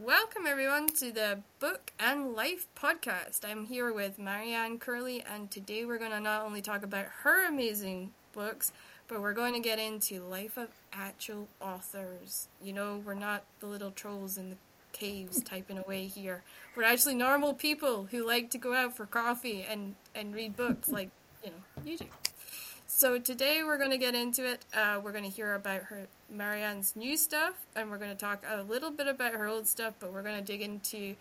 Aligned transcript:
welcome 0.00 0.46
everyone 0.46 0.88
to 0.88 1.12
the 1.12 1.38
Book 1.60 1.92
and 2.00 2.32
Life 2.32 2.66
podcast. 2.74 3.44
I'm 3.46 3.66
here 3.66 3.92
with 3.92 4.18
Marianne 4.18 4.78
Curley, 4.78 5.22
and 5.22 5.50
today 5.50 5.84
we're 5.84 5.98
going 5.98 6.12
to 6.12 6.20
not 6.20 6.46
only 6.46 6.62
talk 6.62 6.82
about 6.82 7.04
her 7.24 7.46
amazing 7.46 8.10
books, 8.32 8.72
but 9.06 9.20
we're 9.20 9.34
going 9.34 9.52
to 9.52 9.60
get 9.60 9.78
into 9.78 10.22
life 10.22 10.56
of 10.56 10.68
actual 10.94 11.46
authors. 11.60 12.48
You 12.62 12.72
know, 12.72 13.02
we're 13.04 13.12
not 13.12 13.44
the 13.60 13.66
little 13.66 13.90
trolls 13.90 14.38
in 14.38 14.48
the 14.48 14.56
caves 14.92 15.42
typing 15.44 15.76
away 15.76 16.06
here. 16.06 16.42
We're 16.74 16.84
actually 16.84 17.16
normal 17.16 17.52
people 17.52 18.08
who 18.10 18.26
like 18.26 18.50
to 18.52 18.58
go 18.58 18.72
out 18.72 18.96
for 18.96 19.04
coffee 19.04 19.66
and, 19.68 19.94
and 20.14 20.34
read 20.34 20.56
books 20.56 20.88
like, 20.88 21.10
you 21.44 21.50
know, 21.50 21.82
you 21.84 21.98
do. 21.98 22.06
So 22.86 23.18
today 23.18 23.62
we're 23.62 23.78
going 23.78 23.90
to 23.90 23.98
get 23.98 24.14
into 24.14 24.50
it. 24.50 24.64
Uh, 24.72 25.00
we're 25.04 25.12
going 25.12 25.24
to 25.24 25.30
hear 25.30 25.54
about 25.54 25.82
her 25.84 26.06
Marianne's 26.32 26.96
new 26.96 27.16
stuff, 27.16 27.54
and 27.76 27.90
we're 27.90 27.98
going 27.98 28.10
to 28.10 28.16
talk 28.16 28.44
a 28.48 28.62
little 28.62 28.90
bit 28.90 29.06
about 29.06 29.34
her 29.34 29.46
old 29.46 29.66
stuff. 29.66 29.94
But 30.00 30.12
we're 30.12 30.22
going 30.22 30.38
to 30.38 30.44
dig 30.44 30.62
into 30.62 31.14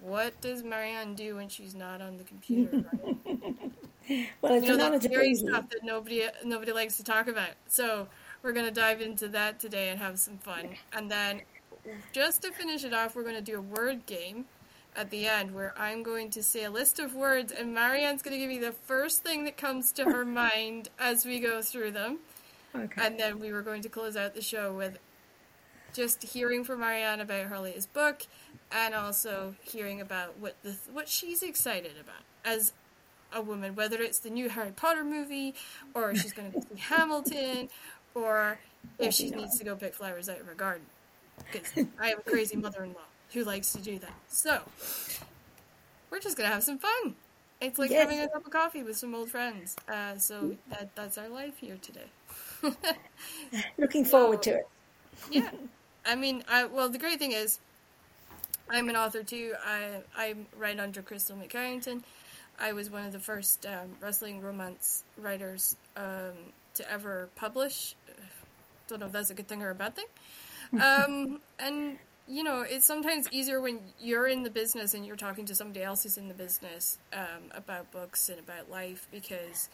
what 0.00 0.40
does 0.40 0.62
Marianne 0.62 1.14
do 1.14 1.36
when 1.36 1.48
she's 1.48 1.74
not 1.74 2.00
on 2.00 2.16
the 2.16 2.24
computer. 2.24 2.84
well, 4.40 4.54
it's 4.54 4.66
you 4.66 4.76
know, 4.76 4.98
scary 4.98 5.34
stuff 5.34 5.68
that 5.70 5.80
nobody 5.84 6.24
nobody 6.44 6.72
likes 6.72 6.96
to 6.96 7.04
talk 7.04 7.28
about. 7.28 7.50
So 7.68 8.08
we're 8.42 8.52
going 8.52 8.66
to 8.66 8.72
dive 8.72 9.00
into 9.00 9.28
that 9.28 9.60
today 9.60 9.90
and 9.90 9.98
have 9.98 10.18
some 10.18 10.38
fun. 10.38 10.70
And 10.92 11.10
then, 11.10 11.42
just 12.12 12.42
to 12.42 12.52
finish 12.52 12.84
it 12.84 12.94
off, 12.94 13.14
we're 13.14 13.22
going 13.22 13.36
to 13.36 13.40
do 13.40 13.58
a 13.58 13.62
word 13.62 14.06
game 14.06 14.46
at 14.96 15.10
the 15.10 15.26
end 15.26 15.54
where 15.54 15.74
I'm 15.76 16.02
going 16.02 16.30
to 16.30 16.42
say 16.42 16.64
a 16.64 16.70
list 16.70 16.98
of 16.98 17.14
words 17.14 17.52
and 17.52 17.74
Marianne's 17.74 18.22
going 18.22 18.32
to 18.32 18.38
give 18.38 18.48
me 18.48 18.58
the 18.58 18.72
first 18.72 19.22
thing 19.22 19.44
that 19.44 19.56
comes 19.56 19.92
to 19.92 20.04
her 20.04 20.24
mind 20.24 20.88
as 20.98 21.24
we 21.24 21.38
go 21.38 21.62
through 21.62 21.92
them. 21.92 22.18
Okay. 22.84 23.06
And 23.06 23.18
then 23.18 23.38
we 23.38 23.52
were 23.52 23.62
going 23.62 23.82
to 23.82 23.88
close 23.88 24.16
out 24.16 24.34
the 24.34 24.42
show 24.42 24.72
with 24.72 24.98
just 25.92 26.22
hearing 26.22 26.64
from 26.64 26.80
Marianne 26.80 27.20
about 27.20 27.46
her 27.46 27.58
latest 27.58 27.92
book 27.92 28.26
and 28.70 28.94
also 28.94 29.54
hearing 29.62 30.00
about 30.00 30.38
what 30.38 30.56
the 30.62 30.76
what 30.92 31.08
she's 31.08 31.42
excited 31.42 31.92
about 32.00 32.22
as 32.44 32.72
a 33.32 33.40
woman, 33.40 33.74
whether 33.74 34.00
it's 34.00 34.18
the 34.18 34.30
new 34.30 34.48
Harry 34.48 34.72
Potter 34.72 35.04
movie 35.04 35.54
or 35.94 36.14
she's 36.14 36.32
going 36.32 36.52
to 36.52 36.58
go 36.58 36.66
see 36.68 36.80
Hamilton 36.80 37.68
or 38.14 38.58
if 38.98 39.14
she 39.14 39.30
needs 39.30 39.58
to 39.58 39.64
go 39.64 39.74
pick 39.76 39.94
flowers 39.94 40.28
out 40.28 40.40
of 40.40 40.46
her 40.46 40.54
garden. 40.54 40.86
Because 41.52 41.86
I 42.00 42.08
have 42.08 42.18
a 42.18 42.22
crazy 42.22 42.56
mother-in-law 42.56 43.00
who 43.32 43.44
likes 43.44 43.72
to 43.72 43.78
do 43.78 43.98
that. 43.98 44.14
So, 44.28 44.62
we're 46.10 46.20
just 46.20 46.36
gonna 46.36 46.48
have 46.48 46.62
some 46.62 46.78
fun. 46.78 47.16
It's 47.60 47.78
like 47.78 47.90
yes. 47.90 48.02
having 48.02 48.20
a 48.20 48.28
cup 48.28 48.46
of 48.46 48.52
coffee 48.52 48.82
with 48.82 48.96
some 48.96 49.14
old 49.14 49.30
friends. 49.30 49.76
Uh, 49.88 50.16
so 50.16 50.56
that 50.70 50.94
that's 50.94 51.18
our 51.18 51.28
life 51.28 51.58
here 51.58 51.78
today. 51.80 52.06
Looking 53.78 54.04
forward 54.04 54.44
so, 54.44 54.52
to 54.52 54.58
it. 54.58 54.68
yeah, 55.30 55.50
I 56.04 56.14
mean, 56.14 56.44
I, 56.48 56.66
well, 56.66 56.88
the 56.88 56.98
great 56.98 57.18
thing 57.18 57.32
is, 57.32 57.58
I'm 58.68 58.88
an 58.88 58.96
author 58.96 59.22
too. 59.22 59.54
I 59.64 60.02
I 60.16 60.34
write 60.56 60.80
under 60.80 61.02
Crystal 61.02 61.36
McCarrington. 61.36 62.02
I 62.58 62.72
was 62.72 62.90
one 62.90 63.04
of 63.04 63.12
the 63.12 63.20
first 63.20 63.66
um, 63.66 63.96
wrestling 64.00 64.40
romance 64.40 65.04
writers 65.18 65.76
um, 65.96 66.32
to 66.74 66.90
ever 66.90 67.28
publish. 67.36 67.94
Don't 68.88 69.00
know 69.00 69.06
if 69.06 69.12
that's 69.12 69.30
a 69.30 69.34
good 69.34 69.48
thing 69.48 69.62
or 69.62 69.70
a 69.70 69.74
bad 69.74 69.94
thing. 69.96 70.06
Um, 70.82 71.38
and 71.60 71.96
you 72.26 72.42
know, 72.42 72.62
it's 72.62 72.84
sometimes 72.84 73.28
easier 73.30 73.60
when 73.60 73.78
you're 74.00 74.26
in 74.26 74.42
the 74.42 74.50
business 74.50 74.94
and 74.94 75.06
you're 75.06 75.14
talking 75.14 75.46
to 75.46 75.54
somebody 75.54 75.84
else 75.84 76.02
who's 76.02 76.18
in 76.18 76.26
the 76.26 76.34
business 76.34 76.98
um, 77.12 77.52
about 77.52 77.92
books 77.92 78.28
and 78.28 78.40
about 78.40 78.68
life 78.68 79.06
because 79.12 79.68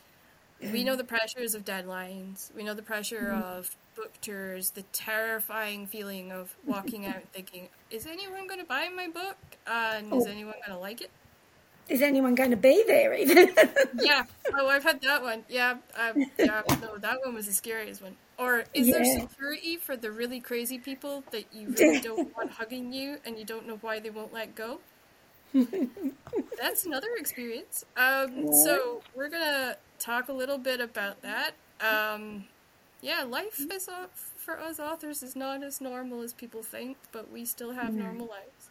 we 0.70 0.84
know 0.84 0.96
the 0.96 1.05
pressures 1.05 1.55
of 1.55 1.64
deadlines, 1.64 2.55
we 2.55 2.62
know 2.62 2.74
the 2.74 2.82
pressure 2.82 3.32
mm-hmm. 3.32 3.42
of 3.42 3.77
book 3.96 4.12
tours, 4.20 4.70
the 4.70 4.82
terrifying 4.92 5.86
feeling 5.86 6.32
of 6.32 6.54
walking 6.64 7.06
out 7.06 7.22
thinking, 7.32 7.69
is 7.91 8.06
anyone 8.06 8.46
going 8.46 8.60
to 8.60 8.66
buy 8.66 8.88
my 8.94 9.08
book? 9.08 9.36
Uh, 9.66 9.94
and 9.96 10.12
oh. 10.12 10.19
is 10.19 10.27
anyone 10.27 10.54
going 10.66 10.77
to 10.77 10.78
like 10.78 11.00
it? 11.00 11.10
Is 11.88 12.00
anyone 12.00 12.34
going 12.34 12.50
to 12.50 12.56
be 12.56 12.84
there 12.86 13.14
even? 13.14 13.54
yeah. 14.00 14.24
Oh, 14.54 14.69
I've 14.69 14.84
had 14.84 15.03
that 15.03 15.22
one. 15.22 15.44
Yeah. 15.48 15.76
Um, 15.98 16.26
yeah. 16.38 16.62
No, 16.81 16.97
that 16.98 17.19
one 17.25 17.34
was 17.34 17.47
the 17.47 17.53
scariest 17.53 18.03
one. 18.03 18.16
Or 18.38 18.64
is 18.72 18.88
yeah. 18.88 18.98
there 18.98 19.20
security 19.20 19.76
for 19.76 19.97
the 19.97 20.10
really 20.10 20.41
crazy 20.41 20.78
people 20.78 21.25
that 21.32 21.44
you 21.53 21.69
really 21.78 22.00
don't 22.03 22.34
want 22.37 22.50
hugging 22.50 22.92
you 22.92 23.19
and 23.25 23.38
you 23.38 23.44
don't 23.44 23.66
know 23.66 23.78
why 23.81 24.00
they 24.00 24.10
won't 24.10 24.32
let 24.32 24.54
go? 24.54 24.81
That's 26.58 26.87
another 26.87 27.08
experience. 27.19 27.84
Um, 27.97 28.53
so 28.53 29.03
we're 29.14 29.28
gonna 29.28 29.76
talk 30.02 30.28
a 30.28 30.32
little 30.32 30.58
bit 30.58 30.80
about 30.80 31.22
that. 31.22 31.52
Um, 31.80 32.44
yeah, 33.00 33.22
life 33.22 33.60
is 33.70 33.88
uh, 33.88 34.06
for 34.36 34.58
us 34.58 34.78
authors 34.80 35.22
is 35.22 35.36
not 35.36 35.62
as 35.62 35.80
normal 35.80 36.22
as 36.22 36.32
people 36.32 36.62
think, 36.62 36.96
but 37.12 37.30
we 37.30 37.44
still 37.44 37.72
have 37.72 37.90
mm. 37.90 37.98
normal 37.98 38.26
lives. 38.26 38.70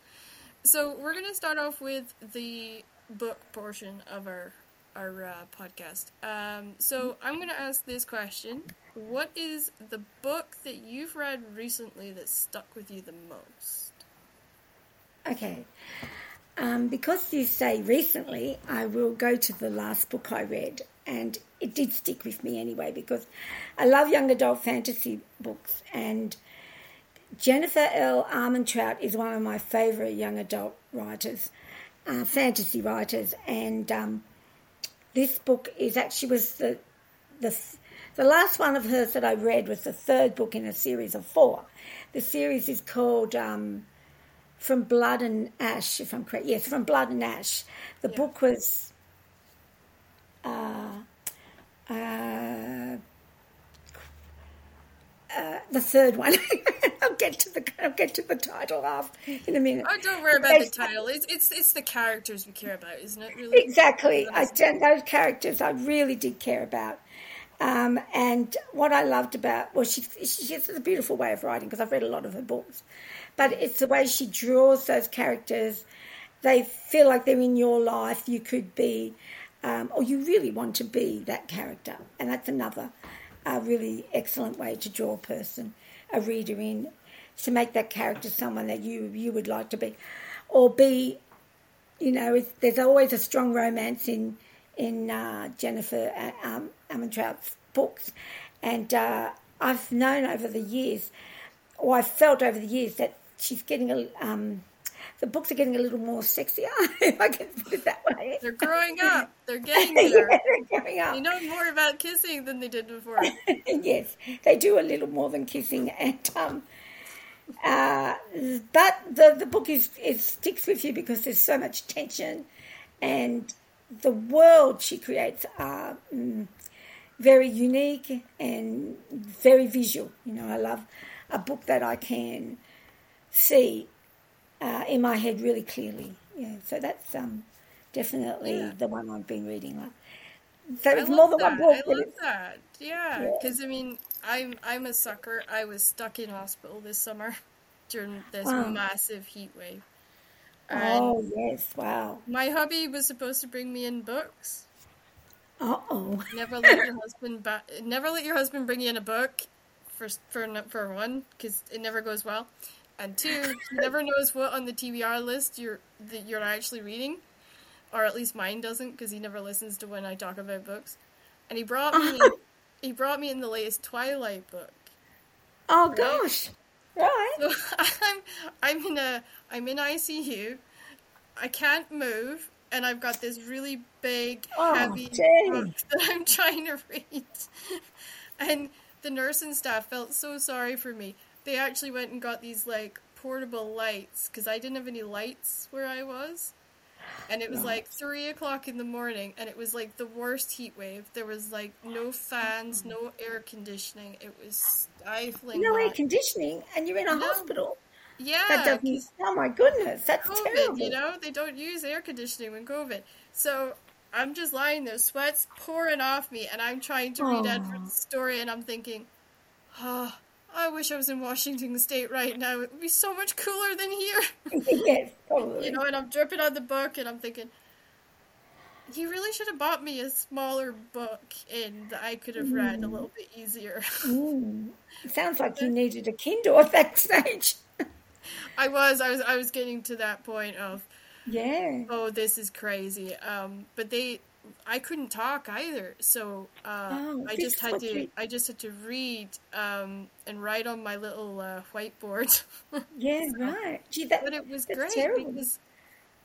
So 0.63 0.95
we're 0.99 1.13
gonna 1.13 1.33
start 1.33 1.57
off 1.57 1.81
with 1.81 2.13
the 2.33 2.83
book 3.09 3.39
portion 3.51 4.03
of 4.09 4.27
our 4.27 4.53
our 4.95 5.23
uh, 5.23 5.33
podcast. 5.57 6.11
Um, 6.23 6.73
so 6.77 7.15
I'm 7.23 7.35
going 7.35 7.49
to 7.49 7.59
ask 7.59 7.85
this 7.85 8.05
question: 8.05 8.63
What 8.93 9.31
is 9.35 9.71
the 9.89 10.01
book 10.21 10.57
that 10.63 10.77
you've 10.77 11.15
read 11.15 11.43
recently 11.55 12.11
that 12.11 12.29
stuck 12.29 12.67
with 12.75 12.91
you 12.91 13.01
the 13.01 13.13
most? 13.29 13.93
Okay. 15.27 15.65
Um, 16.57 16.89
because 16.89 17.33
you 17.33 17.45
say 17.45 17.81
recently, 17.81 18.57
I 18.67 18.85
will 18.85 19.13
go 19.13 19.35
to 19.35 19.53
the 19.53 19.69
last 19.69 20.09
book 20.09 20.31
I 20.31 20.43
read, 20.43 20.81
and 21.07 21.37
it 21.59 21.73
did 21.73 21.93
stick 21.93 22.23
with 22.23 22.43
me 22.43 22.59
anyway 22.59 22.91
because 22.91 23.25
I 23.77 23.85
love 23.85 24.09
young 24.09 24.29
adult 24.29 24.63
fantasy 24.63 25.21
books, 25.39 25.81
and 25.93 26.35
Jennifer 27.37 27.87
L. 27.93 28.27
Armentrout 28.31 28.99
is 29.01 29.15
one 29.15 29.33
of 29.33 29.41
my 29.41 29.57
favourite 29.57 30.15
young 30.15 30.37
adult 30.37 30.75
writers, 30.91 31.49
uh, 32.05 32.25
fantasy 32.25 32.81
writers, 32.81 33.33
and 33.47 33.91
um, 33.91 34.23
this 35.13 35.39
book 35.39 35.69
is 35.77 35.97
actually 35.97 36.29
was 36.29 36.55
the 36.55 36.77
the 37.39 37.57
the 38.15 38.23
last 38.25 38.59
one 38.59 38.75
of 38.75 38.85
hers 38.85 39.13
that 39.13 39.23
I 39.23 39.35
read 39.35 39.67
was 39.69 39.83
the 39.83 39.93
third 39.93 40.35
book 40.35 40.53
in 40.53 40.65
a 40.65 40.73
series 40.73 41.15
of 41.15 41.25
four. 41.25 41.63
The 42.11 42.21
series 42.21 42.67
is 42.67 42.81
called 42.81 43.35
um, 43.35 43.85
From 44.61 44.83
Blood 44.83 45.23
and 45.23 45.49
Ash, 45.59 45.99
if 45.99 46.13
I'm 46.13 46.23
correct. 46.23 46.45
Yes, 46.45 46.67
From 46.67 46.83
Blood 46.83 47.09
and 47.09 47.23
Ash. 47.23 47.63
The 48.01 48.09
yeah. 48.09 48.15
book 48.15 48.43
was 48.43 48.93
uh, 50.45 50.99
uh, 51.89 52.97
uh, 55.35 55.59
the 55.71 55.81
third 55.81 56.15
one. 56.15 56.35
I'll 57.01 57.15
get 57.15 57.39
to 57.39 57.49
the 57.55 57.67
I'll 57.81 57.89
get 57.89 58.13
to 58.13 58.21
the 58.21 58.35
title 58.35 58.83
half 58.83 59.11
in 59.27 59.55
a 59.55 59.59
minute. 59.59 59.87
Oh, 59.89 59.97
don't 59.99 60.21
worry 60.21 60.37
about 60.37 60.59
the 60.59 60.69
title. 60.69 61.07
It's 61.07 61.25
it's 61.27 61.51
it's 61.51 61.73
the 61.73 61.81
characters 61.81 62.45
we 62.45 62.51
care 62.51 62.75
about, 62.75 62.99
isn't 62.99 63.19
it? 63.19 63.35
Really, 63.35 63.63
exactly. 63.63 64.27
I 64.31 64.45
those 64.45 65.01
characters 65.07 65.59
I 65.59 65.71
really 65.71 66.15
did 66.15 66.37
care 66.37 66.61
about. 66.61 66.99
Um, 67.59 67.99
and 68.13 68.57
what 68.73 68.91
I 68.91 69.03
loved 69.03 69.35
about 69.35 69.73
well, 69.75 69.85
she 69.85 70.01
she 70.01 70.53
has 70.53 70.69
a 70.69 70.79
beautiful 70.79 71.15
way 71.15 71.31
of 71.31 71.43
writing 71.43 71.67
because 71.67 71.79
I've 71.79 71.91
read 71.91 72.03
a 72.03 72.07
lot 72.07 72.25
of 72.25 72.33
her 72.33 72.41
books, 72.41 72.83
but 73.37 73.53
it's 73.53 73.79
the 73.79 73.87
way 73.87 74.05
she 74.05 74.25
draws 74.25 74.85
those 74.85 75.07
characters. 75.07 75.85
They 76.41 76.63
feel 76.63 77.07
like 77.07 77.25
they're 77.25 77.39
in 77.39 77.55
your 77.55 77.79
life. 77.79 78.27
You 78.27 78.39
could 78.39 78.73
be, 78.75 79.13
um, 79.63 79.91
or 79.95 80.03
you 80.03 80.25
really 80.25 80.51
want 80.51 80.75
to 80.77 80.83
be 80.83 81.19
that 81.25 81.47
character, 81.47 81.97
and 82.19 82.29
that's 82.29 82.49
another 82.49 82.91
a 83.45 83.59
really 83.59 84.05
excellent 84.13 84.57
way 84.57 84.75
to 84.75 84.89
draw 84.89 85.13
a 85.13 85.17
person, 85.17 85.73
a 86.13 86.21
reader 86.21 86.59
in, 86.59 86.89
to 87.37 87.51
make 87.51 87.73
that 87.73 87.89
character 87.89 88.29
someone 88.29 88.67
that 88.67 88.81
you 88.81 89.11
you 89.13 89.31
would 89.31 89.47
like 89.47 89.69
to 89.69 89.77
be, 89.77 89.95
or 90.49 90.69
be, 90.69 91.17
you 91.99 92.11
know, 92.11 92.43
there's 92.59 92.79
always 92.79 93.13
a 93.13 93.17
strong 93.17 93.53
romance 93.53 94.07
in 94.07 94.37
in 94.77 95.09
uh, 95.09 95.49
Jennifer 95.57 96.11
uh, 96.15 96.47
um, 96.47 96.69
Armentrout's 96.89 97.55
books, 97.73 98.11
and 98.61 98.93
uh, 98.93 99.31
I've 99.59 99.91
known 99.91 100.25
over 100.25 100.47
the 100.47 100.61
years, 100.61 101.11
or 101.77 101.97
I've 101.97 102.07
felt 102.07 102.43
over 102.43 102.59
the 102.59 102.65
years 102.65 102.95
that 102.95 103.17
she's 103.41 103.63
getting 103.63 103.91
a 103.91 104.07
um, 104.21 104.63
the 105.19 105.27
books 105.27 105.51
are 105.51 105.55
getting 105.55 105.75
a 105.75 105.79
little 105.79 105.99
more 105.99 106.21
sexier, 106.21 106.69
if 107.01 107.19
I 107.21 107.29
can 107.29 107.47
put 107.47 107.73
it 107.73 107.85
that 107.85 108.03
way. 108.05 108.37
They're 108.41 108.51
growing 108.51 108.97
up. 109.01 109.31
They're 109.45 109.59
getting 109.59 109.95
there. 109.95 110.31
yeah, 110.31 110.37
they're 110.45 110.81
growing 110.81 110.99
up. 110.99 111.13
They 111.13 111.21
know 111.21 111.39
more 111.41 111.67
about 111.69 111.99
kissing 111.99 112.45
than 112.45 112.59
they 112.59 112.67
did 112.67 112.87
before. 112.87 113.19
yes, 113.67 114.15
they 114.43 114.57
do 114.57 114.79
a 114.79 114.81
little 114.81 115.07
more 115.07 115.29
than 115.29 115.45
kissing, 115.45 115.89
and 115.89 116.29
um, 116.35 116.63
uh, 117.63 118.15
but 118.73 118.99
the 119.09 119.35
the 119.37 119.45
book 119.45 119.69
is 119.69 119.89
it 120.01 120.19
sticks 120.19 120.67
with 120.67 120.83
you 120.85 120.93
because 120.93 121.21
there's 121.21 121.41
so 121.41 121.57
much 121.57 121.87
tension, 121.87 122.45
and 123.01 123.53
the 124.01 124.11
world 124.11 124.81
she 124.81 124.97
creates 124.97 125.45
are 125.57 125.97
mm, 126.13 126.47
very 127.19 127.47
unique 127.47 128.23
and 128.39 128.97
very 129.11 129.67
visual. 129.67 130.11
You 130.25 130.33
know, 130.33 130.47
I 130.47 130.57
love 130.57 130.85
a 131.29 131.39
book 131.39 131.65
that 131.65 131.83
I 131.83 131.95
can 131.95 132.57
see 133.31 133.87
uh, 134.61 134.85
in 134.87 135.01
my 135.01 135.17
head 135.17 135.41
really 135.41 135.63
clearly. 135.63 136.15
Yeah, 136.35 136.55
so 136.65 136.79
that's 136.79 137.15
um, 137.15 137.43
definitely 137.93 138.57
yeah. 138.57 138.73
the 138.77 138.87
one 138.87 139.09
I've 139.09 139.27
been 139.27 139.47
reading. 139.47 139.77
Like, 139.79 139.91
so 140.81 140.91
it's 140.91 141.09
more 141.09 141.29
than 141.29 141.39
that. 141.39 141.57
one 141.57 141.57
book. 141.57 141.77
I 141.87 141.89
love 141.89 142.13
that. 142.21 142.59
Yeah, 142.79 143.27
because 143.39 143.59
yeah. 143.59 143.65
I 143.65 143.67
mean, 143.67 143.99
I'm 144.23 144.55
I'm 144.63 144.85
a 144.85 144.93
sucker. 144.93 145.43
I 145.49 145.65
was 145.65 145.83
stuck 145.83 146.19
in 146.19 146.29
hospital 146.29 146.81
this 146.81 146.99
summer 146.99 147.35
during 147.89 148.25
this 148.31 148.53
Wow. 148.53 148.65
massive 148.65 149.27
heat 149.27 149.51
wave. 149.55 149.83
And 150.69 151.03
Oh, 151.03 151.23
yes. 151.35 151.75
Wow. 151.75 152.19
my 152.27 152.49
hubby 152.49 152.87
was 152.87 153.07
supposed 153.07 153.41
to 153.41 153.47
bring 153.47 153.71
me 153.73 153.85
in 153.85 154.03
books. 154.03 154.67
Uh 155.59 155.77
oh. 155.89 156.23
Never 156.31 156.59
let 156.59 156.81
your 156.81 156.93
husband 157.01 157.43
ba- 157.43 157.63
never 157.83 158.09
let 158.09 158.23
your 158.23 158.35
husband 158.35 158.67
bring 158.67 158.81
you 158.81 158.89
in 158.89 158.97
a 158.97 159.01
book 159.01 159.41
for 159.87 160.09
for 160.29 160.47
for 160.69 160.93
one 160.93 161.25
because 161.31 161.63
it 161.71 161.81
never 161.81 162.01
goes 162.01 162.23
well, 162.25 162.47
and 163.01 163.17
two 163.17 163.55
he 163.69 163.77
never 163.77 164.03
knows 164.03 164.33
what 164.35 164.53
on 164.53 164.65
the 164.65 164.73
TBR 164.73 165.23
list 165.23 165.57
you're 165.59 165.79
that 165.99 166.27
you're 166.27 166.41
actually 166.41 166.81
reading, 166.81 167.17
or 167.93 168.05
at 168.05 168.15
least 168.15 168.35
mine 168.35 168.61
doesn't 168.61 168.91
because 168.91 169.11
he 169.11 169.19
never 169.19 169.41
listens 169.41 169.77
to 169.79 169.87
when 169.87 170.05
I 170.05 170.15
talk 170.15 170.37
about 170.37 170.65
books, 170.65 170.97
and 171.49 171.57
he 171.57 171.63
brought 171.63 171.95
me 171.95 172.19
he 172.81 172.91
brought 172.91 173.19
me 173.19 173.29
in 173.29 173.41
the 173.41 173.49
latest 173.49 173.83
Twilight 173.83 174.49
book. 174.51 174.71
Oh, 175.69 175.89
gosh. 175.89 176.49
Right. 176.95 177.37
So 177.39 177.51
I'm 178.03 178.21
I'm 178.61 178.85
in 178.85 178.97
a 178.97 179.23
I'm 179.51 179.67
in 179.67 179.79
ICU. 179.79 180.57
I 181.41 181.47
can't 181.47 181.91
move, 181.91 182.51
and 182.71 182.85
I've 182.85 182.99
got 182.99 183.21
this 183.21 183.41
really 183.41 183.81
big, 184.01 184.47
Oh, 184.57 184.73
heavy 184.75 185.09
gee. 185.09 185.49
book 185.51 185.67
that 185.91 186.09
I'm 186.11 186.25
trying 186.25 186.65
to 186.67 186.77
read. 186.89 187.25
And 188.39 188.69
the 189.01 189.09
nurse 189.09 189.41
and 189.41 189.55
staff 189.55 189.87
felt 189.89 190.13
so 190.13 190.37
sorry 190.37 190.75
for 190.75 190.93
me. 190.93 191.15
They 191.43 191.57
actually 191.57 191.91
went 191.91 192.11
and 192.11 192.21
got 192.21 192.41
these 192.41 192.67
like 192.67 192.99
portable 193.15 193.73
lights 193.75 194.27
because 194.29 194.47
I 194.47 194.57
didn't 194.59 194.77
have 194.77 194.87
any 194.87 195.03
lights 195.03 195.67
where 195.71 195.87
I 195.87 196.03
was. 196.03 196.53
And 197.29 197.41
it 197.41 197.49
was 197.49 197.63
like 197.63 197.87
three 197.87 198.27
o'clock 198.27 198.67
in 198.67 198.77
the 198.77 198.83
morning, 198.83 199.33
and 199.37 199.47
it 199.47 199.55
was 199.55 199.73
like 199.73 199.95
the 199.95 200.05
worst 200.05 200.51
heat 200.51 200.73
wave. 200.77 201.05
There 201.13 201.25
was 201.25 201.51
like 201.51 201.71
no 201.85 202.11
fans, 202.11 202.83
no 202.83 203.11
air 203.19 203.39
conditioning. 203.39 204.17
It 204.19 204.33
was 204.43 204.57
stifling. 204.57 205.61
No 205.61 205.75
air 205.75 205.91
conditioning, 205.91 206.61
and 206.75 206.87
you're 206.87 206.97
in 206.97 207.07
a 207.07 207.15
No. 207.15 207.19
hospital. 207.27 207.77
Yeah, 208.17 208.43
That 208.49 208.65
doesn't. 208.65 209.03
Oh 209.21 209.33
my 209.33 209.47
goodness, 209.47 210.03
that's 210.03 210.29
COVID, 210.29 210.43
terrible. 210.53 210.77
you 210.77 210.89
know, 210.89 211.15
they 211.21 211.31
don't 211.31 211.57
use 211.57 211.83
air 211.83 212.01
conditioning 212.01 212.51
when 212.51 212.65
COVID. 212.65 213.01
So 213.33 213.73
I'm 214.13 214.33
just 214.33 214.53
lying 214.53 214.83
there, 214.83 214.97
sweat's 214.97 215.47
pouring 215.57 216.01
off 216.01 216.31
me, 216.31 216.47
and 216.51 216.61
I'm 216.61 216.81
trying 216.81 217.13
to 217.15 217.23
read 217.23 217.45
Aw. 217.47 217.55
Edward's 217.55 217.93
story, 217.99 218.41
and 218.41 218.51
I'm 218.51 218.61
thinking, 218.61 219.05
oh, 219.79 220.13
I 220.55 220.69
wish 220.69 220.91
I 220.91 220.97
was 220.97 221.09
in 221.09 221.19
Washington 221.21 221.77
State 221.79 222.11
right 222.11 222.37
now. 222.37 222.53
It 222.61 222.71
would 222.71 222.79
be 222.81 222.87
so 222.89 223.13
much 223.15 223.35
cooler 223.35 223.75
than 223.75 223.91
here. 223.91 224.21
yes, 224.85 225.11
probably. 225.27 225.65
you 225.65 225.71
know, 225.71 225.81
and 225.83 225.95
I'm 225.95 226.09
dripping 226.09 226.39
on 226.39 226.53
the 226.53 226.61
book, 226.61 226.97
and 226.97 227.07
I'm 227.07 227.19
thinking, 227.19 227.49
you 228.93 229.09
really 229.09 229.31
should 229.31 229.47
have 229.47 229.57
bought 229.57 229.83
me 229.83 230.01
a 230.01 230.09
smaller 230.09 230.73
book, 230.73 231.33
and 231.53 231.93
I 232.03 232.15
could 232.17 232.35
have 232.35 232.51
read 232.51 232.79
a 232.83 232.87
Mm. 232.87 232.91
little 232.91 233.11
bit 233.15 233.29
easier. 233.35 233.81
Mm. 234.05 234.69
It 235.05 235.11
sounds 235.15 235.39
like 235.39 235.61
you 235.61 235.69
needed 235.69 236.07
a 236.07 236.11
Kindle 236.11 236.59
at 236.59 236.71
that 236.73 236.97
stage. 236.99 237.55
I 238.57 238.67
was, 238.67 238.99
I 239.01 239.09
was, 239.09 239.21
I 239.21 239.37
was 239.37 239.49
getting 239.51 239.81
to 239.83 239.95
that 239.97 240.23
point 240.23 240.55
of. 240.57 240.81
yeah. 241.25 241.83
oh 241.89 242.09
this 242.09 242.37
is 242.39 242.49
crazy 242.49 243.15
um 243.17 243.65
but 243.75 243.91
they 243.91 244.19
i 244.65 244.79
couldn't 244.79 245.09
talk 245.09 245.47
either 245.49 245.95
so 245.99 246.49
uh 246.65 246.99
Oh, 246.99 247.25
i 247.27 247.35
just 247.35 247.59
had 247.59 247.79
to 247.79 248.07
i 248.17 248.25
just 248.25 248.47
had 248.47 248.59
to 248.59 248.71
read 248.71 249.29
um 249.53 250.07
and 250.27 250.41
write 250.41 250.67
on 250.67 250.83
my 250.83 250.95
little 250.95 251.39
uh, 251.39 251.61
whiteboard 251.73 252.43
Yeah, 252.97 253.21
right. 253.37 253.81
Gee, 253.91 254.05
that, 254.05 254.23
but 254.23 254.33
it 254.33 254.47
was 254.47 254.65
great 254.65 254.91
terrible. 254.93 255.31
because 255.33 255.59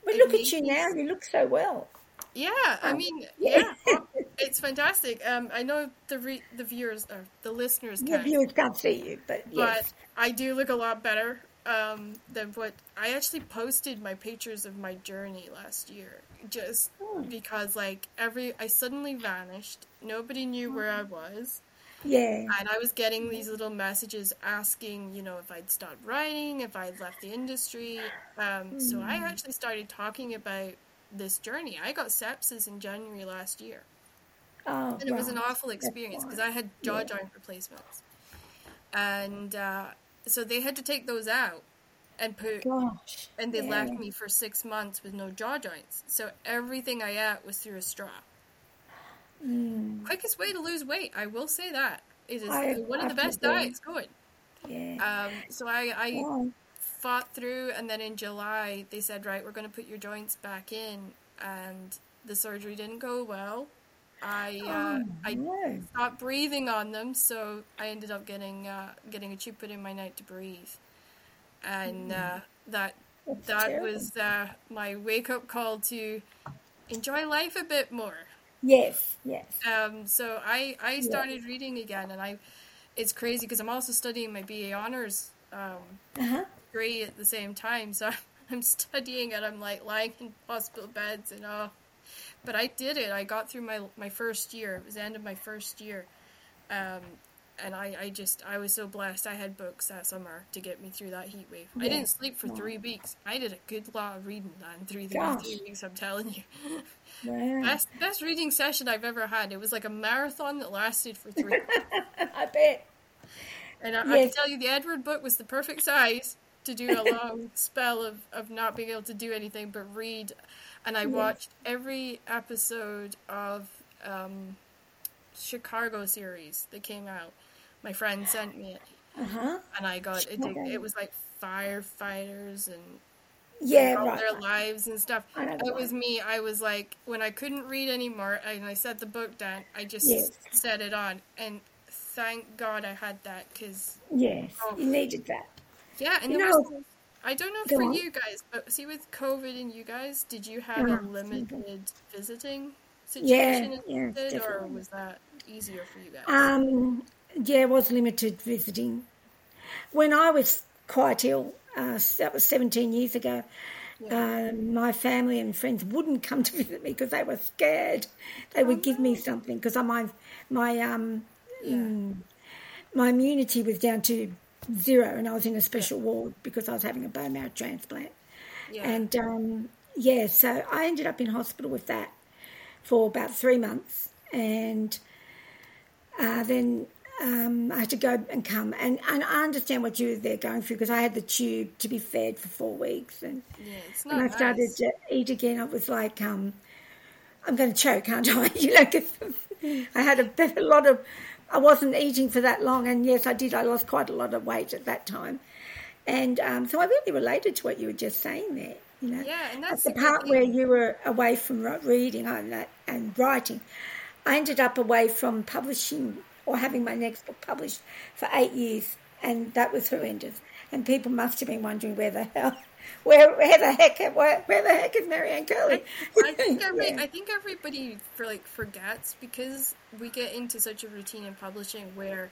but 0.05 0.15
look 0.15 0.33
at 0.33 0.51
you 0.51 0.61
now. 0.61 0.87
You 0.89 1.05
look 1.07 1.23
so 1.23 1.45
well. 1.47 1.87
yeah 2.33 2.49
i 2.81 2.91
Um, 2.91 2.97
mean 2.97 3.25
yeah. 3.37 3.73
it's 4.37 4.59
fantastic 4.59 5.21
um 5.25 5.49
i 5.53 5.63
know 5.63 5.89
the 6.07 6.19
re- 6.19 6.43
the 6.55 6.63
viewers 6.63 7.05
or 7.09 7.25
the 7.43 7.51
listeners 7.51 8.01
The 8.01 8.07
can't 8.07 8.23
viewers 8.23 8.51
can't 8.53 8.77
see 8.77 9.09
you, 9.09 9.21
but 9.27 9.45
but. 9.53 9.93
I 10.17 10.31
do 10.31 10.55
look 10.55 10.69
a 10.69 10.75
lot 10.75 11.03
better 11.03 11.41
um, 11.65 12.13
than 12.31 12.49
what 12.53 12.73
I 12.97 13.13
actually 13.13 13.41
posted 13.41 14.01
my 14.01 14.15
pictures 14.15 14.65
of 14.65 14.77
my 14.77 14.95
journey 14.95 15.49
last 15.53 15.89
year, 15.89 16.21
just 16.49 16.91
Hmm. 17.01 17.23
because 17.23 17.75
like 17.75 18.07
every 18.17 18.53
I 18.59 18.67
suddenly 18.67 19.15
vanished. 19.15 19.85
Nobody 20.01 20.45
knew 20.45 20.73
where 20.73 20.91
I 20.91 21.03
was, 21.03 21.61
Yeah. 22.03 22.45
and 22.59 22.69
I 22.69 22.77
was 22.77 22.91
getting 22.91 23.29
these 23.29 23.47
little 23.49 23.69
messages 23.69 24.33
asking, 24.43 25.15
you 25.15 25.21
know, 25.21 25.37
if 25.39 25.51
I'd 25.51 25.69
stopped 25.71 26.03
writing, 26.05 26.61
if 26.61 26.75
I'd 26.75 26.99
left 26.99 27.21
the 27.21 27.33
industry. 27.33 27.99
Um, 28.37 28.79
So 28.79 29.01
I 29.01 29.15
actually 29.15 29.53
started 29.53 29.89
talking 29.89 30.33
about 30.35 30.73
this 31.11 31.37
journey. 31.39 31.79
I 31.83 31.91
got 31.93 32.07
sepsis 32.07 32.67
in 32.67 32.79
January 32.79 33.25
last 33.25 33.61
year. 33.61 33.83
Oh, 34.65 34.97
And 34.99 35.09
it 35.09 35.13
was 35.15 35.29
an 35.29 35.37
awful 35.37 35.69
experience 35.69 36.23
because 36.25 36.39
I 36.39 36.49
had 36.49 36.69
jaw 36.83 37.03
joint 37.03 37.29
replacements. 37.33 38.03
And 38.93 39.55
uh, 39.55 39.87
so 40.25 40.43
they 40.43 40.61
had 40.61 40.75
to 40.75 40.83
take 40.83 41.07
those 41.07 41.27
out 41.27 41.63
and 42.19 42.37
put, 42.37 42.65
Gosh. 42.65 43.29
and 43.37 43.53
they 43.53 43.61
yeah. 43.61 43.63
left 43.63 43.97
me 43.97 44.11
for 44.11 44.27
six 44.29 44.63
months 44.65 45.03
with 45.03 45.13
no 45.13 45.29
jaw 45.31 45.57
joints. 45.59 46.03
So 46.07 46.31
everything 46.45 47.01
I 47.03 47.33
ate 47.33 47.45
was 47.45 47.57
through 47.59 47.77
a 47.77 47.81
straw. 47.81 48.09
Mm, 49.43 50.05
Quickest 50.05 50.37
way 50.39 50.51
to 50.53 50.59
lose 50.59 50.83
weight, 50.85 51.13
I 51.15 51.25
will 51.27 51.47
say 51.47 51.71
that. 51.71 52.03
It 52.27 52.41
is 52.43 52.61
I 52.61 52.75
one 52.87 53.01
of 53.01 53.07
the 53.07 53.13
best 53.13 53.41
diets 53.41 53.79
going. 53.79 54.07
yeah. 54.67 54.99
Um, 54.99 55.43
so 55.49 55.67
I, 55.67 55.93
I 55.97 56.27
Wow. 56.27 56.51
fought 57.01 57.33
through, 57.33 57.71
and 57.71 57.89
then 57.89 58.01
in 58.01 58.15
July 58.17 58.85
they 58.89 59.01
said, 59.01 59.25
right, 59.25 59.43
we're 59.43 59.51
going 59.51 59.67
to 59.67 59.73
put 59.73 59.87
your 59.87 59.97
joints 59.97 60.35
back 60.35 60.71
in, 60.71 61.13
and 61.41 61.97
the 62.25 62.35
surgery 62.35 62.75
didn't 62.75 62.99
go 62.99 63.23
well. 63.23 63.67
I 64.21 64.67
uh, 64.69 64.99
Oh, 64.99 65.03
I 65.25 65.37
no. 65.37 65.81
stopped 65.93 66.19
breathing 66.19 66.69
on 66.69 66.91
them, 66.91 67.13
so 67.13 67.63
I 67.79 67.89
ended 67.89 68.11
up 68.11 68.25
getting 68.25 68.67
uh, 68.67 68.93
getting 69.09 69.31
a 69.33 69.37
tube 69.37 69.59
put 69.59 69.71
in 69.71 69.81
my 69.81 69.93
night 69.93 70.17
to 70.17 70.23
breathe, 70.23 70.69
and 71.63 72.11
uh, 72.11 72.39
that 72.67 72.95
That's 73.25 73.47
that 73.47 73.65
terrible. 73.65 73.87
was 73.89 74.15
uh, 74.17 74.49
my 74.69 74.95
wake 74.95 75.29
up 75.29 75.47
call 75.47 75.79
to 75.79 76.21
enjoy 76.89 77.27
life 77.27 77.55
a 77.55 77.63
bit 77.63 77.91
more. 77.91 78.27
Yes, 78.61 79.17
yes. 79.23 79.65
Um, 79.65 80.05
so 80.07 80.39
I 80.45 80.77
I 80.81 80.99
started 81.01 81.43
reading 81.45 81.77
again, 81.79 82.11
and 82.11 82.21
I 82.21 82.39
it's 82.95 83.13
crazy 83.13 83.45
because 83.45 83.59
I'm 83.59 83.69
also 83.69 83.91
studying 83.93 84.33
my 84.33 84.43
BA 84.43 84.73
honors 84.73 85.31
um, 85.51 85.99
Uh-huh. 86.19 86.45
degree 86.71 87.03
at 87.03 87.17
the 87.17 87.25
same 87.25 87.53
time. 87.55 87.93
So 87.93 88.11
I'm 88.51 88.61
studying 88.61 89.33
and 89.33 89.45
I'm 89.45 89.59
like 89.59 89.83
lying 89.85 90.13
in 90.19 90.33
hospital 90.49 90.89
beds 90.89 91.31
and 91.31 91.45
oh, 91.45 91.71
but 92.45 92.55
I 92.55 92.67
did 92.67 92.97
it. 92.97 93.11
I 93.11 93.23
got 93.23 93.49
through 93.49 93.61
my 93.63 93.81
my 93.97 94.09
first 94.09 94.53
year. 94.53 94.77
It 94.77 94.85
was 94.85 94.95
the 94.95 95.01
end 95.03 95.15
of 95.15 95.23
my 95.23 95.35
first 95.35 95.81
year, 95.81 96.07
um, 96.69 97.01
and 97.63 97.75
I 97.75 97.95
I 97.99 98.09
just 98.09 98.43
I 98.47 98.57
was 98.57 98.73
so 98.73 98.87
blessed. 98.87 99.27
I 99.27 99.33
had 99.33 99.57
books 99.57 99.87
that 99.87 100.05
summer 100.05 100.45
to 100.51 100.59
get 100.59 100.81
me 100.81 100.89
through 100.89 101.11
that 101.11 101.27
heat 101.27 101.47
wave. 101.51 101.67
I 101.79 101.87
didn't 101.87 102.07
sleep 102.07 102.37
for 102.37 102.47
three 102.47 102.77
weeks. 102.77 103.15
I 103.25 103.37
did 103.37 103.53
a 103.53 103.57
good 103.67 103.93
lot 103.93 104.17
of 104.17 104.27
reading 104.27 104.51
in 104.79 104.85
three, 104.85 105.07
three, 105.07 105.61
weeks. 105.65 105.83
I'm 105.83 105.93
telling 105.95 106.33
you. 106.33 106.43
Wow. 107.25 107.63
Best 107.63 107.87
best 107.99 108.21
reading 108.21 108.51
session 108.51 108.87
I've 108.87 109.03
ever 109.03 109.25
had. 109.25 109.51
It 109.51 109.59
was 109.59 109.71
like 109.71 109.85
a 109.85 109.89
marathon 109.89 110.59
that 110.59 110.71
lasted 110.71 111.17
for 111.17 111.31
three. 111.31 111.59
I 112.19 112.45
bet. 112.45 112.85
and 113.81 113.95
I, 113.95 114.01
I 114.01 114.03
can 114.03 114.29
tell 114.29 114.47
you, 114.47 114.59
the 114.59 114.67
Edward 114.67 115.03
book 115.03 115.23
was 115.23 115.37
the 115.37 115.43
perfect 115.43 115.81
size 115.81 116.37
to 116.65 116.75
do 116.75 116.91
a 116.91 117.01
long 117.01 117.49
spell 117.55 118.03
of, 118.03 118.19
of 118.31 118.51
not 118.51 118.75
being 118.75 118.89
able 118.89 119.01
to 119.03 119.13
do 119.13 119.31
anything 119.31 119.71
but 119.71 119.95
read. 119.95 120.33
And 120.85 120.95
I 120.95 121.07
watched 121.07 121.49
every 121.65 122.19
episode 122.27 123.15
of 123.27 123.67
um, 124.05 124.57
Chicago 125.35 126.05
series 126.05 126.67
that 126.71 126.83
came 126.83 127.07
out. 127.07 127.33
My 127.83 127.93
friend 127.93 128.27
sent 128.27 128.57
me 128.57 128.73
it, 128.75 128.81
Uh-huh. 129.19 129.59
and 129.77 129.87
I 129.87 129.99
got 129.99 130.25
it. 130.25 130.39
It 130.67 130.81
was 130.81 130.95
like 130.95 131.11
firefighters 131.41 132.67
and 132.67 132.99
Yeah, 133.59 133.93
right. 133.95 134.19
their 134.19 134.39
lives 134.39 134.87
and 134.87 134.99
stuff. 134.99 135.25
It 135.37 135.73
was 135.73 135.91
me. 135.93 136.19
I 136.21 136.39
was 136.39 136.61
like, 136.61 136.95
when 137.05 137.21
I 137.21 137.31
couldn't 137.31 137.65
read 137.65 137.89
anymore, 137.89 138.39
and 138.45 138.65
I 138.65 138.73
set 138.73 138.99
the 138.99 139.05
book 139.05 139.37
down, 139.37 139.63
I 139.75 139.85
just 139.85 140.07
Yes. 140.09 140.29
set 140.51 140.81
it 140.81 140.93
on. 140.93 141.21
And 141.37 141.61
thank 141.89 142.57
God 142.57 142.85
I 142.85 142.93
had 142.93 143.23
that 143.23 143.51
because, 143.53 143.97
Yes, 144.13 144.51
Oh. 144.63 144.75
you 144.77 144.85
needed 144.85 145.25
that. 145.27 145.47
yeah, 145.97 146.19
and 146.21 146.31
You 146.31 146.37
know- 146.39 146.61
was. 146.61 146.83
I 147.23 147.33
don't 147.33 147.51
know 147.51 147.63
for 147.67 147.83
on. 147.83 147.93
you 147.93 148.09
guys, 148.11 148.43
but 148.51 148.71
see, 148.71 148.85
with 148.85 149.09
COVID 149.11 149.59
and 149.59 149.73
you 149.73 149.83
guys, 149.83 150.23
did 150.23 150.45
you 150.47 150.61
have 150.61 150.87
Yeah. 150.87 150.99
a 150.99 151.01
limited 151.01 151.91
visiting 152.11 152.73
situation 153.05 153.81
yeah, 153.85 153.97
instead, 153.97 154.41
or 154.45 154.67
was 154.67 154.87
that 154.89 155.19
easier 155.47 155.83
for 155.85 155.99
you 155.99 156.11
guys? 156.11 156.23
Um, 156.27 157.03
yeah, 157.43 157.65
was 157.65 157.91
limited 157.91 158.41
visiting. 158.41 159.03
When 159.91 160.13
I 160.13 160.31
was 160.31 160.63
quite 160.87 161.25
ill, 161.25 161.53
uh, 161.75 161.99
that 162.17 162.33
was 162.33 162.43
17 162.43 162.93
years 162.93 163.15
ago, 163.15 163.43
uh, 164.11 164.51
my 164.53 164.91
family 164.91 165.39
and 165.39 165.55
friends 165.55 165.83
wouldn't 165.83 166.23
come 166.23 166.43
to 166.43 166.57
visit 166.57 166.83
me 166.83 166.91
because 166.91 167.09
they 167.09 167.23
were 167.23 167.37
scared. 167.37 168.07
They 168.53 168.63
would 168.63 168.83
give 168.83 168.99
me 168.99 169.15
something 169.15 169.57
because 169.57 169.75
my, 169.75 170.07
my, 170.49 170.79
um, 170.79 171.25
mm, 171.65 172.15
my 172.93 173.09
immunity 173.09 173.63
was 173.63 173.79
down 173.79 174.01
to 174.03 174.31
zero 174.79 175.17
and 175.17 175.27
I 175.27 175.33
was 175.33 175.45
in 175.45 175.55
a 175.55 175.61
special 175.61 175.99
ward 175.99 176.33
because 176.43 176.67
I 176.67 176.73
was 176.73 176.83
having 176.83 177.05
a 177.05 177.09
bone 177.09 177.33
marrow 177.33 177.51
transplant. 177.53 178.11
yeah. 178.71 178.87
And 178.87 179.15
um, 179.15 179.69
yeah, 179.95 180.27
so 180.27 180.63
I 180.71 180.85
ended 180.85 181.07
up 181.07 181.19
in 181.19 181.27
hospital 181.27 181.71
with 181.71 181.87
that 181.87 182.11
for 182.83 183.07
about 183.07 183.35
three 183.35 183.57
months, 183.57 184.09
and 184.31 184.97
uh, 186.19 186.43
then 186.43 186.87
um, 187.21 187.71
I 187.71 187.79
had 187.79 187.89
to 187.91 187.95
go 187.95 188.23
and 188.29 188.45
come, 188.45 188.73
and, 188.79 188.99
and 189.09 189.23
I 189.23 189.43
understand 189.43 189.81
what 189.83 189.99
you 189.99 190.09
were 190.09 190.15
there 190.17 190.37
going 190.37 190.61
through 190.61 190.75
because 190.77 190.89
I 190.89 191.01
had 191.01 191.15
the 191.15 191.21
tube 191.21 191.77
to 191.79 191.87
be 191.87 191.97
fed 191.99 192.37
for 192.37 192.47
four 192.47 192.75
weeks, 192.75 193.23
and 193.23 193.41
Yeah, 193.59 193.73
when 194.03 194.19
I 194.19 194.27
started 194.27 194.59
nice. 194.69 194.75
to 194.75 194.91
eat 195.11 195.29
again, 195.29 195.59
I 195.59 195.63
was 195.65 195.89
like, 195.89 196.21
um, 196.21 196.53
I'm 197.47 197.55
going 197.55 197.73
to 197.73 197.77
choke, 197.81 198.09
aren't 198.09 198.29
I? 198.29 198.49
You 198.55 198.73
know, 198.75 198.85
'cause 198.85 199.09
I 199.95 200.01
had 200.01 200.19
a, 200.19 200.23
bit- 200.39 200.57
a 200.57 200.61
lot 200.61 200.85
of, 200.87 200.99
I 201.51 201.57
wasn't 201.57 201.95
eating 201.95 202.29
for 202.29 202.41
that 202.41 202.63
long, 202.63 202.87
and 202.87 203.05
yes, 203.05 203.25
I 203.25 203.33
did. 203.33 203.53
I 203.53 203.63
lost 203.63 203.87
quite 203.87 204.09
a 204.09 204.13
lot 204.13 204.33
of 204.33 204.45
weight 204.45 204.73
at 204.73 204.85
that 204.85 205.05
time, 205.07 205.39
and 206.05 206.39
um, 206.39 206.67
so 206.67 206.79
I 206.79 206.85
really 206.85 207.11
related 207.11 207.55
to 207.57 207.63
what 207.63 207.79
you 207.79 207.87
were 207.87 207.93
just 207.93 208.21
saying 208.21 208.55
there. 208.55 208.75
You 209.01 209.09
know, 209.11 209.23
Yeah, 209.23 209.39
and 209.53 209.63
that's 209.63 209.83
the 209.83 209.91
part 209.91 210.23
thing. 210.23 210.31
where 210.31 210.41
you 210.43 210.67
were 210.67 210.97
away 211.05 211.35
from 211.35 211.61
reading 211.83 212.25
and, 212.27 212.51
that, 212.51 212.69
and 212.87 213.17
writing, 213.17 213.61
I 214.25 214.37
ended 214.37 214.59
up 214.59 214.77
away 214.79 215.07
from 215.07 215.43
publishing 215.43 216.17
or 216.47 216.57
having 216.57 216.83
my 216.83 216.95
next 216.95 217.27
book 217.27 217.39
published 217.41 217.81
for 218.15 218.27
eight 218.33 218.53
years, 218.53 218.97
and 219.21 219.53
that 219.53 219.71
was 219.71 219.89
horrendous. 219.89 220.41
And 220.71 220.85
people 220.85 221.11
must 221.11 221.39
have 221.41 221.47
been 221.47 221.61
wondering 221.61 221.95
where 221.95 222.11
the 222.11 222.23
hell, 222.23 222.57
where, 223.03 223.35
where 223.37 223.57
the 223.59 223.71
heck, 223.73 223.99
where, 224.15 224.41
where 224.47 224.63
the 224.63 224.69
heck 224.69 224.95
is 224.95 225.07
Marianne 225.07 225.45
Curley? 225.45 225.83
I 226.25 226.33
think 226.33 226.61
every, 226.69 226.89
Yeah. 226.89 226.97
I 227.01 227.07
think 227.07 227.29
everybody 227.29 227.97
for 228.15 228.25
like 228.25 228.45
forgets 228.47 229.15
because 229.21 229.75
we 229.99 230.09
get 230.09 230.33
into 230.33 230.59
such 230.59 230.83
a 230.83 230.87
routine 230.87 231.23
in 231.25 231.35
publishing 231.35 231.85
where 231.95 232.31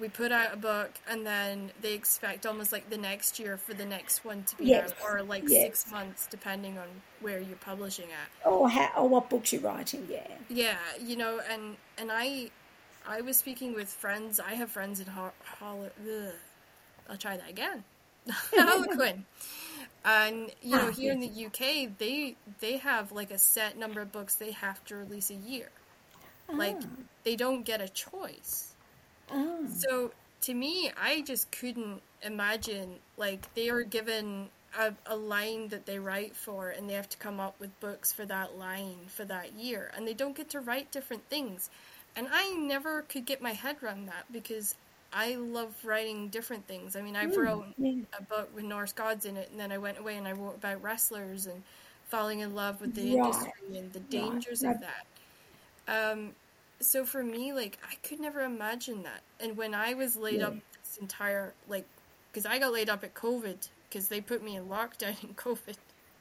we 0.00 0.08
put 0.08 0.32
out 0.32 0.52
a 0.52 0.56
book 0.56 0.90
and 1.08 1.24
then 1.24 1.70
they 1.80 1.94
expect 1.94 2.44
almost 2.46 2.72
like 2.72 2.90
the 2.90 2.98
next 2.98 3.38
year 3.38 3.56
for 3.56 3.74
the 3.74 3.86
next 3.86 4.24
one 4.24 4.42
to 4.42 4.56
be 4.56 4.64
Yes, 4.66 4.90
out 4.90 5.08
or 5.08 5.22
like 5.22 5.44
yes. 5.48 5.62
six 5.62 5.92
months 5.92 6.26
depending 6.28 6.76
on 6.78 6.88
where 7.20 7.38
you're 7.38 7.56
publishing 7.58 8.06
at. 8.06 8.50
or, 8.50 8.68
how, 8.68 8.90
or 8.98 9.08
what 9.08 9.30
books 9.30 9.52
you're 9.52 9.62
writing, 9.62 10.06
yeah. 10.10 10.26
Yeah, 10.48 10.76
you 11.00 11.16
know, 11.16 11.40
and 11.48 11.76
and 11.96 12.10
I 12.12 12.50
I 13.06 13.20
was 13.20 13.36
speaking 13.36 13.74
with 13.74 13.88
friends. 13.88 14.40
I 14.40 14.54
have 14.54 14.70
friends 14.70 15.00
in 15.00 15.06
Hol- 15.06 15.34
Hol- 15.58 15.90
I'll 17.08 17.16
try 17.16 17.36
that 17.36 17.48
again. 17.50 17.84
Harlequin. 18.54 19.24
And 20.06 20.50
you 20.62 20.76
know, 20.76 20.88
Ah, 20.88 20.90
here 20.90 21.12
in 21.12 21.20
the 21.20 21.28
UK, 21.28 21.88
they 21.98 22.36
they 22.60 22.76
have 22.78 23.10
like 23.12 23.30
a 23.30 23.38
set 23.38 23.78
number 23.78 24.00
of 24.02 24.12
books 24.12 24.34
they 24.36 24.52
have 24.52 24.84
to 24.86 24.96
release 24.96 25.30
a 25.30 25.34
year. 25.34 25.70
Like 26.56 26.80
they 27.24 27.36
don't 27.36 27.64
get 27.64 27.80
a 27.80 27.88
choice. 27.88 28.74
Oh, 29.30 29.66
So 29.66 30.12
to 30.42 30.54
me, 30.54 30.92
I 31.00 31.22
just 31.22 31.50
couldn't 31.52 32.02
imagine 32.22 33.00
like 33.16 33.52
they 33.54 33.68
are 33.70 33.82
given 33.82 34.50
a, 34.78 34.94
a 35.06 35.16
line 35.16 35.68
that 35.68 35.86
they 35.86 35.98
write 35.98 36.36
for, 36.36 36.70
and 36.70 36.88
they 36.88 36.94
have 36.94 37.08
to 37.10 37.18
come 37.18 37.40
up 37.40 37.58
with 37.60 37.78
books 37.80 38.12
for 38.12 38.26
that 38.26 38.58
line 38.58 39.06
for 39.08 39.24
that 39.24 39.54
year, 39.54 39.90
and 39.96 40.06
they 40.06 40.14
don't 40.14 40.36
get 40.36 40.50
to 40.50 40.60
write 40.60 40.90
different 40.92 41.28
things. 41.28 41.70
And 42.16 42.28
I 42.30 42.54
never 42.54 43.02
could 43.02 43.26
get 43.26 43.42
my 43.42 43.52
head 43.52 43.82
around 43.82 44.06
that 44.06 44.30
because 44.30 44.76
I 45.12 45.34
love 45.36 45.84
writing 45.84 46.30
different 46.30 46.66
things. 46.68 46.96
I 46.96 47.02
mean, 47.02 47.16
I 47.16 47.26
wrote 47.26 47.74
a 48.18 48.22
book 48.22 48.54
with 48.54 48.64
Norse 48.64 48.92
gods 48.92 49.24
in 49.26 49.36
it, 49.36 49.50
and 49.50 49.58
then 49.58 49.72
I 49.72 49.78
went 49.78 49.98
away 49.98 50.16
and 50.16 50.28
I 50.28 50.32
wrote 50.32 50.56
about 50.56 50.82
wrestlers 50.82 51.46
and 51.46 51.64
falling 52.04 52.40
in 52.40 52.54
love 52.54 52.80
with 52.80 52.94
the 52.94 53.10
Right, 53.10 53.12
industry 53.12 53.50
and 53.78 53.92
the 53.92 54.00
dangers 54.00 54.62
right. 54.62 54.76
of 54.76 54.80
that. 54.80 55.06
Um, 55.88 56.36
so 56.82 57.04
for 57.06 57.22
me, 57.24 57.52
like 57.52 57.78
I 57.82 57.96
could 57.96 58.20
never 58.20 58.40
imagine 58.42 59.02
that. 59.04 59.24
And 59.40 59.56
when 59.56 59.74
I 59.74 59.94
was 59.94 60.16
laid 60.16 60.40
Yeah. 60.40 60.48
up 60.48 60.60
this 60.82 60.98
entire 61.00 61.56
like, 61.66 61.88
because 62.32 62.46
I 62.46 62.58
got 62.58 62.72
laid 62.72 62.90
up 62.90 63.04
at 63.04 63.14
COVID 63.14 63.70
because 63.90 64.08
they 64.08 64.20
put 64.20 64.42
me 64.42 64.56
in 64.56 64.66
lockdown 64.68 65.22
in 65.24 65.34
COVID. 65.34 65.76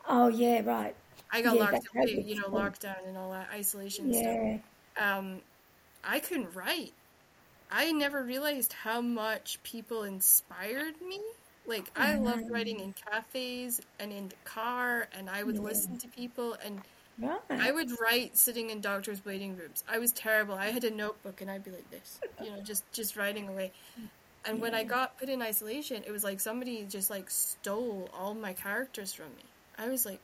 oh 0.08 0.28
yeah, 0.30 0.62
right. 0.64 0.96
I 1.32 1.42
got 1.42 1.58
Yeah, 1.58 1.60
locked 1.60 1.88
right. 1.96 2.26
you 2.26 2.36
know, 2.36 2.50
lockdown 2.50 3.08
and 3.08 3.18
all 3.18 3.32
that 3.32 3.50
isolation 3.52 4.14
stuff. 4.14 4.38
Yeah, 4.38 4.58
Um, 5.00 5.44
I 6.04 6.20
couldn't 6.20 6.56
write. 6.56 6.94
I 7.70 7.92
never 7.92 8.24
realized 8.24 8.74
how 8.74 9.02
much 9.02 9.62
people 9.64 10.04
inspired 10.04 11.02
me. 11.02 11.22
Like 11.66 11.92
I 11.96 12.18
loved 12.18 12.50
writing 12.50 12.80
in 12.80 12.94
cafes 12.94 13.82
and 14.00 14.12
in 14.14 14.30
the 14.30 14.36
car, 14.46 15.08
and 15.14 15.30
I 15.30 15.44
would 15.44 15.60
listen 15.60 15.98
to 16.00 16.08
people 16.10 16.56
and. 16.64 16.84
I 17.60 17.72
would 17.72 17.90
write 18.02 18.38
sitting 18.38 18.70
in 18.72 18.82
doctors' 18.82 19.24
waiting 19.26 19.56
rooms. 19.56 19.84
I 19.88 20.00
was 20.00 20.12
terrible. 20.14 20.56
I 20.56 20.72
had 20.72 20.84
a 20.84 20.92
notebook 20.92 21.42
and 21.42 21.52
I'd 21.52 21.64
be 21.64 21.72
like 21.72 21.90
this, 21.90 22.22
you 22.40 22.52
know, 22.52 22.62
just 22.62 22.92
just 22.92 23.16
writing 23.16 23.48
away. 23.50 23.74
And 24.46 24.62
when 24.62 24.74
I 24.76 24.84
got 24.84 25.18
put 25.18 25.30
in 25.30 25.42
isolation, 25.42 26.04
it 26.06 26.12
was 26.12 26.24
like 26.24 26.40
somebody 26.40 26.86
just 26.86 27.10
like 27.10 27.30
stole 27.30 28.10
all 28.14 28.34
my 28.36 28.54
characters 28.54 29.14
from 29.14 29.36
me. 29.36 29.54
I 29.78 29.88
was 29.90 30.06
like, 30.06 30.22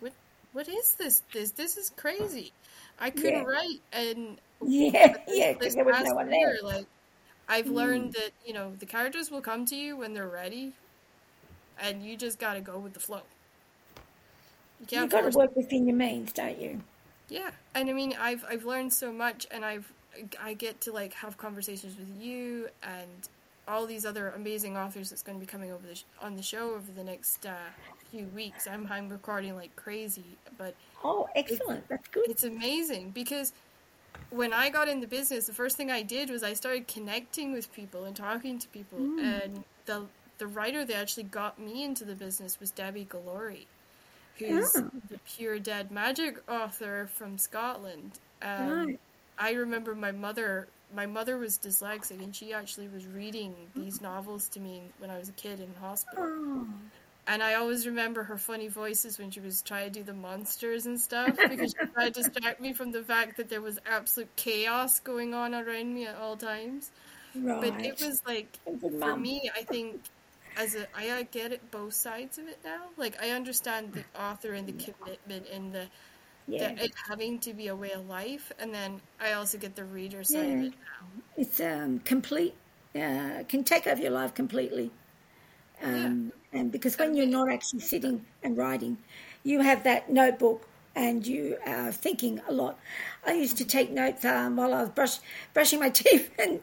what 0.00 0.14
what 0.52 0.68
is 0.68 0.94
this? 0.96 1.22
This 1.32 1.52
this 1.52 1.76
is 1.76 1.90
crazy. 1.90 2.54
I 2.98 3.10
couldn't 3.10 3.42
Yeah. 3.42 3.44
write 3.44 3.82
and 3.92 4.40
yeah, 4.66 5.14
yeah, 5.28 5.52
because 5.52 5.74
there 5.74 5.84
was 5.84 6.02
no 6.02 6.14
one 6.14 6.32
year, 6.32 6.58
there. 6.62 6.70
Mm. 6.70 6.76
like 6.76 6.86
I've 7.48 7.68
learned 7.68 8.12
that, 8.12 8.30
you 8.46 8.52
know, 8.52 8.72
the 8.78 8.86
characters 8.86 9.30
will 9.30 9.40
come 9.40 9.64
to 9.66 9.74
you 9.76 9.96
when 9.96 10.14
they're 10.14 10.28
ready 10.28 10.72
and 11.82 12.02
you 12.04 12.16
just 12.16 12.38
gotta 12.38 12.60
go 12.60 12.78
with 12.78 12.92
the 12.94 13.00
flow. 13.00 13.22
You 14.80 14.86
can't 14.86 15.02
You've 15.02 15.10
got 15.10 15.30
to 15.30 15.36
work 15.36 15.54
within 15.56 15.86
your 15.86 15.96
means, 15.96 16.32
don't 16.32 16.58
you? 16.60 16.80
yeah, 17.28 17.50
and 17.74 17.88
I 17.88 17.92
mean, 17.92 18.14
I've 18.18 18.44
I've 18.48 18.64
learned 18.64 18.92
so 18.92 19.12
much, 19.12 19.46
and 19.50 19.64
I've 19.64 19.90
I 20.42 20.54
get 20.54 20.80
to 20.82 20.92
like 20.92 21.12
have 21.14 21.38
conversations 21.38 21.96
with 21.96 22.10
you 22.20 22.68
and 22.82 23.28
all 23.68 23.86
these 23.86 24.04
other 24.04 24.30
amazing 24.30 24.76
authors 24.76 25.10
that's 25.10 25.22
going 25.22 25.38
to 25.38 25.40
be 25.40 25.46
coming 25.46 25.70
over 25.70 25.86
the 25.86 25.94
sh- 25.94 26.04
on 26.20 26.34
the 26.36 26.42
show 26.42 26.70
over 26.74 26.90
the 26.96 27.04
next 27.04 27.46
uh, 27.46 27.52
few 28.10 28.24
weeks. 28.34 28.66
I'm 28.66 28.86
I'm 28.90 29.08
recording 29.08 29.54
like 29.54 29.74
crazy, 29.76 30.24
but 30.58 30.74
Oh, 31.04 31.28
excellent. 31.36 31.86
That's 31.88 32.08
good. 32.08 32.28
it's 32.28 32.44
amazing 32.44 33.10
because 33.10 33.52
when 34.30 34.52
I 34.52 34.70
got 34.70 34.88
in 34.88 35.00
the 35.00 35.06
business, 35.06 35.46
the 35.46 35.52
first 35.52 35.76
thing 35.76 35.90
I 35.90 36.02
did 36.02 36.30
was 36.30 36.42
I 36.42 36.54
started 36.54 36.86
connecting 36.88 37.52
with 37.52 37.72
people 37.72 38.04
and 38.04 38.14
talking 38.14 38.58
to 38.58 38.68
people, 38.68 38.98
and 39.20 39.64
the 39.86 40.06
the 40.38 40.46
writer 40.46 40.84
that 40.84 40.96
actually 40.96 41.24
got 41.24 41.58
me 41.58 41.84
into 41.84 42.04
the 42.04 42.14
business 42.14 42.58
was 42.60 42.72
Debi 42.72 43.06
Gliori, 43.06 43.66
who's 44.38 44.74
Oh. 44.76 44.90
the 45.10 45.18
pure 45.36 45.58
dead 45.58 45.90
magic 45.90 46.38
author 46.48 47.08
from 47.14 47.38
Scotland. 47.38 48.18
Um. 48.42 48.98
I 49.38 49.52
remember 49.52 49.94
my 49.94 50.12
mother. 50.12 50.68
My 50.94 51.06
mother 51.06 51.38
was 51.38 51.56
dyslexic, 51.58 52.22
and 52.22 52.34
she 52.34 52.52
actually 52.52 52.88
was 52.88 53.06
reading 53.06 53.54
these 53.74 54.00
novels 54.02 54.48
to 54.50 54.60
me 54.60 54.82
when 54.98 55.08
I 55.08 55.18
was 55.18 55.28
a 55.28 55.32
kid 55.32 55.60
in 55.60 55.72
hospital. 55.80 56.24
Oh, 56.26 56.66
And 57.30 57.44
I 57.44 57.54
always 57.54 57.86
remember 57.86 58.24
her 58.24 58.36
funny 58.36 58.66
voices 58.66 59.16
when 59.16 59.30
she 59.30 59.38
was 59.38 59.62
trying 59.62 59.84
to 59.84 60.00
do 60.00 60.02
the 60.02 60.12
monsters 60.12 60.86
and 60.86 61.00
stuff 61.00 61.36
because 61.48 61.72
she 61.78 61.86
tried 61.94 62.12
to 62.12 62.22
distract 62.22 62.60
me 62.60 62.72
from 62.72 62.90
the 62.90 63.04
fact 63.04 63.36
that 63.36 63.48
there 63.48 63.60
was 63.60 63.78
absolute 63.86 64.34
chaos 64.34 64.98
going 64.98 65.32
on 65.32 65.54
around 65.54 65.94
me 65.94 66.06
at 66.06 66.16
all 66.16 66.36
times. 66.36 66.90
right. 67.36 67.60
But 67.60 67.80
it 67.84 68.02
was 68.04 68.20
like 68.26 68.58
for 68.98 69.16
me, 69.16 69.48
I 69.56 69.62
think 69.62 70.00
as 70.56 70.74
a 70.74 70.88
I 70.92 71.12
I 71.12 71.22
get 71.22 71.52
it 71.52 71.70
both 71.70 71.94
sides 71.94 72.36
of 72.38 72.48
it 72.48 72.58
now. 72.64 72.86
Like 72.96 73.16
I 73.22 73.30
understand 73.30 73.92
the 73.92 74.04
author 74.20 74.54
and 74.54 74.66
the 74.66 74.72
commitment 74.72 75.46
and 75.52 75.72
the, 75.72 75.86
yeah. 76.48 76.70
it 76.70 76.90
having 77.08 77.38
to 77.40 77.54
be 77.54 77.68
a 77.68 77.76
way 77.76 77.92
of 77.92 78.08
life, 78.08 78.50
and 78.58 78.74
then 78.74 79.00
I 79.20 79.34
also 79.34 79.56
get 79.56 79.76
the 79.76 79.84
reader 79.84 80.24
side 80.24 80.50
of 80.50 80.64
it 80.64 80.72
now. 80.72 81.06
It's 81.36 81.60
um, 81.60 82.00
complete, 82.00 82.54
uh, 82.96 83.44
can 83.46 83.62
take 83.62 83.86
over 83.86 84.02
your 84.02 84.10
life 84.10 84.34
completely. 84.34 84.90
Um, 85.80 86.32
And 86.52 86.72
because 86.72 86.98
when 86.98 87.14
you're 87.14 87.26
not 87.26 87.50
actually 87.50 87.80
sitting 87.80 88.24
and 88.42 88.56
writing, 88.56 88.98
you 89.44 89.60
have 89.60 89.84
that 89.84 90.10
notebook 90.10 90.66
and 90.96 91.24
you 91.26 91.56
are 91.66 91.92
thinking 91.92 92.40
a 92.48 92.52
lot. 92.52 92.78
I 93.24 93.34
used 93.34 93.56
to 93.58 93.64
take 93.64 93.90
notes 93.90 94.24
um, 94.24 94.56
while 94.56 94.74
I 94.74 94.80
was 94.80 94.90
brush, 94.90 95.18
brushing 95.54 95.78
my 95.78 95.90
teeth, 96.00 96.30
and 96.38 96.60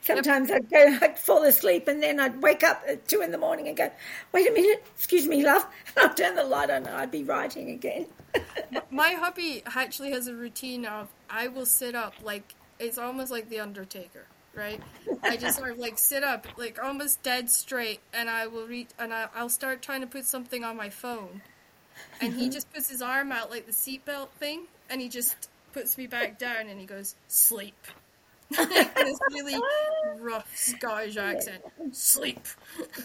sometimes 0.00 0.50
I'd 0.50 0.68
go, 0.68 0.98
I'd 1.00 1.18
fall 1.18 1.44
asleep, 1.44 1.86
and 1.88 2.02
then 2.02 2.18
I'd 2.18 2.42
wake 2.42 2.64
up 2.64 2.82
at 2.88 3.06
two 3.06 3.20
in 3.20 3.30
the 3.30 3.38
morning 3.38 3.68
and 3.68 3.76
go, 3.76 3.90
"Wait 4.32 4.48
a 4.48 4.52
minute, 4.52 4.84
excuse 4.96 5.26
me, 5.26 5.44
love," 5.44 5.66
and 5.96 6.10
I'd 6.10 6.16
turn 6.16 6.34
the 6.34 6.44
light 6.44 6.70
on, 6.70 6.86
and 6.86 6.88
I'd 6.88 7.10
be 7.10 7.22
writing 7.22 7.70
again. 7.70 8.06
My 8.90 9.10
hubby 9.10 9.62
actually 9.64 10.10
has 10.12 10.26
a 10.26 10.34
routine 10.34 10.84
of 10.84 11.08
I 11.30 11.48
will 11.48 11.66
sit 11.66 11.94
up 11.94 12.14
like 12.22 12.54
it's 12.78 12.98
almost 12.98 13.30
like 13.30 13.48
the 13.48 13.60
Undertaker, 13.60 14.26
right? 14.58 14.80
I 15.22 15.36
just 15.36 15.58
sort 15.58 15.70
of 15.70 15.78
like 15.78 15.96
sit 15.96 16.22
up 16.22 16.46
like 16.56 16.82
almost 16.82 17.22
dead 17.22 17.48
straight, 17.48 18.00
and 18.12 18.28
I 18.28 18.46
will 18.46 18.66
read 18.66 18.88
and 18.98 19.14
I, 19.14 19.28
I'll 19.34 19.48
start 19.48 19.80
trying 19.80 20.00
to 20.02 20.06
put 20.06 20.26
something 20.26 20.64
on 20.64 20.76
my 20.76 20.90
phone, 20.90 21.42
and 22.20 22.34
he 22.34 22.42
mm-hmm. 22.42 22.50
just 22.50 22.72
puts 22.72 22.90
his 22.90 23.00
arm 23.00 23.32
out 23.32 23.50
like 23.50 23.66
the 23.66 23.72
seatbelt 23.72 24.30
thing, 24.30 24.64
and 24.90 25.00
he 25.00 25.08
just 25.08 25.48
puts 25.72 25.96
me 25.96 26.06
back 26.06 26.38
down, 26.38 26.68
and 26.68 26.80
he 26.80 26.86
goes 26.86 27.14
sleep. 27.28 27.86
this 28.50 29.18
really 29.30 29.60
rough 30.18 30.50
Scottish 30.56 31.18
accent, 31.18 31.62
sleep. 31.92 32.40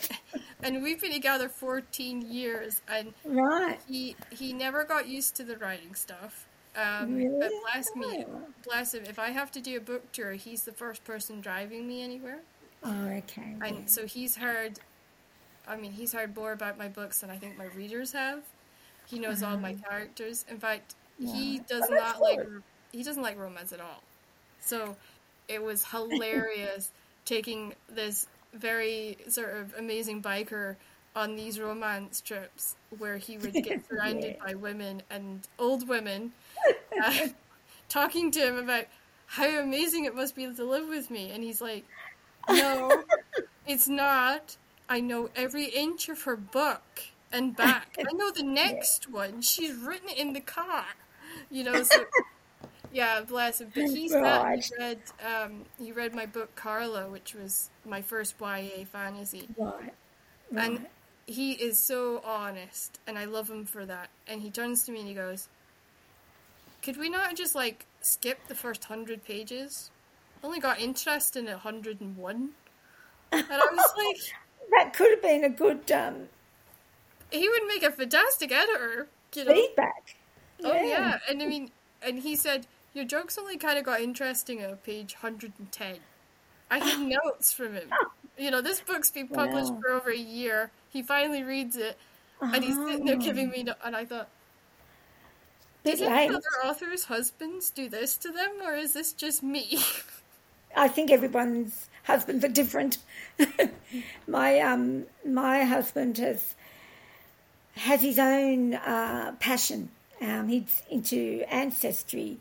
and 0.63 0.81
we've 0.81 1.01
been 1.01 1.11
together 1.11 1.49
14 1.49 2.21
years, 2.21 2.81
and 2.87 3.13
right. 3.25 3.77
he 3.87 4.15
he 4.31 4.53
never 4.53 4.85
got 4.85 5.07
used 5.07 5.35
to 5.35 5.43
the 5.43 5.57
writing 5.57 5.95
stuff. 5.95 6.47
Um, 6.75 7.15
Really? 7.15 7.39
But 7.39 7.51
bless 7.71 7.95
me, 7.95 8.25
Oh. 8.27 8.41
bless 8.63 8.93
him. 8.93 9.03
If 9.05 9.19
I 9.19 9.29
have 9.29 9.51
to 9.51 9.61
do 9.61 9.77
a 9.77 9.79
book 9.81 10.11
tour, 10.11 10.31
he's 10.33 10.63
the 10.63 10.71
first 10.71 11.03
person 11.03 11.39
driving 11.41 11.87
me 11.87 12.01
anywhere, 12.03 12.39
Oh, 12.83 13.05
okay. 13.07 13.55
and 13.61 13.89
so 13.89 14.05
he's 14.07 14.35
heard. 14.37 14.79
I 15.67 15.75
mean, 15.77 15.91
he's 15.91 16.11
heard 16.13 16.35
more 16.35 16.51
about 16.51 16.77
my 16.77 16.87
books 16.89 17.21
than 17.21 17.29
I 17.29 17.37
think 17.37 17.57
my 17.57 17.65
readers 17.67 18.11
have. 18.13 18.43
He 19.05 19.19
knows 19.19 19.43
all 19.43 19.57
my 19.57 19.73
characters. 19.75 20.45
In 20.49 20.59
fact, 20.59 20.95
he 21.19 21.59
Uh-huh. 21.59 21.63
Does 21.67 21.89
Oh, 21.89 21.93
not 21.95 22.21
like 22.21 22.39
he 22.91 23.03
doesn't 23.03 23.23
like 23.23 23.37
romance 23.37 23.71
at 23.71 23.79
all. 23.79 24.01
So 24.59 24.95
it 25.47 25.61
was 25.61 25.83
hilarious 25.91 26.91
taking 27.25 27.73
this 27.87 28.27
very 28.53 29.17
sort 29.29 29.53
of 29.55 29.73
amazing 29.75 30.21
biker 30.21 30.75
on 31.15 31.35
these 31.35 31.59
romance 31.59 32.21
trips 32.21 32.75
where 32.97 33.17
he 33.17 33.37
would 33.37 33.53
get 33.53 33.85
surrounded 33.89 34.35
Yeah. 34.39 34.45
by 34.45 34.53
women 34.55 35.01
and 35.09 35.47
old 35.59 35.87
women 35.87 36.31
uh, 37.03 37.27
talking 37.89 38.31
to 38.31 38.39
him 38.39 38.57
about 38.57 38.85
how 39.27 39.47
amazing 39.59 40.05
it 40.05 40.15
must 40.15 40.35
be 40.35 40.51
to 40.53 40.63
live 40.65 40.87
with 40.89 41.09
me. 41.11 41.31
And 41.31 41.43
he's 41.43 41.61
like, 41.61 41.85
No, 42.49 43.03
it's 43.67 43.87
not. 43.87 44.57
I 44.89 44.99
know 44.99 45.29
every 45.35 45.65
inch 45.65 46.09
of 46.09 46.21
her 46.23 46.35
book 46.35 46.83
and 47.31 47.55
back. 47.55 47.95
I 47.99 48.11
know 48.13 48.31
the 48.31 48.43
next 48.43 49.09
one. 49.09 49.41
She's 49.41 49.73
written 49.75 50.09
it 50.09 50.17
in 50.17 50.33
the 50.33 50.41
car. 50.41 50.85
You 51.49 51.63
know, 51.63 51.81
so 51.83 52.05
yeah, 52.91 53.21
bless 53.21 53.61
him. 53.61 53.71
But 53.73 53.85
he's 53.85 54.13
Right. 54.13 54.63
he 54.63 54.71
read 54.77 54.99
um, 55.25 55.63
he 55.79 55.91
read 55.91 56.13
my 56.13 56.25
book 56.27 56.53
Carla, 56.55 57.09
which 57.09 57.33
was 57.33 57.69
my 57.85 58.01
first 58.01 58.35
YA 58.39 58.85
fantasy. 58.91 59.47
Right. 59.57 59.93
And. 60.55 60.85
He 61.25 61.53
is 61.53 61.79
so 61.79 62.21
honest, 62.25 62.99
and 63.07 63.17
I 63.17 63.25
love 63.25 63.49
him 63.49 63.65
for 63.65 63.85
that. 63.85 64.09
And 64.27 64.41
he 64.41 64.49
turns 64.49 64.83
to 64.83 64.91
me 64.91 64.99
and 64.99 65.07
he 65.07 65.13
goes, 65.13 65.47
Could 66.81 66.97
we 66.97 67.09
not 67.09 67.35
just 67.35 67.55
like 67.55 67.85
skip 68.01 68.47
the 68.47 68.55
first 68.55 68.83
hundred 68.85 69.23
pages? 69.23 69.89
I 70.43 70.47
Only 70.47 70.59
got 70.59 70.79
interest 70.79 71.35
in 71.35 71.47
hundred 71.47 72.01
and 72.01 72.17
one. 72.17 72.49
And 73.31 73.45
I 73.49 73.57
was 73.71 73.93
like, 73.97 74.17
That 74.71 74.93
could 74.93 75.11
have 75.11 75.21
been 75.21 75.43
a 75.43 75.49
good 75.49 75.91
um, 75.91 76.27
he 77.31 77.47
would 77.49 77.63
make 77.67 77.83
a 77.83 77.91
fantastic 77.91 78.51
editor, 78.51 79.07
you 79.35 79.45
know. 79.45 79.53
feedback. 79.53 80.15
Oh 80.63 80.73
yeah, 80.73 81.17
and 81.29 81.41
I 81.41 81.47
mean, 81.47 81.71
and 82.01 82.19
he 82.19 82.35
said 82.35 82.67
your 82.93 83.05
jokes 83.05 83.37
only 83.37 83.57
kind 83.57 83.77
of 83.77 83.83
got 83.85 84.01
interesting 84.01 84.61
at 84.61 84.83
page 84.83 85.15
hundred 85.15 85.53
and 85.59 85.71
ten. 85.71 85.97
I 86.71 86.79
had 86.79 86.99
notes 87.25 87.51
from 87.51 87.73
him. 87.73 87.89
You 88.37 88.51
know, 88.51 88.61
this 88.61 88.79
book's 88.81 89.11
been 89.11 89.27
published 89.27 89.71
Wow. 89.73 89.79
for 89.81 89.91
over 89.91 90.11
a 90.11 90.17
year. 90.17 90.71
He 90.93 91.01
finally 91.01 91.43
reads 91.43 91.75
it, 91.75 91.97
and 92.39 92.63
he's 92.63 92.75
sitting 92.75 93.05
there 93.05 93.17
giving 93.17 93.49
me. 93.49 93.63
No- 93.63 93.75
and 93.83 93.95
I 93.95 94.05
thought, 94.05 94.29
Bit 95.83 95.97
did 95.99 96.09
late. 96.09 96.29
other 96.29 96.41
authors' 96.63 97.05
husbands 97.05 97.69
do 97.71 97.89
this 97.89 98.15
to 98.17 98.31
them, 98.31 98.51
or 98.63 98.75
is 98.75 98.93
this 98.93 99.11
just 99.11 99.43
me? 99.43 99.79
I 100.75 100.87
think 100.87 101.11
everyone's 101.11 101.89
husbands 102.03 102.45
are 102.45 102.49
different. 102.49 102.99
my 104.27 104.59
um, 104.59 105.05
my 105.25 105.63
husband 105.63 106.17
has 106.19 106.55
has 107.75 108.01
his 108.01 108.19
own 108.19 108.75
uh, 108.75 109.33
passion. 109.39 109.89
Um, 110.21 110.47
he's 110.47 110.83
into 110.89 111.43
ancestry, 111.49 112.37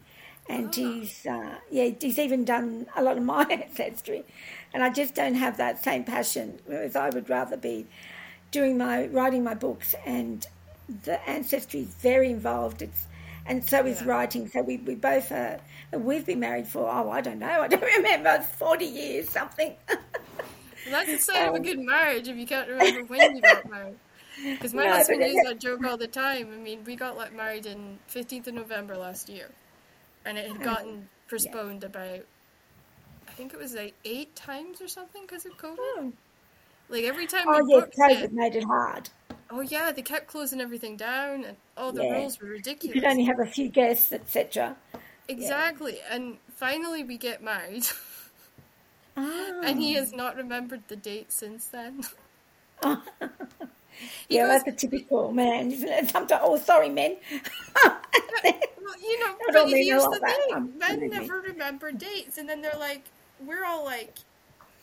and 0.49 0.75
he's 0.75 1.27
uh, 1.27 1.57
yeah 1.71 1.91
he's 2.01 2.19
even 2.19 2.45
done 2.45 2.87
a 2.95 3.03
lot 3.03 3.17
of 3.17 3.23
my 3.25 3.45
ancestry, 3.51 4.25
and 4.73 4.83
I 4.85 4.91
just 4.91 5.15
don't 5.15 5.35
have 5.35 5.57
that 5.57 5.83
same 5.83 6.05
passion. 6.05 6.61
Whereas 6.67 6.95
I 6.97 7.11
would 7.11 7.29
rather 7.29 7.57
be 7.57 7.87
doing 8.53 8.79
my 8.79 9.09
writing 9.09 9.45
my 9.45 9.55
books, 9.55 9.97
and 10.07 10.47
the 11.05 11.21
ancestry 11.29 11.81
is 11.81 11.95
very 11.97 12.31
involved. 12.31 12.83
It's 12.83 13.07
and 13.47 13.65
so 13.69 13.85
is 13.87 14.03
Yeah. 14.03 14.07
writing. 14.07 14.49
So 14.49 14.63
we, 14.63 14.79
we 14.79 14.95
both 14.95 15.33
are. 15.33 15.61
We've 15.93 16.27
been 16.27 16.41
married 16.41 16.69
for 16.69 16.89
oh 16.89 17.11
I 17.11 17.21
don't 17.23 17.41
know 17.41 17.61
I 17.63 17.69
don't 17.69 17.83
remember 17.99 18.41
forty 18.43 18.87
years 18.87 19.31
something. 19.31 19.77
Well, 20.85 20.93
that's 20.93 21.11
the 21.11 21.19
sign 21.19 21.47
of 21.47 21.55
a 21.55 21.61
Um, 21.61 21.65
good 21.65 21.79
marriage 21.81 22.29
if 22.29 22.37
you 22.37 22.47
can't 22.47 22.69
remember 22.69 23.05
when 23.05 23.35
you 23.35 23.43
got 23.43 23.67
married. 23.67 23.99
Because 24.59 24.75
my 24.75 24.89
No, 24.89 24.89
husband 24.89 25.23
but 25.23 25.25
used 25.25 25.43
that 25.45 25.61
joke 25.61 25.85
all 25.85 25.99
the 25.99 26.09
time. 26.09 26.53
I 26.53 26.57
mean, 26.57 26.85
we 26.85 26.97
got 26.97 27.17
like 27.17 27.33
married 27.33 27.67
in 27.67 28.01
15th 28.09 28.47
of 28.49 28.55
November 28.55 28.97
last 28.97 29.29
year, 29.29 29.55
and 30.25 30.39
it 30.39 30.47
had 30.49 30.63
gotten 30.63 31.11
postponed 31.31 31.85
about, 31.85 32.27
I 33.29 33.33
think 33.33 33.53
it 33.53 33.59
was 33.59 33.75
like 33.75 33.99
eight 34.05 34.37
times 34.37 34.81
or 34.81 34.87
something 34.89 35.23
because 35.27 35.45
of 35.45 35.57
COVID. 35.57 36.13
Like 36.93 37.05
every 37.05 37.27
time 37.27 37.45
oh 37.47 37.61
yeah, 37.69 37.87
COVID 37.99 38.23
it, 38.25 38.33
made 38.35 38.55
it 38.55 38.65
hard. 38.65 39.09
oh 39.51 39.63
yeah, 39.63 39.91
they 39.93 40.03
kept 40.03 40.27
closing 40.27 40.61
everything 40.61 40.97
down, 40.99 41.45
and 41.45 41.57
all 41.77 41.91
the 41.91 42.03
Yeah. 42.05 42.13
rules 42.19 42.39
were 42.39 42.49
ridiculous. 42.49 42.95
You 42.95 43.01
could 43.01 43.11
only 43.11 43.25
have 43.25 43.41
a 43.41 43.47
few 43.47 43.69
guests, 43.71 44.13
etc. 44.13 44.77
Exactly, 45.27 45.99
and 46.11 46.37
finally 46.55 47.03
we 47.03 47.17
get 47.17 47.43
married, 47.43 47.87
Ah. 49.17 49.61
and 49.65 49.79
he 49.81 49.95
has 49.95 50.13
not 50.13 50.37
remembered 50.37 50.83
the 50.89 50.97
date 50.97 51.33
since 51.33 51.67
then. 51.67 52.03
He 54.29 54.37
yeah, 54.37 54.47
goes- 54.47 54.65
that's 54.65 54.69
a 54.69 54.87
typical 54.89 55.33
man, 55.33 55.71
isn't 55.71 55.87
it? 55.89 56.11
Sometimes, 56.11 56.41
oh, 56.45 56.57
sorry, 56.57 56.89
men. 56.89 57.17
Well, 57.85 58.01
you 59.01 59.19
know, 59.21 59.35
but 59.53 59.69
here's 59.69 60.03
the 60.03 60.21
thing: 60.49 60.79
men 60.79 61.09
never 61.11 61.41
remember 61.41 61.93
dates, 61.93 62.39
and 62.39 62.49
then 62.49 62.63
they're 62.63 62.79
like, 62.79 63.05
"We're 63.45 63.65
all 63.65 63.85
like, 63.85 64.15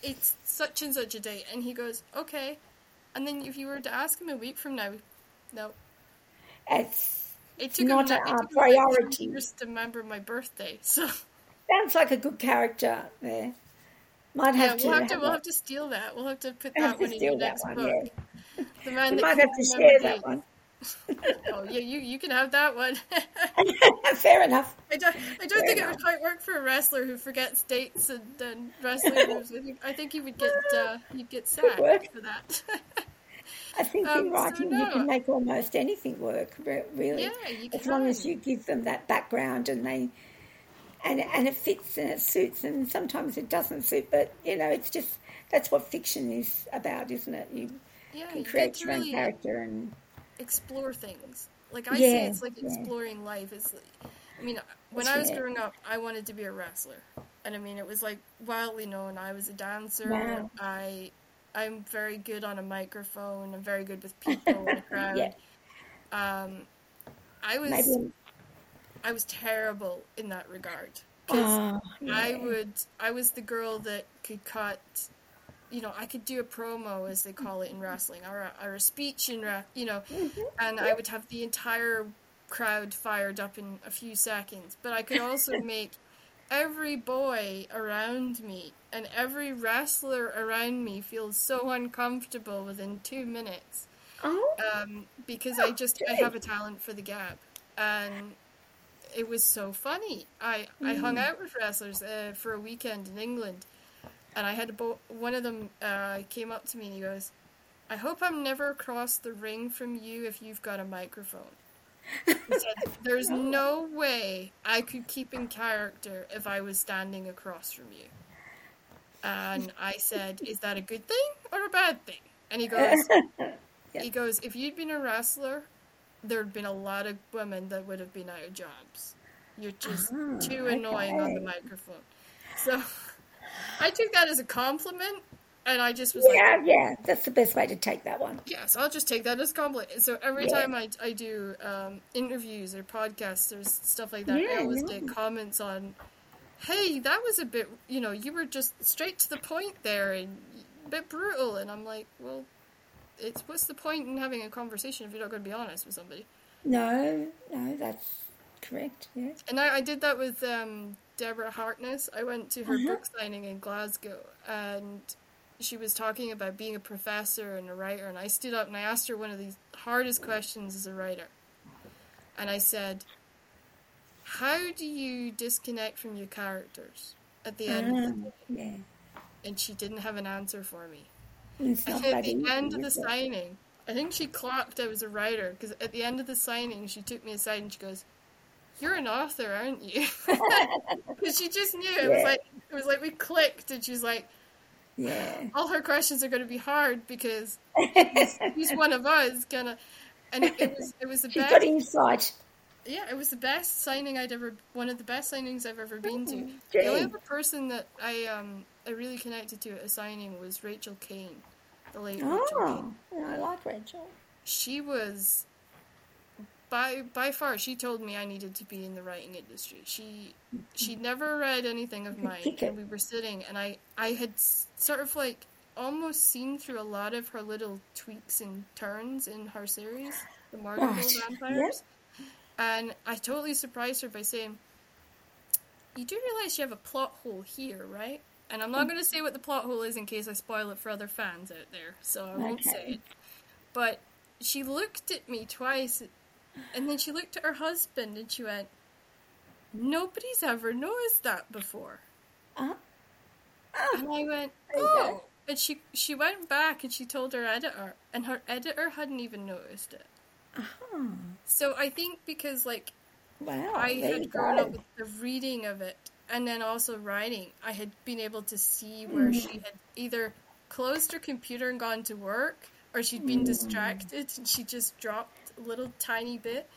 it's 0.01 0.35
such 0.43 0.81
and 0.81 0.93
such 0.93 1.15
a 1.15 1.19
date," 1.19 1.45
and 1.51 1.63
he 1.63 1.73
goes, 1.73 2.03
"Okay," 2.15 2.57
and 3.15 3.27
then 3.27 3.41
if 3.45 3.57
you 3.57 3.67
were 3.67 3.79
to 3.79 3.93
ask 3.93 4.19
him 4.21 4.29
a 4.29 4.35
week 4.38 4.57
from 4.57 4.75
now, 4.75 4.93
no, 5.53 5.71
It's 6.69 7.33
it 7.57 7.73
took 7.73 7.88
Not 7.88 8.09
him, 8.09 8.17
a- 8.25 8.29
it 8.31 8.38
took 8.38 8.51
priority. 8.51 9.25
years 9.25 9.51
to 9.59 9.65
remember 9.65 10.03
my 10.03 10.19
birthday. 10.19 10.79
So 10.83 11.07
sounds 11.69 11.93
like 11.95 12.12
a 12.12 12.17
good 12.17 12.39
character 12.39 13.09
there. 13.21 13.53
Might 14.35 14.55
yeah, 14.55 14.62
have 14.67 14.77
to. 14.77 14.88
we'll 14.88 14.97
have 14.97 15.07
to 15.07 15.13
have 15.15 15.21
we'll 15.21 15.29
that. 15.31 15.35
have 15.38 15.41
to 15.43 15.53
steal 15.53 15.89
that. 15.89 16.15
We'll 16.15 16.27
have 16.27 16.39
to 16.41 16.53
put 16.53 16.73
that 16.75 16.99
one 16.99 17.12
in 17.12 17.21
your 17.21 17.35
next 17.38 17.63
one, 17.65 17.75
book. 17.75 17.91
yeah. 18.57 18.63
The 18.85 18.91
man 18.91 19.15
We 19.15 19.15
that 19.17 19.21
might 19.21 19.39
have 19.39 19.49
to 19.49 19.77
share 19.77 19.99
that 20.01 20.23
one. 20.25 20.43
Oh 21.52 21.63
yeah, 21.63 21.80
you 21.80 22.00
you 22.00 22.20
can 22.20 22.32
have 22.32 22.52
that 22.52 22.76
one. 22.76 22.96
Fair 24.15 24.44
enough. 24.44 24.76
I 24.92 24.98
don't, 24.98 25.15
I 25.42 25.46
don't 25.48 25.65
think 25.65 25.80
it 25.80 25.86
would 25.88 26.02
quite 26.02 26.22
work 26.22 26.42
for 26.42 26.58
a 26.58 26.62
wrestler 26.62 27.06
who 27.06 27.18
forgets 27.18 27.63
dates 27.63 28.10
and 28.10 28.22
then 28.38 28.74
wrestling 28.82 29.24
moves. 29.28 29.52
I 29.52 29.60
think, 29.62 29.80
I 29.84 29.94
think 29.94 30.12
he 30.13 30.22
would 30.22 30.38
get 30.38 30.74
uh, 30.76 30.98
he'd 31.15 31.30
get 31.30 31.48
sacked 31.48 31.80
work. 31.80 32.12
for 32.13 32.22
that. 32.22 32.63
I 33.78 33.84
think 33.84 34.08
Um, 34.08 34.28
in 34.28 34.32
so 34.32 34.32
writing 34.32 34.72
you 34.72 34.88
can 34.88 35.06
make 35.06 35.28
almost 35.30 35.76
anything 35.76 36.20
work, 36.20 36.56
really. 36.96 37.24
Yeah, 37.24 37.50
you 37.50 37.70
As 37.74 37.86
long 37.86 38.08
as 38.08 38.26
you 38.26 38.36
give 38.36 38.65
them 38.65 38.84
that 38.84 39.08
background 39.08 39.70
and 39.70 39.86
they 39.86 40.10
and 41.04 41.22
and 41.22 41.48
it 41.48 41.56
fits 41.56 41.98
and 41.98 42.10
it 42.10 42.22
suits 42.22 42.63
and 42.63 42.89
sometimes 42.89 43.38
it 43.38 43.50
doesn't 43.50 43.84
suit, 43.84 44.10
but 44.12 44.34
you 44.44 44.56
know, 44.58 44.70
it's 44.70 44.89
just 44.89 45.18
that's 45.52 45.72
what 45.72 45.88
fiction 45.89 46.32
is 46.32 46.68
about, 46.74 47.12
isn't 47.12 47.34
it? 47.34 47.50
You 47.54 47.80
yeah, 48.13 48.28
can 48.28 48.44
create 48.44 48.76
to 48.76 48.86
your 48.86 48.92
own 48.94 49.06
really 49.06 49.12
character 49.12 49.62
and 49.62 49.94
explore 50.39 50.93
things. 50.93 51.49
Like 51.71 51.91
I 51.91 51.97
say, 51.97 52.25
it's 52.25 52.41
like 52.41 52.54
yeah. 52.58 52.69
exploring 52.69 53.23
life. 53.23 53.54
It's, 53.54 53.73
like, 53.73 53.84
I 54.39 54.43
mean, 54.43 54.60
when 54.91 55.06
That's 55.06 55.15
I 55.15 55.19
was 55.19 55.30
right. 55.30 55.39
growing 55.39 55.58
up, 55.58 55.73
I 55.88 55.97
wanted 55.97 56.25
to 56.28 56.34
be 56.34 56.43
a 56.43 56.52
wrestler, 56.52 57.02
and 57.45 57.54
I 57.54 57.60
mean, 57.60 57.78
it 57.78 57.86
was 57.86 58.02
like 58.02 58.17
wildly 58.45 58.86
known. 58.86 59.17
I 59.17 59.34
was 59.34 59.49
a 59.49 59.54
dancer. 59.54 60.10
Wow. 60.10 60.49
I, 60.60 61.12
I'm 61.54 61.84
very 61.89 62.17
good 62.17 62.43
on 62.43 62.58
a 62.58 62.63
microphone. 62.63 63.54
I'm 63.54 63.62
very 63.62 63.84
good 63.84 64.02
with 64.02 64.19
people 64.19 64.67
in 64.67 64.78
a 64.78 64.82
crowd. 64.89 65.17
Yeah. 65.17 65.34
Um, 66.12 66.62
I 67.43 67.60
was 67.60 67.69
maybe 67.69 68.12
I 69.04 69.12
was 69.12 69.25
terrible 69.25 70.02
in 70.17 70.30
that 70.30 70.49
regard. 70.49 70.91
oh, 71.30 71.80
I 72.12 72.39
would 72.43 72.71
I 72.99 73.12
was 73.12 73.32
the 73.32 73.41
girl 73.41 73.78
that 73.80 74.06
could 74.23 74.43
cut 74.45 74.80
you 75.71 75.82
know, 75.82 75.93
I 75.97 76.05
could 76.05 76.25
do 76.25 76.39
a 76.39 76.43
promo 76.43 77.10
as 77.10 77.23
they 77.23 77.34
call 77.34 77.62
it 77.62 77.71
in 77.71 77.79
wrestling 77.79 78.21
or 78.29 78.39
a, 78.39 78.65
or 78.65 78.75
a 78.75 78.79
speech 78.79 79.29
in 79.29 79.41
re- 79.41 79.63
you 79.73 79.86
know, 79.86 80.01
and 80.60 80.79
I 80.79 80.93
would 80.93 81.08
have 81.08 81.27
the 81.29 81.43
entire 81.43 82.08
crowd 82.49 82.93
fired 82.93 83.39
up 83.39 83.58
in 83.58 83.79
a 83.86 83.91
few 83.91 84.15
seconds, 84.15 84.77
but 84.82 84.93
I 84.93 85.03
could 85.03 85.19
also 85.19 85.60
make 85.63 85.91
every 86.51 86.95
boy 86.95 87.67
around 87.73 88.41
me 88.43 88.73
and 88.91 89.08
every 89.15 89.53
wrestler 89.53 90.34
around 90.36 90.84
me 90.84 91.01
feel 91.01 91.32
so 91.32 91.69
uncomfortable 91.69 92.63
within 92.65 92.99
2 93.03 93.25
minutes. 93.25 93.88
Oh, 94.23 94.55
um, 94.73 95.05
because 95.25 95.60
I 95.60 95.71
just 95.71 96.01
I 96.10 96.15
have 96.15 96.36
a 96.36 96.39
talent 96.39 96.82
for 96.82 96.91
the 96.93 97.01
gap, 97.01 97.38
and 97.77 98.34
it 99.15 99.27
was 99.27 99.43
so 99.43 99.71
funny. 99.71 100.25
I 100.41 100.67
I 100.84 100.95
hung 100.95 101.17
out 101.17 101.39
with 101.39 101.55
wrestlers 101.55 102.01
uh, 102.01 102.34
for 102.36 102.53
a 102.53 102.60
weekend 102.60 103.08
in 103.08 103.17
England, 103.17 103.65
and 104.39 104.47
I 104.47 104.54
had 104.54 104.78
bo- 104.78 105.02
one 105.10 105.36
of 105.36 105.43
them 105.43 105.71
uh, 105.82 106.21
came 106.30 106.52
up 106.52 106.65
to 106.69 106.78
me 106.78 106.88
and 106.88 106.95
he 106.95 107.02
goes, 107.02 107.34
"I 107.89 107.97
hope 107.97 108.19
I'm 108.23 108.43
never 108.43 108.69
across 108.71 109.17
the 109.17 109.34
ring 109.34 109.69
from 109.69 109.95
you 109.95 110.25
if 110.28 110.41
you've 110.41 110.62
got 110.63 110.80
a 110.80 110.86
microphone." 110.86 111.58
He 112.47 112.54
said, 112.54 112.75
"There's 113.02 113.30
no 113.30 113.84
way 113.84 114.54
I 114.65 114.82
could 114.82 115.08
keep 115.08 115.34
in 115.34 115.47
character 115.47 116.28
if 116.32 116.47
I 116.47 116.62
was 116.62 116.80
standing 116.80 117.30
across 117.30 117.71
from 117.71 117.91
you." 117.93 118.10
And 119.23 119.73
I 119.78 119.97
said, 119.97 120.41
"Is 120.45 120.60
that 120.60 120.78
a 120.78 120.82
good 120.82 121.08
thing 121.08 121.32
or 121.52 121.65
a 121.65 121.69
bad 121.69 122.06
thing?" 122.06 122.21
And 122.52 122.62
he 122.62 122.67
goes, 122.67 123.10
Yeah. 123.93 124.04
he 124.04 124.10
goes, 124.10 124.39
if 124.39 124.56
you'd 124.56 124.75
been 124.75 124.91
a 124.91 124.99
wrestler, 124.99 125.69
there'd 126.23 126.54
been 126.54 126.65
a 126.65 126.71
lot 126.73 127.06
of 127.08 127.17
women 127.34 127.69
that 127.69 127.86
would 127.86 127.99
have 127.99 128.13
been 128.13 128.30
out 128.30 128.43
of 128.43 128.54
jobs. 128.54 129.15
You're 129.58 129.71
just 129.73 130.13
Ah, 130.13 130.39
too 130.39 130.67
annoying 130.67 131.19
on 131.21 131.34
the 131.34 131.41
microphone. 131.41 132.04
So 132.56 132.82
I 133.80 133.89
took 133.89 134.12
that 134.13 134.28
as 134.28 134.39
a 134.39 134.43
compliment, 134.43 135.24
and 135.65 135.82
I 135.82 135.93
just 135.93 136.15
was 136.15 136.26
yeah, 136.30 136.58
like, 136.58 136.62
yeah. 136.65 136.95
That's 137.06 137.26
the 137.26 137.32
best 137.32 137.56
way 137.56 137.67
to 137.67 137.76
take 137.76 138.04
that 138.04 138.19
one. 138.19 138.41
yes, 138.45 138.76
I'll 138.76 138.89
just 138.89 139.08
take 139.08 139.24
that 139.24 139.39
as 139.39 139.52
a 139.52 139.54
compliment. 139.54 140.02
So 140.02 140.17
every 140.22 140.45
Yeah. 140.45 140.62
time 140.62 140.76
I, 140.76 140.89
I 141.02 141.13
do 141.13 141.56
um, 141.62 142.02
interviews 142.13 142.76
or 142.76 142.84
podcasts 142.84 143.58
or 143.58 143.63
stuff 143.63 144.13
like 144.13 144.26
that, 144.26 144.39
I 144.39 144.62
always 144.62 144.84
yeah. 144.88 145.00
get 145.00 145.08
comments 145.08 145.60
on 145.62 145.95
hey, 146.67 147.00
that 147.00 147.22
was 147.24 147.39
a 147.39 147.45
bit, 147.45 147.69
you 147.88 148.02
know, 148.02 148.12
you 148.12 148.34
were 148.34 148.45
just 148.45 148.84
straight 148.84 149.17
to 149.19 149.30
the 149.30 149.38
point 149.38 149.76
there 149.84 150.13
and 150.13 150.38
a 150.86 150.89
bit 150.89 151.10
brutal. 151.10 151.56
And 151.56 151.72
I'm 151.72 151.86
like, 151.86 152.08
well, 152.19 152.43
it's 153.17 153.41
what's 153.48 153.65
the 153.65 153.74
point 153.74 154.08
in 154.08 154.17
having 154.17 154.43
a 154.43 154.50
conversation 154.50 155.06
if 155.06 155.13
you're 155.13 155.22
not 155.22 155.32
going 155.32 155.43
to 155.43 155.50
be 155.50 155.54
honest 155.54 155.86
with 155.86 155.95
somebody? 155.95 156.26
No, 156.65 157.28
no, 157.54 157.78
that's 157.78 158.24
correct. 158.62 159.08
Yeah. 159.15 159.32
And 159.48 159.60
I, 159.60 159.76
I 159.76 159.82
did 159.82 160.02
that 160.02 160.17
with 160.17 160.43
um, 160.43 160.98
Deborah 161.19 161.51
Harkness. 161.51 162.10
I 162.15 162.23
went 162.23 162.49
to 162.51 162.63
her 162.63 162.75
Uh-huh. 162.75 162.88
book 162.88 163.05
signing 163.05 163.43
in 163.43 163.60
Glasgow, 163.60 164.25
and 164.47 165.01
she 165.60 165.75
was 165.77 165.93
talking 165.93 166.32
about 166.32 166.55
being 166.58 166.75
a 166.75 166.79
professor 166.79 167.58
and 167.58 167.69
a 167.69 167.75
writer. 167.75 168.08
And 168.08 168.17
I 168.17 168.27
stood 168.27 168.53
up 168.53 168.67
and 168.67 168.77
I 168.77 168.82
asked 168.82 169.10
her 169.10 169.17
one 169.17 169.29
of 169.29 169.38
the 169.38 169.53
hardest 169.75 170.21
questions 170.21 170.75
as 170.75 170.88
a 170.88 170.93
writer. 170.93 171.27
And 172.38 172.49
I 172.49 172.58
said, 172.60 173.03
How 174.23 174.71
do 174.71 174.86
you 174.86 175.32
disconnect 175.32 175.97
from 175.99 176.15
your 176.15 176.27
characters 176.27 177.15
at 177.45 177.58
the 177.58 177.67
end 177.67 177.88
of 177.89 177.95
the 177.95 178.10
Um, 178.12 178.34
yeah. 178.47 178.75
And 179.43 179.60
she 179.60 179.73
didn't 179.73 179.97
have 179.97 180.15
an 180.15 180.25
answer 180.27 180.63
for 180.63 180.88
me. 180.88 181.05
At 181.60 182.23
the 182.23 182.45
end 182.49 182.73
of 182.73 182.82
the 182.82 182.91
signing, 182.91 183.58
I 183.88 183.93
think 183.93 184.13
she 184.13 184.27
clocked 184.27 184.79
I 184.79 184.88
was 184.88 185.01
a 185.01 185.10
writer 185.10 185.51
because 185.51 185.71
at 185.82 185.91
the 185.91 186.03
end 186.03 186.21
of 186.21 186.27
the 186.27 186.36
signing, 186.36 186.88
she 186.88 187.01
took 187.01 187.25
me 187.25 187.34
aside 187.34 187.62
and 187.62 187.73
she 187.73 187.79
goes, 187.79 188.05
"You're 188.82 188.96
an 188.96 189.08
author, 189.08 189.52
aren't 189.54 189.82
you?" 189.84 190.08
Because 191.20 191.38
she 191.38 191.50
just 191.50 191.74
knew 191.76 191.89
it 191.89 192.10
was 192.10 192.24
like 192.24 192.42
it 192.72 192.76
was 192.76 192.86
like 192.86 193.02
we 193.02 193.10
clicked, 193.12 193.72
and 193.72 193.84
she's 193.84 194.04
like, 194.04 194.28
Yeah. 194.96 195.50
"All 195.56 195.68
her 195.68 195.82
questions 195.82 196.24
are 196.24 196.28
going 196.30 196.42
to 196.42 196.48
be 196.48 196.58
hard 196.58 197.06
because 197.08 197.58
he's, 197.78 198.39
he's 198.56 198.72
one 198.72 198.94
of 198.94 199.06
us." 199.06 199.46
Gonna, 199.46 199.78
and 200.34 200.44
it, 200.46 200.54
it 200.60 200.76
was 200.78 200.94
it 201.02 201.06
was 201.08 201.22
the 201.22 201.30
She's 201.30 201.44
best. 201.44 201.52
got 201.54 201.63
insight. 201.63 202.34
Yeah, 202.86 203.06
it 203.10 203.15
was 203.18 203.30
the 203.30 203.36
best 203.36 203.82
signing 203.84 204.18
I'd 204.18 204.32
ever, 204.32 204.56
one 204.74 204.89
of 204.89 204.98
the 204.98 205.04
best 205.04 205.32
signings 205.32 205.65
I've 205.65 205.78
ever 205.80 206.00
been 206.00 206.26
to. 206.28 206.36
Mm, 206.36 206.52
The 206.72 206.86
only 206.88 207.02
other 207.04 207.20
person 207.20 207.68
that 207.68 207.88
I 208.02 208.26
um 208.26 208.65
I 208.88 208.92
really 208.92 209.18
connected 209.18 209.62
to 209.62 209.72
at 209.72 209.84
a 209.84 209.89
signing 209.89 210.39
was 210.39 210.63
Rachel 210.63 210.96
Caine, 211.02 211.36
the 211.94 212.00
late 212.00 212.24
Rachel 212.24 212.46
Caine. 212.65 212.96
Oh, 213.13 213.26
I 213.26 213.38
like 213.38 213.63
Rachel. 213.65 214.08
She 214.46 214.80
was 214.82 215.46
by 216.69 217.03
by 217.13 217.32
far 217.32 217.58
she 217.58 217.75
told 217.75 218.01
me 218.01 218.15
I 218.15 218.25
needed 218.25 218.55
to 218.55 218.63
be 218.63 218.86
in 218.86 218.95
the 218.95 219.03
writing 219.03 219.36
industry. 219.36 219.79
She 219.86 220.34
she 220.75 220.95
never 220.95 221.38
read 221.38 221.65
anything 221.65 222.08
of 222.08 222.17
mine, 222.17 222.58
and 222.62 222.77
we 222.77 222.84
were 222.86 222.97
sitting, 222.97 223.43
and 223.45 223.58
I 223.58 223.77
I 223.97 224.10
had 224.10 224.34
sort 224.38 224.99
of 224.99 225.15
like 225.15 225.45
almost 225.77 226.29
seen 226.29 226.58
through 226.60 226.79
a 226.79 226.84
lot 226.84 227.13
of 227.13 227.29
her 227.29 227.41
little 227.41 227.79
tweaks 227.95 228.41
and 228.41 228.63
turns 228.75 229.27
in 229.27 229.47
her 229.47 229.65
series, 229.65 230.15
the 230.51 230.58
Right. 230.58 231.05
Vampires. 231.29 231.84
And 232.58 232.93
I 233.08 233.15
totally 233.15 233.53
surprised 233.53 234.01
her 234.01 234.10
by 234.10 234.21
saying, 234.21 234.58
You 235.95 236.03
do 236.05 236.19
realize 236.34 236.58
you 236.58 236.63
have 236.63 236.73
a 236.73 236.75
plot 236.75 237.15
hole 237.23 237.41
here, 237.41 237.86
right? 237.89 238.19
And 238.51 238.62
I'm 238.62 238.71
not 238.71 238.88
going 238.88 238.99
to 238.99 239.05
say 239.05 239.21
what 239.21 239.34
the 239.34 239.39
plot 239.39 239.63
hole 239.63 239.84
is 239.84 239.95
in 239.95 240.05
case 240.05 240.27
I 240.27 240.34
spoil 240.34 240.71
it 240.71 240.79
for 240.79 240.89
other 240.89 241.08
fans 241.08 241.51
out 241.51 241.71
there, 241.71 241.95
so 242.01 242.25
I 242.25 242.36
won't 242.36 242.63
say 242.63 242.86
it. 242.93 242.99
But 243.73 243.99
she 244.41 244.63
looked 244.63 245.12
at 245.12 245.29
me 245.29 245.45
twice, 245.45 246.03
and 246.76 246.89
then 246.89 246.98
she 246.98 247.12
looked 247.12 247.38
at 247.38 247.43
her 247.43 247.54
husband 247.54 248.17
and 248.17 248.32
she 248.32 248.43
went, 248.43 248.67
Nobody's 249.74 250.41
ever 250.43 250.74
noticed 250.74 251.24
that 251.24 251.52
before. 251.52 252.00
Uh, 252.58 252.74
And 253.98 254.08
I 254.12 254.24
went, 254.24 254.52
Oh. 254.76 255.24
And 255.48 255.58
she, 255.58 255.82
she 255.93 256.13
went 256.13 256.48
back 256.48 256.84
and 256.84 256.93
she 256.93 257.06
told 257.06 257.34
her 257.34 257.43
editor, 257.45 257.95
and 258.13 258.26
her 258.28 258.41
editor 258.48 258.89
hadn't 258.91 259.19
even 259.19 259.45
noticed 259.45 259.93
it. 259.93 260.06
uh-huh. 260.58 261.06
So 261.45 261.74
I 261.78 261.89
think 261.89 262.19
because, 262.26 262.65
like, 262.65 262.93
Wow. 263.39 263.74
I 263.76 263.93
had 263.93 264.30
grown 264.30 264.58
go. 264.58 264.62
up 264.63 264.72
with 264.72 264.82
the 264.98 265.06
reading 265.22 265.65
of 265.65 265.82
it 265.82 265.98
and 266.30 266.48
then 266.48 266.62
also 266.62 266.98
writing. 266.98 267.48
I 267.65 267.72
had 267.72 267.91
been 268.06 268.19
able 268.19 268.41
to 268.43 268.58
see 268.58 269.06
where 269.08 269.26
Mm-hmm. 269.30 269.39
she 269.39 269.54
had 269.60 269.74
either 269.95 270.34
closed 270.67 271.12
her 271.13 271.19
computer 271.19 271.69
and 271.69 271.80
gone 271.80 272.04
to 272.04 272.13
work 272.15 272.67
or 272.93 273.02
she'd 273.02 273.24
Mm. 273.24 273.28
been 273.28 273.43
distracted 273.43 274.28
and 274.38 274.48
she 274.48 274.63
just 274.63 274.98
dropped 275.00 275.48
little 275.62 275.91
tiny 276.00 276.38
bit 276.38 276.69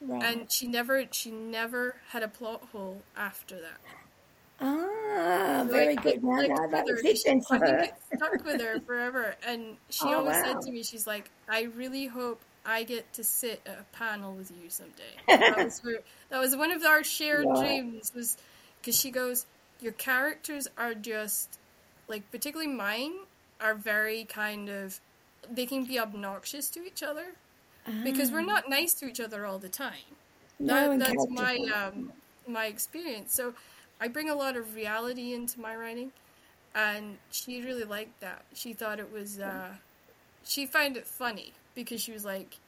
Right. 0.00 0.22
and 0.28 0.50
she 0.50 0.66
never 0.66 1.04
she 1.10 1.30
never 1.30 1.96
had 2.10 2.22
a 2.22 2.28
plot 2.28 2.62
hole 2.72 3.02
after 3.16 3.60
that. 3.60 3.78
ah, 4.60 5.66
very 5.70 5.96
Like, 5.96 6.02
good. 6.02 6.14
it 6.16 6.22
Now, 6.22 6.42
that 6.70 6.84
with 6.86 6.86
was 6.86 7.02
her. 7.02 7.02
it 7.04 7.20
I 7.50 7.58
think 7.58 7.82
it 7.82 7.94
stuck 8.16 8.44
with 8.44 8.60
her 8.60 8.80
forever. 8.86 9.34
And 9.46 9.76
she 9.90 10.12
Oh, 10.12 10.18
always 10.18 10.36
wow. 10.36 10.42
said 10.44 10.60
to 10.62 10.70
me, 10.70 10.82
she's 10.82 11.06
like, 11.06 11.30
I 11.48 11.62
really 11.76 12.06
hope 12.06 12.44
I 12.64 12.84
get 12.84 13.12
to 13.14 13.24
sit 13.24 13.60
at 13.66 13.78
a 13.78 13.96
panel 13.96 14.34
with 14.34 14.50
you 14.50 14.70
someday. 14.70 15.20
that, 15.48 15.60
was 15.62 15.80
her, 15.84 15.98
that 16.30 16.38
was 16.40 16.56
one 16.56 16.70
of 16.72 16.84
our 16.84 17.04
shared 17.04 17.48
Wow. 17.48 17.54
dreams 17.54 18.10
was 18.14 18.36
because 18.80 18.98
she 18.98 19.10
goes, 19.10 19.46
your 19.80 19.92
characters 19.92 20.68
are 20.78 20.94
just, 20.94 21.58
like, 22.08 22.30
particularly 22.30 22.72
mine, 22.72 23.12
are 23.60 23.74
very 23.74 24.24
kind 24.24 24.68
of, 24.68 25.00
they 25.50 25.66
can 25.66 25.84
be 25.84 25.98
obnoxious 25.98 26.68
to 26.70 26.84
each 26.84 27.02
other 27.02 27.26
because 28.04 28.30
we're 28.30 28.42
not 28.42 28.68
nice 28.68 28.94
to 28.94 29.06
each 29.06 29.20
other 29.20 29.46
all 29.46 29.58
the 29.58 29.68
time 29.68 30.16
that, 30.60 30.90
and 30.90 31.00
that's 31.00 31.26
my 31.28 31.56
um, 31.74 32.12
my 32.46 32.66
experience. 32.66 33.34
So 33.34 33.54
I 34.00 34.08
bring 34.08 34.30
a 34.30 34.34
lot 34.34 34.56
of 34.56 34.74
reality 34.74 35.32
into 35.34 35.60
my 35.60 35.76
writing, 35.76 36.12
and 36.74 37.18
she 37.30 37.62
really 37.62 37.84
liked 37.84 38.20
that. 38.20 38.44
She 38.54 38.72
thought 38.72 38.98
it 39.00 39.12
was 39.12 39.38
uh, 39.38 39.70
she 40.44 40.66
found 40.66 40.96
it 40.96 41.06
funny 41.06 41.52
because 41.74 42.00
she 42.00 42.12
was 42.12 42.24
like, 42.24 42.58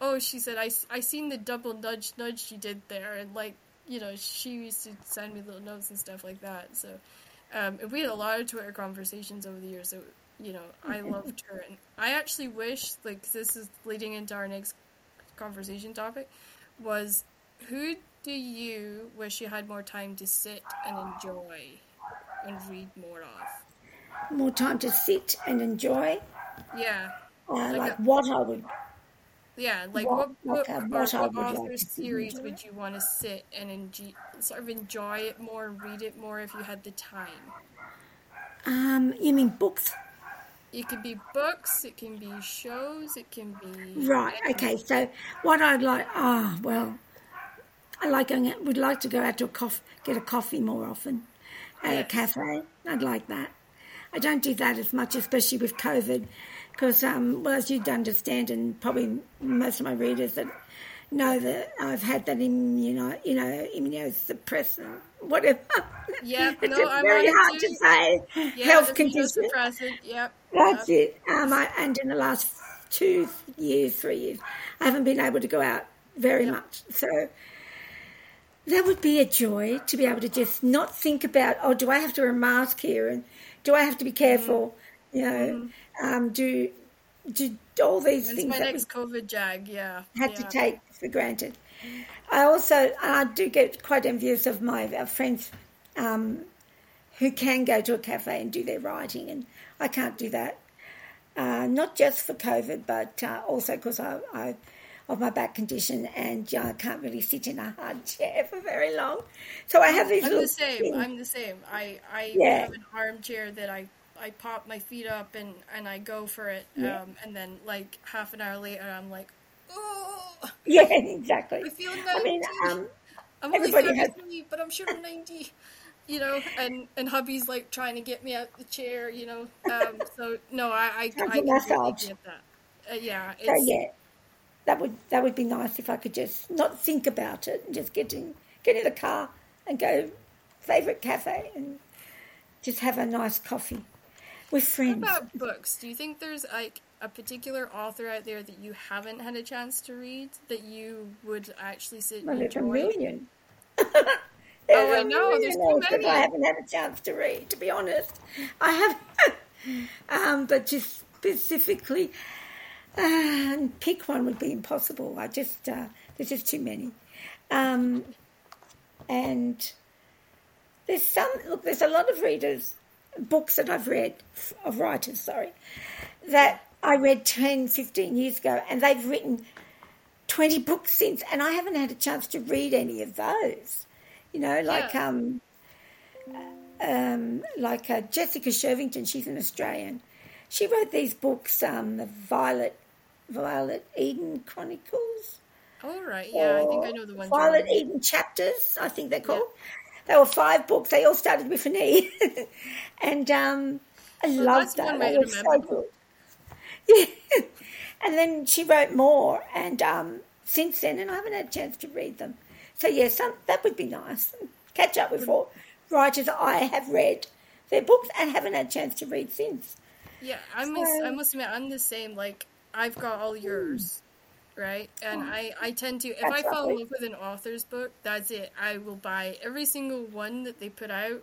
"Oh," 0.00 0.18
she 0.18 0.38
said, 0.38 0.56
"I 0.58 0.70
I 0.90 1.00
seen 1.00 1.28
the 1.28 1.38
double 1.38 1.74
nudge 1.74 2.12
nudge 2.16 2.40
she 2.40 2.56
did 2.56 2.82
there," 2.88 3.14
and 3.14 3.34
like 3.34 3.54
you 3.88 4.00
know 4.00 4.14
she 4.16 4.50
used 4.50 4.84
to 4.84 4.90
send 5.04 5.34
me 5.34 5.42
little 5.42 5.62
notes 5.62 5.90
and 5.90 5.98
stuff 5.98 6.24
like 6.24 6.40
that. 6.40 6.76
So 6.76 6.88
um, 7.54 7.78
we 7.90 8.00
had 8.00 8.10
a 8.10 8.14
lot 8.14 8.40
of 8.40 8.46
Twitter 8.50 8.72
conversations 8.72 9.46
over 9.46 9.58
the 9.58 9.68
years. 9.68 9.88
So 9.90 9.98
you 10.40 10.52
know 10.52 10.62
I 10.86 11.00
loved 11.00 11.42
her, 11.50 11.58
and 11.68 11.76
I 11.96 12.12
actually 12.12 12.48
wish 12.48 12.92
like 13.04 13.22
this 13.32 13.56
is 13.56 13.68
leading 13.84 14.12
into 14.14 14.34
our 14.34 14.48
next 14.48 14.74
conversation 15.36 15.94
topic 15.94 16.28
was 16.80 17.24
who 17.68 17.96
do 18.22 18.32
you 18.32 19.10
wish 19.16 19.40
you 19.40 19.48
had 19.48 19.68
more 19.68 19.82
time 19.82 20.14
to 20.16 20.26
sit 20.26 20.62
and 20.86 20.96
enjoy 21.14 21.60
and 22.46 22.56
read 22.68 22.88
more 22.96 23.22
of? 23.22 24.30
More 24.36 24.50
time 24.50 24.78
to 24.80 24.90
sit 24.90 25.36
and 25.46 25.60
enjoy. 25.62 26.20
Yeah, 26.76 27.10
Uh, 27.48 27.54
Like 27.54 27.76
like 27.78 27.98
a- 27.98 28.02
what 28.02 28.28
I 28.30 28.40
would. 28.42 28.64
yeah. 29.56 29.86
Like 29.92 30.06
What- 30.08 30.30
what 30.42 30.68
like, 30.68 30.68
or 30.68 30.74
what 30.88 30.88
what 31.12 31.34
would 31.34 31.36
like 31.36 31.58
author 31.58 31.76
series 31.78 32.34
enjoy. 32.34 32.42
would 32.50 32.64
you 32.64 32.72
want 32.72 32.94
to 32.94 33.00
sit 33.00 33.44
and 33.52 33.70
enjoy, 33.70 34.12
sort 34.40 34.60
of 34.60 34.68
enjoy 34.68 35.18
it 35.20 35.40
more, 35.40 35.66
and 35.66 35.82
read 35.82 36.02
it 36.02 36.16
more 36.18 36.40
if 36.40 36.52
you 36.54 36.62
had 36.62 36.82
the 36.84 36.90
time? 36.92 37.52
Um, 38.66 39.14
you 39.20 39.32
mean 39.32 39.48
books? 39.48 39.92
It 40.72 40.88
can 40.88 41.00
be 41.00 41.16
books, 41.32 41.84
it 41.84 41.96
can 41.96 42.16
be 42.16 42.30
shows, 42.42 43.16
it 43.16 43.30
can 43.30 43.58
be 43.62 44.06
Right. 44.06 44.34
Okay. 44.50 44.76
So 44.76 45.08
what 45.42 45.62
I'd 45.62 45.82
like. 45.82 46.06
Ah, 46.14 46.58
well, 46.62 46.98
I 48.00 48.08
like 48.08 48.28
going. 48.28 48.50
Out, 48.50 48.64
would 48.64 48.76
like 48.76 49.00
to 49.00 49.08
go 49.08 49.22
out 49.22 49.38
to 49.38 49.44
a 49.44 49.48
coffee, 49.48 49.82
get 50.04 50.16
a 50.16 50.20
coffee 50.20 50.60
more 50.60 50.86
often, 50.86 51.22
at 51.82 51.98
a 51.98 52.04
cafe. 52.04 52.62
I'd 52.86 53.02
like 53.02 53.26
that. 53.28 53.50
I 54.12 54.18
don't 54.18 54.42
do 54.42 54.54
that 54.54 54.78
as 54.78 54.92
much, 54.92 55.14
especially 55.14 55.58
with 55.58 55.76
COVID, 55.76 56.26
because 56.72 57.02
um, 57.02 57.42
well, 57.42 57.54
as 57.54 57.70
you'd 57.70 57.88
understand, 57.88 58.50
and 58.50 58.78
probably 58.80 59.18
most 59.40 59.80
of 59.80 59.84
my 59.84 59.92
readers 59.92 60.34
that 60.34 60.46
know 61.10 61.38
that 61.38 61.72
I've 61.80 62.02
had 62.02 62.26
that 62.26 62.38
immuno, 62.38 63.18
you 63.24 63.34
know, 63.34 63.66
immunosuppressant, 63.76 64.98
whatever. 65.20 65.60
Yeah, 66.22 66.54
it's 66.62 66.78
no, 66.78 66.88
I'm 66.88 67.02
very 67.02 67.28
hard 67.28 67.60
too. 67.60 67.68
to 67.68 67.74
say. 67.76 68.22
yeah, 68.56 68.64
Health 68.64 68.94
condition. 68.94 69.44
Yep. 70.04 70.32
That's 70.52 70.88
yep. 70.88 70.98
it. 70.98 71.20
Um, 71.30 71.52
I, 71.52 71.68
and 71.78 71.96
in 71.98 72.08
the 72.08 72.14
last 72.14 72.52
two 72.90 73.28
years, 73.56 73.96
three 73.96 74.18
years, 74.18 74.38
I 74.80 74.86
haven't 74.86 75.04
been 75.04 75.20
able 75.20 75.40
to 75.40 75.48
go 75.48 75.60
out 75.60 75.86
very 76.16 76.46
much. 76.46 76.82
So 76.90 77.06
that 78.66 78.84
would 78.84 79.00
be 79.00 79.20
a 79.20 79.24
joy 79.24 79.78
to 79.86 79.96
be 79.96 80.04
able 80.04 80.20
to 80.20 80.28
just 80.28 80.62
not 80.62 80.96
think 80.96 81.24
about, 81.24 81.56
oh, 81.62 81.74
do 81.74 81.90
I 81.90 81.98
have 81.98 82.12
to 82.14 82.22
wear 82.22 82.30
a 82.30 82.34
mask 82.34 82.80
here? 82.80 83.08
And 83.08 83.24
do 83.64 83.74
I 83.74 83.82
have 83.82 83.98
to 83.98 84.04
be 84.04 84.12
careful? 84.12 84.74
You 85.12 85.22
know, 85.22 85.68
um, 86.02 86.30
do, 86.30 86.70
do 87.32 87.56
all 87.82 88.00
these 88.00 88.26
That's 88.26 88.38
things 88.38 88.50
my 88.50 88.58
next 88.58 88.88
COVID 88.88 89.26
jag. 89.26 89.68
Yeah, 89.68 90.02
had 90.16 90.32
yeah. 90.32 90.36
to 90.36 90.42
take 90.44 90.78
for 90.98 91.08
granted. 91.08 91.56
I 92.30 92.44
also 92.44 92.92
I 93.02 93.24
do 93.24 93.48
get 93.48 93.82
quite 93.82 94.06
envious 94.06 94.46
of 94.46 94.62
my 94.62 94.86
friends 95.06 95.50
um, 95.96 96.44
who 97.18 97.30
can 97.32 97.64
go 97.64 97.80
to 97.82 97.94
a 97.94 97.98
cafe 97.98 98.40
and 98.40 98.52
do 98.52 98.62
their 98.64 98.80
writing, 98.80 99.30
and 99.30 99.46
I 99.80 99.88
can't 99.88 100.16
do 100.18 100.30
that. 100.30 100.58
Uh, 101.36 101.66
not 101.66 101.96
just 101.96 102.22
for 102.26 102.34
COVID, 102.34 102.86
but 102.86 103.22
uh, 103.22 103.42
also 103.46 103.76
because 103.76 104.00
I, 104.00 104.20
I 104.34 104.56
of 105.08 105.20
my 105.20 105.30
back 105.30 105.54
condition 105.54 106.06
and 106.16 106.52
uh, 106.54 106.60
I 106.60 106.72
can't 106.74 107.02
really 107.02 107.20
sit 107.22 107.46
in 107.46 107.58
a 107.58 107.70
hard 107.72 108.04
chair 108.06 108.44
for 108.50 108.60
very 108.60 108.96
long. 108.96 109.20
So 109.66 109.80
I 109.82 109.88
have 109.90 110.08
these 110.08 110.24
I'm 110.24 110.30
little 110.30 110.44
the 110.44 110.48
same. 110.48 110.90
things. 110.92 110.94
I'm 110.94 111.16
the 111.16 111.24
same. 111.24 111.62
I 111.70 112.00
I 112.12 112.40
Yeah. 112.40 112.60
have 112.60 112.72
an 112.72 112.84
armchair 112.92 113.50
that 113.52 113.70
I 113.70 113.88
I 114.20 114.30
pop 114.30 114.66
my 114.66 114.78
feet 114.78 115.06
up 115.06 115.34
and 115.34 115.54
and 115.74 115.88
I 115.88 115.98
go 115.98 116.26
for 116.26 116.48
it. 116.48 116.66
Yeah. 116.76 116.98
Um, 117.02 117.16
and 117.22 117.34
then 117.36 117.60
like 117.64 117.98
half 118.04 118.34
an 118.34 118.40
hour 118.40 118.58
later, 118.58 118.82
I'm 118.82 119.10
like, 119.10 119.32
oh, 119.70 120.36
Yeah, 120.66 120.86
exactly. 120.90 121.62
I 121.64 121.68
feel 121.70 121.92
I 121.92 122.22
mean, 122.22 122.40
nineteen." 122.62 122.78
um, 122.80 122.86
I'm 123.42 123.54
only 123.54 123.68
Everybody 123.68 123.96
has- 123.96 124.08
33, 124.08 124.46
but 124.50 124.60
I'm 124.60 124.70
sure 124.70 124.86
I'm 124.88 125.02
90. 125.02 125.52
You 126.06 126.20
know, 126.20 126.40
and 126.58 126.88
and 126.96 127.06
hubby's 127.10 127.48
like 127.48 127.70
trying 127.70 127.94
to 127.96 128.00
get 128.00 128.24
me 128.24 128.34
out 128.34 128.48
the 128.56 128.64
chair. 128.64 129.10
You 129.10 129.26
know, 129.26 129.48
um, 129.70 130.00
so 130.16 130.38
no, 130.50 130.70
I 130.72 130.90
I, 130.96 131.02
I 131.02 131.04
a 131.06 131.10
completely 131.10 131.50
get 131.50 132.16
that. 132.24 132.40
Uh, 132.90 132.94
yeah, 132.94 133.34
So 133.44 133.54
yeah, 133.56 133.90
that 134.64 134.80
would 134.80 134.96
that 135.10 135.22
would 135.22 135.34
be 135.34 135.44
nice 135.44 135.78
if 135.78 135.90
I 135.90 135.96
could 135.98 136.14
just 136.14 136.50
not 136.50 136.78
think 136.80 137.06
about 137.06 137.46
it 137.46 137.64
and 137.66 137.74
just 137.74 137.92
get 137.92 138.14
in 138.14 138.34
get 138.62 138.76
in 138.76 138.84
the 138.84 138.90
car 138.90 139.28
and 139.66 139.78
go 139.78 140.10
favorite 140.60 141.02
cafe 141.02 141.50
and 141.54 141.78
just 142.62 142.80
have 142.80 142.96
a 142.96 143.04
nice 143.04 143.38
coffee 143.38 143.84
with 144.50 144.64
friends. 144.64 145.02
What 145.02 145.10
about 145.10 145.38
books? 145.38 145.76
Do 145.76 145.88
you 145.88 145.94
think 145.94 146.20
there's 146.20 146.46
like 146.50 146.80
a 147.00 147.08
particular 147.08 147.70
author 147.72 148.08
out 148.08 148.24
there 148.24 148.42
that 148.42 148.58
you 148.58 148.72
haven't 148.72 149.20
had 149.20 149.36
a 149.36 149.42
chance 149.42 149.80
to 149.82 149.94
read 149.94 150.30
that 150.48 150.64
you 150.64 151.14
would 151.24 151.52
actually 151.58 152.00
sit 152.00 152.24
Well, 152.24 152.32
and 152.32 152.42
there's 152.42 152.56
a 152.56 152.62
million. 152.62 153.28
Oh, 154.70 154.94
I 154.94 155.02
know, 155.02 155.38
there's 155.40 155.54
too 155.54 155.80
many. 155.90 156.04
I 156.04 156.18
haven't 156.18 156.44
had 156.44 156.56
a 156.62 156.68
chance 156.68 157.00
to 157.02 157.14
read, 157.14 157.48
to 157.50 157.56
be 157.56 157.70
honest. 157.70 158.20
I 158.60 158.70
have, 158.70 159.36
um, 160.10 160.46
but 160.46 160.66
just 160.66 161.04
specifically, 161.16 162.12
uh, 162.96 163.56
pick 163.80 164.06
one 164.08 164.26
would 164.26 164.38
be 164.38 164.52
impossible. 164.52 165.16
I 165.18 165.28
just 165.28 165.68
uh, 165.68 165.86
there's 166.16 166.28
just 166.28 166.46
too 166.46 166.60
many, 166.60 166.90
um, 167.50 168.04
and 169.08 169.72
there's 170.86 171.02
some. 171.02 171.30
Look, 171.48 171.62
there's 171.62 171.80
a 171.80 171.88
lot 171.88 172.10
of 172.10 172.20
readers, 172.20 172.74
books 173.18 173.56
that 173.56 173.70
I've 173.70 173.88
read 173.88 174.16
of 174.66 174.80
writers. 174.80 175.18
Sorry, 175.18 175.52
that 176.28 176.67
I 176.82 176.96
read 176.96 177.24
10, 177.24 177.68
15 177.68 178.16
years 178.16 178.38
ago, 178.38 178.62
and 178.70 178.80
they've 178.80 179.04
written 179.06 179.44
20 180.28 180.58
books 180.60 180.92
since, 180.92 181.22
and 181.32 181.42
I 181.42 181.52
haven't 181.52 181.74
had 181.76 181.90
a 181.90 181.94
chance 181.94 182.26
to 182.28 182.40
read 182.40 182.72
any 182.74 183.02
of 183.02 183.16
those. 183.16 183.86
You 184.32 184.40
know, 184.40 184.60
like 184.60 184.92
Yeah. 184.94 185.08
um, 185.08 185.40
um, 186.80 187.42
like 187.56 187.90
uh, 187.90 188.02
Jessica 188.02 188.50
Shirvington, 188.50 189.08
she's 189.08 189.26
an 189.26 189.36
Australian. 189.36 190.00
She 190.48 190.66
wrote 190.66 190.92
these 190.92 191.14
books, 191.14 191.62
um, 191.62 191.96
the 191.96 192.06
Violet, 192.06 192.78
Violet 193.28 193.84
Eden 193.96 194.42
Chronicles. 194.46 195.38
All 195.82 196.02
right, 196.02 196.28
yeah, 196.32 196.60
I 196.62 196.66
think 196.66 196.84
I 196.86 196.90
know 196.90 197.04
the 197.04 197.14
ones. 197.14 197.30
Violet. 197.30 197.66
Eden 197.70 198.00
chapters, 198.00 198.78
I 198.80 198.88
think 198.88 199.10
they're 199.10 199.20
called. 199.20 199.48
They 200.06 200.16
were 200.16 200.24
five 200.26 200.66
books. 200.66 200.90
They 200.90 201.04
all 201.04 201.14
started 201.14 201.48
with 201.48 201.66
an 201.66 201.76
E, 201.76 202.10
and 203.02 203.30
um, 203.30 203.80
I 204.24 204.28
Well, 204.28 204.44
loved 204.44 204.60
that's 204.66 204.74
that. 204.76 204.84
one 204.86 204.98
They 204.98 205.06
way 205.06 205.12
to 205.14 205.18
were 205.20 205.26
so 205.26 205.58
good. 205.60 205.68
Yeah, 205.68 205.97
and 208.04 208.14
then 208.14 208.46
she 208.46 208.64
wrote 208.64 208.92
more, 208.92 209.44
and 209.54 209.80
um, 209.82 210.20
since 210.44 210.80
then, 210.80 210.98
and 210.98 211.10
I 211.10 211.16
haven't 211.16 211.34
had 211.34 211.48
a 211.48 211.50
chance 211.50 211.76
to 211.78 211.88
read 211.88 212.18
them. 212.18 212.34
So 212.76 212.88
yes, 212.88 213.16
some, 213.16 213.34
that 213.46 213.64
would 213.64 213.76
be 213.76 213.86
nice. 213.86 214.34
Catch 214.74 214.96
up 214.98 215.10
with 215.10 215.28
all 215.28 215.50
writers 215.90 216.28
I 216.28 216.58
have 216.58 216.88
read 216.88 217.26
their 217.70 217.82
books 217.82 218.08
and 218.18 218.30
haven't 218.30 218.54
had 218.54 218.66
a 218.66 218.70
chance 218.70 218.94
to 218.96 219.06
read 219.06 219.32
since. 219.32 219.76
Yeah, 220.20 220.38
I 220.54 220.64
must. 220.64 220.92
I 221.04 221.10
must 221.10 221.34
admit, 221.34 221.48
I'm 221.50 221.70
the 221.70 221.78
same. 221.78 222.14
Like 222.14 222.46
I've 222.74 222.94
got 222.96 223.20
all 223.20 223.34
hmm. 223.34 223.44
yours, 223.44 224.02
right? 224.56 224.88
And 225.02 225.22
hmm. 225.22 225.30
I, 225.30 225.52
I 225.60 225.70
tend 225.72 226.00
to, 226.02 226.08
if 226.08 226.24
I 226.24 226.42
fall 226.42 226.68
in 226.68 226.78
love 226.78 226.90
with 226.90 227.02
an 227.02 227.14
author's 227.14 227.64
book, 227.64 227.92
that's 228.02 228.30
it. 228.30 228.52
I 228.60 228.78
will 228.78 228.96
buy 228.96 229.36
every 229.42 229.64
single 229.64 230.04
one 230.04 230.44
that 230.44 230.60
they 230.60 230.68
put 230.68 230.90
out. 230.90 231.22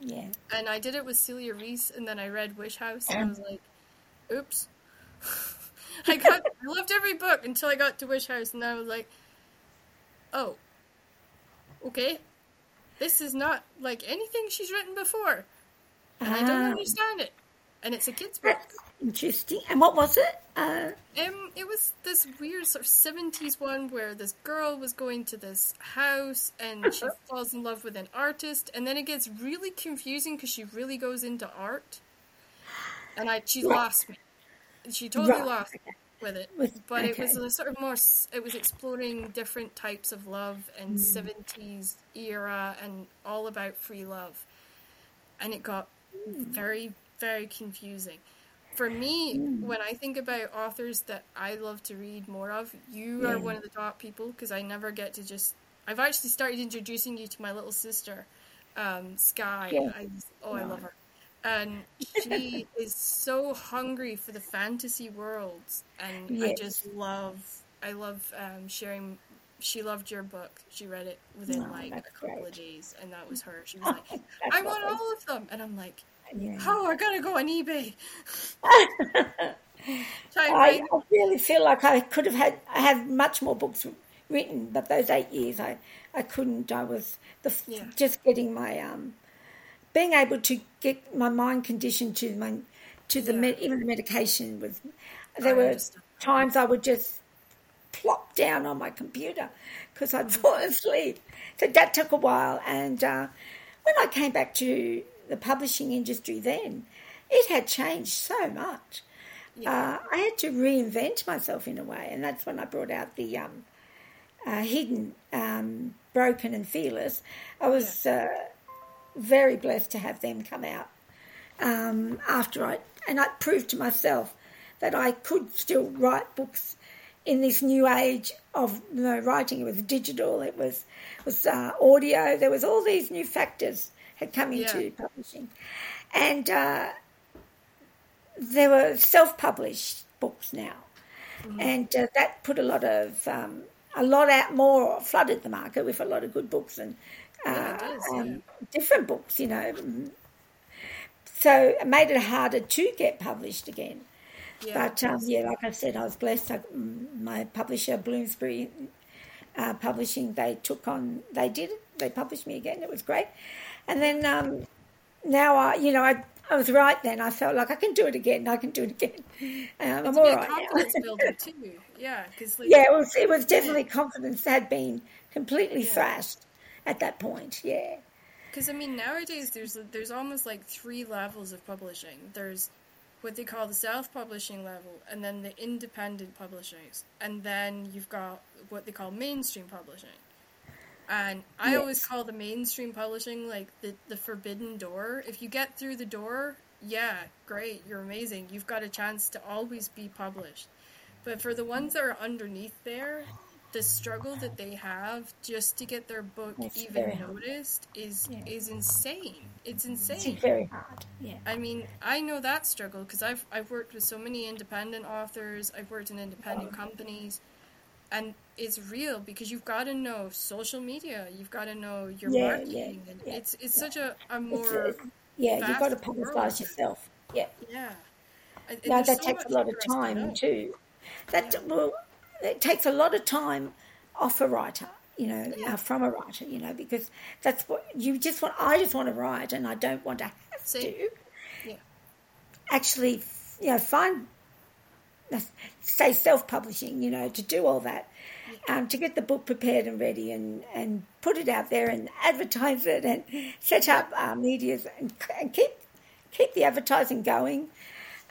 Yeah, 0.00 0.26
And 0.54 0.68
I 0.68 0.80
did 0.80 0.94
it 0.94 1.04
with 1.04 1.16
Celia 1.16 1.54
Rees, 1.54 1.92
and 1.96 2.06
then 2.06 2.18
I 2.18 2.28
read 2.28 2.58
Wish 2.58 2.76
House, 2.76 3.08
and 3.08 3.18
I 3.18 3.22
hmm. 3.22 3.28
was 3.28 3.38
like, 3.38 3.60
oops. 4.32 4.68
I 6.08 6.16
got, 6.16 6.40
I 6.42 6.66
loved 6.66 6.90
every 6.92 7.14
book 7.14 7.44
until 7.44 7.68
I 7.68 7.76
got 7.76 7.98
to 8.00 8.06
Wish 8.06 8.26
House, 8.26 8.54
and 8.54 8.64
I 8.64 8.74
was 8.74 8.86
like, 8.88 9.08
oh, 10.32 10.56
okay, 11.86 12.18
this 12.98 13.20
is 13.20 13.34
not 13.34 13.64
like 13.80 14.02
anything 14.06 14.46
she's 14.48 14.70
written 14.72 14.94
before, 14.94 15.44
and 16.24 16.34
I 16.34 16.42
don't 16.42 16.64
Ah. 16.64 16.70
understand 16.70 17.20
it. 17.20 17.32
And 17.82 17.94
it's 17.94 18.08
a 18.08 18.12
kid's 18.12 18.38
book. 18.38 18.74
interesting. 19.00 19.60
And 19.68 19.80
what 19.80 19.94
was 19.94 20.16
it? 20.16 20.40
Uh, 20.56 20.92
Um, 21.18 21.50
it 21.54 21.66
was 21.66 21.92
this 22.02 22.26
weird 22.40 22.66
sort 22.66 22.84
of 22.84 22.88
seventies 22.88 23.60
one 23.60 23.88
where 23.88 24.14
this 24.14 24.32
girl 24.42 24.76
was 24.78 24.92
going 24.92 25.24
to 25.26 25.36
this 25.36 25.74
house 25.78 26.52
and 26.58 26.92
she 26.92 27.08
falls 27.28 27.54
in 27.54 27.62
love 27.62 27.84
with 27.84 27.96
an 27.96 28.08
artist, 28.12 28.70
and 28.74 28.86
then 28.86 28.96
it 28.96 29.04
gets 29.06 29.28
really 29.28 29.70
confusing 29.70 30.36
because 30.36 30.50
she 30.50 30.64
really 30.64 30.96
goes 30.98 31.22
into 31.22 31.48
art, 31.54 32.00
and 33.16 33.30
I 33.30 33.42
she 33.46 33.62
Right. 33.62 33.74
lost 33.74 34.08
me. 34.08 34.16
She 34.90 35.08
totally 35.08 35.32
Right, 35.40 35.46
lost 35.46 35.74
with 36.20 36.36
it, 36.36 36.50
With- 36.56 36.86
but 36.86 37.04
it 37.04 37.18
was 37.18 37.36
a 37.36 37.50
sort 37.50 37.68
of 37.68 37.80
more. 37.80 37.94
It 38.32 38.42
was 38.42 38.54
exploring 38.54 39.28
different 39.28 39.74
types 39.76 40.12
of 40.12 40.26
love 40.26 40.70
and 40.78 41.00
seventies 41.00 41.96
era 42.14 42.76
and 42.82 43.06
all 43.24 43.46
about 43.46 43.76
free 43.76 44.04
love, 44.04 44.44
and 45.40 45.52
it 45.54 45.62
got 45.62 45.88
Hmm. 46.26 46.44
very 46.44 46.92
very 47.20 47.46
confusing. 47.46 48.18
For 48.74 48.90
me, 48.90 49.36
when 49.60 49.80
I 49.80 49.94
think 49.94 50.16
about 50.16 50.52
authors 50.52 51.02
that 51.02 51.22
I 51.36 51.54
love 51.54 51.82
to 51.84 51.96
read 51.96 52.26
more 52.26 52.50
of, 52.50 52.74
you 52.92 53.26
are 53.28 53.38
one 53.38 53.54
of 53.56 53.62
the 53.62 53.68
top 53.68 53.98
people 54.00 54.26
because 54.28 54.50
I 54.52 54.62
never 54.62 54.90
get 54.90 55.14
to 55.14 55.24
just. 55.24 55.54
I've 55.86 56.00
actually 56.00 56.30
started 56.30 56.58
introducing 56.58 57.16
you 57.16 57.26
to 57.28 57.42
my 57.42 57.52
little 57.52 57.72
sister, 57.72 58.26
um, 58.76 59.16
Sky. 59.16 59.70
Yeah. 59.72 59.92
I, 59.94 60.08
oh, 60.42 60.54
I 60.54 60.64
love 60.64 60.80
her. 60.82 60.94
And 61.44 61.84
she 61.96 62.66
is 62.78 62.94
so 62.96 63.52
hungry 63.54 64.16
for 64.16 64.32
the 64.32 64.40
fantasy 64.40 65.10
worlds, 65.10 65.84
and 65.98 66.32
I 66.42 66.52
just 66.52 66.86
love. 66.86 67.44
I 67.82 67.92
love 67.92 68.32
um, 68.36 68.66
sharing. 68.68 69.18
She 69.60 69.82
loved 69.82 70.10
your 70.10 70.22
book. 70.22 70.60
She 70.70 70.86
read 70.86 71.06
it 71.06 71.20
within 71.38 71.60
Oh, 71.60 71.72
like 71.72 71.92
a 71.96 72.18
couple 72.18 72.44
great. 72.44 72.48
of 72.48 72.54
days, 72.54 72.94
and 73.00 73.12
that 73.12 73.28
was 73.28 73.42
her. 73.42 73.62
She 73.66 73.78
was 73.78 73.90
like, 73.90 74.04
"I 74.50 74.62
want 74.62 74.84
lovely. 74.84 74.98
all 74.98 75.12
of 75.12 75.26
them," 75.26 75.48
and 75.50 75.62
I'm 75.62 75.76
like, 75.76 76.02
yeah. 76.34 76.58
"Oh, 76.66 76.86
I 76.86 76.96
gotta 76.96 77.20
go 77.20 77.36
on 77.38 77.48
eBay." 77.48 77.94
I, 78.64 79.54
I 80.38 80.82
really 81.10 81.38
feel 81.38 81.62
like 81.64 81.84
I 81.84 82.00
could 82.00 82.26
have 82.26 82.34
had 82.34 82.60
I 82.72 82.80
have 82.80 83.08
much 83.08 83.42
more 83.42 83.54
books 83.54 83.86
written, 84.28 84.70
but 84.72 84.88
those 84.88 85.10
eight 85.10 85.30
years 85.30 85.60
I, 85.60 85.78
I 86.14 86.22
couldn't. 86.22 86.72
I 86.72 86.84
was 86.84 87.18
the 87.42 87.54
Yeah. 87.66 87.84
just 87.96 88.22
getting 88.24 88.54
my 88.54 88.78
um 88.80 89.14
being 89.94 90.14
able 90.14 90.40
to 90.42 90.60
get 90.80 91.16
my 91.16 91.30
mind 91.30 91.64
conditioned 91.64 92.16
to 92.18 92.36
my 92.36 92.58
to 93.08 93.22
the 93.22 93.32
Yeah. 93.32 93.40
med, 93.42 93.58
even 93.60 93.80
the 93.80 93.86
medication 93.86 94.60
was 94.60 94.82
there 95.38 95.54
I 95.54 95.56
were 95.56 95.76
understand. 95.76 96.02
times 96.20 96.56
I 96.56 96.64
would 96.66 96.84
just 96.84 97.20
plop 97.92 98.34
down 98.34 98.66
on 98.66 98.78
my 98.78 98.90
computer 98.90 99.50
because 99.92 100.14
I'd 100.14 100.32
fall 100.40 100.56
asleep. 100.56 101.20
So 101.58 101.66
that 101.68 101.94
took 101.94 102.12
a 102.12 102.16
while, 102.16 102.60
and 102.66 103.02
uh, 103.04 103.28
when 103.84 103.94
I 104.00 104.06
came 104.08 104.32
back 104.32 104.54
to 104.56 105.04
the 105.28 105.36
publishing 105.36 105.92
industry, 105.92 106.40
then 106.40 106.86
it 107.30 107.48
had 107.50 107.66
changed 107.66 108.12
so 108.12 108.48
much. 108.50 109.02
Uh, 109.66 109.98
I 110.12 110.18
had 110.18 110.38
to 110.38 110.50
reinvent 110.52 111.26
myself 111.26 111.68
in 111.68 111.78
a 111.78 111.84
way, 111.84 112.08
and 112.10 112.24
that's 112.24 112.46
when 112.46 112.58
I 112.60 112.66
brought 112.66 112.90
out 112.90 113.16
the 113.16 113.38
um, 113.38 113.64
uh, 114.46 114.62
hidden, 114.62 115.14
um, 115.32 115.94
broken, 116.12 116.54
and 116.54 116.66
fearless. 116.66 117.22
I 117.60 117.68
was 117.68 118.06
uh, 118.06 118.28
very 119.16 119.56
blessed 119.56 119.90
to 119.92 119.98
have 119.98 120.20
them 120.20 120.42
come 120.42 120.64
out 120.64 120.88
um, 121.60 122.18
after 122.28 122.64
I, 122.64 122.78
and 123.08 123.20
I 123.20 123.28
proved 123.40 123.70
to 123.70 123.76
myself 123.76 124.34
that 124.80 124.94
I 124.94 125.12
could 125.12 125.54
still 125.54 125.84
write 125.90 126.34
books 126.36 126.76
in 127.24 127.40
this 127.40 127.62
new 127.62 127.86
age 127.88 128.32
of 128.54 128.82
you 128.94 129.02
know, 129.02 129.18
writing. 129.20 129.60
It 129.60 129.64
was 129.64 129.80
digital, 129.82 130.42
it 130.42 130.56
was 130.58 130.84
was 131.24 131.46
uh, 131.46 131.72
audio. 131.80 132.36
There 132.36 132.50
was 132.50 132.64
all 132.64 132.84
these 132.84 133.10
new 133.10 133.24
factors 133.24 133.90
had 134.16 134.32
come 134.32 134.52
into 134.52 134.84
Yeah. 134.84 134.90
publishing, 134.90 135.48
and 136.14 136.50
uh, 136.50 136.90
there 138.38 138.70
were 138.70 138.96
self-published 138.96 140.04
books 140.20 140.52
now, 140.52 140.74
and 141.58 141.94
uh, 141.96 142.06
that 142.14 142.42
put 142.42 142.58
a 142.58 142.62
lot 142.62 142.84
of 142.84 143.26
um, 143.28 143.62
a 143.96 144.02
lot 144.04 144.28
out 144.28 144.54
more 144.54 145.00
flooded 145.00 145.42
the 145.42 145.48
market 145.48 145.84
with 145.84 146.00
a 146.00 146.04
lot 146.04 146.24
of 146.24 146.32
good 146.32 146.50
books 146.50 146.78
and 146.78 146.96
uh, 147.46 147.50
Yeah, 147.52 147.76
does, 147.78 148.02
um, 148.12 148.26
yeah. 148.26 148.36
different 148.72 149.06
books, 149.08 149.40
you 149.40 149.48
know. 149.48 149.72
So 151.24 151.74
it 151.80 151.86
made 151.86 152.10
it 152.10 152.22
harder 152.22 152.60
to 152.60 152.92
get 152.96 153.18
published 153.20 153.68
again. 153.68 154.02
Yeah. 154.60 154.74
But 154.74 155.02
um, 155.04 155.20
yeah, 155.22 155.42
like 155.48 155.62
I 155.62 155.70
said, 155.70 155.96
I 155.96 156.04
was 156.04 156.16
blessed. 156.16 156.50
I, 156.50 156.58
mm, 156.58 157.20
my 157.22 157.44
publisher, 157.44 157.96
Bloomsbury 157.96 158.70
uh, 159.56 159.74
Publishing, 159.74 160.34
they 160.34 160.58
took 160.62 160.88
on, 160.88 161.22
they 161.32 161.48
did 161.48 161.70
it. 161.70 161.82
They 161.98 162.10
published 162.10 162.46
me 162.46 162.56
again. 162.56 162.82
It 162.82 162.90
was 162.90 163.02
great. 163.02 163.28
And 163.88 164.02
then 164.02 164.24
um, 164.26 164.66
now, 165.24 165.56
I, 165.56 165.76
you 165.76 165.92
know, 165.92 166.02
I, 166.02 166.24
I 166.50 166.56
was 166.56 166.70
right 166.70 167.02
then. 167.02 167.20
I 167.20 167.30
felt 167.30 167.56
like 167.56 167.70
I 167.70 167.76
can 167.76 167.94
do 167.94 168.06
it 168.06 168.14
again. 168.14 168.48
I 168.48 168.56
can 168.56 168.70
do 168.70 168.84
it 168.84 168.92
again. 168.92 169.24
Um, 169.80 170.06
I'm 170.06 170.18
all 170.18 170.34
right 170.34 170.48
confidence 170.48 170.94
now. 170.98 171.16
too. 171.38 171.52
Yeah, 171.98 172.24
like, 172.58 172.68
yeah, 172.70 172.84
it 172.84 172.92
was. 172.92 173.14
It 173.16 173.28
was 173.28 173.44
definitely 173.46 173.84
confidence 173.84 174.44
had 174.44 174.68
been 174.68 175.02
completely 175.32 175.82
Yeah. 175.82 175.90
thrashed 175.94 176.38
at 176.86 177.00
that 177.00 177.18
point. 177.18 177.60
Yeah. 177.64 177.96
Because 178.50 178.68
I 178.68 178.72
mean, 178.72 178.96
nowadays 178.96 179.50
there's 179.50 179.76
there's 179.90 180.10
almost 180.10 180.46
like 180.46 180.64
three 180.64 181.04
levels 181.04 181.52
of 181.52 181.66
publishing. 181.66 182.18
There's 182.34 182.70
what 183.20 183.36
they 183.36 183.44
call 183.44 183.66
the 183.66 183.74
self-publishing 183.74 184.64
level, 184.64 185.00
and 185.10 185.24
then 185.24 185.42
the 185.42 185.56
independent 185.62 186.38
publishers, 186.38 187.04
and 187.22 187.42
then 187.42 187.88
you've 187.92 188.08
got 188.10 188.42
what 188.68 188.84
they 188.84 188.92
call 188.92 189.10
mainstream 189.10 189.64
publishing. 189.64 190.10
And 191.08 191.42
I 191.58 191.72
Yes. 191.72 191.80
always 191.80 192.06
call 192.06 192.24
the 192.24 192.32
mainstream 192.32 192.92
publishing 192.92 193.48
like 193.48 193.68
the, 193.80 193.94
the 194.08 194.16
forbidden 194.16 194.76
door. 194.76 195.24
If 195.26 195.42
you 195.42 195.48
get 195.48 195.78
through 195.78 195.96
the 195.96 196.06
door, 196.06 196.56
yeah, 196.82 197.16
great, 197.46 197.82
you're 197.88 198.00
amazing. 198.00 198.48
You've 198.50 198.66
got 198.66 198.82
a 198.82 198.88
chance 198.88 199.28
to 199.30 199.42
always 199.46 199.88
be 199.88 200.08
published. 200.08 200.68
But 201.24 201.40
for 201.40 201.54
the 201.54 201.64
ones 201.64 201.94
that 201.94 202.02
are 202.04 202.16
underneath 202.20 202.74
there, 202.84 203.24
the 203.74 203.82
struggle 203.82 204.34
that 204.36 204.56
they 204.56 204.74
have 204.76 205.34
just 205.42 205.76
to 205.78 205.84
get 205.84 206.08
their 206.08 206.22
book 206.22 206.54
It's 206.58 206.78
even 206.78 206.94
very 206.94 207.14
hard. 207.16 207.34
noticed 207.34 207.86
is 207.94 208.28
Yeah. 208.30 208.44
is 208.56 208.68
insane. 208.68 209.44
It's 209.64 209.84
It's 209.84 210.08
insane. 210.08 210.36
very 210.36 210.66
hard. 210.66 211.04
Yeah. 211.20 211.38
I 211.52 211.56
mean, 211.56 211.86
I 212.00 212.20
know 212.20 212.38
that 212.40 212.66
struggle 212.66 213.02
because 213.04 213.22
I've 213.22 213.44
I've 213.52 213.70
worked 213.70 213.92
with 213.94 214.04
so 214.04 214.16
many 214.26 214.40
independent 214.48 215.04
authors. 215.06 215.72
I've 215.76 215.90
worked 215.90 216.10
in 216.10 216.18
independent 216.18 216.72
companies, 216.82 217.40
and 218.12 218.34
it's 218.56 218.78
real 218.96 219.18
because 219.30 219.50
you've 219.50 219.64
got 219.74 219.84
to 219.90 219.94
know 219.94 220.20
social 220.30 220.80
media. 220.80 221.26
You've 221.36 221.50
got 221.58 221.64
to 221.66 221.74
know 221.74 221.98
your 222.20 222.30
Yeah, 222.30 222.46
marketing, 222.48 223.02
yeah, 223.04 223.10
and 223.12 223.20
yeah, 223.26 223.34
it's 223.38 223.52
it's 223.64 223.74
such 223.84 223.96
a, 223.96 224.14
a 224.30 224.40
more 224.40 224.86
it's- 224.90 225.06
yeah, 225.36 225.56
you've 225.68 225.80
got 225.84 225.90
to 225.90 225.96
publicise 225.96 226.60
yourself. 226.60 226.98
Yeah. 227.34 227.48
yeah. 227.68 227.90
And- 228.68 228.78
and 228.84 228.90
No, 228.90 229.02
that 229.02 229.18
so 229.20 229.26
takes 229.28 229.44
a 229.44 229.48
lot 229.48 229.68
of 229.68 229.74
for 229.74 229.80
to 229.80 229.88
time 229.88 230.32
too. 230.34 230.74
That 231.32 231.46
well, 231.66 231.92
it 232.44 232.60
takes 232.60 232.86
a 232.86 232.92
lot 232.92 233.14
of 233.14 233.24
time 233.24 233.74
off 234.16 234.40
a 234.40 234.46
writer, 234.48 234.88
you 235.16 235.26
know, 235.26 235.52
Yeah. 235.56 235.74
uh, 235.74 235.76
from 235.76 236.02
a 236.02 236.10
writer, 236.10 236.44
you 236.44 236.58
know, 236.60 236.72
because 236.74 237.10
that's 237.42 237.68
what 237.68 237.84
you 237.94 238.18
just 238.18 238.42
want. 238.42 238.54
I 238.58 238.78
just 238.78 238.94
want 238.94 239.08
to 239.08 239.14
write, 239.14 239.52
and 239.52 239.66
I 239.66 239.74
don't 239.74 240.04
want 240.04 240.18
to 240.20 240.24
have 240.24 240.64
to 240.72 241.08
Yeah. 241.64 241.76
actually, 242.70 243.22
you 243.60 243.68
know, 243.68 243.78
find 243.78 244.26
say 245.80 246.12
self-publishing, 246.12 247.02
you 247.02 247.10
know, 247.10 247.28
to 247.28 247.42
do 247.42 247.66
all 247.66 247.80
that, 247.80 248.08
um, 248.68 248.86
to 248.88 248.96
get 248.96 249.14
the 249.14 249.22
book 249.22 249.46
prepared 249.46 249.86
and 249.86 249.98
ready, 250.00 250.30
and 250.32 250.64
and 250.74 251.02
put 251.22 251.36
it 251.36 251.48
out 251.48 251.70
there 251.70 251.88
and 251.88 252.08
advertise 252.22 252.86
it, 252.86 253.04
and 253.04 253.24
set 253.60 253.88
up 253.88 254.10
uh, 254.16 254.34
medias 254.34 254.86
and, 254.98 255.12
and 255.40 255.52
keep 255.52 255.70
keep 256.30 256.52
the 256.54 256.64
advertising 256.64 257.22
going. 257.22 257.68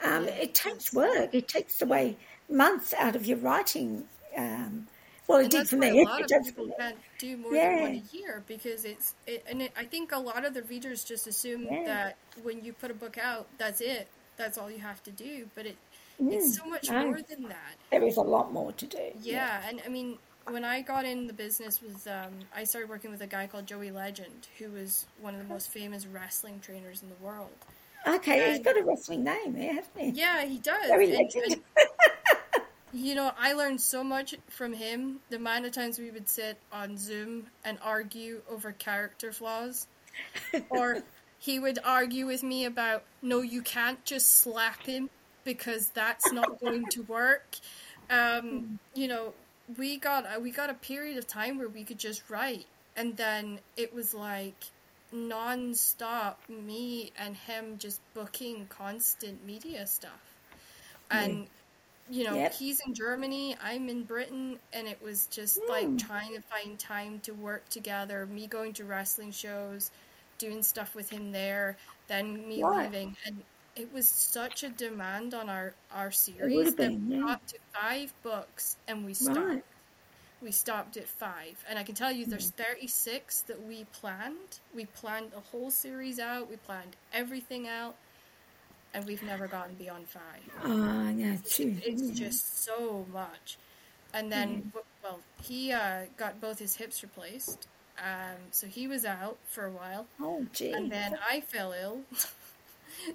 Um, 0.04 0.28
it 0.28 0.54
takes 0.54 0.94
work. 0.94 1.34
It 1.34 1.48
takes 1.48 1.82
away 1.82 2.18
months 2.50 2.94
out 2.94 3.16
of 3.16 3.26
your 3.26 3.38
writing. 3.38 4.06
Um, 4.38 4.88
well, 5.28 5.40
it 5.40 5.52
did 5.52 5.70
for 5.70 5.78
me. 5.78 6.02
a 6.02 6.04
lot 6.06 6.22
It 6.22 6.32
of 6.32 6.44
people 6.46 6.70
can't 6.78 6.98
do 7.18 7.38
more 7.38 7.54
Yeah. 7.54 7.76
than 7.76 7.82
one 7.82 7.92
a 8.12 8.16
year 8.18 8.44
because 8.48 8.84
it's 8.86 9.16
it, 9.26 9.44
and 9.50 9.62
it, 9.62 9.72
I 9.78 9.86
think 9.86 10.12
a 10.12 10.20
lot 10.20 10.46
of 10.46 10.54
the 10.54 10.64
readers 10.64 11.04
just 11.04 11.28
assume 11.28 11.64
Yeah. 11.70 11.84
that 11.86 12.18
when 12.44 12.64
you 12.64 12.74
put 12.74 12.92
a 12.92 12.94
book 12.94 13.18
out, 13.18 13.48
that's 13.58 13.80
it. 13.82 14.08
That's 14.38 14.58
all 14.58 14.70
you 14.70 14.80
have 14.80 15.02
to 15.04 15.12
do. 15.12 15.48
But 15.56 15.66
it 15.68 15.78
it's 16.20 16.58
so 16.58 16.66
much 16.66 16.90
more 16.92 17.20
than 17.28 17.44
that. 17.50 17.76
There 17.92 18.04
is 18.04 18.18
a 18.18 18.22
lot 18.22 18.52
more 18.54 18.72
to 18.74 18.86
do. 18.86 19.12
Yeah, 19.22 19.62
and 19.68 19.82
I 19.86 19.90
mean, 19.90 20.18
when 20.50 20.64
I 20.64 20.82
got 20.82 21.06
in 21.06 21.26
the 21.28 21.34
business 21.34 21.82
with, 21.82 22.06
um, 22.08 22.34
I 22.56 22.66
started 22.66 22.90
working 22.90 23.10
with 23.12 23.22
a 23.22 23.28
guy 23.28 23.48
called 23.48 23.66
Joey 23.66 23.92
Legend, 23.92 24.48
who 24.60 24.70
was 24.72 25.06
one 25.22 25.34
of 25.34 25.42
the 25.42 25.52
most 25.52 25.72
famous 25.72 26.06
wrestling 26.06 26.60
trainers 26.62 27.02
in 27.02 27.10
the 27.10 27.16
world. 27.26 27.50
Okay, 28.06 28.52
he's 28.52 28.60
got 28.60 28.78
a 28.78 28.84
wrestling 28.84 29.24
name 29.24 29.54
there, 29.54 29.74
hasn't 29.74 29.98
he? 30.00 30.10
Yeah, 30.10 30.44
he 30.46 30.58
does. 30.60 30.88
Very 30.88 31.06
And- 31.16 31.24
legend. 31.36 31.54
and, 31.54 31.62
you 32.94 33.16
know, 33.16 33.32
I 33.38 33.54
learned 33.54 33.82
so 33.82 34.04
much 34.04 34.36
from 34.50 34.74
him. 34.74 35.20
The 35.30 35.38
amount 35.38 35.66
of 35.66 35.72
times 35.72 35.98
we 35.98 36.12
would 36.12 36.30
sit 36.30 36.58
on 36.72 36.98
Zoom 36.98 37.48
and 37.66 37.78
argue 37.82 38.42
over 38.50 38.72
character 38.72 39.32
flaws, 39.32 39.88
or 40.70 41.00
he 41.40 41.60
would 41.60 41.80
argue 41.84 42.28
with 42.28 42.44
me 42.44 42.66
about, 42.66 43.04
no, 43.22 43.42
you 43.42 43.62
can't 43.62 44.04
just 44.06 44.42
slap 44.42 44.86
him 44.86 45.10
because 45.44 45.90
that's 45.90 46.32
not 46.32 46.60
going 46.62 46.86
to 46.92 47.02
work. 47.04 47.58
Um, 48.10 48.80
you 48.94 49.08
know, 49.08 49.34
we 49.78 49.98
got 49.98 50.42
we 50.42 50.52
got 50.52 50.70
a 50.70 50.76
period 50.76 51.18
of 51.18 51.26
time 51.26 51.58
where 51.58 51.70
we 51.70 51.84
could 51.84 51.98
just 51.98 52.30
write, 52.30 52.68
and 52.96 53.18
then 53.18 53.60
it 53.76 53.94
was 53.94 54.14
like 54.14 54.66
non-stop 55.12 56.42
me 56.50 57.12
and 57.18 57.36
him 57.36 57.78
just 57.78 58.02
booking 58.16 58.66
constant 58.68 59.46
media 59.46 59.86
stuff 59.86 60.34
and 61.14 61.48
you 62.10 62.24
know 62.26 62.36
Yep. 62.36 62.54
he's 62.56 62.80
in 62.86 62.94
germany 62.94 63.56
i'm 63.64 63.88
in 63.90 64.04
britain 64.04 64.60
and 64.74 64.88
it 64.88 65.02
was 65.02 65.28
just 65.28 65.60
Hmm. 65.64 65.70
like 65.70 65.98
trying 65.98 66.34
to 66.36 66.42
find 66.42 66.78
time 66.78 67.20
to 67.22 67.32
work 67.34 67.68
together 67.70 68.26
me 68.26 68.48
going 68.48 68.74
to 68.74 68.84
wrestling 68.86 69.32
shows 69.32 69.92
doing 70.38 70.62
stuff 70.64 70.96
with 70.96 71.10
him 71.10 71.32
there 71.32 71.78
then 72.08 72.48
me 72.48 72.64
leaving 72.66 73.16
and 73.26 73.42
it 73.76 73.92
was 73.94 74.08
such 74.08 74.64
a 74.64 74.70
demand 74.70 75.34
on 75.34 75.50
our 75.50 75.74
our 75.92 76.12
series 76.12 76.76
that 76.76 76.92
we 76.92 77.16
yeah. 77.16 77.22
got 77.22 77.48
to 77.48 77.58
five 77.74 78.14
books 78.22 78.78
and 78.88 79.06
we 79.06 79.14
stopped 79.14 79.40
Right. 79.40 79.64
we 80.42 80.52
stopped 80.52 80.98
at 80.98 81.08
five 81.08 81.64
and 81.70 81.80
i 81.80 81.84
can 81.84 81.96
tell 81.96 82.12
you 82.12 82.26
there's 82.26 82.50
Hmm. 82.52 82.64
36 82.64 83.42
that 83.44 83.66
we 83.66 83.86
planned 83.86 84.60
we 84.76 84.86
planned 84.86 85.32
the 85.32 85.40
whole 85.52 85.72
series 85.72 86.20
out 86.20 86.50
we 86.50 86.58
planned 86.58 86.96
everything 87.14 87.68
out 87.68 87.96
and 88.94 89.06
we've 89.06 89.24
never 89.24 89.48
gotten 89.48 89.76
beyond 89.76 90.08
five. 90.08 90.42
five 90.62 90.66
Oh, 90.72 91.10
yeah, 91.16 91.38
true. 91.50 91.76
it's 91.84 92.10
just 92.18 92.64
so 92.64 93.06
much 93.12 93.58
and 94.14 94.32
then 94.32 94.72
w 94.74 94.84
well 95.04 95.20
he 95.42 95.72
uh, 95.72 96.02
got 96.18 96.40
both 96.40 96.60
his 96.60 96.76
hips 96.76 97.02
replaced 97.04 97.68
um, 98.00 98.38
so 98.52 98.66
he 98.68 98.88
was 98.88 99.06
out 99.06 99.38
for 99.50 99.66
a 99.66 99.72
while 99.72 100.06
Oh, 100.22 100.46
gee. 100.54 100.72
and 100.72 100.92
then 100.92 101.18
i 101.30 101.42
fell 101.42 101.74
ill 101.74 102.02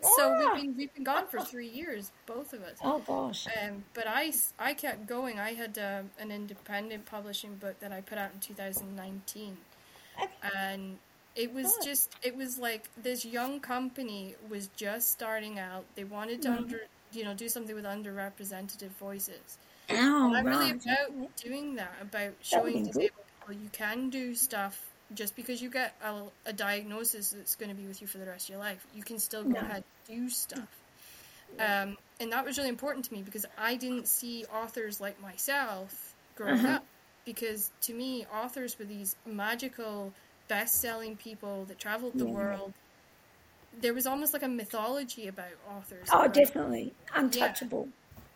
so 0.02 0.22
Ah. 0.22 0.52
we've 0.54 0.62
been 0.62 0.76
we've 0.76 0.94
been 0.94 1.04
gone 1.04 1.26
for 1.28 1.40
three 1.40 1.68
years 1.68 2.10
both 2.26 2.52
of 2.52 2.62
us 2.62 2.78
Oh, 2.82 2.98
gosh. 3.06 3.46
um, 3.62 3.84
but 3.94 4.06
I 4.06 4.32
I 4.58 4.74
kept 4.74 5.06
going. 5.06 5.38
I 5.38 5.54
had 5.54 5.78
um, 5.78 6.10
an 6.18 6.30
independent 6.30 7.06
publishing 7.06 7.54
book 7.56 7.78
that 7.80 7.92
I 7.92 8.00
put 8.00 8.18
out 8.18 8.30
in 8.34 8.40
2019. 8.40 9.56
And 10.54 10.98
it 11.36 11.52
was 11.52 11.76
Good. 11.78 11.84
just, 11.84 12.16
it 12.22 12.36
was 12.36 12.58
like 12.58 12.88
this 12.96 13.24
young 13.24 13.60
company 13.60 14.34
was 14.48 14.68
just 14.68 15.10
starting 15.12 15.58
out. 15.58 15.84
They 15.94 16.04
wanted 16.04 16.42
to, 16.42 16.50
Mm-hmm. 16.50 16.62
under, 16.62 16.78
you 17.12 17.24
know, 17.24 17.34
do 17.34 17.48
something 17.48 17.74
with 17.74 17.84
underrepresented 17.84 18.90
voices. 18.98 19.58
Oh, 19.90 20.32
I'm 20.34 20.46
really 20.46 20.70
about 20.70 21.36
doing 21.36 21.76
that, 21.76 21.94
about 22.00 22.34
showing 22.42 22.82
disabled 22.82 23.26
people 23.40 23.62
you 23.62 23.70
can 23.70 24.10
do 24.10 24.34
stuff 24.34 24.92
just 25.14 25.34
because 25.36 25.62
you 25.62 25.70
get 25.70 25.94
a, 26.02 26.24
a 26.46 26.52
diagnosis 26.52 27.30
that's 27.30 27.54
going 27.56 27.70
to 27.70 27.74
be 27.74 27.86
with 27.86 28.00
you 28.00 28.06
for 28.06 28.18
the 28.18 28.26
rest 28.26 28.46
of 28.46 28.50
your 28.50 28.58
life. 28.58 28.86
You 28.94 29.02
can 29.02 29.18
still 29.18 29.44
go 29.44 29.54
No. 29.54 29.60
ahead 29.60 29.84
and 30.08 30.18
do 30.18 30.28
stuff. 30.30 30.68
Um, 31.58 31.96
and 32.20 32.32
that 32.32 32.44
was 32.44 32.56
really 32.58 32.68
important 32.70 33.04
to 33.06 33.14
me 33.14 33.22
because 33.22 33.46
I 33.56 33.76
didn't 33.76 34.06
see 34.08 34.44
authors 34.52 35.00
like 35.00 35.20
myself 35.20 36.14
growing 36.36 36.66
Uh-huh. 36.66 36.76
up. 36.76 36.84
Because 37.24 37.70
to 37.82 37.92
me, 37.92 38.26
authors 38.32 38.78
were 38.78 38.86
these 38.86 39.14
magical, 39.26 40.12
best 40.48 40.80
selling 40.80 41.16
people 41.16 41.64
that 41.66 41.78
traveled 41.78 42.14
the 42.18 42.26
Yeah. 42.26 42.32
world. 42.32 42.72
There 43.80 43.94
was 43.94 44.06
almost 44.06 44.32
like 44.32 44.42
a 44.42 44.48
mythology 44.48 45.28
about 45.28 45.52
authors. 45.70 46.08
Oh, 46.12 46.26
definitely. 46.28 46.94
Untouchable. 47.14 47.88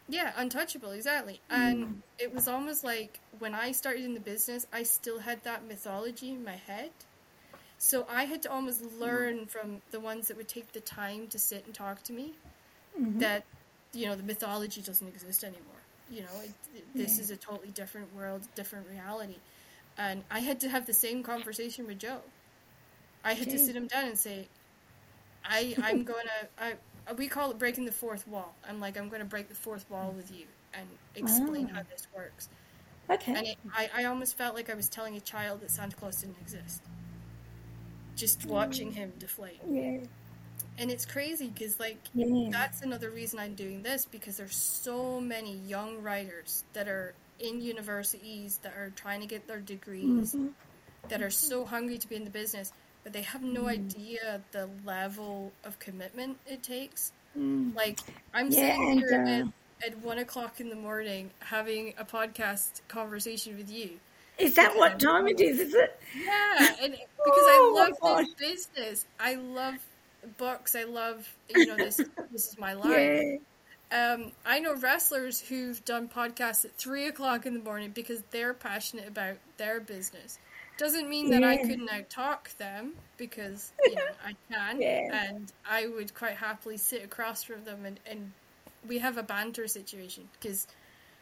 yeah, 0.08 0.32
untouchable, 0.36 0.90
exactly. 0.92 1.40
And 1.48 1.86
mm. 1.86 1.94
it 2.18 2.34
was 2.34 2.46
almost 2.46 2.84
like 2.84 3.18
when 3.38 3.54
I 3.54 3.72
started 3.72 4.04
in 4.04 4.14
the 4.14 4.20
business, 4.20 4.66
I 4.72 4.82
still 4.82 5.20
had 5.20 5.42
that 5.44 5.64
mythology 5.66 6.30
in 6.30 6.44
my 6.44 6.56
head. 6.56 6.90
So 7.78 8.06
I 8.10 8.24
had 8.24 8.42
to 8.42 8.52
almost 8.52 8.82
mm. 8.82 9.00
learn 9.00 9.46
from 9.46 9.80
the 9.90 10.00
ones 10.00 10.28
that 10.28 10.36
would 10.36 10.48
take 10.48 10.72
the 10.72 10.80
time 10.80 11.28
to 11.28 11.38
sit 11.38 11.64
and 11.66 11.74
talk 11.74 12.02
to 12.04 12.12
me 12.12 12.34
mm-hmm. 13.00 13.18
that, 13.20 13.44
you 13.92 14.06
know, 14.06 14.14
the 14.14 14.22
mythology 14.22 14.82
doesn't 14.82 15.08
exist 15.08 15.44
anymore. 15.44 15.80
You 16.10 16.20
know, 16.22 16.40
it, 16.44 16.50
it- 16.76 16.84
this 16.94 17.18
is 17.18 17.30
a 17.30 17.36
totally 17.36 17.70
different 17.70 18.14
world, 18.14 18.42
different 18.54 18.86
reality. 18.90 19.36
And 19.98 20.24
I 20.30 20.40
had 20.40 20.60
to 20.60 20.68
have 20.68 20.86
the 20.86 20.94
same 20.94 21.22
conversation 21.22 21.86
with 21.86 21.98
Joe. 21.98 22.20
I 23.24 23.34
had 23.34 23.50
to 23.50 23.58
sit 23.58 23.76
him 23.76 23.86
down 23.86 24.06
and 24.06 24.18
say, 24.18 24.48
I, 25.44 25.74
I'm 25.82 26.02
going 26.12 26.24
to, 26.26 26.64
I, 26.64 26.72
uh, 27.10 27.14
we 27.16 27.28
call 27.28 27.50
it 27.50 27.58
breaking 27.58 27.84
the 27.84 27.92
fourth 27.92 28.26
wall. 28.26 28.54
I'm 28.68 28.80
like, 28.80 28.96
I'm 28.98 29.08
going 29.08 29.20
to 29.20 29.26
break 29.26 29.48
the 29.48 29.54
fourth 29.54 29.88
wall 29.90 30.12
with 30.16 30.34
you 30.34 30.46
and 30.74 30.86
explain 31.14 31.68
Ah. 31.72 31.76
how 31.76 31.82
this 31.90 32.06
works. 32.16 32.48
Okay. 33.10 33.34
And 33.34 33.46
it, 33.46 33.56
I, 33.74 33.90
I 33.94 34.04
almost 34.04 34.36
felt 34.38 34.54
like 34.54 34.70
I 34.70 34.74
was 34.74 34.88
telling 34.88 35.16
a 35.16 35.20
child 35.20 35.60
that 35.60 35.70
Santa 35.70 35.94
Claus 35.96 36.16
didn't 36.16 36.38
exist. 36.40 36.82
Just 38.16 38.46
watching 38.46 38.92
him 38.92 39.12
deflate. 39.18 39.60
yeah. 39.68 39.98
And 40.78 40.90
it's 40.90 41.04
crazy 41.04 41.48
because, 41.48 41.78
like, 41.78 41.98
Yeah. 42.14 42.48
that's 42.50 42.80
another 42.82 43.10
reason 43.10 43.38
I'm 43.38 43.54
doing 43.54 43.82
this 43.82 44.06
because 44.06 44.38
there's 44.38 44.56
so 44.56 45.20
many 45.20 45.56
young 45.58 46.02
writers 46.02 46.64
that 46.72 46.88
are 46.88 47.14
in 47.42 47.60
universities 47.60 48.58
that 48.62 48.74
are 48.74 48.90
trying 48.96 49.20
to 49.22 49.26
get 49.26 49.48
their 49.48 49.60
degrees, 49.60 50.36
Mm-hmm. 50.36 50.48
that 51.08 51.22
are 51.22 51.30
so 51.30 51.64
hungry 51.66 51.98
to 51.98 52.08
be 52.08 52.16
in 52.16 52.24
the 52.24 52.30
business, 52.30 52.72
but 53.04 53.12
they 53.12 53.22
have 53.22 53.42
no 53.42 53.68
idea 53.68 54.44
the 54.52 54.68
level 54.84 55.52
of 55.64 55.78
commitment 55.78 56.38
it 56.46 56.62
takes. 56.62 57.12
Like, 57.74 58.00
I'm 58.34 58.50
Yeah, 58.50 58.76
sitting 58.76 58.90
and, 58.90 59.00
here 59.00 59.24
uh, 59.26 59.30
at, 59.86 59.92
at 59.92 59.98
one 59.98 60.18
o'clock 60.18 60.60
in 60.60 60.68
the 60.70 60.76
morning 60.76 61.32
having 61.40 61.94
a 61.98 62.04
podcast 62.04 62.82
conversation 62.88 63.56
with 63.56 63.70
you. 63.70 64.00
Is 64.38 64.54
that 64.56 64.76
what 64.76 64.98
time 64.98 65.28
it 65.28 65.40
is? 65.40 65.60
Is 65.60 65.74
it? 65.74 66.00
Yeah, 66.14 66.74
and 66.82 66.94
because 67.24 67.46
Oh, 67.46 67.76
I 67.76 67.90
love 68.02 68.26
this 68.38 68.66
business, 68.74 69.06
I 69.18 69.34
love 69.34 69.76
books. 70.38 70.74
I 70.74 70.84
love 70.84 71.28
you 71.48 71.66
know 71.66 71.78
this. 71.78 72.02
this 72.30 72.48
is 72.48 72.56
my 72.58 72.74
life. 72.74 72.90
Yeah. 72.90 73.36
Um, 73.92 74.32
I 74.46 74.58
know 74.60 74.74
wrestlers 74.74 75.40
who've 75.40 75.84
done 75.84 76.08
podcasts 76.08 76.64
at 76.64 76.76
three 76.78 77.06
o'clock 77.08 77.44
in 77.46 77.52
the 77.54 77.60
morning 77.60 77.90
because 77.94 78.22
they're 78.30 78.54
passionate 78.54 79.06
about 79.06 79.36
their 79.58 79.80
business. 79.80 80.38
Doesn't 80.78 81.08
mean 81.10 81.30
that 81.30 81.44
I 81.44 81.58
couldn't 81.58 81.88
outtalk 81.90 82.56
them 82.56 82.94
because 83.18 83.72
you 83.84 83.96
know 83.96 84.02
I 84.24 84.34
can, 84.50 84.80
Yeah. 84.80 85.10
and 85.12 85.52
I 85.70 85.86
would 85.86 86.14
quite 86.14 86.36
happily 86.36 86.78
sit 86.78 87.04
across 87.04 87.42
from 87.44 87.64
them 87.64 87.84
and, 87.84 88.00
and 88.06 88.32
we 88.88 88.98
have 88.98 89.18
a 89.18 89.22
banter 89.22 89.68
situation 89.68 90.24
because 90.32 90.66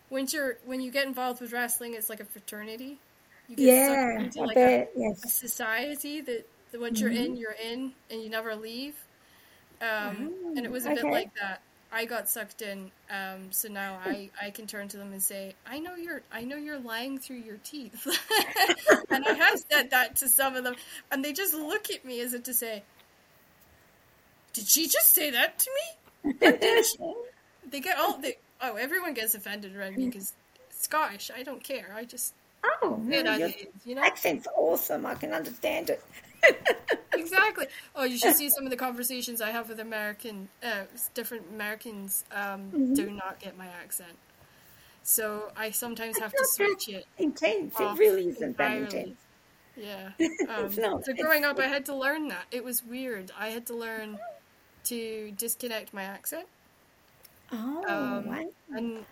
when 0.09 0.27
you're 0.33 0.59
when 0.65 0.81
you 0.81 0.93
get 0.93 1.07
involved 1.07 1.41
with 1.41 1.53
wrestling, 1.53 1.95
it's 1.95 2.09
like 2.09 2.21
a 2.21 2.25
fraternity. 2.25 2.99
You 3.49 3.57
get 3.57 3.67
Yeah, 3.67 4.07
into 4.17 4.45
like 4.45 4.63
a, 4.63 4.77
a 4.77 4.83
Yes. 4.97 5.23
society 5.29 6.21
that, 6.21 6.45
that 6.73 6.81
once 6.81 7.01
you're 7.01 7.11
in, 7.11 7.37
you're 7.37 7.57
in, 7.65 7.93
and 8.11 8.23
you 8.23 8.31
never 8.31 8.55
leave. 8.55 8.95
Um, 9.81 10.31
and 10.57 10.65
it 10.65 10.71
was 10.71 10.85
a 10.87 10.91
bit 10.91 11.11
like 11.11 11.31
that. 11.41 11.61
I 11.93 12.05
got 12.05 12.29
sucked 12.29 12.63
in, 12.63 12.91
um, 13.11 13.51
so 13.51 13.69
now 13.69 13.99
I, 14.05 14.31
I 14.41 14.51
can 14.51 14.67
turn 14.67 14.87
to 14.89 14.97
them 14.97 15.13
and 15.13 15.23
say, 15.23 15.55
"I 15.67 15.79
know 15.81 15.97
you're 15.97 16.23
I 16.33 16.43
know 16.43 16.57
you're 16.57 16.79
lying 16.79 17.19
through 17.19 17.39
your 17.39 17.57
teeth," 17.65 18.07
and 19.11 19.25
I 19.27 19.33
have 19.33 19.59
said 19.71 19.91
that 19.91 20.17
to 20.17 20.29
some 20.29 20.55
of 20.55 20.63
them, 20.65 20.77
and 21.11 21.25
they 21.25 21.33
just 21.33 21.53
look 21.55 21.91
at 21.91 22.05
me 22.05 22.21
as 22.21 22.33
if 22.35 22.45
to 22.45 22.55
say, 22.55 22.83
"Did 24.53 24.69
she 24.69 24.87
just 24.89 25.15
say 25.15 25.31
that 25.31 25.59
to 25.59 25.71
me?" 25.71 25.83
They 27.71 27.81
get 27.81 27.99
all 27.99 28.19
they 28.19 28.37
oh 28.61 28.77
everyone 28.77 29.15
gets 29.15 29.35
offended 29.35 29.77
around 29.77 29.97
me 29.97 30.07
because 30.07 30.33
Scottish. 30.71 31.31
I 31.35 31.43
don't 31.43 31.63
care. 31.63 31.93
I 31.95 32.05
just 32.05 32.35
Oh, 32.83 33.01
say 33.09 33.19
it 33.21 33.25
no, 33.25 33.37
your 33.37 33.51
you 33.85 33.95
know. 33.95 34.03
accent's 34.03 34.47
awesome. 34.57 35.07
I 35.07 35.15
can 35.15 35.33
understand 35.33 35.91
it. 35.91 36.03
Exactly. 37.15 37.67
Oh, 37.95 38.05
you 38.05 38.17
should 38.19 38.35
see 38.37 38.49
some 38.51 38.65
of 38.65 38.71
the 38.71 38.77
conversations 38.77 39.41
I 39.41 39.51
have 39.51 39.69
with 39.69 39.81
American, 39.81 40.49
uh, 40.63 40.85
different 41.15 41.47
Americans. 41.53 42.25
Um, 42.33 42.71
Mm-hmm. 42.71 42.95
Do 42.95 43.11
not 43.11 43.41
get 43.41 43.57
my 43.59 43.67
accent, 43.83 44.17
so 45.03 45.51
I 45.57 45.71
sometimes 45.71 46.19
have 46.19 46.33
to 46.33 46.45
switch 46.53 46.89
it. 46.89 47.07
intense. 47.19 47.75
It 47.79 47.99
really 47.99 48.29
isn't 48.29 48.57
that 48.59 48.77
intense. 48.77 49.17
Yeah. 49.77 50.11
Um, 50.49 50.71
so 50.73 51.13
growing 51.21 51.45
up, 51.45 51.59
I 51.59 51.67
had 51.67 51.85
to 51.87 51.95
learn 51.95 52.29
that. 52.29 52.45
It 52.51 52.65
was 52.65 52.83
weird. 52.85 53.31
I 53.39 53.49
had 53.49 53.67
to 53.67 53.75
learn 53.75 54.19
to 54.85 55.33
disconnect 55.37 55.95
my 55.95 56.03
accent, 56.03 56.47
Oh, 57.53 57.85
Um, 57.89 58.27
wow. 58.27 58.49
and 58.71 59.05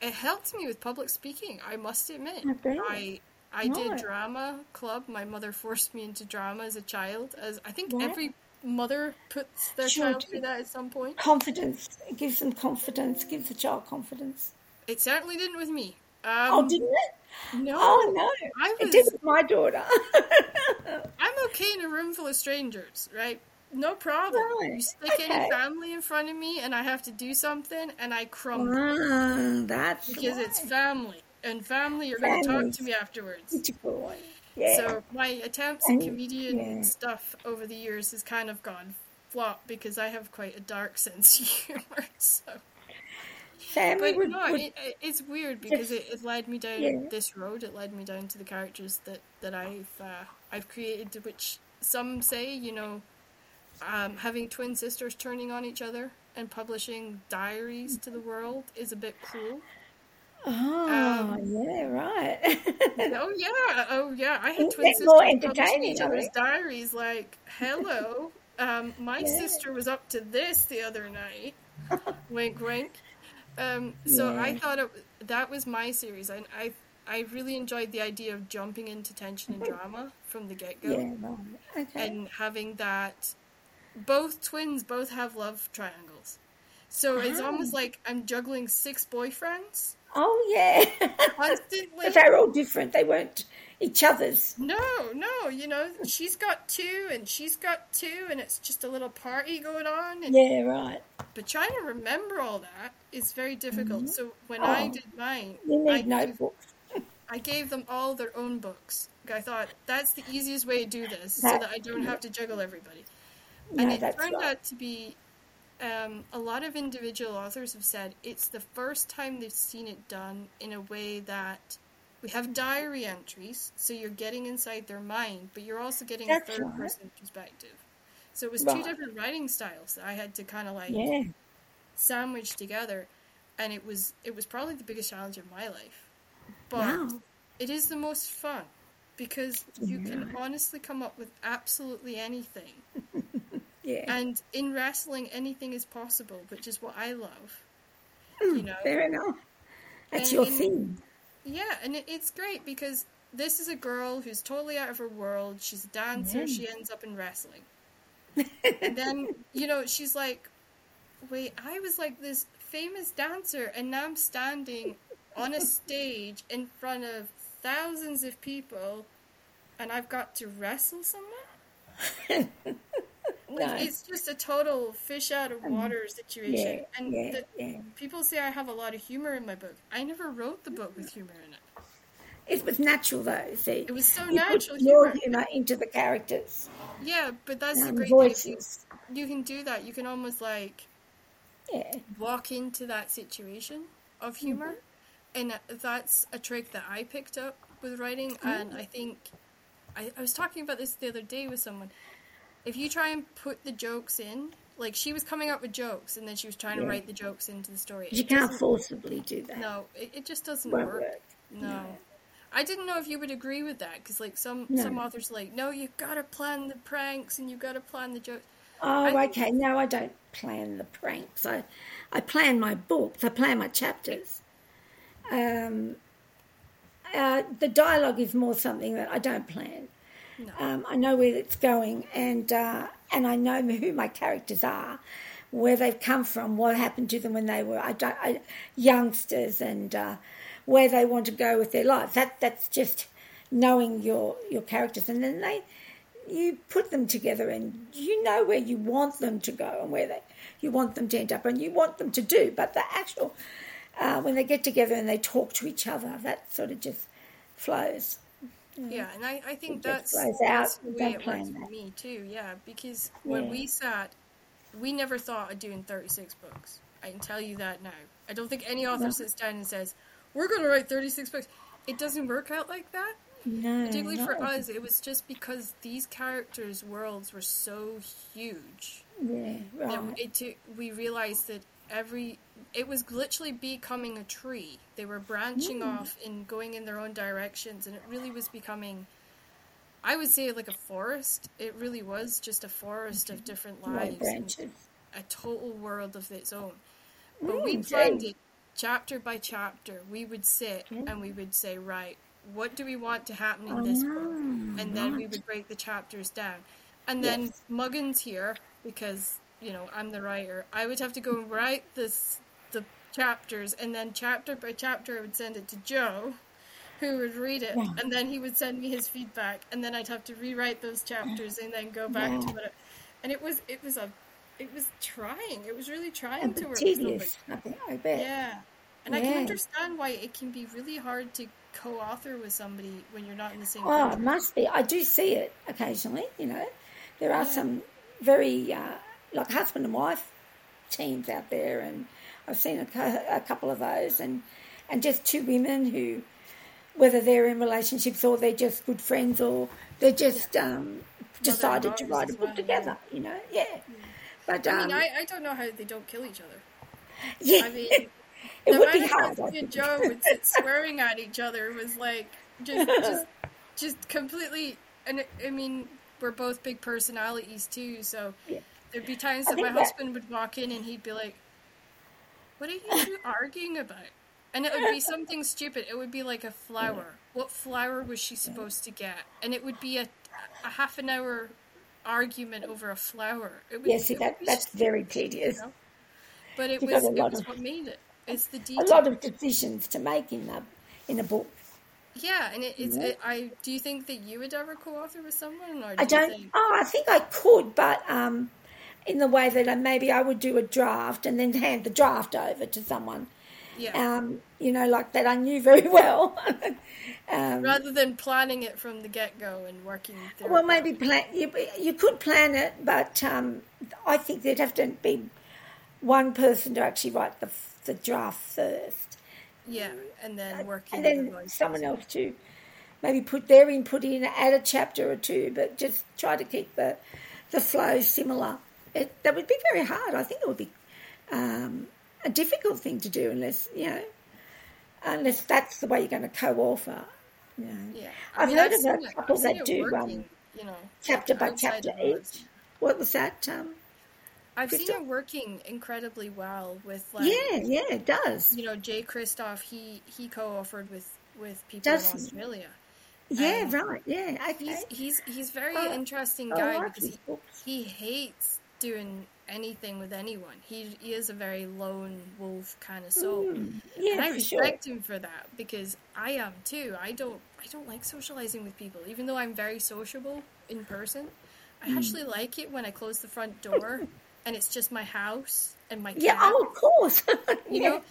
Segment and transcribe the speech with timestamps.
[0.00, 1.60] it helped me with public speaking.
[1.66, 2.44] I must admit.
[2.64, 3.20] I.
[3.52, 5.04] I I did drama club.
[5.08, 7.34] My mother forced me into drama as a child.
[7.40, 8.08] As I think Right.
[8.10, 11.16] every mother puts their Sure child through that at some point.
[11.16, 11.88] Confidence.
[12.08, 13.24] It gives them confidence.
[13.24, 14.52] Gives the child confidence.
[14.86, 15.96] It certainly didn't with me.
[16.24, 17.14] Oh, Um, didn't it?
[17.58, 18.30] no, Oh, no.
[18.62, 19.84] I It did was- with my daughter.
[21.20, 23.40] I'm okay in a room full of strangers, right?
[23.72, 24.42] No problem.
[24.60, 25.24] Right, You stick okay.
[25.24, 28.74] any family in front of me, and I have to do something, and I crumble
[28.76, 33.70] ah, that's because it's family, and family are going to talk to me afterwards.
[34.56, 34.76] Yeah.
[34.76, 36.82] So my attempts at comedian yeah.
[36.82, 38.94] stuff over the years has kind of gone
[39.30, 42.06] flop because I have quite a dark sense of humor.
[42.18, 42.42] So,
[43.58, 46.82] Family but would, no, would it, it- it's weird because it, it led me down
[46.82, 47.00] Yeah.
[47.10, 47.62] this road.
[47.62, 52.22] It led me down to the characters that that I've uh, I've created, which some
[52.22, 53.02] say you know,
[53.86, 58.92] um, having twin sisters turning on each other and publishing diaries to the world is
[58.92, 59.60] a bit cruel.
[60.46, 62.60] Oh, Um, yeah, right.
[63.14, 64.38] Oh yeah, oh yeah.
[64.42, 66.92] I had twin sisters more entertaining, each other's diaries.
[66.94, 69.24] Like, hello, um, my Yeah.
[69.24, 71.56] sister was up to this the other night.
[72.28, 73.02] wink, wink.
[73.58, 74.90] Um, so I thought it,
[75.26, 76.74] that was my series, and I
[77.06, 80.96] I really enjoyed the idea of jumping into tension and drama from the get go,
[80.96, 81.60] yeah, right.
[81.78, 82.08] Okay.
[82.08, 83.34] and having that.
[83.96, 86.38] Both twins both have love triangles,
[86.88, 87.46] so it's Ah.
[87.46, 91.08] almost like I'm juggling six boyfriends oh, yeah.
[91.36, 91.88] constantly.
[92.04, 92.92] but they're all different.
[92.92, 93.44] They weren't
[93.78, 94.54] each other's.
[94.58, 94.78] No,
[95.14, 99.10] no, you know, she's got two and she's got two and it's just a little
[99.10, 100.24] party going on.
[100.24, 101.02] And, Yeah, right.
[101.34, 104.04] But trying to remember all that is very difficult.
[104.04, 104.08] Mm-hmm.
[104.12, 104.92] So when I Oh.
[104.92, 106.66] did mine, You I need gave, notebooks.
[107.28, 109.10] I gave them all their own books.
[109.32, 112.20] I thought that's the easiest way to do this so That- that I don't have
[112.20, 113.04] to juggle everybody.
[113.72, 114.44] No, and it turned right.
[114.44, 115.16] out to be
[115.80, 120.08] um, a lot of individual authors have said it's the first time they've seen it
[120.08, 121.78] done in a way that
[122.22, 126.32] we have diary entries, so you're getting inside their mind, but you're also getting That's
[126.32, 126.76] a third right.
[126.76, 127.84] person perspective.
[128.32, 128.66] So it was Right.
[128.66, 131.22] two different writing styles that I had to kind of like Yeah.
[131.94, 133.08] sandwich together,
[133.58, 136.10] and it was it was probably the biggest challenge of my life.
[136.70, 137.22] But Wow.
[137.58, 138.66] it is the most fun
[139.16, 142.84] because you can honestly come up with absolutely anything.
[143.86, 144.06] Yeah.
[144.08, 147.66] And in wrestling, anything is possible, which is what I love.
[148.52, 149.36] You mm, know, Fair enough.
[150.12, 151.02] That's And your in- thing.
[151.44, 155.08] yeah, and it, it's great because this is a girl who's totally out of her
[155.08, 155.62] world.
[155.62, 156.46] She's a dancer.
[156.48, 157.62] She ends up in wrestling.
[158.82, 160.50] and then, you know, she's like,
[161.30, 164.96] wait, I was like this famous dancer, and now I'm standing
[165.36, 167.28] on a stage in front of
[167.62, 169.06] thousands of people,
[169.78, 172.50] and I've got to wrestle someone?
[173.58, 173.74] No.
[173.78, 176.80] It's just a total fish out of um, water situation.
[176.80, 177.80] Yeah, and yeah, the, yeah.
[177.96, 179.76] people say I have a lot of humor in my book.
[179.92, 181.60] I never wrote the book with humor in it.
[182.46, 183.54] It was natural, though.
[183.56, 185.46] See, It was so you natural put more humor.
[185.52, 188.86] into the characters Yeah, but that's the and great voices.
[189.08, 189.16] thing.
[189.16, 189.84] You can do that.
[189.84, 190.88] You can almost like
[191.72, 193.84] Yeah, walk into that situation
[194.20, 194.46] of mm-hmm.
[194.46, 194.74] humor,
[195.34, 198.38] and that's a trick that I picked up with writing.
[198.44, 198.48] Oh.
[198.48, 199.18] And I think
[199.96, 201.90] I, I was talking about this the other day with someone.
[202.66, 206.16] If you try and put the jokes in, like she was coming up with jokes,
[206.18, 208.08] and then she was trying to write the jokes into the story.
[208.10, 209.58] you It can't forcibly do that.
[209.58, 210.92] No, it, it just doesn't work.
[210.92, 211.20] work.
[211.50, 211.80] No.
[212.52, 214.82] I didn't know if you would agree with that because, like, some No.
[214.82, 217.80] some authors are like, no, you've got to plan the pranks and you've got to
[217.80, 218.44] plan the jokes.
[218.82, 219.50] Oh, okay.
[219.52, 221.46] No, I don't plan the pranks.
[221.46, 221.64] I,
[222.12, 223.24] I plan my books.
[223.24, 224.42] I plan my chapters.
[225.30, 225.96] Um,
[227.14, 229.88] uh, the dialogue is more something that I don't plan.
[230.38, 230.52] No.
[230.58, 234.98] Um, I know where it's going, and uh, and I know who my characters are,
[235.50, 238.40] where they've come from, what happened to them when they were I I,
[238.76, 240.16] youngsters, and uh,
[240.64, 242.14] where they want to go with their lives.
[242.14, 243.06] That that's just
[243.50, 245.62] knowing your your characters, and then they
[246.28, 250.06] you put them together, and you know where you want them to go and where
[250.06, 250.20] they
[250.60, 252.52] you want them to end up, and you want them to do.
[252.54, 253.34] But the actual
[253.98, 257.06] uh, when they get together and they talk to each other, that sort of just
[257.56, 258.18] flows.
[258.78, 262.26] Yeah, and I, I think that's, that's the way it works plan for me too.
[262.28, 264.12] Yeah, because when we sat,
[264.80, 266.80] we never thought of doing 36 books.
[267.02, 267.90] I can tell you that now.
[268.28, 269.10] I don't think any author No.
[269.10, 269.94] sits down and says,
[270.34, 271.48] "We're going to write 36 books."
[271.86, 273.14] It doesn't work out like that.
[273.44, 278.00] No, Particularly for us, it was just because these characters' worlds were so
[278.34, 280.18] huge Yeah, right.
[280.18, 282.38] it took, we realized that every
[282.74, 284.80] it was literally becoming a tree.
[284.96, 285.82] They were branching Mm.
[285.82, 289.06] off and going in their own directions, and it really was becoming.
[290.04, 291.48] I would say like a forest.
[291.58, 294.54] It really was just a forest of different lives, and
[295.14, 296.74] a total world of its own.
[297.46, 298.36] But we Mm, planned it
[298.76, 300.02] chapter by chapter.
[300.10, 302.18] We would sit and we would say, right,
[302.54, 304.30] what do we want to happen in this book?
[304.30, 306.64] Ah, And then we would break the chapters down.
[307.06, 307.62] And then Yes.
[307.70, 311.84] Muggins here, because you know I'm the writer, I would have to go and write
[311.94, 312.38] this
[312.72, 316.34] the chapters, and then chapter by chapter I would send it to Joe,
[317.00, 317.86] who would read it, Yeah.
[318.02, 321.02] and then he would send me his feedback, and then I'd have to rewrite those
[321.02, 322.66] chapters and then go back to Yeah.
[322.66, 322.74] it.
[323.22, 324.08] And it was it was a
[324.58, 325.64] it was trying.
[325.66, 326.78] It was really trying to work.
[326.78, 328.20] tedious, I, think, I bet.
[328.20, 328.54] yeah.
[329.04, 333.24] And I can understand why it can be really hard to co-author with somebody when
[333.26, 334.66] you're not in the same Oh, it must be.
[334.66, 336.66] I do see it occasionally, you know.
[337.20, 337.50] There are Yeah.
[337.50, 337.82] some
[338.20, 338.94] very, uh,
[339.36, 340.30] like husband and wife
[340.90, 342.06] teams out there, and
[342.48, 344.42] I've seen a, a couple of those, and,
[344.88, 346.22] and just two women who,
[346.94, 349.68] whether they're in relationships or they're just good friends or
[350.00, 351.00] they're just um,
[351.42, 353.38] decided to write a book well, together, you know.
[353.52, 353.64] Yeah.
[354.46, 356.60] But, I um, mean, I, I don't know how they don't kill each other.
[357.40, 358.10] yeah, I mean, it
[358.72, 359.40] the would be hard.
[359.40, 359.70] I and.
[359.70, 362.30] Joe would sit swearing at each other was like
[362.62, 363.26] just just
[363.76, 364.76] just completely.
[365.06, 365.88] And I mean,
[366.20, 368.60] we're both big personalities too, so Yeah.
[368.96, 371.36] There'd be times that my that- husband would walk in and he'd be like,
[372.58, 374.08] "What are you two arguing about?"
[374.54, 375.84] And it would be something stupid.
[375.90, 377.16] It would be like a flower.
[377.34, 379.18] What flower was she supposed to get?
[379.42, 380.08] And it would be a,
[380.64, 381.50] a half an hour
[382.06, 383.60] argument over a flower.
[383.70, 385.58] It would, Yeah, see, that, that's very tedious.
[385.58, 385.72] know?
[386.56, 387.98] But it You've was it was of- what made it.
[388.26, 390.62] It's the A lot of decisions to make in a,
[391.06, 391.46] in a book.
[392.14, 392.96] yeah, and it, it's.
[392.96, 393.02] Yeah.
[393.08, 396.04] It, I do you think that you would ever co-author with someone, or do I
[396.06, 396.30] don't.
[396.30, 396.50] think?
[396.54, 398.50] Oh, I think I could, but um,
[399.06, 402.34] in the way that maybe I would do a draft and then hand the draft
[402.34, 403.26] over to someone.
[403.78, 404.16] Yeah.
[404.16, 406.36] Um, you know, like that I knew very well.
[407.30, 411.24] um, Rather than planning it from the get-go and working through well, maybe plan.
[411.32, 413.62] You, you could plan it, but um,
[414.06, 415.28] I think there'd have to be
[416.00, 417.50] one person to actually write the
[417.84, 419.16] the draft first,
[419.68, 419.92] Yeah,
[420.22, 422.34] and then working and then the someone else to
[423.00, 426.74] maybe put their input in, add a chapter or two, but just try to keep
[426.74, 426.96] the
[427.52, 428.58] the flow similar.
[428.96, 430.14] It, that would be very hard.
[430.14, 430.70] I think it would be
[431.30, 431.86] um,
[432.24, 434.02] a difficult thing to do unless you know,
[435.04, 437.04] unless that's the way you're going to co-author.
[437.58, 437.72] You know.
[437.94, 440.24] Yeah, I've mean, heard of seen a couple I've that do, working, um,
[440.58, 442.44] you know, chapter by chapter each.
[442.80, 443.48] What was that?
[443.48, 443.74] Um,
[444.56, 445.02] I've seen Crystal?
[445.02, 448.56] it working incredibly well with like yeah, yeah, it does.
[448.56, 449.62] you know Jay Kristoff.
[449.62, 452.24] He he co-authored with with people in Doesn't he?
[452.26, 452.68] Australia.
[453.28, 454.02] Yeah, um, right.
[454.06, 454.64] Yeah, okay.
[454.64, 457.18] He's he's he's very Oh, interesting guy like because he,
[457.64, 460.54] he hates doing anything with anyone.
[460.64, 463.44] He he is a very lone wolf kind of soul.
[463.44, 464.60] Mm, And yeah, I for sure.
[464.60, 466.96] respect him for that because I am too.
[467.00, 471.28] I don't I don't like socializing with people, even though I'm very sociable in person.
[471.82, 471.96] I Mm.
[471.98, 474.00] actually like it when I close the front door
[474.44, 476.22] and it's just my house and my cat.
[476.22, 477.22] Yeah, oh, of course.
[477.70, 477.88] you yeah.
[477.90, 478.02] know,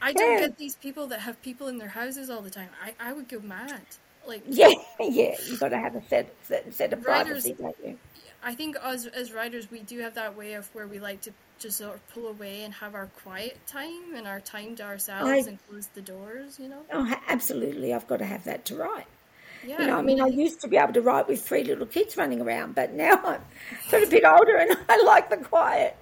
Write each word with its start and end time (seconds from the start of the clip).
I 0.00 0.12
don't 0.12 0.32
Yeah. 0.32 0.40
get 0.46 0.56
these 0.58 0.76
people 0.76 1.08
that 1.08 1.20
have 1.20 1.40
people 1.42 1.66
in 1.68 1.78
their 1.78 1.88
houses 1.88 2.30
all 2.30 2.40
the 2.42 2.50
time. 2.50 2.68
I, 2.82 2.94
I 3.08 3.12
would 3.12 3.28
go 3.28 3.40
mad. 3.40 3.82
Like 4.26 4.42
Yeah, 4.46 4.68
yeah, 5.00 5.34
you've 5.46 5.58
got 5.60 5.70
to 5.70 5.78
have 5.78 5.94
a 5.96 6.02
set, 6.08 6.32
set, 6.42 6.72
set 6.72 6.92
of 6.92 7.04
Writers- 7.04 7.44
privacy, 7.44 7.54
don't 7.58 7.76
you? 7.84 7.98
I 8.42 8.54
think 8.54 8.76
as 8.82 9.06
as 9.06 9.32
writers, 9.32 9.70
we 9.70 9.80
do 9.80 9.98
have 10.00 10.14
that 10.14 10.36
way 10.36 10.54
of 10.54 10.72
where 10.74 10.86
we 10.86 10.98
like 10.98 11.20
to 11.22 11.32
just 11.58 11.78
sort 11.78 11.94
of 11.96 12.08
pull 12.14 12.28
away 12.28 12.62
and 12.62 12.72
have 12.74 12.94
our 12.94 13.06
quiet 13.24 13.58
time 13.66 14.14
and 14.14 14.28
our 14.28 14.40
time 14.40 14.76
to 14.76 14.84
ourselves 14.84 15.28
I- 15.46 15.50
and 15.50 15.58
close 15.68 15.88
the 15.88 16.00
doors. 16.02 16.58
You 16.60 16.68
know. 16.68 16.82
Oh, 16.92 17.14
absolutely. 17.28 17.92
I've 17.92 18.06
got 18.06 18.18
to 18.18 18.24
have 18.26 18.44
that 18.44 18.64
to 18.66 18.76
write. 18.76 19.06
Yeah. 19.66 19.80
You 19.80 19.86
know, 19.88 19.98
I 19.98 20.02
mean, 20.02 20.20
I 20.20 20.28
used 20.28 20.60
to 20.60 20.68
be 20.68 20.76
able 20.76 20.92
to 20.92 21.00
write 21.00 21.26
with 21.26 21.42
three 21.42 21.64
little 21.64 21.86
kids 21.86 22.16
running 22.16 22.40
around, 22.40 22.76
but 22.76 22.92
now 22.92 23.14
I'm 23.24 23.40
sort 23.88 24.04
of 24.04 24.08
a 24.08 24.10
bit 24.12 24.24
older 24.24 24.56
and 24.56 24.76
I 24.88 25.02
like 25.02 25.30
the 25.30 25.36
quiet. 25.36 25.96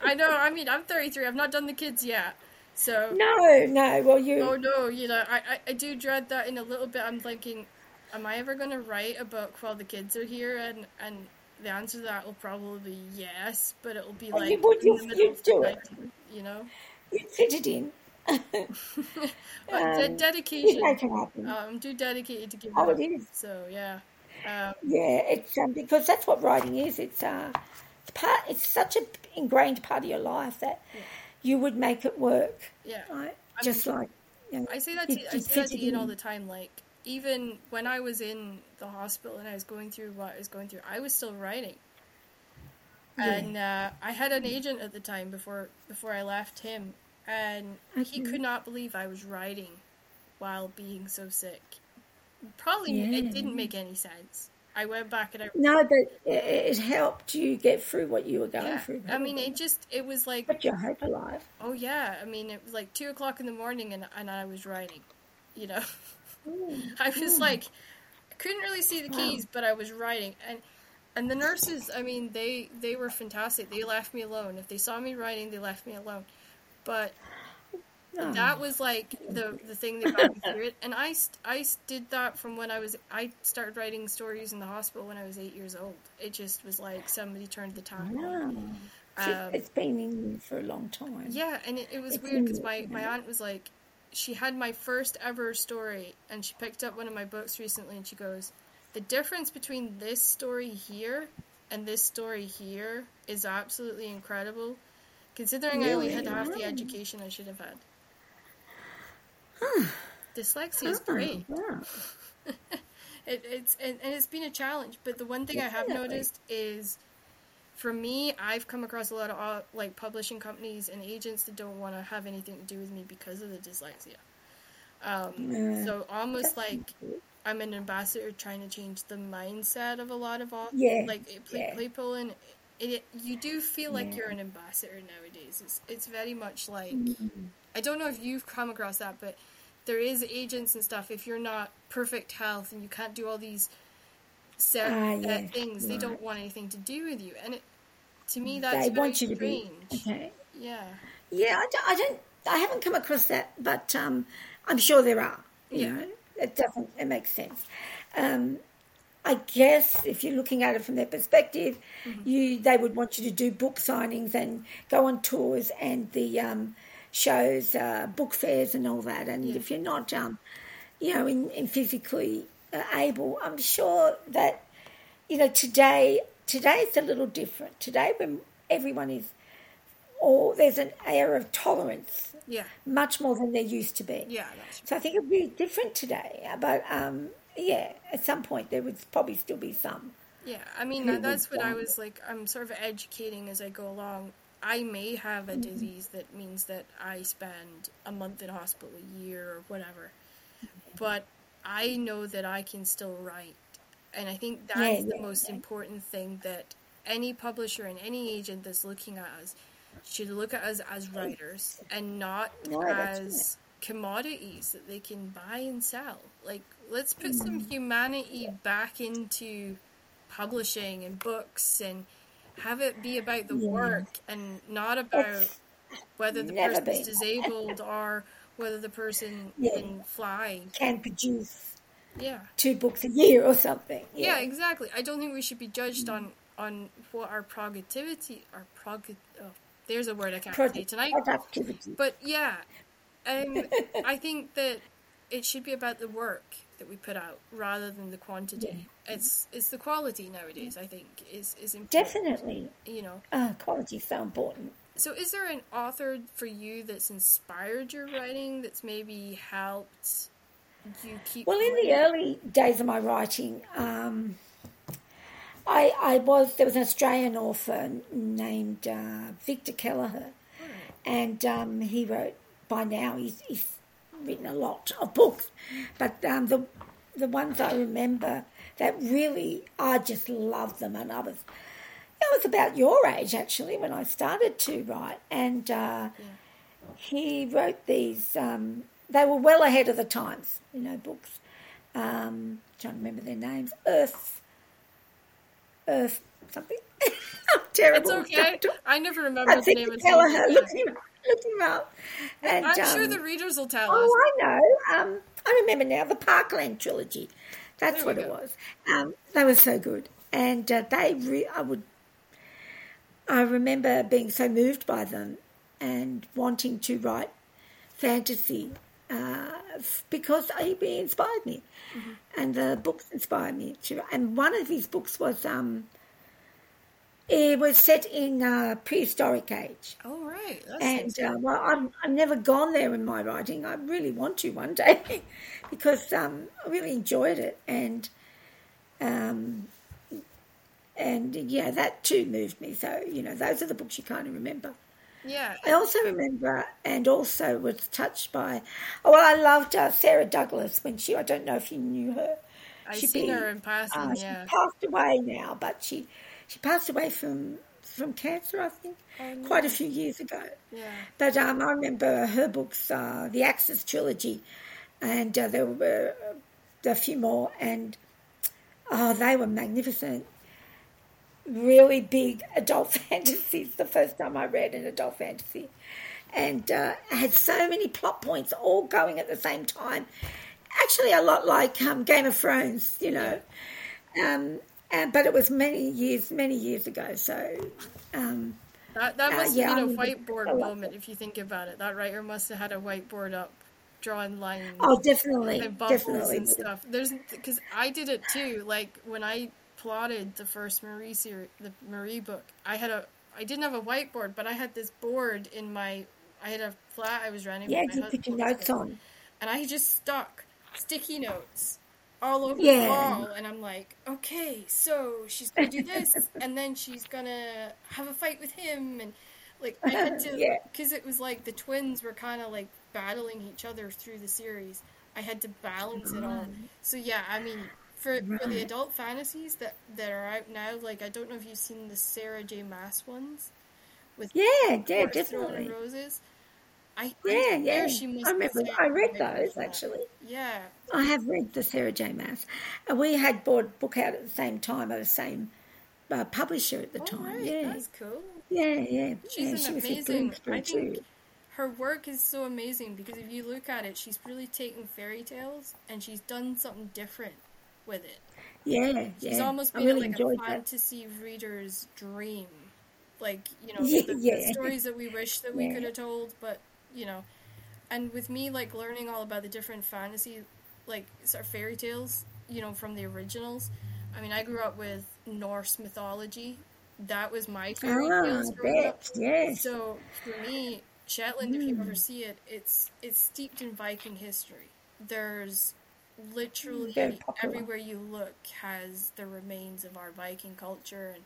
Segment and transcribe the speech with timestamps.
[0.00, 0.30] I know.
[0.34, 1.26] I mean, I'm 33.
[1.26, 2.34] I've not done the kids yet.
[2.74, 4.02] So, No, no.
[4.02, 4.40] Well, you.
[4.40, 7.02] oh no, you know, I, I, I do dread that in a little bit.
[7.04, 7.66] I'm thinking,
[8.14, 10.56] am I ever going to write a book while the kids are here?
[10.56, 11.26] And and
[11.62, 14.84] the answer to that will probably be yes, but it will be like you would,
[14.84, 16.10] in the middle of the night, it.
[16.34, 16.66] you know.
[17.12, 17.92] You fit it in.
[19.70, 20.76] But de- Um, dedication.
[20.76, 21.48] You make happen.
[21.48, 22.98] I'm too dedicated to give Oh, up.
[22.98, 23.26] it is.
[23.32, 24.00] So yeah.
[24.44, 26.98] Um, Yeah, it's um, because that's what writing is.
[26.98, 27.52] It's uh,
[28.02, 28.40] it's part.
[28.48, 29.06] It's such an
[29.36, 30.80] ingrained part of your life that
[31.42, 32.72] you would make it work.
[32.84, 33.02] yeah.
[33.10, 33.36] Right?
[33.62, 34.10] Just like
[34.52, 36.46] you know, I say that to, I say that to it Ian all the time.
[36.46, 36.70] Like
[37.04, 40.48] even when I was in the hospital and I was going through what I was
[40.48, 41.76] going through, I was still writing.
[43.16, 46.94] And uh, I had an agent at the time before before I left him,
[47.26, 49.70] and he could not believe I was writing
[50.38, 51.62] while being so sick.
[52.56, 53.18] Probably Yeah.
[53.18, 54.50] it didn't make any sense.
[54.76, 58.38] I went back and I No, but it, it helped you get through what you
[58.40, 58.78] were going yeah.
[58.78, 59.02] through.
[59.08, 61.42] I mean, it just it was like kept your hope alive.
[61.60, 62.16] oh yeah.
[62.22, 65.00] I mean, it was like two o'clock in the morning and and I was writing.
[65.56, 65.82] You know,
[67.00, 67.64] I was like,
[68.38, 70.60] couldn't really see the keys, but I was writing and.
[71.16, 73.70] And the nurses, I mean, they they were fantastic.
[73.70, 74.56] They left me alone.
[74.56, 76.24] If they saw me writing, they left me alone.
[76.84, 77.14] But
[78.18, 78.32] Oh.
[78.32, 80.76] that was like the the thing that got me through it.
[80.82, 81.14] And I
[81.44, 85.16] I did that from when I was I started writing stories in the hospital when
[85.16, 85.94] I was eight years old.
[86.18, 88.24] It just was like somebody turned the tap Wow.
[88.24, 88.90] on.
[89.16, 91.26] Um, it's been in you for a long time.
[91.30, 93.70] Yeah, and it, it was It's weird because my, my aunt was like,
[94.12, 97.96] she had my first ever story, and she picked up one of my books recently,
[97.96, 98.52] and she goes,
[98.94, 101.28] the difference between this story here
[101.70, 104.76] and this story here is absolutely incredible,
[105.34, 106.36] considering I only had Really?
[106.36, 107.74] half the education I should have had.
[110.36, 111.44] Dyslexia is great.
[111.48, 111.80] wow.
[113.26, 116.40] It, it's and, and it's been a challenge, but the one thing I have noticed
[116.48, 116.96] is,
[117.78, 121.54] for me, I've come across a lot of uh, like publishing companies and agents that
[121.56, 124.16] don't want to have anything to do with me because of the dyslexia.
[125.04, 125.84] Um, Yeah.
[125.84, 126.80] so almost like
[127.46, 130.78] I'm an ambassador trying to change the mindset of a lot of authors.
[130.78, 131.74] Yeah, Like it- play, yeah.
[131.74, 132.32] play pulling,
[132.80, 134.16] it, you do feel like Yeah.
[134.16, 135.62] you're an ambassador nowadays.
[135.64, 137.46] It's it's very much like Mm-hmm.
[137.76, 139.36] I don't know if you've come across that, but
[139.84, 141.10] there is agents and stuff.
[141.12, 143.68] If you're not perfect health and you can't do all these
[144.58, 147.34] set, Ah, yeah, things, they don't want anything to do with you.
[147.42, 147.62] And it,
[148.28, 149.36] to me, that's They very want you to strange.
[149.36, 150.32] be okay.
[150.52, 150.94] Yeah,
[151.30, 152.20] Yeah, I don't, I don't.
[152.48, 154.26] I haven't come across that, but um,
[154.66, 155.44] I'm sure there are.
[155.70, 155.92] You Yeah.
[155.92, 156.06] know,
[156.36, 156.90] it doesn't.
[156.98, 157.66] It makes sense.
[158.16, 158.58] Um,
[159.24, 162.22] I guess if you're looking at it from their perspective, Mm-hmm.
[162.24, 166.40] you they would want you to do book signings and go on tours and the
[166.40, 166.76] um,
[167.12, 169.28] shows, uh, book fairs, and all that.
[169.28, 169.56] And Yeah.
[169.56, 170.38] if you're not, um,
[171.00, 172.46] you know, in, in physically
[172.94, 174.62] able, I'm sure that
[175.28, 176.20] you know today.
[176.46, 177.78] Today it's a little different.
[177.80, 178.40] Today, when
[178.70, 179.30] everyone is,
[180.20, 184.26] or there's an air of tolerance yeah, much more than there used to be.
[184.26, 184.46] yeah.
[184.84, 186.48] So I think it'd be different today.
[186.60, 190.12] But um, yeah, at some point there would probably still be some.
[190.42, 192.20] Yeah, I mean that's what I was like.
[192.26, 194.32] I'm sort of educating as I go along.
[194.62, 195.58] I may have a Mm-hmm.
[195.58, 200.12] disease that means that I spend a month in hospital, a year, or whatever.
[200.96, 201.28] But
[201.68, 203.56] I know that I can still write,
[204.14, 205.56] and I think that's Yeah, the yeah, most yeah.
[205.56, 209.54] important thing that any publisher and any agent that's looking at us
[210.04, 215.58] should look at us as writers and not No, as commodities that they can buy
[215.58, 216.32] and sell.
[216.44, 217.68] Like, let's put some Mm-hmm.
[217.70, 219.78] humanity back into
[220.28, 222.06] publishing and books and
[222.56, 225.48] have it be about the work and not about
[226.16, 227.02] whether the never person's been.
[227.02, 228.26] disabled or
[228.58, 229.76] whether the person Yeah.
[229.76, 230.62] can fly.
[230.74, 231.76] Can produce
[232.20, 232.40] Yeah.
[232.56, 234.04] two books a year or something.
[234.14, 234.38] yeah.
[234.40, 234.88] exactly.
[234.94, 239.04] I don't think we should be judged on on what our productivity our prog
[239.40, 239.52] oh,
[239.86, 241.12] there's a word I can't say Product- tonight.
[241.12, 241.92] productivity.
[241.96, 242.56] But yeah,
[243.26, 243.62] um,
[244.04, 244.80] I think that
[245.30, 248.86] it should be about the work that we put out rather than the quantity.
[249.06, 250.76] It's it's the quality nowadays.
[250.76, 251.90] I think is is important.
[251.92, 253.22] Definitely, You know.
[253.32, 254.72] uh, quality is so important.
[254.98, 258.62] So, is there an author for you that's inspired your writing?
[258.62, 260.28] That's maybe helped
[261.04, 261.46] you keep.
[261.46, 264.34] Well, in the early days of my writing, um,
[265.64, 270.32] I, I was there was an Australian author named uh, Victor Kelleher,
[271.06, 272.34] and um, he wrote.
[272.68, 273.66] By now, he's, he's
[274.22, 275.50] written a lot of books,
[275.96, 276.66] but um, the
[277.16, 278.44] the ones I remember
[278.78, 281.36] that really I just love them, and was
[282.22, 286.08] I was about your age actually when I started to write, and uh,
[286.96, 288.36] he wrote these.
[288.36, 291.38] Um, they were well ahead of the times, you know, books.
[291.94, 293.72] Um, trying to remember their names.
[293.86, 294.40] Earth,
[295.86, 296.76] Earth, something.
[297.72, 298.10] Terrible.
[298.10, 298.60] It's okay.
[298.86, 300.46] I never remember I the name of Kelleher.
[300.48, 300.86] the Look him,
[301.28, 301.94] look him up.
[302.42, 303.96] And, I'm sure um, the readers will tell us.
[304.00, 305.00] Oh, I know.
[305.00, 307.28] Um, I remember now the Parkland trilogy.
[307.78, 308.56] That's what it was.
[308.92, 311.14] Um, they were so good, and uh, they.
[311.14, 311.82] Re- I would.
[313.28, 315.38] I remember being so moved by them,
[315.80, 317.30] and wanting to write
[317.94, 318.72] fantasy
[319.10, 319.52] uh,
[320.10, 321.62] because he inspired me,
[321.96, 322.12] mm-hmm.
[322.36, 323.76] and the books inspired me.
[323.82, 325.84] To, and one of his books was um,
[327.28, 329.96] it was set in uh, prehistoric age.
[330.04, 333.66] Oh right, That's and uh, well, I'm I've never gone there in my writing.
[333.66, 335.22] I really want to one day
[335.70, 338.08] because um, I really enjoyed it, and
[339.00, 339.68] um,
[340.98, 342.74] and yeah, that too moved me.
[342.74, 344.74] So you know, those are the books you kind of remember.
[345.24, 345.54] Yeah.
[345.64, 348.62] I also remember and also was touched by,
[349.04, 352.12] oh, well, I loved uh, Sara Douglass when she, I don't know if you knew
[352.12, 352.36] her.
[352.88, 354.44] I've seen be, her in passing, uh, yeah.
[354.44, 356.06] She passed away now, but she,
[356.46, 359.48] she passed away from from cancer, I think, oh, no.
[359.48, 360.42] quite a few years ago.
[360.70, 360.84] Yeah.
[361.16, 364.42] But um, I remember her books, uh, the Axis trilogy,
[365.00, 366.14] and uh, there were
[366.84, 367.96] a few more, and
[368.90, 370.26] oh, they were magnificent
[371.48, 375.68] really big adult fantasies the first time I read an adult fantasy.
[376.34, 380.06] And uh, had so many plot points all going at the same time.
[380.82, 383.40] Actually, a lot like um, Game of Thrones, you know.
[384.22, 387.14] Um, and, but it was many years, many years ago.
[387.14, 387.56] So
[388.14, 388.56] um,
[388.94, 391.68] that that uh, must uh, yeah, have been a whiteboard moment if you think about
[391.68, 391.78] it.
[391.78, 393.52] That writer must have had a whiteboard up,
[394.00, 394.76] drawing lines.
[394.80, 396.36] Oh, definitely, and bubbles definitely.
[396.38, 396.84] and stuff.
[396.88, 398.64] There's because I did it too.
[398.66, 403.06] Like when I plotted the first Marie series, the Marie book, I had a
[403.36, 406.04] I didn't have a whiteboard, but I had this board in my
[406.42, 407.70] I had a flat I was running.
[407.70, 408.98] Yeah, you put your notes on,
[409.40, 411.78] and I just stuck sticky notes
[412.20, 412.82] all over yeah.
[412.82, 417.72] the wall, and I'm like, okay, so she's gonna do this, and then she's gonna
[417.90, 419.12] have a fight with him, and
[419.60, 420.98] like I had to because yeah.
[420.98, 424.82] it was like the twins were kind of like battling each other through the series.
[425.16, 426.30] I had to balance it all.
[426.30, 426.68] Mm.
[426.82, 427.58] So yeah, I mean,
[427.98, 431.44] for, for the adult fantasies that, that are out now, like I don't know if
[431.44, 432.62] you've seen the Sarah J.
[432.62, 433.50] Maas ones
[434.16, 436.20] with yeah, yeah, definitely roses.
[436.96, 437.88] I yeah, yeah.
[438.26, 438.62] I remember.
[438.78, 440.00] I read those actually.
[440.26, 440.58] Yeah,
[440.92, 442.12] I have read the Sarah J.
[442.12, 442.46] Maas,
[442.88, 445.50] and we had bought book out at the same time at the same
[446.10, 447.24] uh, publisher at the oh, time.
[447.24, 447.44] Right.
[447.44, 448.22] Yeah, that's cool.
[448.50, 449.14] Yeah, yeah.
[449.30, 450.34] She's yeah, an she amazing.
[450.46, 451.04] I think too.
[451.50, 455.22] her work is so amazing because if you look at it, she's really taken fairy
[455.22, 457.34] tales and she's done something different
[457.88, 458.20] with it.
[458.64, 459.46] Yeah, She's yeah.
[459.46, 461.24] almost made really like a fantasy that.
[461.24, 462.46] reader's dream.
[463.20, 464.36] Like, you know, yeah, the, yeah.
[464.36, 466.60] the, stories that we wish that we could have told, but,
[466.94, 467.24] you know.
[467.90, 470.42] And with me, like, learning all about the different fantasy,
[470.86, 473.70] like, sort of fairy tales, you know, from the originals.
[474.16, 476.58] I mean, I grew up with Norse mythology.
[477.06, 479.02] That was my fairy oh, tales growing up.
[479.14, 479.62] Yes.
[479.62, 481.56] So, for me, Shetland, mm.
[481.56, 484.68] if you ever see it, it's it's steeped in Viking history.
[485.00, 485.74] There's
[486.34, 486.94] literally
[487.42, 491.24] everywhere you look has the remains of our Viking culture, and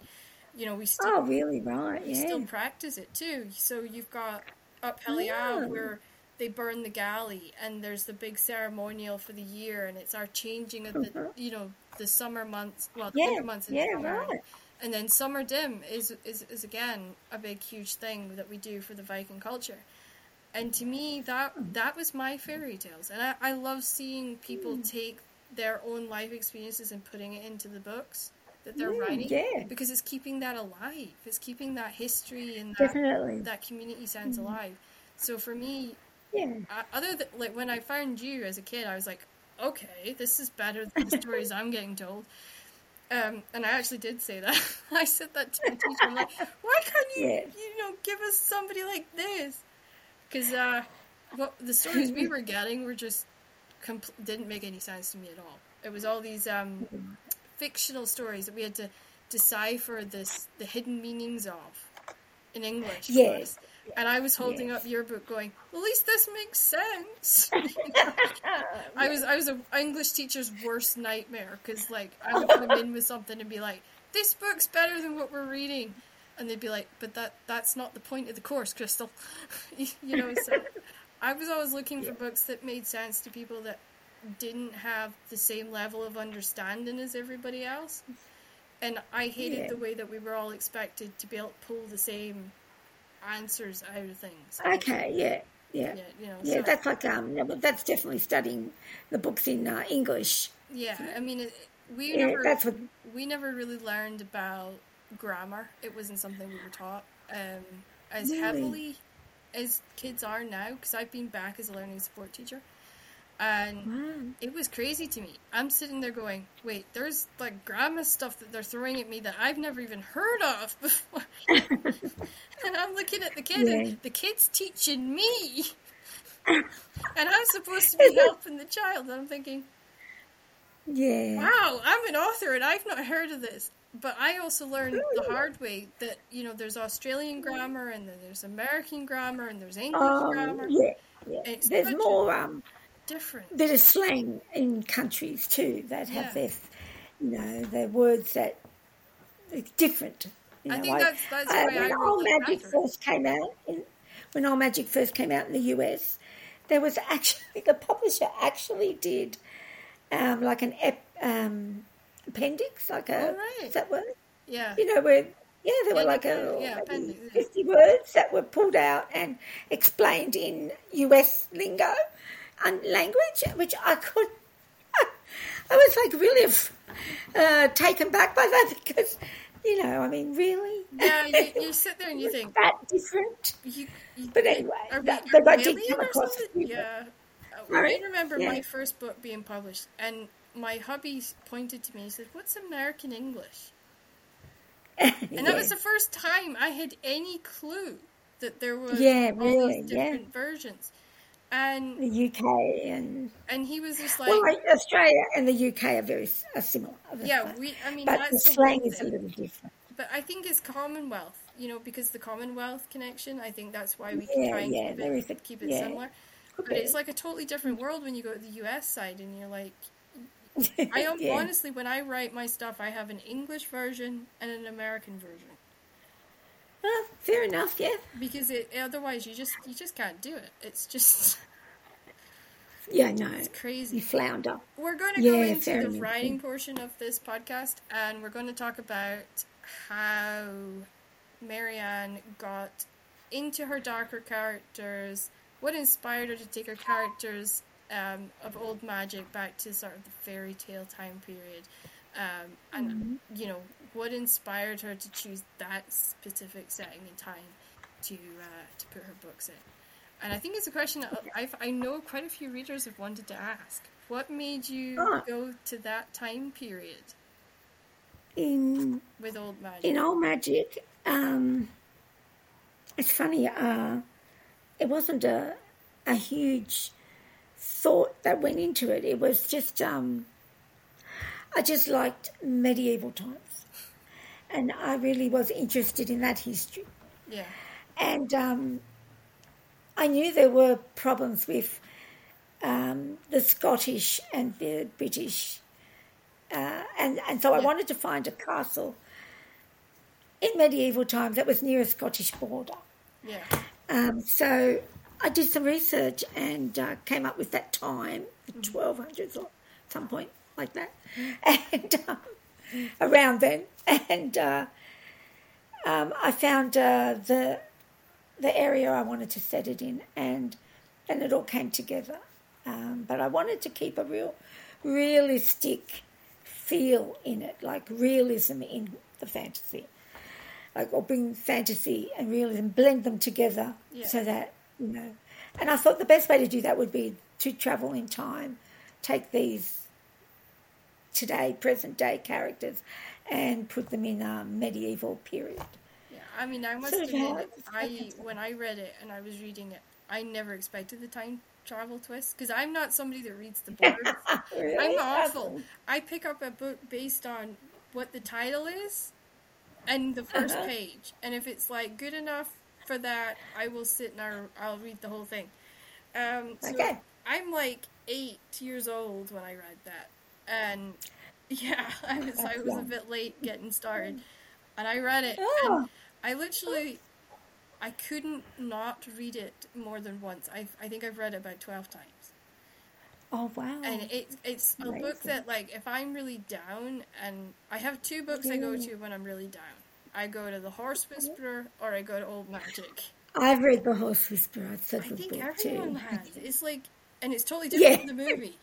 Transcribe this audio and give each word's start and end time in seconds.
you 0.56 0.66
know 0.66 0.74
we 0.74 0.86
still 0.86 1.10
oh 1.14 1.22
really 1.22 1.60
right 1.60 2.04
we 2.06 2.14
yeah. 2.14 2.20
still 2.20 2.42
practice 2.42 2.98
it 2.98 3.12
too. 3.14 3.46
So 3.52 3.80
you've 3.80 4.10
got 4.10 4.44
up 4.82 5.00
Helly 5.04 5.30
Aa 5.30 5.60
yeah. 5.60 5.66
where 5.66 6.00
they 6.38 6.48
burn 6.48 6.82
the 6.82 6.88
galley, 6.88 7.52
and 7.62 7.82
there's 7.82 8.04
the 8.04 8.12
big 8.12 8.38
ceremonial 8.38 9.18
for 9.18 9.32
the 9.32 9.42
year, 9.42 9.86
and 9.86 9.96
it's 9.96 10.14
our 10.14 10.26
changing 10.28 10.86
of 10.86 10.94
the 10.94 11.00
mm-hmm. 11.00 11.26
you 11.36 11.50
know 11.50 11.72
the 11.98 12.06
summer 12.06 12.44
months, 12.44 12.90
well 12.96 13.10
the 13.10 13.20
yeah. 13.20 13.26
winter 13.26 13.44
months, 13.44 13.70
yeah, 13.70 13.86
summer. 13.92 14.24
right. 14.28 14.40
And 14.84 14.92
then 14.92 15.08
Simmer 15.08 15.44
Dim 15.44 15.80
is, 15.88 16.12
is 16.24 16.44
is 16.50 16.64
again 16.64 17.14
a 17.30 17.38
big 17.38 17.62
huge 17.62 17.94
thing 17.94 18.34
that 18.34 18.50
we 18.50 18.56
do 18.56 18.80
for 18.80 18.94
the 18.94 19.02
Viking 19.02 19.38
culture 19.38 19.78
and 20.54 20.72
to 20.74 20.84
me 20.84 21.22
that 21.22 21.52
that 21.72 21.96
was 21.96 22.14
my 22.14 22.36
fairy 22.36 22.76
tales 22.76 23.10
and 23.10 23.20
i, 23.22 23.34
I 23.40 23.52
love 23.52 23.84
seeing 23.84 24.36
people 24.36 24.76
mm. 24.76 24.88
take 24.88 25.18
their 25.54 25.80
own 25.86 26.08
life 26.08 26.32
experiences 26.32 26.92
and 26.92 27.04
putting 27.04 27.34
it 27.34 27.44
into 27.44 27.68
the 27.68 27.80
books 27.80 28.32
that 28.64 28.76
they're 28.76 28.92
mm, 28.92 29.00
writing 29.00 29.28
yeah. 29.28 29.64
because 29.68 29.90
it's 29.90 30.00
keeping 30.00 30.40
that 30.40 30.56
alive 30.56 31.12
it's 31.26 31.38
keeping 31.38 31.74
that 31.74 31.92
history 31.92 32.58
and 32.58 32.74
that, 32.78 32.94
Definitely. 32.94 33.40
that 33.40 33.66
community 33.66 34.06
sense 34.06 34.38
mm. 34.38 34.42
alive 34.42 34.74
so 35.16 35.38
for 35.38 35.54
me 35.54 35.94
yeah 36.32 36.52
I, 36.70 36.96
other 36.96 37.14
than 37.16 37.26
like 37.38 37.56
when 37.56 37.70
i 37.70 37.80
found 37.80 38.20
you 38.20 38.44
as 38.44 38.58
a 38.58 38.62
kid 38.62 38.86
i 38.86 38.94
was 38.94 39.06
like 39.06 39.26
okay 39.62 40.14
this 40.16 40.40
is 40.40 40.50
better 40.50 40.86
than 40.86 41.08
the 41.08 41.18
stories 41.18 41.52
i'm 41.52 41.70
getting 41.70 41.96
told 41.96 42.24
um, 43.12 43.42
and 43.52 43.66
I 43.66 43.70
actually 43.70 43.98
did 43.98 44.22
say 44.22 44.40
that. 44.40 44.58
I 44.90 45.04
said 45.04 45.34
that 45.34 45.52
to 45.52 45.60
my 45.66 45.74
teacher. 45.74 45.98
I'm 46.02 46.14
like, 46.14 46.30
why 46.62 46.80
can't 46.82 47.06
you, 47.14 47.26
yeah. 47.28 47.40
you 47.40 47.78
know, 47.78 47.94
give 48.02 48.18
us 48.20 48.36
somebody 48.36 48.84
like 48.84 49.04
this? 49.14 49.58
Because 50.32 50.52
uh, 50.52 50.82
well, 51.36 51.52
the 51.60 51.74
stories 51.74 52.10
we 52.12 52.26
were 52.26 52.40
getting 52.40 52.84
were 52.84 52.94
just 52.94 53.26
compl- 53.84 54.10
didn't 54.22 54.48
make 54.48 54.64
any 54.64 54.78
sense 54.78 55.12
to 55.12 55.18
me 55.18 55.28
at 55.30 55.38
all. 55.38 55.58
It 55.84 55.92
was 55.92 56.04
all 56.04 56.20
these 56.20 56.46
um, 56.46 56.86
fictional 57.56 58.06
stories 58.06 58.46
that 58.46 58.54
we 58.54 58.62
had 58.62 58.74
to 58.76 58.88
decipher 59.30 60.02
this 60.04 60.48
the 60.58 60.64
hidden 60.64 61.00
meanings 61.00 61.46
of 61.46 61.90
in 62.54 62.64
English. 62.64 63.08
Yes. 63.08 63.58
And 63.96 64.06
I 64.06 64.20
was 64.20 64.36
holding 64.36 64.68
yes. 64.68 64.80
up 64.82 64.86
your 64.86 65.02
book, 65.02 65.26
going, 65.26 65.50
"At 65.72 65.80
least 65.80 66.06
this 66.06 66.28
makes 66.32 66.60
sense." 66.60 67.50
I 68.96 69.08
was 69.08 69.24
I 69.24 69.34
was 69.34 69.48
an 69.48 69.62
English 69.76 70.12
teacher's 70.12 70.52
worst 70.64 70.96
nightmare 70.96 71.58
because 71.62 71.90
like 71.90 72.12
I 72.24 72.38
would 72.38 72.48
come 72.48 72.70
in 72.70 72.92
with 72.92 73.04
something 73.04 73.40
and 73.40 73.50
be 73.50 73.60
like, 73.60 73.82
"This 74.12 74.34
book's 74.34 74.68
better 74.68 75.02
than 75.02 75.16
what 75.16 75.32
we're 75.32 75.50
reading," 75.50 75.94
and 76.42 76.50
they'd 76.50 76.60
be 76.60 76.68
like, 76.68 76.88
"But 76.98 77.14
that 77.14 77.34
that's 77.46 77.76
not 77.76 77.94
the 77.94 78.00
point 78.00 78.28
of 78.28 78.34
the 78.34 78.40
course, 78.40 78.74
Crystal." 78.74 79.10
you 79.78 80.16
know, 80.16 80.34
so 80.42 80.60
I 81.22 81.32
was 81.32 81.48
always 81.48 81.72
looking 81.72 82.02
for 82.02 82.12
books 82.12 82.42
that 82.42 82.64
made 82.64 82.86
sense 82.86 83.20
to 83.20 83.30
people 83.30 83.62
that 83.62 83.78
didn't 84.38 84.74
have 84.74 85.12
the 85.30 85.36
same 85.36 85.70
level 85.70 86.02
of 86.02 86.16
understanding 86.16 86.98
as 86.98 87.14
everybody 87.14 87.64
else. 87.64 88.02
And 88.80 88.98
I 89.12 89.28
hated 89.28 89.58
yeah. 89.58 89.68
the 89.68 89.76
way 89.76 89.94
that 89.94 90.10
we 90.10 90.18
were 90.18 90.34
all 90.34 90.50
expected 90.50 91.16
to 91.20 91.26
be 91.28 91.36
able 91.36 91.48
to 91.48 91.66
pull 91.66 91.86
the 91.88 91.98
same 91.98 92.50
answers 93.28 93.84
out 93.94 94.02
of 94.02 94.16
things. 94.16 94.60
Okay, 94.66 95.12
yeah. 95.14 95.40
Yeah, 95.72 95.94
yeah, 95.94 96.02
you 96.20 96.26
know, 96.26 96.36
yeah 96.42 96.54
so, 96.56 96.62
that's 96.62 96.84
like 96.84 97.04
um, 97.06 97.34
that's 97.56 97.82
definitely 97.82 98.18
studying 98.18 98.72
the 99.08 99.16
books 99.16 99.48
in 99.48 99.66
uh, 99.66 99.84
English. 99.88 100.50
Yeah, 100.70 100.98
I 101.16 101.20
mean, 101.20 101.40
it, 101.40 101.54
we 101.96 102.10
yeah, 102.10 102.26
never 102.26 102.42
that's 102.42 102.66
what... 102.66 102.74
we 103.14 103.24
never 103.24 103.52
really 103.52 103.78
learned 103.78 104.20
about 104.20 104.74
grammar. 105.18 105.68
It 105.82 105.94
wasn't 105.94 106.18
something 106.18 106.48
we 106.48 106.54
were 106.54 106.70
taught 106.70 107.04
um, 107.32 107.64
as 108.10 108.30
really? 108.30 108.40
heavily 108.40 108.96
as 109.54 109.80
kids 109.96 110.22
are 110.22 110.44
now. 110.44 110.70
Because 110.70 110.94
I've 110.94 111.10
been 111.10 111.28
back 111.28 111.58
as 111.58 111.68
a 111.68 111.72
learning 111.72 112.00
support 112.00 112.32
teacher, 112.32 112.60
and 113.40 113.86
wow. 113.86 114.34
it 114.40 114.54
was 114.54 114.68
crazy 114.68 115.06
to 115.06 115.20
me. 115.20 115.34
I'm 115.52 115.70
sitting 115.70 116.00
there 116.00 116.10
going, 116.10 116.46
"Wait, 116.64 116.86
there's 116.92 117.26
like 117.38 117.64
grammar 117.64 118.04
stuff 118.04 118.38
that 118.38 118.52
they're 118.52 118.62
throwing 118.62 119.00
at 119.00 119.08
me 119.08 119.20
that 119.20 119.34
I've 119.40 119.58
never 119.58 119.80
even 119.80 120.00
heard 120.00 120.42
of 120.42 120.76
before." 120.82 121.22
and 121.48 122.76
I'm 122.76 122.94
looking 122.94 123.22
at 123.22 123.34
the 123.34 123.42
kid, 123.42 123.68
yeah. 123.68 123.74
and 123.74 123.98
the 124.02 124.10
kid's 124.10 124.48
teaching 124.48 125.14
me. 125.14 125.64
and 126.46 126.64
I'm 127.16 127.44
supposed 127.46 127.90
to 127.92 127.98
be 127.98 128.14
helping 128.14 128.56
the 128.56 128.64
child. 128.64 129.06
And 129.06 129.12
I'm 129.12 129.26
thinking, 129.26 129.64
Yeah. 130.86 131.36
wow, 131.36 131.80
I'm 131.84 132.06
an 132.08 132.16
author 132.16 132.54
and 132.54 132.64
I've 132.64 132.86
not 132.86 133.04
heard 133.04 133.30
of 133.30 133.40
this. 133.40 133.70
But 134.00 134.16
I 134.18 134.38
also 134.38 134.66
learned 134.66 135.00
the 135.14 135.22
hard 135.24 135.60
way 135.60 135.88
that 135.98 136.16
you 136.30 136.44
know 136.44 136.52
there's 136.54 136.76
Australian 136.76 137.40
grammar 137.42 137.90
and 137.90 138.08
then 138.08 138.16
there's 138.22 138.42
American 138.44 139.04
grammar 139.04 139.48
and 139.48 139.60
there's 139.60 139.76
English 139.76 140.00
Oh, 140.02 140.32
grammar. 140.32 140.66
yeah. 140.68 140.92
yeah. 141.30 141.54
There's 141.68 141.94
more 141.96 142.32
um, 142.34 142.62
Different. 143.06 143.60
of 143.60 143.80
slang 143.80 144.40
in 144.54 144.82
countries 144.82 145.46
too 145.46 145.84
that 145.88 146.08
have 146.08 146.26
Yeah. 146.26 146.32
their, 146.32 146.50
you 147.20 147.30
know, 147.38 147.62
their 147.66 147.88
words 147.88 148.32
that 148.32 148.56
it's 149.50 149.70
different. 149.72 150.26
You 150.64 150.72
I 150.72 150.76
know, 150.78 150.82
think 150.84 150.98
that's- 150.98 151.22
that's 151.30 151.50
I- 151.50 151.66
why 151.66 151.76
I 151.76 151.80
when 151.88 151.92
Old 152.00 152.24
Magic 152.24 152.60
first 152.64 153.00
came 153.02 153.26
out, 153.26 153.54
in, 153.66 153.82
when 154.32 154.46
Old 154.46 154.58
Magic 154.58 154.86
first 154.88 155.14
came 155.14 155.30
out 155.30 155.46
in 155.48 155.52
the 155.52 155.60
US, 155.76 156.18
there 156.68 156.80
was 156.80 156.96
actually 157.10 157.60
the 157.66 157.74
publisher 157.74 158.28
actually 158.40 158.94
did 158.94 159.36
um, 160.10 160.40
like 160.42 160.62
an 160.62 160.74
ep, 160.80 161.04
um, 161.20 161.84
appendix, 162.26 162.90
like 162.90 163.08
a 163.08 163.30
Oh, 163.30 163.36
right. 163.36 163.68
is 163.68 163.74
that 163.74 163.90
word? 163.90 164.04
Yeah. 164.46 164.74
you 164.76 164.86
know, 164.94 165.00
where 165.00 165.26
yeah, 165.64 165.72
there 165.86 165.94
were 165.94 166.04
like 166.04 166.24
a 166.24 166.58
yeah, 166.60 166.74
maybe 166.74 166.80
appendix, 166.82 167.20
yeah. 167.22 167.30
fifty 167.32 167.64
words 167.64 168.12
that 168.14 168.32
were 168.32 168.42
pulled 168.42 168.74
out 168.76 169.08
and 169.14 169.38
explained 169.70 170.34
in 170.36 170.72
US 170.92 171.48
lingo 171.52 171.92
and 172.64 172.82
language, 172.84 173.42
which 173.56 173.74
I 173.84 173.94
could. 173.96 174.26
I 175.70 175.76
was 175.76 175.96
like 176.04 176.20
really 176.20 176.52
uh, 177.36 177.68
taken 177.68 178.10
back 178.10 178.34
by 178.36 178.42
that 178.42 178.74
because, 178.84 179.18
you 179.64 179.82
know, 179.82 180.00
I 180.02 180.08
mean, 180.08 180.34
really, 180.34 180.84
Yeah, 180.98 181.26
you, 181.26 181.52
you 181.62 181.72
sit 181.72 181.98
there 181.98 182.10
and 182.10 182.20
you 182.20 182.30
think, 182.30 182.54
that 182.54 182.72
different. 182.88 183.54
you, 183.64 183.86
you, 184.16 184.28
But 184.34 184.46
anyway, 184.46 184.70
are 184.90 185.00
we, 185.00 185.06
that- 185.06 185.22
are 185.34 185.40
but 185.42 185.48
I 185.48 185.56
did 185.62 185.78
come 185.88 186.00
across 186.00 186.34
a 186.36 186.38
something? 186.40 186.66
few 186.66 186.74
Yeah. 186.76 187.04
Uh, 187.70 187.76
I 187.76 187.98
remember 188.04 188.38
Yeah. 188.38 188.48
my 188.48 188.60
first 188.62 188.98
book 188.98 189.22
being 189.22 189.42
published, 189.42 189.86
and 189.98 190.28
my 190.54 190.76
hubby 190.78 191.22
pointed 191.46 191.82
to 191.84 191.96
me 191.96 192.02
and 192.04 192.12
said, 192.12 192.28
"What's 192.32 192.56
American 192.56 193.12
English?" 193.12 193.72
And 195.36 195.46
that 195.46 195.56
was 195.56 195.68
the 195.68 195.76
first 195.76 196.12
time 196.12 196.56
I 196.58 196.68
had 196.70 196.94
any 197.02 197.38
clue 197.38 197.98
that 198.40 198.60
there 198.60 198.78
was 198.78 199.00
Yeah, 199.00 199.30
all 199.38 199.54
really, 199.54 199.56
these 199.56 199.86
yeah. 199.88 200.16
different 200.16 200.32
versions. 200.32 200.92
And 201.50 201.98
the 201.98 202.08
UK 202.08 202.82
and 202.84 203.30
and 203.48 203.66
he 203.66 203.80
was 203.80 203.98
just 203.98 204.18
like, 204.18 204.42
well, 204.42 204.56
Australia 204.72 205.22
and 205.36 205.46
the 205.48 205.52
UK 205.52 205.98
are 205.98 206.02
very 206.02 206.28
are 206.54 206.62
similar. 206.62 206.94
Yeah, 207.20 207.44
we. 207.56 207.76
I 207.84 207.90
mean, 207.90 208.06
but 208.06 208.18
that's 208.18 208.30
the 208.30 208.38
slang 208.38 208.80
is 208.84 209.00
a 209.00 209.04
little 209.04 209.28
different. 209.28 209.72
But 209.96 210.08
I 210.12 210.20
think 210.20 210.46
it's 210.46 210.60
Commonwealth, 210.60 211.38
you 211.58 211.68
know, 211.68 211.78
because 211.78 212.10
the 212.10 212.18
Commonwealth 212.18 212.88
connection. 212.90 213.40
I 213.40 213.50
think 213.50 213.72
that's 213.72 213.98
why 213.98 214.16
we 214.16 214.26
can 214.26 214.42
Yeah, 214.42 214.44
try 214.44 214.60
and 214.62 214.74
yeah, 214.74 214.88
keep 214.88 214.98
it, 214.98 215.30
a- 215.30 215.34
keep 215.44 215.62
it 215.62 215.72
similar. 215.74 216.10
But 216.68 216.78
it's 216.78 216.94
like 216.94 217.08
a 217.08 217.12
totally 217.12 217.44
different 217.44 217.78
world 217.80 218.02
when 218.02 218.14
you 218.14 218.22
go 218.22 218.32
to 218.32 218.38
the 218.38 218.48
US 218.48 218.88
side 218.88 219.20
and 219.20 219.36
you're 219.38 219.48
like, 219.48 219.74
I 220.92 221.00
am 221.02 221.20
Yeah. 221.20 221.32
honestly, 221.32 221.70
when 221.70 221.86
I 221.86 222.00
write 222.00 222.32
my 222.34 222.46
stuff, 222.46 222.80
I 222.80 222.90
have 222.90 223.10
an 223.10 223.18
English 223.20 223.66
version 223.66 224.26
and 224.40 224.50
an 224.50 224.66
American 224.66 225.18
version 225.18 225.58
Well, 226.82 227.04
fair 227.20 227.44
enough. 227.44 227.78
Yeah, 227.78 227.96
because 228.18 228.50
it 228.50 228.70
otherwise 228.78 229.26
you 229.26 229.34
just 229.34 229.52
you 229.66 229.74
just 229.74 229.94
can't 229.94 230.20
do 230.20 230.36
it. 230.36 230.50
It's 230.60 230.86
just 230.86 231.38
yeah, 232.90 233.12
no, 233.12 233.28
it's 233.32 233.48
crazy. 233.48 233.96
you 233.96 234.02
flounder. 234.02 234.58
We're 234.76 234.96
going 234.96 235.14
to 235.14 235.22
go 235.22 235.40
Yeah, 235.40 235.46
into 235.54 235.76
the 235.76 235.88
enough. 235.88 236.00
writing 236.00 236.38
portion 236.40 236.78
of 236.78 236.96
this 236.98 237.18
podcast, 237.18 237.76
and 237.90 238.22
we're 238.22 238.30
going 238.30 238.46
to 238.46 238.52
talk 238.52 238.78
about 238.78 239.44
how 239.88 240.48
Marianne 241.40 242.20
got 242.38 242.86
into 243.30 243.66
her 243.66 243.80
darker 243.80 244.20
characters, 244.20 245.30
what 245.60 245.74
inspired 245.74 246.28
her 246.30 246.36
to 246.36 246.46
take 246.46 246.66
her 246.66 246.76
characters 246.76 247.62
um, 247.92 248.30
of 248.44 248.56
old 248.56 248.82
magic 248.82 249.30
back 249.32 249.58
to 249.58 249.74
sort 249.74 249.96
of 249.96 250.04
the 250.04 250.10
fairy 250.22 250.54
tale 250.54 250.86
time 250.86 251.20
period, 251.26 251.64
um, 252.16 252.50
and 252.72 252.90
Mm-hmm. 252.92 253.14
you 253.36 253.48
know 253.48 253.60
what 253.94 254.12
inspired 254.12 254.80
her 254.82 254.94
to 254.94 255.10
choose 255.12 255.42
that 255.58 255.92
specific 255.92 256.66
setting 256.68 257.00
and 257.08 257.16
time 257.18 257.48
to 258.04 258.14
uh, 258.14 258.66
to 258.78 258.86
put 258.88 259.02
her 259.04 259.14
books 259.22 259.48
in. 259.48 259.54
And 260.22 260.32
I 260.32 260.38
think 260.38 260.56
it's 260.56 260.68
a 260.68 260.72
question 260.72 261.02
that 261.02 261.14
I've, 261.34 261.54
I 261.60 261.70
know 261.70 262.00
quite 262.00 262.24
a 262.24 262.28
few 262.30 262.50
readers 262.50 262.84
have 262.86 262.98
wanted 262.98 263.26
to 263.28 263.34
ask. 263.34 263.82
What 264.08 264.30
made 264.30 264.68
you 264.68 265.10
go 265.26 265.52
to 265.66 265.78
that 265.78 266.12
time 266.14 266.52
period 266.52 267.02
In 268.36 269.00
with 269.20 269.36
old 269.36 269.60
magic? 269.60 269.84
in 269.84 269.98
old 269.98 270.20
magic, 270.20 270.84
um, 271.06 271.68
it's 272.96 273.12
funny. 273.12 273.48
Uh, 273.48 274.00
it 274.78 274.88
wasn't 274.88 275.24
a 275.24 275.54
a 276.06 276.14
huge 276.14 276.92
thought 277.62 278.22
that 278.24 278.40
went 278.42 278.58
into 278.58 278.90
it. 278.90 279.04
It 279.04 279.20
was 279.20 279.46
just 279.46 279.80
um, 279.80 280.26
I 281.56 281.62
just 281.62 281.88
liked 281.88 282.30
medieval 282.42 283.10
times, 283.12 283.66
and 284.50 284.72
I 284.72 284.94
really 284.96 285.28
was 285.28 285.50
interested 285.50 286.10
in 286.10 286.20
that 286.20 286.40
history. 286.40 286.86
yeah, 287.26 287.46
and 287.96 288.32
um, 288.34 288.80
I 289.96 290.06
knew 290.06 290.32
there 290.32 290.50
were 290.50 290.76
problems 290.94 291.46
with 291.46 291.80
um, 292.62 293.18
the 293.30 293.40
Scottish 293.40 294.20
and 294.32 294.58
the 294.58 294.88
British, 294.98 295.60
uh, 296.52 296.84
and 296.98 297.20
and 297.28 297.42
so 297.42 297.54
I 297.54 297.60
wanted 297.60 297.88
to 297.88 297.94
find 297.94 298.26
a 298.26 298.32
castle 298.32 298.96
in 300.40 300.50
medieval 300.56 301.04
times 301.04 301.36
that 301.36 301.46
was 301.46 301.62
near 301.62 301.80
a 301.80 301.84
Scottish 301.84 302.32
border. 302.32 302.74
yeah, 303.22 303.44
Um, 303.88 304.20
so 304.20 304.80
I 305.22 305.28
did 305.28 305.46
some 305.48 305.64
research 305.64 306.24
and 306.34 306.76
uh, 306.78 306.96
came 307.04 307.24
up 307.26 307.38
with 307.38 307.50
that 307.52 307.72
time, 307.72 308.24
the 308.46 308.52
1200s 308.52 309.36
or 309.36 309.48
some 309.88 310.08
point 310.08 310.30
like 310.56 310.72
that, 310.72 310.92
and 311.72 311.94
um, 312.08 312.16
around 313.00 313.40
then. 313.40 313.62
And 314.08 314.36
uh, 314.38 314.66
um, 315.86 316.12
I 316.22 316.32
found 316.32 316.76
uh, 316.76 317.14
the 317.26 317.60
the 318.40 318.56
area 318.58 318.90
I 318.90 319.02
wanted 319.02 319.30
to 319.30 319.40
set 319.40 319.68
it 319.68 319.80
in, 319.82 320.02
and 320.16 320.56
and 321.08 321.22
it 321.22 321.32
all 321.32 321.42
came 321.44 321.70
together. 321.70 322.18
Um, 322.64 323.04
but 323.08 323.20
I 323.20 323.26
wanted 323.28 323.60
to 323.62 323.68
keep 323.70 323.98
a 323.98 324.04
real 324.04 324.34
realistic 324.84 326.02
feel 326.44 327.16
in 327.24 327.42
it, 327.42 327.56
like 327.62 327.88
realism 327.90 328.62
in 328.62 328.96
the 329.20 329.26
fantasy 329.26 329.86
like 330.74 330.90
or 330.92 331.02
bring 331.02 331.34
fantasy 331.34 332.08
and 332.18 332.30
realism, 332.30 332.68
blend 332.68 333.04
them 333.04 333.18
together 333.18 333.74
Yeah. 333.92 334.06
so 334.06 334.24
that 334.24 334.52
you 334.82 334.88
know. 334.88 335.16
And 335.60 335.70
I 335.70 335.76
thought 335.76 335.98
the 336.00 336.06
best 336.06 336.28
way 336.28 336.38
to 336.38 336.48
do 336.48 336.62
that 336.62 336.78
would 336.78 336.92
be 336.92 337.16
to 337.40 337.52
travel 337.52 337.92
in 337.94 338.08
time, 338.08 338.58
take 339.02 339.32
these 339.32 339.88
today, 341.14 341.56
present 341.58 341.96
day 341.96 342.18
characters, 342.18 342.82
and 343.30 343.68
put 343.68 343.90
them 343.90 344.04
in 344.04 344.22
a 344.22 344.44
medieval 344.44 345.16
period. 345.24 345.66
yeah. 346.08 346.20
I 346.38 346.46
mean, 346.46 346.64
I 346.66 346.76
must 346.76 347.00
of 347.02 347.08
admit, 347.08 347.48
I 347.72 348.12
when 348.16 348.38
I 348.38 348.52
read 348.52 348.78
it 348.78 348.94
and 349.00 349.12
I 349.12 349.20
was 349.20 349.40
reading 349.40 349.72
it, 349.72 349.82
I 350.08 350.22
never 350.22 350.54
expected 350.54 351.00
the 351.00 351.08
time 351.08 351.42
travel 351.64 352.00
twist 352.00 352.36
because 352.36 352.50
I'm 352.50 352.72
not 352.72 352.92
somebody 352.92 353.22
that 353.22 353.34
reads 353.34 353.62
the 353.62 353.70
books. 353.72 354.40
Really? 354.56 354.76
I'm 354.78 354.98
awful. 354.98 355.56
I 355.88 356.00
pick 356.00 356.26
up 356.26 356.42
a 356.42 356.50
book 356.50 356.80
based 356.88 357.26
on 357.26 357.58
what 357.92 358.12
the 358.12 358.20
title 358.20 358.66
is 358.66 359.12
and 359.86 360.16
the 360.16 360.24
1st 360.24 360.60
Uh-huh. 360.60 360.62
page, 360.62 361.14
and 361.22 361.34
if 361.34 361.46
it's 361.46 361.70
like 361.70 361.98
good 361.98 362.14
enough 362.14 362.61
for 362.86 362.98
that, 362.98 363.36
I 363.58 363.68
will 363.68 363.84
sit 363.84 364.12
and 364.12 364.20
I'll, 364.20 364.48
I'll 364.60 364.78
read 364.78 365.00
the 365.00 365.08
whole 365.08 365.24
thing. 365.24 365.48
Um, 366.14 366.56
so 366.60 366.70
Okay. 366.70 366.98
I'm 367.26 367.50
like 367.52 367.80
eight 368.08 368.38
years 368.60 368.88
old 368.88 369.30
when 369.30 369.42
I 369.44 369.54
read 369.54 369.78
that, 369.84 370.08
and 370.48 370.94
yeah, 371.48 371.90
I 372.08 372.20
was 372.20 372.40
I 372.40 372.58
was 372.58 372.76
a 372.76 372.82
bit 372.82 373.08
late 373.10 373.40
getting 373.42 373.70
started, 373.70 374.20
and 374.76 374.88
I 374.88 374.98
read 374.98 375.24
it, 375.24 375.38
Oh. 375.40 375.78
and 375.78 375.88
I 376.24 376.34
literally. 376.34 376.98
I 377.80 377.90
couldn't 377.90 378.44
not 378.58 379.08
read 379.18 379.34
it 379.34 379.66
more 379.74 380.00
than 380.00 380.20
once. 380.20 380.48
I 380.54 380.68
I 380.80 380.88
think 380.88 381.02
I've 381.02 381.18
read 381.18 381.34
it 381.34 381.38
about 381.38 381.58
twelve 381.60 381.90
times 381.90 382.32
Oh 383.32 383.50
wow! 383.56 383.80
and 383.82 384.02
it, 384.12 384.36
it's 384.44 384.76
a 384.80 384.92
book 384.92 385.20
that 385.22 385.48
like 385.48 385.74
if 385.74 385.88
i'm 385.88 386.12
really 386.12 386.38
down 386.38 387.02
and 387.24 387.54
i 387.70 387.78
have 387.78 388.00
two 388.02 388.22
books 388.22 388.50
i 388.50 388.56
go 388.56 388.76
to 388.76 388.94
when 388.96 389.12
i'm 389.12 389.24
really 389.24 389.46
down 389.46 389.62
i 390.14 390.26
go 390.26 390.50
to 390.50 390.60
the 390.60 390.70
horse 390.70 391.06
whisperer 391.10 391.66
or 391.80 391.92
i 391.94 392.02
go 392.02 392.18
to 392.20 392.26
old 392.26 392.48
magic 392.50 393.02
I've 393.34 393.62
read 393.62 393.82
The 393.82 393.94
Horse 393.94 394.28
Whisperer. 394.28 394.72
It's 394.74 394.92
i 394.92 394.98
good 394.98 395.16
think 395.16 395.30
book 395.32 395.40
everyone 395.40 395.92
too. 395.94 396.00
has 396.00 396.28
it's 396.36 396.62
like 396.62 396.82
and 397.22 397.32
it's 397.32 397.44
totally 397.44 397.68
different 397.70 397.90
Yeah. 397.92 397.96
from 397.98 398.06
the 398.08 398.12
movie 398.36 398.58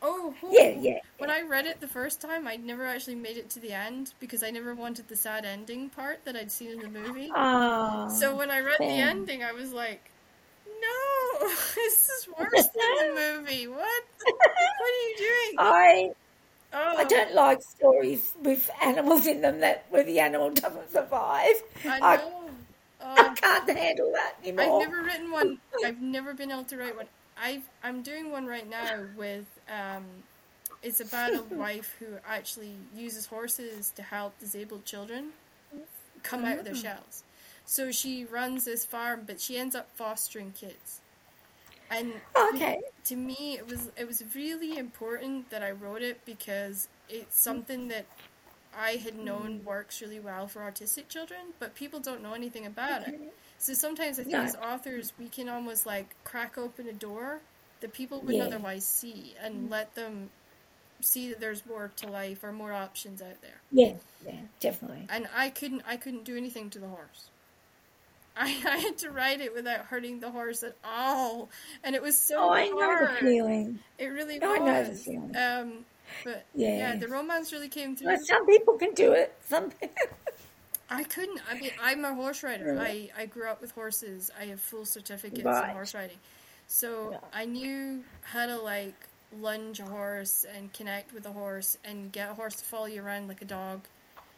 oh. 0.00 0.32
Yeah, 0.50 0.68
yeah. 0.78 0.98
when 1.18 1.28
i 1.30 1.40
read 1.42 1.66
it 1.66 1.80
the 1.80 1.88
first 1.88 2.20
time 2.20 2.46
i 2.46 2.54
never 2.56 2.86
actually 2.86 3.16
made 3.16 3.36
it 3.36 3.50
to 3.50 3.60
the 3.60 3.72
end 3.72 4.14
because 4.20 4.42
i 4.44 4.50
never 4.50 4.74
wanted 4.74 5.08
the 5.08 5.16
sad 5.16 5.44
ending 5.44 5.88
part 5.90 6.24
that 6.24 6.36
i'd 6.36 6.52
seen 6.52 6.70
in 6.70 6.78
the 6.80 6.88
movie 6.88 7.30
Oh, 7.34 8.08
so 8.16 8.36
when 8.36 8.50
i 8.50 8.60
read 8.60 8.78
the 8.78 8.84
ending 8.84 9.42
i 9.42 9.50
was 9.52 9.72
like 9.72 10.10
no 10.66 11.48
this 11.74 12.08
is 12.08 12.28
worse 12.38 12.68
than 12.68 13.14
the 13.14 13.14
movie 13.38 13.66
what 13.66 14.02
what 14.24 14.80
are 14.80 15.08
you 15.08 15.16
doing 15.18 15.54
I 15.58 16.10
oh 16.72 16.96
I 16.96 17.04
don't 17.04 17.34
like 17.34 17.62
stories 17.62 18.34
with 18.42 18.70
animals 18.82 19.26
in 19.26 19.40
them 19.40 19.60
that 19.60 19.86
where 19.90 20.04
the 20.04 20.20
animal 20.20 20.50
doesn't 20.50 20.90
survive. 20.90 21.56
I 21.84 22.00
I, 22.00 22.16
know. 22.16 22.50
I 23.16 23.28
Um, 23.28 23.34
can't 23.36 23.68
handle 23.70 24.12
that 24.12 24.34
anymore. 24.42 24.82
I've 24.82 24.88
never 24.90 25.02
written 25.02 25.30
one. 25.30 25.58
I've 25.84 26.00
never 26.00 26.34
been 26.34 26.50
able 26.50 26.64
to 26.64 26.76
write 26.76 26.96
one 26.96 27.08
I 27.36 27.62
I'm 27.82 28.02
doing 28.02 28.30
one 28.30 28.46
right 28.46 28.68
now 28.68 29.08
with 29.16 29.46
um, 29.68 30.24
it's 30.82 31.00
about 31.00 31.34
a 31.34 31.42
wife 31.50 31.94
who 32.00 32.18
actually 32.26 32.88
uses 32.94 33.26
horses 33.26 33.90
to 33.92 34.02
help 34.02 34.38
disabled 34.38 34.84
children 34.86 35.34
come 36.24 36.44
out 36.46 36.58
of 36.58 36.64
their 36.64 36.74
Oh. 36.74 36.76
shells. 36.76 37.24
So 37.66 37.92
she 37.92 38.24
runs 38.24 38.64
this 38.64 38.84
farm, 38.86 39.24
but 39.26 39.40
she 39.40 39.58
ends 39.58 39.76
up 39.76 39.90
fostering 39.96 40.52
kids. 40.52 41.01
And 41.92 42.12
okay. 42.54 42.80
to 43.04 43.16
me 43.16 43.56
it 43.58 43.66
was 43.66 43.90
it 43.96 44.06
was 44.06 44.22
really 44.34 44.78
important 44.78 45.50
that 45.50 45.62
I 45.62 45.72
wrote 45.72 46.02
it 46.02 46.20
because 46.24 46.88
it's 47.08 47.40
something 47.42 47.88
that 47.88 48.06
I 48.76 48.92
had 48.92 49.18
known 49.18 49.60
mm. 49.60 49.64
works 49.64 50.00
really 50.00 50.20
well 50.20 50.46
for 50.46 50.60
autistic 50.60 51.08
children, 51.08 51.40
but 51.58 51.74
people 51.74 52.00
don't 52.00 52.22
know 52.22 52.32
anything 52.32 52.66
about 52.66 53.06
it. 53.06 53.20
So 53.58 53.74
sometimes 53.74 54.18
I 54.18 54.22
think 54.22 54.34
No. 54.34 54.42
as 54.42 54.56
authors 54.56 55.12
we 55.18 55.28
can 55.28 55.48
almost 55.48 55.86
like 55.86 56.16
crack 56.24 56.56
open 56.56 56.88
a 56.88 56.92
door 56.92 57.40
that 57.80 57.92
people 57.92 58.20
wouldn't 58.20 58.38
Yeah. 58.38 58.44
otherwise 58.44 58.86
see 58.86 59.34
and 59.40 59.68
mm. 59.68 59.70
let 59.70 59.94
them 59.94 60.30
see 61.00 61.28
that 61.28 61.40
there's 61.40 61.66
more 61.66 61.90
to 61.96 62.06
life 62.08 62.42
or 62.44 62.52
more 62.52 62.72
options 62.72 63.20
out 63.20 63.40
there. 63.42 63.60
Yeah, 63.70 63.94
yeah, 64.24 64.40
definitely. 64.60 65.06
And 65.10 65.28
I 65.34 65.50
couldn't 65.50 65.82
I 65.86 65.96
couldn't 65.96 66.24
do 66.24 66.36
anything 66.36 66.70
to 66.70 66.78
the 66.78 66.88
horse. 66.88 67.28
I, 68.36 68.44
I 68.66 68.76
had 68.78 68.98
to 68.98 69.10
ride 69.10 69.40
it 69.40 69.54
without 69.54 69.86
hurting 69.86 70.20
the 70.20 70.30
horse 70.30 70.62
at 70.62 70.76
all, 70.84 71.50
and 71.84 71.94
it 71.94 72.02
was 72.02 72.18
so 72.18 72.36
Oh, 72.38 72.50
I 72.52 72.68
know 72.68 73.06
the 73.06 73.14
feeling. 73.20 73.78
It 73.98 74.06
really 74.06 74.38
No, 74.38 74.54
I 74.54 74.58
know 74.58 74.84
the 74.84 74.94
feeling. 74.94 75.36
Um, 75.36 75.72
but 76.24 76.44
yeah. 76.54 76.76
Yeah. 76.76 76.96
the 76.96 77.08
romance 77.08 77.52
really 77.52 77.68
came 77.68 77.96
through. 77.96 78.08
Well, 78.08 78.18
some 78.24 78.46
people 78.46 78.76
can 78.78 78.92
do 78.94 79.12
it. 79.12 79.34
Some. 79.48 79.70
I 80.90 81.04
couldn't. 81.04 81.40
I 81.50 81.58
mean, 81.58 81.70
I'm 81.82 82.04
a 82.04 82.14
horse 82.14 82.42
rider. 82.42 82.74
Really? 82.74 83.10
I, 83.16 83.22
I 83.22 83.26
grew 83.26 83.48
up 83.48 83.62
with 83.62 83.70
horses. 83.70 84.30
I 84.38 84.44
have 84.46 84.60
full 84.60 84.84
certificates 84.84 85.42
Right. 85.44 85.68
in 85.70 85.74
horse 85.74 85.94
riding. 85.94 86.18
So 86.66 87.12
Yeah. 87.12 87.18
I 87.32 87.46
knew 87.46 88.04
how 88.22 88.44
to 88.46 88.56
like 88.58 88.94
lunge 89.40 89.80
a 89.80 89.84
horse 89.84 90.44
and 90.54 90.70
connect 90.74 91.14
with 91.14 91.24
a 91.24 91.30
horse 91.32 91.78
and 91.84 92.12
get 92.12 92.30
a 92.30 92.34
horse 92.34 92.56
to 92.56 92.64
follow 92.64 92.84
you 92.86 93.02
around 93.02 93.28
like 93.28 93.40
a 93.40 93.46
dog. 93.46 93.80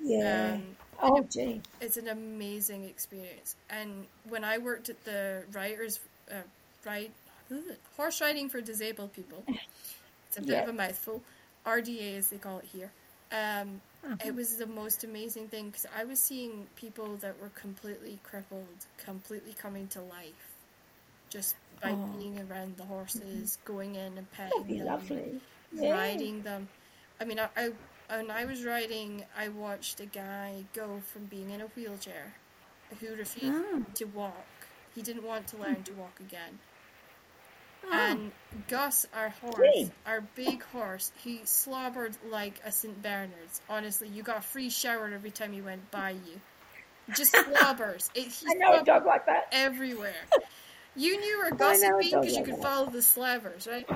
yeah. 0.01 0.53
Um, 0.55 0.76
oh, 1.03 1.22
gee. 1.30 1.61
it's 1.80 1.97
an 1.97 2.09
amazing 2.09 2.84
experience. 2.84 3.57
And 3.70 4.07
when 4.28 4.45
I 4.45 4.59
worked 4.59 4.88
at 4.88 5.05
the 5.05 5.45
writers, 5.53 6.01
uh, 6.30 6.34
right, 6.84 7.11
horse 7.97 8.20
riding 8.20 8.49
for 8.49 8.61
disabled 8.61 9.12
people, 9.12 9.45
it's 10.28 10.38
a 10.38 10.40
bit 10.40 10.51
Yeah. 10.51 10.62
of 10.62 10.68
a 10.70 10.72
mouthful. 10.72 11.22
RDA, 11.66 12.18
as 12.18 12.28
they 12.28 12.36
call 12.38 12.59
it 12.59 12.66
here. 12.72 12.90
Um, 13.32 13.80
Uh-huh. 14.05 14.16
It 14.22 14.34
was 14.34 14.57
the 14.57 14.66
most 14.66 15.03
amazing 15.03 15.49
thing 15.49 15.68
because 15.70 15.86
I 15.97 16.05
was 16.05 16.20
seeing 16.20 16.66
people 16.76 17.16
that 17.22 17.40
were 17.40 17.49
completely 17.55 18.18
crippled, 18.22 18.66
completely 18.99 19.55
coming 19.55 19.88
to 19.88 20.03
life, 20.03 20.45
just 21.30 21.57
by 21.82 21.92
Oh. 21.92 21.97
being 22.18 22.38
around 22.38 22.76
the 22.76 22.84
horses, 22.84 23.57
going 23.64 23.95
in 23.95 24.18
and 24.18 24.30
petting 24.32 24.62
be 24.64 24.76
them 24.80 24.86
lovely. 24.88 25.40
Yeah. 25.72 25.92
riding 25.92 26.42
them. 26.42 26.68
I 27.18 27.24
mean, 27.24 27.38
I, 27.40 27.49
I 27.57 27.72
when 28.09 28.31
I 28.31 28.45
was 28.45 28.65
riding, 28.65 29.25
I 29.37 29.49
watched 29.49 30.01
a 30.01 30.07
guy 30.07 30.65
go 30.75 31.01
from 31.13 31.25
being 31.27 31.51
in 31.51 31.61
a 31.61 31.67
wheelchair, 31.67 32.35
who 33.01 33.15
refused 33.15 33.65
Ah. 33.75 33.79
to 33.95 34.05
walk. 34.05 34.47
He 34.95 35.03
didn't 35.03 35.25
want 35.25 35.47
to 35.49 35.57
learn 35.57 35.83
to 35.85 35.93
walk 36.03 36.21
again. 36.21 36.59
Oh, 37.87 37.93
And 37.93 38.33
Gus, 38.69 39.05
our 39.15 39.29
horse, 39.29 39.57
Gee. 39.75 39.91
our 40.07 40.23
big 40.35 40.63
horse, 40.65 41.13
he 41.23 41.41
slobbered 41.45 42.17
like 42.31 42.61
a 42.65 42.73
St. 42.73 43.03
Bernard's. 43.03 43.61
Honestly, 43.69 44.09
you 44.09 44.23
got 44.23 44.39
a 44.39 44.43
free 44.43 44.71
shower 44.71 45.11
every 45.13 45.31
time 45.31 45.53
he 45.53 45.61
went 45.61 45.91
by 45.91 46.11
you. 46.11 46.41
Just 47.15 47.37
slobbers. 47.37 48.11
It, 48.15 48.29
he 48.29 48.47
I 48.49 48.55
know 48.55 48.81
a 48.81 48.85
dog 48.85 49.05
like 49.05 49.27
that. 49.27 49.49
everywhere. 49.53 50.15
You 50.97 51.21
knew 51.21 51.39
where 51.39 51.53
I 51.53 51.57
Gus 51.57 51.83
had 51.83 51.99
been 51.99 52.09
because 52.21 52.27
you 52.29 52.37
like 52.37 52.45
could 52.47 52.55
that. 52.57 52.63
follow 52.63 52.87
the 52.87 53.03
slavers, 53.03 53.67
right? 53.67 53.87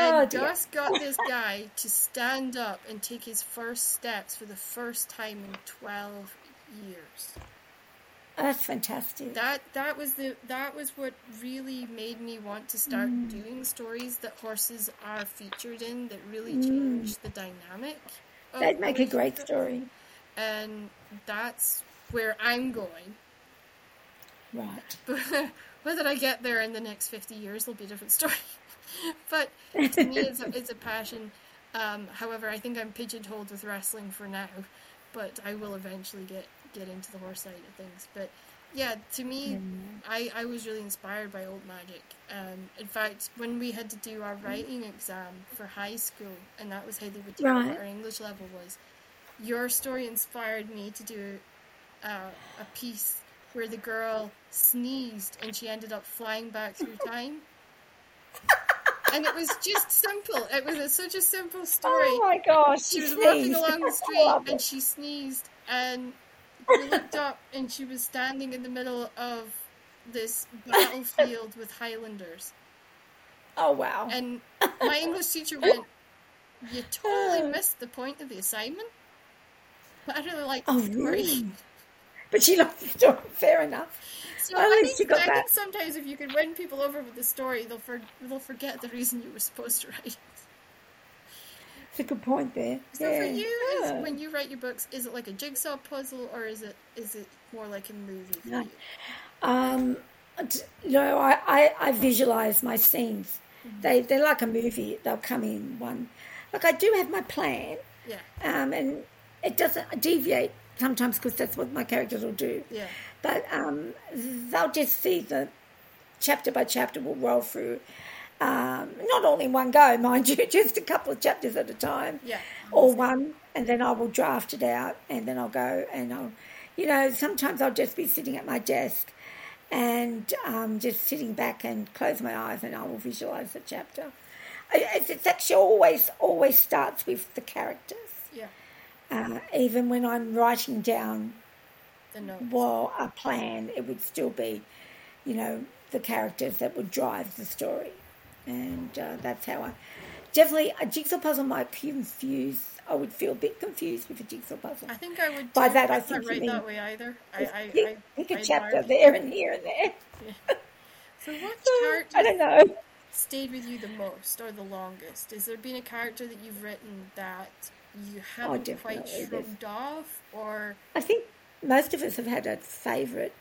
Oh, 0.00 0.20
And 0.22 0.30
dear. 0.30 0.40
Gus 0.40 0.66
got 0.66 0.92
this 0.94 1.16
guy 1.28 1.70
to 1.76 1.88
stand 1.90 2.56
up 2.56 2.80
and 2.88 3.02
take 3.02 3.24
his 3.24 3.42
first 3.42 3.92
steps 3.92 4.34
for 4.36 4.44
the 4.46 4.56
first 4.56 5.08
time 5.08 5.38
in 5.44 5.56
12 5.66 6.36
years. 6.86 7.38
That's 8.36 8.64
fantastic. 8.64 9.34
That 9.34 9.60
that 9.74 9.98
was 9.98 10.14
the 10.14 10.36
that 10.48 10.74
was 10.74 10.96
what 10.96 11.12
really 11.42 11.84
made 11.86 12.20
me 12.20 12.38
want 12.38 12.68
to 12.70 12.78
start 12.78 13.08
Mm. 13.10 13.28
doing 13.30 13.64
stories 13.64 14.18
that 14.18 14.32
horses 14.40 14.90
are 15.04 15.26
featured 15.26 15.82
in 15.82 16.08
that 16.08 16.20
really 16.30 16.54
change 16.54 17.16
the 17.18 17.28
dynamic. 17.28 18.00
Mm. 18.54 18.60
That'd 18.60 18.80
make 18.80 18.98
a 18.98 19.04
great 19.06 19.38
story. 19.38 19.82
And 20.36 20.88
that's 21.26 21.82
where 22.12 22.36
I'm 22.40 22.72
going. 22.72 23.16
Right. 24.54 24.96
But 25.06 25.20
whether 25.82 26.06
I 26.06 26.14
get 26.14 26.42
there 26.42 26.60
in 26.62 26.72
the 26.72 26.80
next 26.80 27.08
50 27.08 27.34
years 27.34 27.66
will 27.66 27.74
be 27.74 27.84
a 27.84 27.88
different 27.88 28.12
story. 28.12 28.32
but 29.30 29.50
to 29.92 30.02
me, 30.04 30.18
it's 30.26 30.40
a, 30.40 30.46
it's 30.56 30.70
a 30.70 30.74
passion. 30.74 31.30
Um, 31.74 32.08
however, 32.12 32.48
I 32.48 32.58
think 32.58 32.78
I'm 32.78 32.92
pigeonholed 32.92 33.50
with 33.50 33.64
wrestling 33.64 34.10
for 34.10 34.26
now, 34.26 34.48
but 35.12 35.38
I 35.44 35.54
will 35.54 35.74
eventually 35.74 36.24
get, 36.24 36.46
get 36.72 36.88
into 36.88 37.12
the 37.12 37.18
horse 37.18 37.42
side 37.42 37.52
of 37.68 37.74
things. 37.74 38.08
But 38.14 38.30
yeah, 38.74 38.96
to 39.14 39.24
me, 39.24 39.58
I, 40.08 40.30
I 40.34 40.44
was 40.44 40.66
really 40.66 40.80
inspired 40.80 41.32
by 41.32 41.44
Old 41.46 41.62
Magic. 41.66 42.02
Um, 42.30 42.70
in 42.78 42.86
fact, 42.86 43.30
when 43.36 43.58
we 43.58 43.70
had 43.72 43.90
to 43.90 43.96
do 43.96 44.22
our 44.22 44.36
writing 44.44 44.84
exam 44.84 45.44
for 45.54 45.66
high 45.66 45.96
school, 45.96 46.36
and 46.58 46.70
that 46.72 46.86
was 46.86 46.98
how 46.98 47.06
they 47.08 47.20
would 47.20 47.36
tell 47.36 47.52
Right. 47.52 47.66
what 47.66 47.78
our 47.78 47.84
English 47.84 48.20
level 48.20 48.46
was, 48.62 48.78
your 49.42 49.68
story 49.68 50.06
inspired 50.06 50.70
me 50.74 50.90
to 50.92 51.02
do 51.04 51.38
uh, 52.04 52.30
a 52.60 52.64
piece 52.78 53.20
where 53.52 53.66
the 53.68 53.76
girl 53.76 54.30
sneezed 54.50 55.36
and 55.42 55.54
she 55.54 55.68
ended 55.68 55.92
up 55.92 56.04
flying 56.04 56.50
back 56.50 56.76
through 56.76 56.96
time. 57.06 57.38
And 59.12 59.24
it 59.26 59.34
was 59.34 59.48
just 59.62 59.90
simple. 59.90 60.46
It 60.52 60.64
was 60.64 60.76
a, 60.76 60.88
such 60.88 61.14
a 61.14 61.20
simple 61.20 61.60
oh 61.62 61.64
story. 61.64 62.04
Oh 62.06 62.18
my 62.22 62.40
gosh. 62.44 62.84
she 62.86 63.00
was 63.02 63.14
walking 63.16 63.54
along 63.54 63.80
the 63.80 63.92
street 64.02 64.26
and 64.46 64.48
it. 64.48 64.60
she 64.60 64.80
sneezed 64.80 65.48
and 65.68 66.12
we 66.68 66.88
looked 66.88 67.14
up 67.16 67.38
and 67.52 67.70
she 67.70 67.84
was 67.84 68.02
standing 68.04 68.52
in 68.52 68.62
the 68.62 68.68
middle 68.68 69.10
of 69.16 69.52
this 70.12 70.46
battlefield 70.66 71.56
with 71.56 71.70
Highlanders. 71.72 72.52
Oh 73.56 73.72
wow. 73.72 74.08
And 74.10 74.40
my 74.80 74.98
English 75.02 75.26
teacher 75.26 75.58
went, 75.60 75.84
You 76.72 76.82
totally 76.90 77.50
missed 77.52 77.80
the 77.80 77.86
point 77.86 78.20
of 78.20 78.28
the 78.28 78.38
assignment. 78.38 78.88
But 80.06 80.16
I 80.16 80.24
really 80.24 80.44
like 80.44 80.64
Oh 80.66 80.80
story. 80.80 81.04
really? 81.04 81.46
But 82.30 82.42
she 82.42 82.56
loved 82.56 82.80
the 82.80 82.86
story. 82.86 83.18
Fair 83.32 83.62
enough. 83.62 84.00
So 84.42 84.56
at 84.56 84.62
I 84.64 84.68
least 84.68 84.96
think, 84.98 85.10
you 85.10 85.16
got 85.16 85.22
I 85.28 85.34
that. 85.34 85.50
sometimes 85.50 85.96
if 85.96 86.06
you 86.06 86.16
can 86.16 86.32
win 86.34 86.54
people 86.54 86.80
over 86.80 87.02
with 87.02 87.14
the 87.14 87.22
story, 87.24 87.64
they'll 87.64 87.78
for, 87.78 88.00
they'll 88.22 88.38
forget 88.38 88.80
the 88.80 88.88
reason 88.88 89.22
you 89.22 89.30
were 89.32 89.38
supposed 89.40 89.82
to 89.82 89.88
write. 89.88 90.06
it. 90.06 90.16
It's 91.90 92.00
a 92.00 92.04
good 92.04 92.22
point 92.22 92.54
there. 92.54 92.80
So 92.92 93.10
yeah. 93.10 93.18
for 93.18 93.24
you, 93.24 93.78
Yeah. 93.82 93.96
is, 93.98 94.02
when 94.02 94.18
you 94.18 94.30
write 94.30 94.48
your 94.48 94.58
books, 94.60 94.86
is 94.92 95.06
it 95.06 95.14
like 95.14 95.26
a 95.28 95.32
jigsaw 95.32 95.76
puzzle 95.76 96.30
or 96.32 96.44
is 96.44 96.62
it 96.62 96.76
is 96.96 97.14
it 97.16 97.26
more 97.52 97.66
like 97.66 97.90
a 97.90 97.92
movie 97.92 98.32
for 98.40 98.48
No. 98.48 98.60
you? 98.60 98.68
Um, 99.42 99.96
no, 100.86 101.18
I, 101.18 101.38
I, 101.46 101.74
I 101.80 101.92
visualize 101.92 102.62
my 102.62 102.76
scenes. 102.76 103.38
Mm-hmm. 103.66 103.80
They 103.82 104.00
they're 104.02 104.22
like 104.24 104.40
a 104.42 104.46
movie. 104.46 104.98
They'll 105.02 105.16
come 105.18 105.42
in 105.44 105.78
one. 105.78 106.08
Like 106.52 106.64
I 106.64 106.72
do 106.72 106.92
have 106.96 107.10
my 107.10 107.20
plan, 107.22 107.76
Yeah, 108.08 108.16
um, 108.42 108.72
and 108.72 109.02
it 109.44 109.56
doesn't 109.56 110.00
deviate 110.00 110.50
sometimes 110.78 111.16
because 111.18 111.34
that's 111.34 111.56
what 111.56 111.72
my 111.72 111.84
characters 111.84 112.22
will 112.22 112.32
do. 112.32 112.62
yeah, 112.70 112.86
But 113.22 113.44
um, 113.52 113.94
they'll 114.14 114.70
just 114.72 115.00
see 115.00 115.20
the 115.20 115.48
chapter 116.20 116.52
by 116.52 116.64
chapter 116.64 117.00
will 117.00 117.16
roll 117.16 117.40
through. 117.40 117.80
Um, 118.40 118.90
not 119.04 119.24
all 119.24 119.38
in 119.38 119.52
one 119.52 119.70
go, 119.70 119.96
mind 119.98 120.28
you, 120.28 120.36
just 120.46 120.76
a 120.78 120.80
couple 120.80 121.12
of 121.12 121.20
chapters 121.20 121.56
at 121.56 121.68
a 121.68 121.74
time. 121.74 122.20
yeah. 122.24 122.38
or 122.72 122.94
one, 122.94 123.34
and 123.54 123.66
then 123.66 123.82
I 123.82 123.92
will 123.92 124.08
draft 124.08 124.54
it 124.54 124.62
out, 124.62 124.96
and 125.10 125.26
then 125.26 125.38
I'll 125.38 125.48
go 125.48 125.84
and 125.92 126.12
I'll, 126.12 126.32
you 126.76 126.86
know, 126.86 127.10
sometimes 127.10 127.60
I'll 127.60 127.74
just 127.74 127.96
be 127.96 128.06
sitting 128.06 128.36
at 128.36 128.46
my 128.46 128.58
desk 128.58 129.12
and 129.70 130.32
um, 130.46 130.80
just 130.80 131.06
sitting 131.06 131.32
back 131.34 131.64
and 131.64 131.92
close 131.94 132.20
my 132.22 132.36
eyes, 132.36 132.64
and 132.64 132.74
I 132.74 132.82
will 132.84 132.98
visualize 132.98 133.52
the 133.52 133.60
chapter. 133.66 134.12
It's, 134.72 135.10
it's 135.10 135.26
actually 135.26 135.56
always 135.56 136.10
always 136.18 136.58
starts 136.58 137.04
with 137.06 137.34
the 137.34 137.40
characters, 137.40 137.98
Yeah, 138.32 138.46
uh, 139.10 139.40
even 139.56 139.88
when 139.88 140.06
I'm 140.06 140.34
writing 140.34 140.80
down 140.80 141.34
well 142.50 142.92
a 142.98 143.08
plan, 143.08 143.70
it 143.76 143.86
would 143.86 144.00
still 144.00 144.30
be, 144.30 144.62
you 145.24 145.34
know, 145.34 145.64
the 145.90 146.00
characters 146.00 146.58
that 146.58 146.76
would 146.76 146.90
drive 146.90 147.36
the 147.36 147.44
story, 147.44 147.90
and 148.46 148.96
uh, 148.98 149.16
that's 149.22 149.46
how 149.46 149.62
I. 149.62 149.72
Definitely, 150.32 150.72
a 150.80 150.86
jigsaw 150.86 151.18
puzzle 151.18 151.44
might 151.44 151.72
confuse. 151.72 152.66
I 152.88 152.94
would 152.94 153.12
feel 153.12 153.32
a 153.32 153.36
bit 153.36 153.58
confused 153.60 154.08
with 154.08 154.20
a 154.20 154.24
jigsaw 154.24 154.56
puzzle. 154.56 154.88
I 154.90 154.94
think 154.94 155.18
I 155.20 155.30
would. 155.30 155.52
By 155.52 155.68
that 155.68 155.90
I 155.90 156.00
think 156.00 156.22
not 156.22 156.28
right 156.30 156.46
that 156.46 156.66
way 156.66 156.78
either. 156.78 157.16
I, 157.34 157.42
I, 157.42 157.68
pick, 157.72 157.86
I, 157.86 157.96
pick 158.22 158.30
a 158.30 158.42
chapter 158.44 158.76
learned- 158.76 158.88
there 158.88 159.14
and 159.14 159.32
here 159.32 159.52
and 159.52 159.62
there. 159.64 159.92
So 161.24 161.32
what 161.34 161.58
I 162.14 162.22
don't 162.22 162.38
know. 162.38 162.76
stayed 163.12 163.52
with 163.52 163.68
you 163.68 163.76
the 163.76 163.88
most 163.88 164.40
or 164.40 164.50
the 164.52 164.62
longest? 164.62 165.32
Has 165.32 165.44
there 165.44 165.58
been 165.58 165.76
a 165.76 165.82
character 165.82 166.26
that 166.26 166.38
you've 166.42 166.62
written 166.62 167.10
that 167.14 167.50
you 167.94 168.22
Oh, 168.38 168.52
haven't 168.54 168.80
quite 168.80 169.06
shrugged 169.06 169.62
off, 169.64 170.20
or 170.32 170.76
I 170.94 171.00
think 171.02 171.24
most 171.62 171.94
of 171.94 172.02
us 172.02 172.16
have 172.16 172.26
had 172.26 172.46
a 172.46 172.56
favourite. 172.56 173.32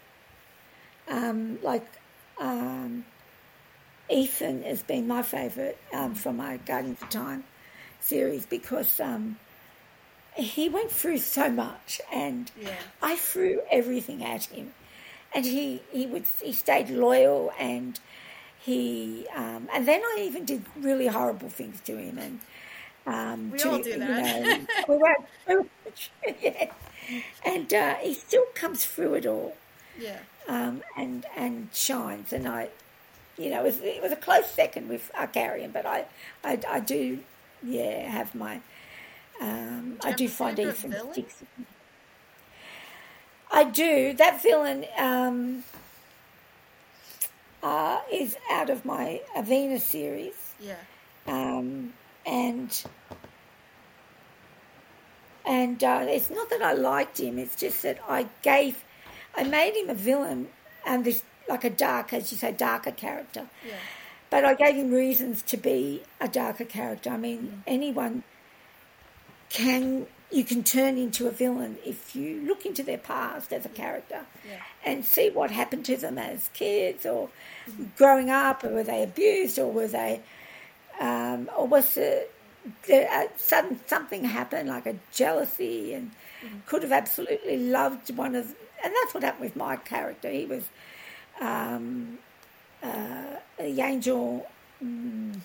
Um, 1.07 1.59
like, 1.63 1.85
um, 2.39 3.05
Ethan 4.09 4.63
has 4.63 4.81
been 4.81 5.07
my 5.07 5.21
favourite 5.21 5.77
um, 5.93 6.15
from 6.15 6.37
my 6.37 6.57
Guardians 6.57 7.01
of 7.01 7.09
Time 7.09 7.43
series 7.99 8.45
because 8.45 8.99
um, 8.99 9.37
he 10.35 10.69
went 10.69 10.91
through 10.91 11.17
so 11.19 11.49
much, 11.49 12.01
and 12.11 12.51
Yeah. 12.59 12.75
I 13.01 13.15
threw 13.15 13.61
everything 13.71 14.23
at 14.23 14.45
him, 14.45 14.73
and 15.33 15.45
he 15.45 15.81
he 15.91 16.05
would 16.07 16.25
he 16.41 16.53
stayed 16.53 16.89
loyal, 16.89 17.51
and 17.59 17.99
he 18.59 19.27
um, 19.35 19.69
and 19.73 19.87
then 19.87 20.01
I 20.01 20.23
even 20.27 20.45
did 20.45 20.63
really 20.79 21.07
horrible 21.07 21.49
things 21.49 21.81
to 21.81 21.97
him, 21.97 22.17
and 22.17 22.39
um, 23.07 23.51
We 23.51 23.57
to, 23.59 23.69
all 23.71 23.79
do 23.79 23.89
you 23.91 23.97
know, 23.99 24.43
we 24.87 24.97
won't- 24.97 25.25
we 25.47 25.55
won't- 25.55 25.71
yeah. 26.41 26.71
And 27.45 27.73
uh, 27.73 27.95
he 27.95 28.13
still 28.13 28.45
comes 28.53 28.85
through 28.85 29.15
it 29.15 29.25
all 29.25 29.55
Yeah. 29.97 30.19
um, 30.47 30.81
and 30.97 31.25
and 31.35 31.69
shines. 31.73 32.33
And 32.33 32.47
I, 32.47 32.69
you 33.37 33.49
know, 33.49 33.59
it 33.61 33.63
was, 33.63 33.79
it 33.81 34.01
was 34.01 34.11
a 34.11 34.15
close 34.17 34.49
second 34.51 34.89
with 34.89 35.11
Arkarian, 35.15 35.71
but 35.73 35.85
I, 35.85 36.05
I, 36.43 36.59
I 36.67 36.79
do, 36.81 37.19
yeah, 37.63 38.09
have 38.09 38.35
my, 38.35 38.59
um, 39.41 39.97
I 40.03 40.11
do 40.11 40.27
find 40.27 40.59
Ethan 40.59 40.93
sticks. 41.13 41.43
I 43.51 43.63
do. 43.63 44.13
That 44.13 44.41
villain 44.43 44.85
um, 44.97 45.63
uh, 47.63 47.99
is 48.11 48.35
out 48.51 48.69
of 48.69 48.85
my 48.85 49.21
Avena 49.35 49.79
series, 49.79 50.35
Yeah. 50.59 50.75
um, 51.27 51.93
and 52.25 52.83
and 55.45 55.83
uh, 55.83 56.05
it's 56.07 56.29
not 56.29 56.49
that 56.49 56.61
I 56.61 56.73
liked 56.73 57.19
him. 57.19 57.37
It's 57.39 57.55
just 57.55 57.81
that 57.83 57.99
I 58.07 58.27
gave, 58.41 58.83
I 59.35 59.43
made 59.43 59.75
him 59.75 59.89
a 59.89 59.93
villain 59.95 60.49
and 60.85 61.05
this 61.05 61.23
like 61.47 61.63
a 61.63 61.69
dark, 61.69 62.13
as 62.13 62.31
you 62.31 62.37
say, 62.37 62.51
darker 62.51 62.91
character. 62.91 63.47
Yeah. 63.67 63.73
But 64.29 64.45
I 64.45 64.53
gave 64.53 64.75
him 64.75 64.91
reasons 64.91 65.41
to 65.43 65.57
be 65.57 66.03
a 66.21 66.27
darker 66.27 66.65
character. 66.65 67.09
I 67.09 67.17
mean, 67.17 67.63
anyone 67.65 68.23
can 69.49 70.05
you 70.31 70.43
can 70.43 70.63
turn 70.63 70.95
into 70.99 71.27
a 71.27 71.31
villain 71.31 71.77
if 71.83 72.15
you 72.15 72.41
look 72.45 72.63
into 72.63 72.83
their 72.83 72.99
past 72.99 73.51
as 73.51 73.65
a 73.65 73.69
character 73.69 74.27
Yeah. 74.47 74.61
and 74.85 75.03
see 75.03 75.31
what 75.31 75.49
happened 75.49 75.85
to 75.85 75.97
them 75.97 76.19
as 76.19 76.51
kids 76.53 77.03
or 77.03 77.29
growing 77.97 78.29
up, 78.29 78.63
or 78.63 78.69
were 78.69 78.83
they 78.83 79.01
abused, 79.01 79.57
or 79.57 79.71
were 79.71 79.87
they, 79.87 80.21
um, 80.99 81.49
or 81.57 81.65
was 81.65 81.97
it 81.97 82.31
sudden 83.37 83.79
something 83.87 84.23
happened 84.25 84.69
like 84.69 84.85
a 84.85 84.95
jealousy 85.11 85.93
and 85.93 86.11
could 86.65 86.83
have 86.83 86.91
absolutely 86.91 87.57
loved 87.57 88.15
one 88.15 88.35
of, 88.35 88.45
and 88.83 88.93
that's 89.01 89.13
what 89.13 89.23
happened 89.23 89.43
with 89.43 89.55
my 89.55 89.75
character. 89.77 90.29
He 90.29 90.45
was 90.45 90.63
um, 91.41 92.19
uh, 92.83 93.37
the 93.57 93.81
angel 93.81 94.45
mm, 94.83 95.39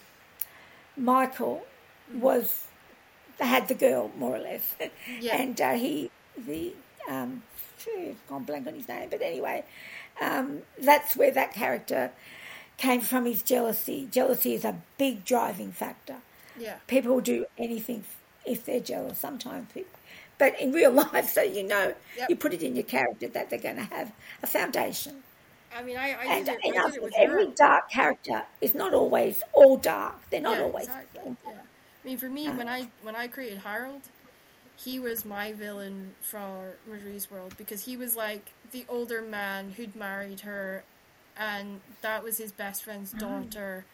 Michael 0.97 1.65
was 2.13 2.67
had 3.41 3.67
the 3.69 3.75
girl 3.75 4.11
more 4.17 4.37
or 4.37 4.39
less, 4.39 4.75
Yeah. 5.21 5.37
and 5.37 5.61
uh, 5.61 5.73
he 5.75 6.11
the 6.37 6.73
um, 7.09 7.43
I've 7.99 8.27
gone 8.29 8.45
blank 8.45 8.67
on 8.67 8.75
his 8.75 8.89
name, 8.89 9.09
but 9.11 9.21
anyway, 9.21 9.65
um, 10.21 10.63
that's 10.81 11.17
where 11.17 11.31
that 11.33 11.53
character 11.53 12.13
came 12.79 13.01
from. 13.01 13.25
His 13.27 13.43
jealousy. 13.43 14.09
Jealousy 14.11 14.55
is 14.55 14.65
a 14.65 14.77
big 14.99 15.25
driving 15.25 15.73
factor. 15.73 16.17
Yeah. 16.59 16.77
People 16.87 17.15
will 17.15 17.21
do 17.21 17.47
anything 17.59 18.05
if 18.45 18.65
they're 18.65 18.81
jealous. 18.81 19.19
Sometimes. 19.19 19.69
But 20.39 20.61
in 20.61 20.73
real 20.73 20.91
life, 21.13 21.29
so 21.31 21.43
you 21.43 21.63
know, 21.63 21.95
Yep. 22.17 22.31
you 22.31 22.37
put 22.37 22.53
it 22.55 22.63
in 22.63 22.75
your 22.77 22.85
character 22.85 23.29
that 23.29 23.51
they're 23.51 23.59
going 23.59 23.77
to 23.77 23.85
have 23.85 24.13
a 24.43 24.47
foundation. 24.47 25.23
I 25.77 25.83
mean, 25.83 25.97
I, 25.97 26.13
I 26.13 26.25
And 26.27 26.47
did 26.47 26.49
it, 26.49 26.61
I 26.65 26.71
did 26.71 26.95
it 26.95 27.03
with 27.03 27.15
every 27.17 27.47
her. 27.47 27.53
dark 27.57 27.91
character 27.91 28.45
is 28.61 28.75
not 28.75 28.95
always 28.95 29.43
all 29.53 29.77
dark. 29.77 30.17
They're 30.31 30.41
not 30.41 30.59
yeah, 30.59 30.65
always. 30.65 30.87
Exactly. 30.87 31.37
Yeah. 31.47 31.53
I 32.05 32.07
mean, 32.07 32.19
for 32.19 32.29
me, 32.29 32.47
uh-huh. 32.49 32.59
when 32.59 32.69
I 32.69 32.89
when 33.03 33.17
I 33.17 33.29
created 33.29 33.59
Harold, 33.61 34.03
he 34.77 34.99
was 34.99 35.25
my 35.25 35.53
villain 35.53 36.15
for 36.21 36.77
Marie's 36.87 37.31
world 37.31 37.55
because 37.57 37.85
he 37.85 37.97
was 37.97 38.17
like 38.17 38.53
the 38.73 38.85
older 38.89 39.23
man 39.23 39.73
who'd 39.73 39.97
married 39.97 40.41
her, 40.41 40.85
and 41.37 41.81
that 42.03 42.23
was 42.23 42.39
his 42.39 42.53
best 42.53 42.83
friend's 42.85 43.15
oh. 43.15 43.19
daughter. 43.19 43.87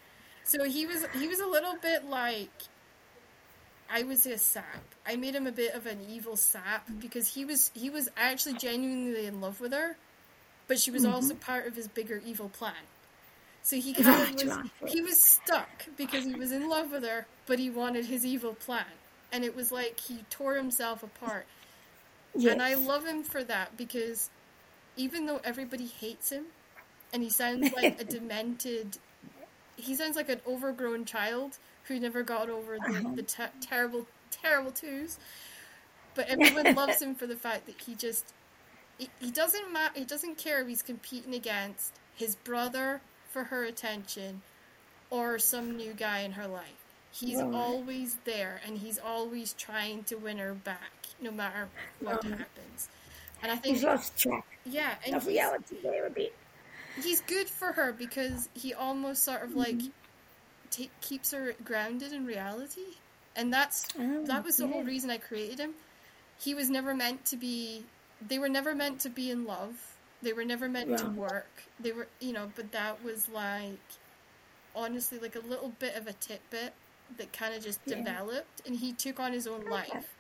So 0.50 0.64
he 0.64 0.84
was 0.84 1.06
he 1.16 1.28
was 1.28 1.38
a 1.38 1.46
little 1.46 1.76
bit 1.80 2.06
like 2.06 2.50
I 3.88 4.02
would 4.02 4.18
say 4.18 4.32
a 4.32 4.38
sap. 4.38 4.82
I 5.06 5.14
made 5.14 5.36
him 5.36 5.46
a 5.46 5.52
bit 5.52 5.74
of 5.74 5.86
an 5.86 5.98
evil 6.08 6.36
sap 6.36 6.88
because 6.98 7.34
he 7.34 7.44
was 7.44 7.70
he 7.72 7.88
was 7.88 8.08
actually 8.16 8.54
genuinely 8.54 9.26
in 9.26 9.40
love 9.40 9.60
with 9.60 9.72
her, 9.72 9.96
but 10.66 10.80
she 10.80 10.90
was 10.90 11.04
also 11.04 11.34
mm-hmm. 11.34 11.38
part 11.38 11.68
of 11.68 11.76
his 11.76 11.86
bigger 11.86 12.20
evil 12.26 12.48
plan. 12.48 12.82
So 13.62 13.76
he 13.76 13.94
kind 14.02 14.42
of 14.42 14.48
was 14.48 14.92
he 14.92 15.00
was 15.00 15.20
stuck 15.20 15.86
because 15.96 16.24
he 16.24 16.34
was 16.34 16.50
in 16.50 16.68
love 16.68 16.90
with 16.90 17.04
her, 17.04 17.26
but 17.46 17.60
he 17.60 17.70
wanted 17.70 18.06
his 18.06 18.26
evil 18.26 18.54
plan. 18.54 18.98
And 19.30 19.44
it 19.44 19.54
was 19.54 19.70
like 19.70 20.00
he 20.00 20.24
tore 20.30 20.56
himself 20.56 21.04
apart. 21.04 21.46
Yes. 22.34 22.54
And 22.54 22.60
I 22.60 22.74
love 22.74 23.06
him 23.06 23.22
for 23.22 23.44
that 23.44 23.76
because 23.76 24.30
even 24.96 25.26
though 25.26 25.40
everybody 25.44 25.86
hates 25.86 26.30
him 26.30 26.46
and 27.12 27.22
he 27.22 27.30
sounds 27.30 27.72
like 27.72 28.00
a 28.00 28.04
demented 28.18 28.98
he 29.80 29.94
sounds 29.94 30.16
like 30.16 30.28
an 30.28 30.40
overgrown 30.46 31.04
child 31.04 31.58
who 31.84 31.98
never 31.98 32.22
got 32.22 32.48
over 32.48 32.76
the, 32.76 32.96
uh-huh. 32.98 33.10
the 33.14 33.22
te- 33.22 33.42
terrible 33.60 34.06
terrible 34.30 34.70
twos 34.70 35.18
but 36.14 36.28
everyone 36.28 36.74
loves 36.76 37.00
him 37.02 37.14
for 37.14 37.26
the 37.26 37.36
fact 37.36 37.66
that 37.66 37.80
he 37.80 37.94
just 37.94 38.32
he, 38.98 39.08
he 39.20 39.30
doesn't 39.30 39.72
ma- 39.72 39.88
he 39.94 40.04
doesn't 40.04 40.36
care 40.38 40.60
if 40.62 40.68
he's 40.68 40.82
competing 40.82 41.34
against 41.34 41.92
his 42.14 42.36
brother 42.36 43.00
for 43.30 43.44
her 43.44 43.64
attention 43.64 44.42
or 45.10 45.38
some 45.38 45.76
new 45.76 45.92
guy 45.92 46.20
in 46.20 46.32
her 46.32 46.46
life 46.46 46.84
he's 47.12 47.38
Right. 47.42 47.54
always 47.54 48.18
there 48.24 48.60
and 48.66 48.78
he's 48.78 48.98
always 48.98 49.52
trying 49.54 50.04
to 50.04 50.16
win 50.16 50.38
her 50.38 50.54
back 50.54 50.92
no 51.20 51.30
matter 51.32 51.68
what 52.00 52.22
Right. 52.24 52.38
happens 52.38 52.88
and 53.42 53.50
i 53.50 53.56
think 53.56 53.76
He's 53.76 53.84
lost 53.84 54.16
track 54.16 54.44
yeah 54.64 54.94
and 55.04 55.16
of 55.16 55.26
reality 55.26 55.76
bit. 56.14 56.34
He's 57.02 57.20
good 57.22 57.48
for 57.48 57.72
her 57.72 57.92
because 57.92 58.48
he 58.54 58.74
almost 58.74 59.22
sort 59.24 59.42
of 59.42 59.54
like 59.54 59.76
mm-hmm. 59.76 59.88
ta 60.70 60.84
keeps 61.00 61.32
her 61.32 61.54
grounded 61.64 62.12
in 62.12 62.26
reality. 62.26 62.96
And 63.36 63.52
that's 63.52 63.86
Oh, 63.98 64.24
that 64.26 64.44
was 64.44 64.56
the 64.56 64.66
whole 64.66 64.82
reason 64.82 65.10
i 65.10 65.18
created 65.18 65.60
him. 65.60 65.74
He 66.38 66.54
was 66.54 66.70
never 66.70 66.94
meant 66.94 67.24
to 67.26 67.36
be 67.36 67.84
they 68.26 68.38
were 68.38 68.48
never 68.48 68.74
meant 68.74 69.00
to 69.00 69.08
be 69.08 69.30
in 69.30 69.44
love. 69.44 69.74
They 70.22 70.32
were 70.32 70.44
never 70.44 70.68
meant 70.68 70.98
to 70.98 71.06
work. 71.06 71.62
They 71.78 71.92
were 71.92 72.08
you 72.20 72.32
know 72.32 72.50
but 72.54 72.72
that 72.72 73.02
was 73.04 73.28
like 73.28 73.78
honestly 74.74 75.18
like 75.18 75.36
a 75.36 75.40
little 75.40 75.70
bit 75.78 75.96
of 75.96 76.06
a 76.06 76.12
tidbit 76.12 76.72
that 77.16 77.32
kind 77.32 77.54
of 77.54 77.62
just 77.62 77.80
Yeah. 77.86 77.96
developed. 77.96 78.62
And 78.66 78.76
he 78.76 78.92
took 78.92 79.18
on 79.20 79.32
his 79.32 79.46
own 79.46 79.64
life. 79.64 80.14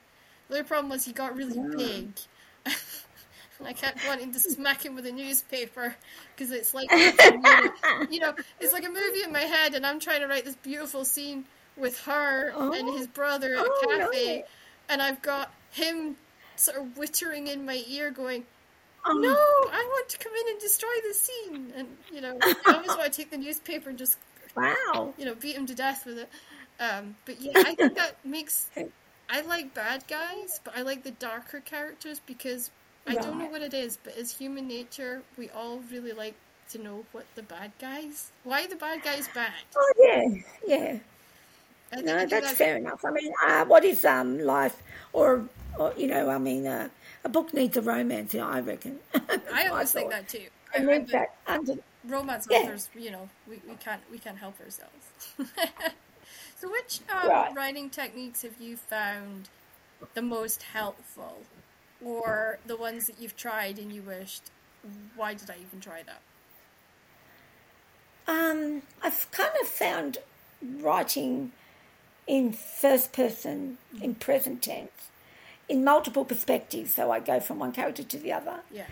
The 0.48 0.56
other 0.56 0.64
problem 0.64 0.90
was 0.90 1.04
he 1.04 1.12
got 1.12 1.36
really? 1.36 1.58
big 1.76 2.20
I 3.64 3.72
kept 3.72 3.98
wanting 4.06 4.32
to 4.32 4.40
smack 4.40 4.84
him 4.84 4.94
with 4.94 5.06
a 5.06 5.12
newspaper 5.12 5.94
because 6.34 6.50
it's 6.52 6.72
like 6.74 6.90
you 8.10 8.20
know 8.20 8.34
it's 8.60 8.72
like 8.72 8.84
a 8.84 8.88
movie 8.88 9.22
in 9.24 9.32
my 9.32 9.40
head 9.40 9.74
and 9.74 9.86
I'm 9.86 10.00
trying 10.00 10.20
to 10.20 10.26
write 10.26 10.44
this 10.44 10.56
beautiful 10.56 11.04
scene 11.04 11.44
with 11.76 11.98
her 12.02 12.48
and 12.50 12.88
Oh. 12.88 12.96
his 12.96 13.06
brother 13.06 13.54
at 13.54 13.64
Oh, 13.66 13.80
a 13.94 13.98
cafe 13.98 14.38
no. 14.38 14.42
and 14.88 15.02
I've 15.02 15.22
got 15.22 15.52
him 15.70 16.16
sort 16.56 16.78
of 16.78 16.96
whittering 16.96 17.46
in 17.48 17.64
my 17.64 17.82
ear 17.88 18.10
going 18.10 18.44
Oh, 19.06 19.12
no 19.14 19.30
I 19.32 19.84
want 19.92 20.08
to 20.10 20.18
come 20.18 20.32
in 20.34 20.52
and 20.52 20.60
destroy 20.60 20.94
the 21.08 21.14
scene 21.14 21.72
and 21.76 21.88
you 22.12 22.20
know 22.20 22.36
I 22.42 22.54
always 22.74 22.88
want 22.88 23.04
to 23.04 23.10
take 23.10 23.30
the 23.30 23.38
newspaper 23.38 23.90
and 23.90 23.98
just 23.98 24.16
Wow. 24.56 25.14
you 25.16 25.24
know, 25.24 25.36
beat 25.36 25.54
him 25.54 25.66
to 25.66 25.76
death 25.76 26.04
with 26.04 26.18
it. 26.18 26.28
Um, 26.80 27.14
but 27.24 27.40
yeah, 27.40 27.52
I 27.54 27.76
think 27.76 27.94
that 27.94 28.16
makes. 28.24 28.68
I 29.30 29.42
like 29.42 29.72
bad 29.74 30.02
guys, 30.08 30.58
but 30.64 30.76
I 30.76 30.82
like 30.82 31.04
the 31.04 31.12
darker 31.12 31.60
characters 31.60 32.20
because 32.26 32.72
I 33.06 33.14
don't 33.14 33.38
know 33.38 33.46
what 33.46 33.62
it 33.62 33.74
is, 33.74 33.98
but 34.02 34.16
as 34.16 34.32
human 34.36 34.68
nature, 34.68 35.22
we 35.36 35.48
all 35.50 35.80
really 35.90 36.12
like 36.12 36.34
to 36.70 36.78
know 36.78 37.04
what 37.12 37.24
the 37.34 37.42
bad 37.42 37.72
guys. 37.80 38.30
Why 38.44 38.66
the 38.66 38.76
bad 38.76 39.02
guys 39.02 39.28
bad? 39.34 39.52
Oh 39.76 39.92
yeah, 39.98 40.24
yeah. 40.66 40.98
I 41.92 41.96
think- 41.96 42.08
I 42.08 42.12
No, 42.12 42.26
that's 42.26 42.52
fair 42.52 42.76
enough. 42.76 43.04
I 43.04 43.10
mean, 43.10 43.32
uh, 43.44 43.64
what 43.64 43.84
is 43.84 44.04
um 44.04 44.38
life, 44.38 44.80
or, 45.12 45.48
or 45.78 45.92
you 45.96 46.06
know, 46.06 46.30
I 46.30 46.38
mean, 46.38 46.66
uh, 46.66 46.88
a 47.24 47.28
book 47.28 47.52
needs 47.52 47.76
a 47.76 47.82
romance. 47.82 48.34
I 48.34 48.60
reckon. 48.60 48.98
I 49.52 49.66
always 49.68 49.90
think 49.92 50.10
that 50.10 50.28
too. 50.28 50.46
I, 50.72 50.78
And 50.78 50.88
I, 50.90 50.98
then 50.98 51.06
that 51.06 51.34
under 51.46 51.74
romance 52.06 52.46
Yeah. 52.48 52.58
authors, 52.58 52.88
you 52.96 53.10
know, 53.10 53.28
we, 53.48 53.60
we 53.68 53.74
can't 53.76 54.02
we 54.10 54.18
can't 54.18 54.38
help 54.38 54.54
ourselves. 54.60 55.04
so, 56.60 56.70
which 56.70 57.00
um, 57.12 57.28
Right. 57.28 57.54
writing 57.54 57.90
techniques 57.90 58.42
have 58.42 58.60
you 58.60 58.76
found 58.76 59.48
the 60.14 60.22
most 60.22 60.62
helpful, 60.62 61.38
or 62.04 62.58
the 62.66 62.76
ones 62.76 63.06
that 63.06 63.20
you've 63.20 63.36
tried 63.36 63.78
and 63.78 63.92
you 63.92 64.02
wished, 64.02 64.50
why 65.16 65.34
did 65.34 65.50
I 65.50 65.56
even 65.60 65.80
try 65.80 66.02
that? 66.02 66.20
Um, 68.26 68.82
I've 69.02 69.30
kind 69.32 69.50
of 69.60 69.68
found 69.68 70.18
writing 70.62 71.52
in 72.26 72.52
first 72.52 73.12
person, 73.12 73.78
in 74.00 74.14
present 74.14 74.62
tense, 74.62 75.10
in 75.68 75.82
multiple 75.84 76.24
perspectives. 76.24 76.94
So 76.94 77.10
I 77.10 77.20
go 77.20 77.40
from 77.40 77.58
one 77.58 77.72
character 77.72 78.02
to 78.02 78.18
the 78.18 78.32
other. 78.32 78.60
Yeah, 78.72 78.84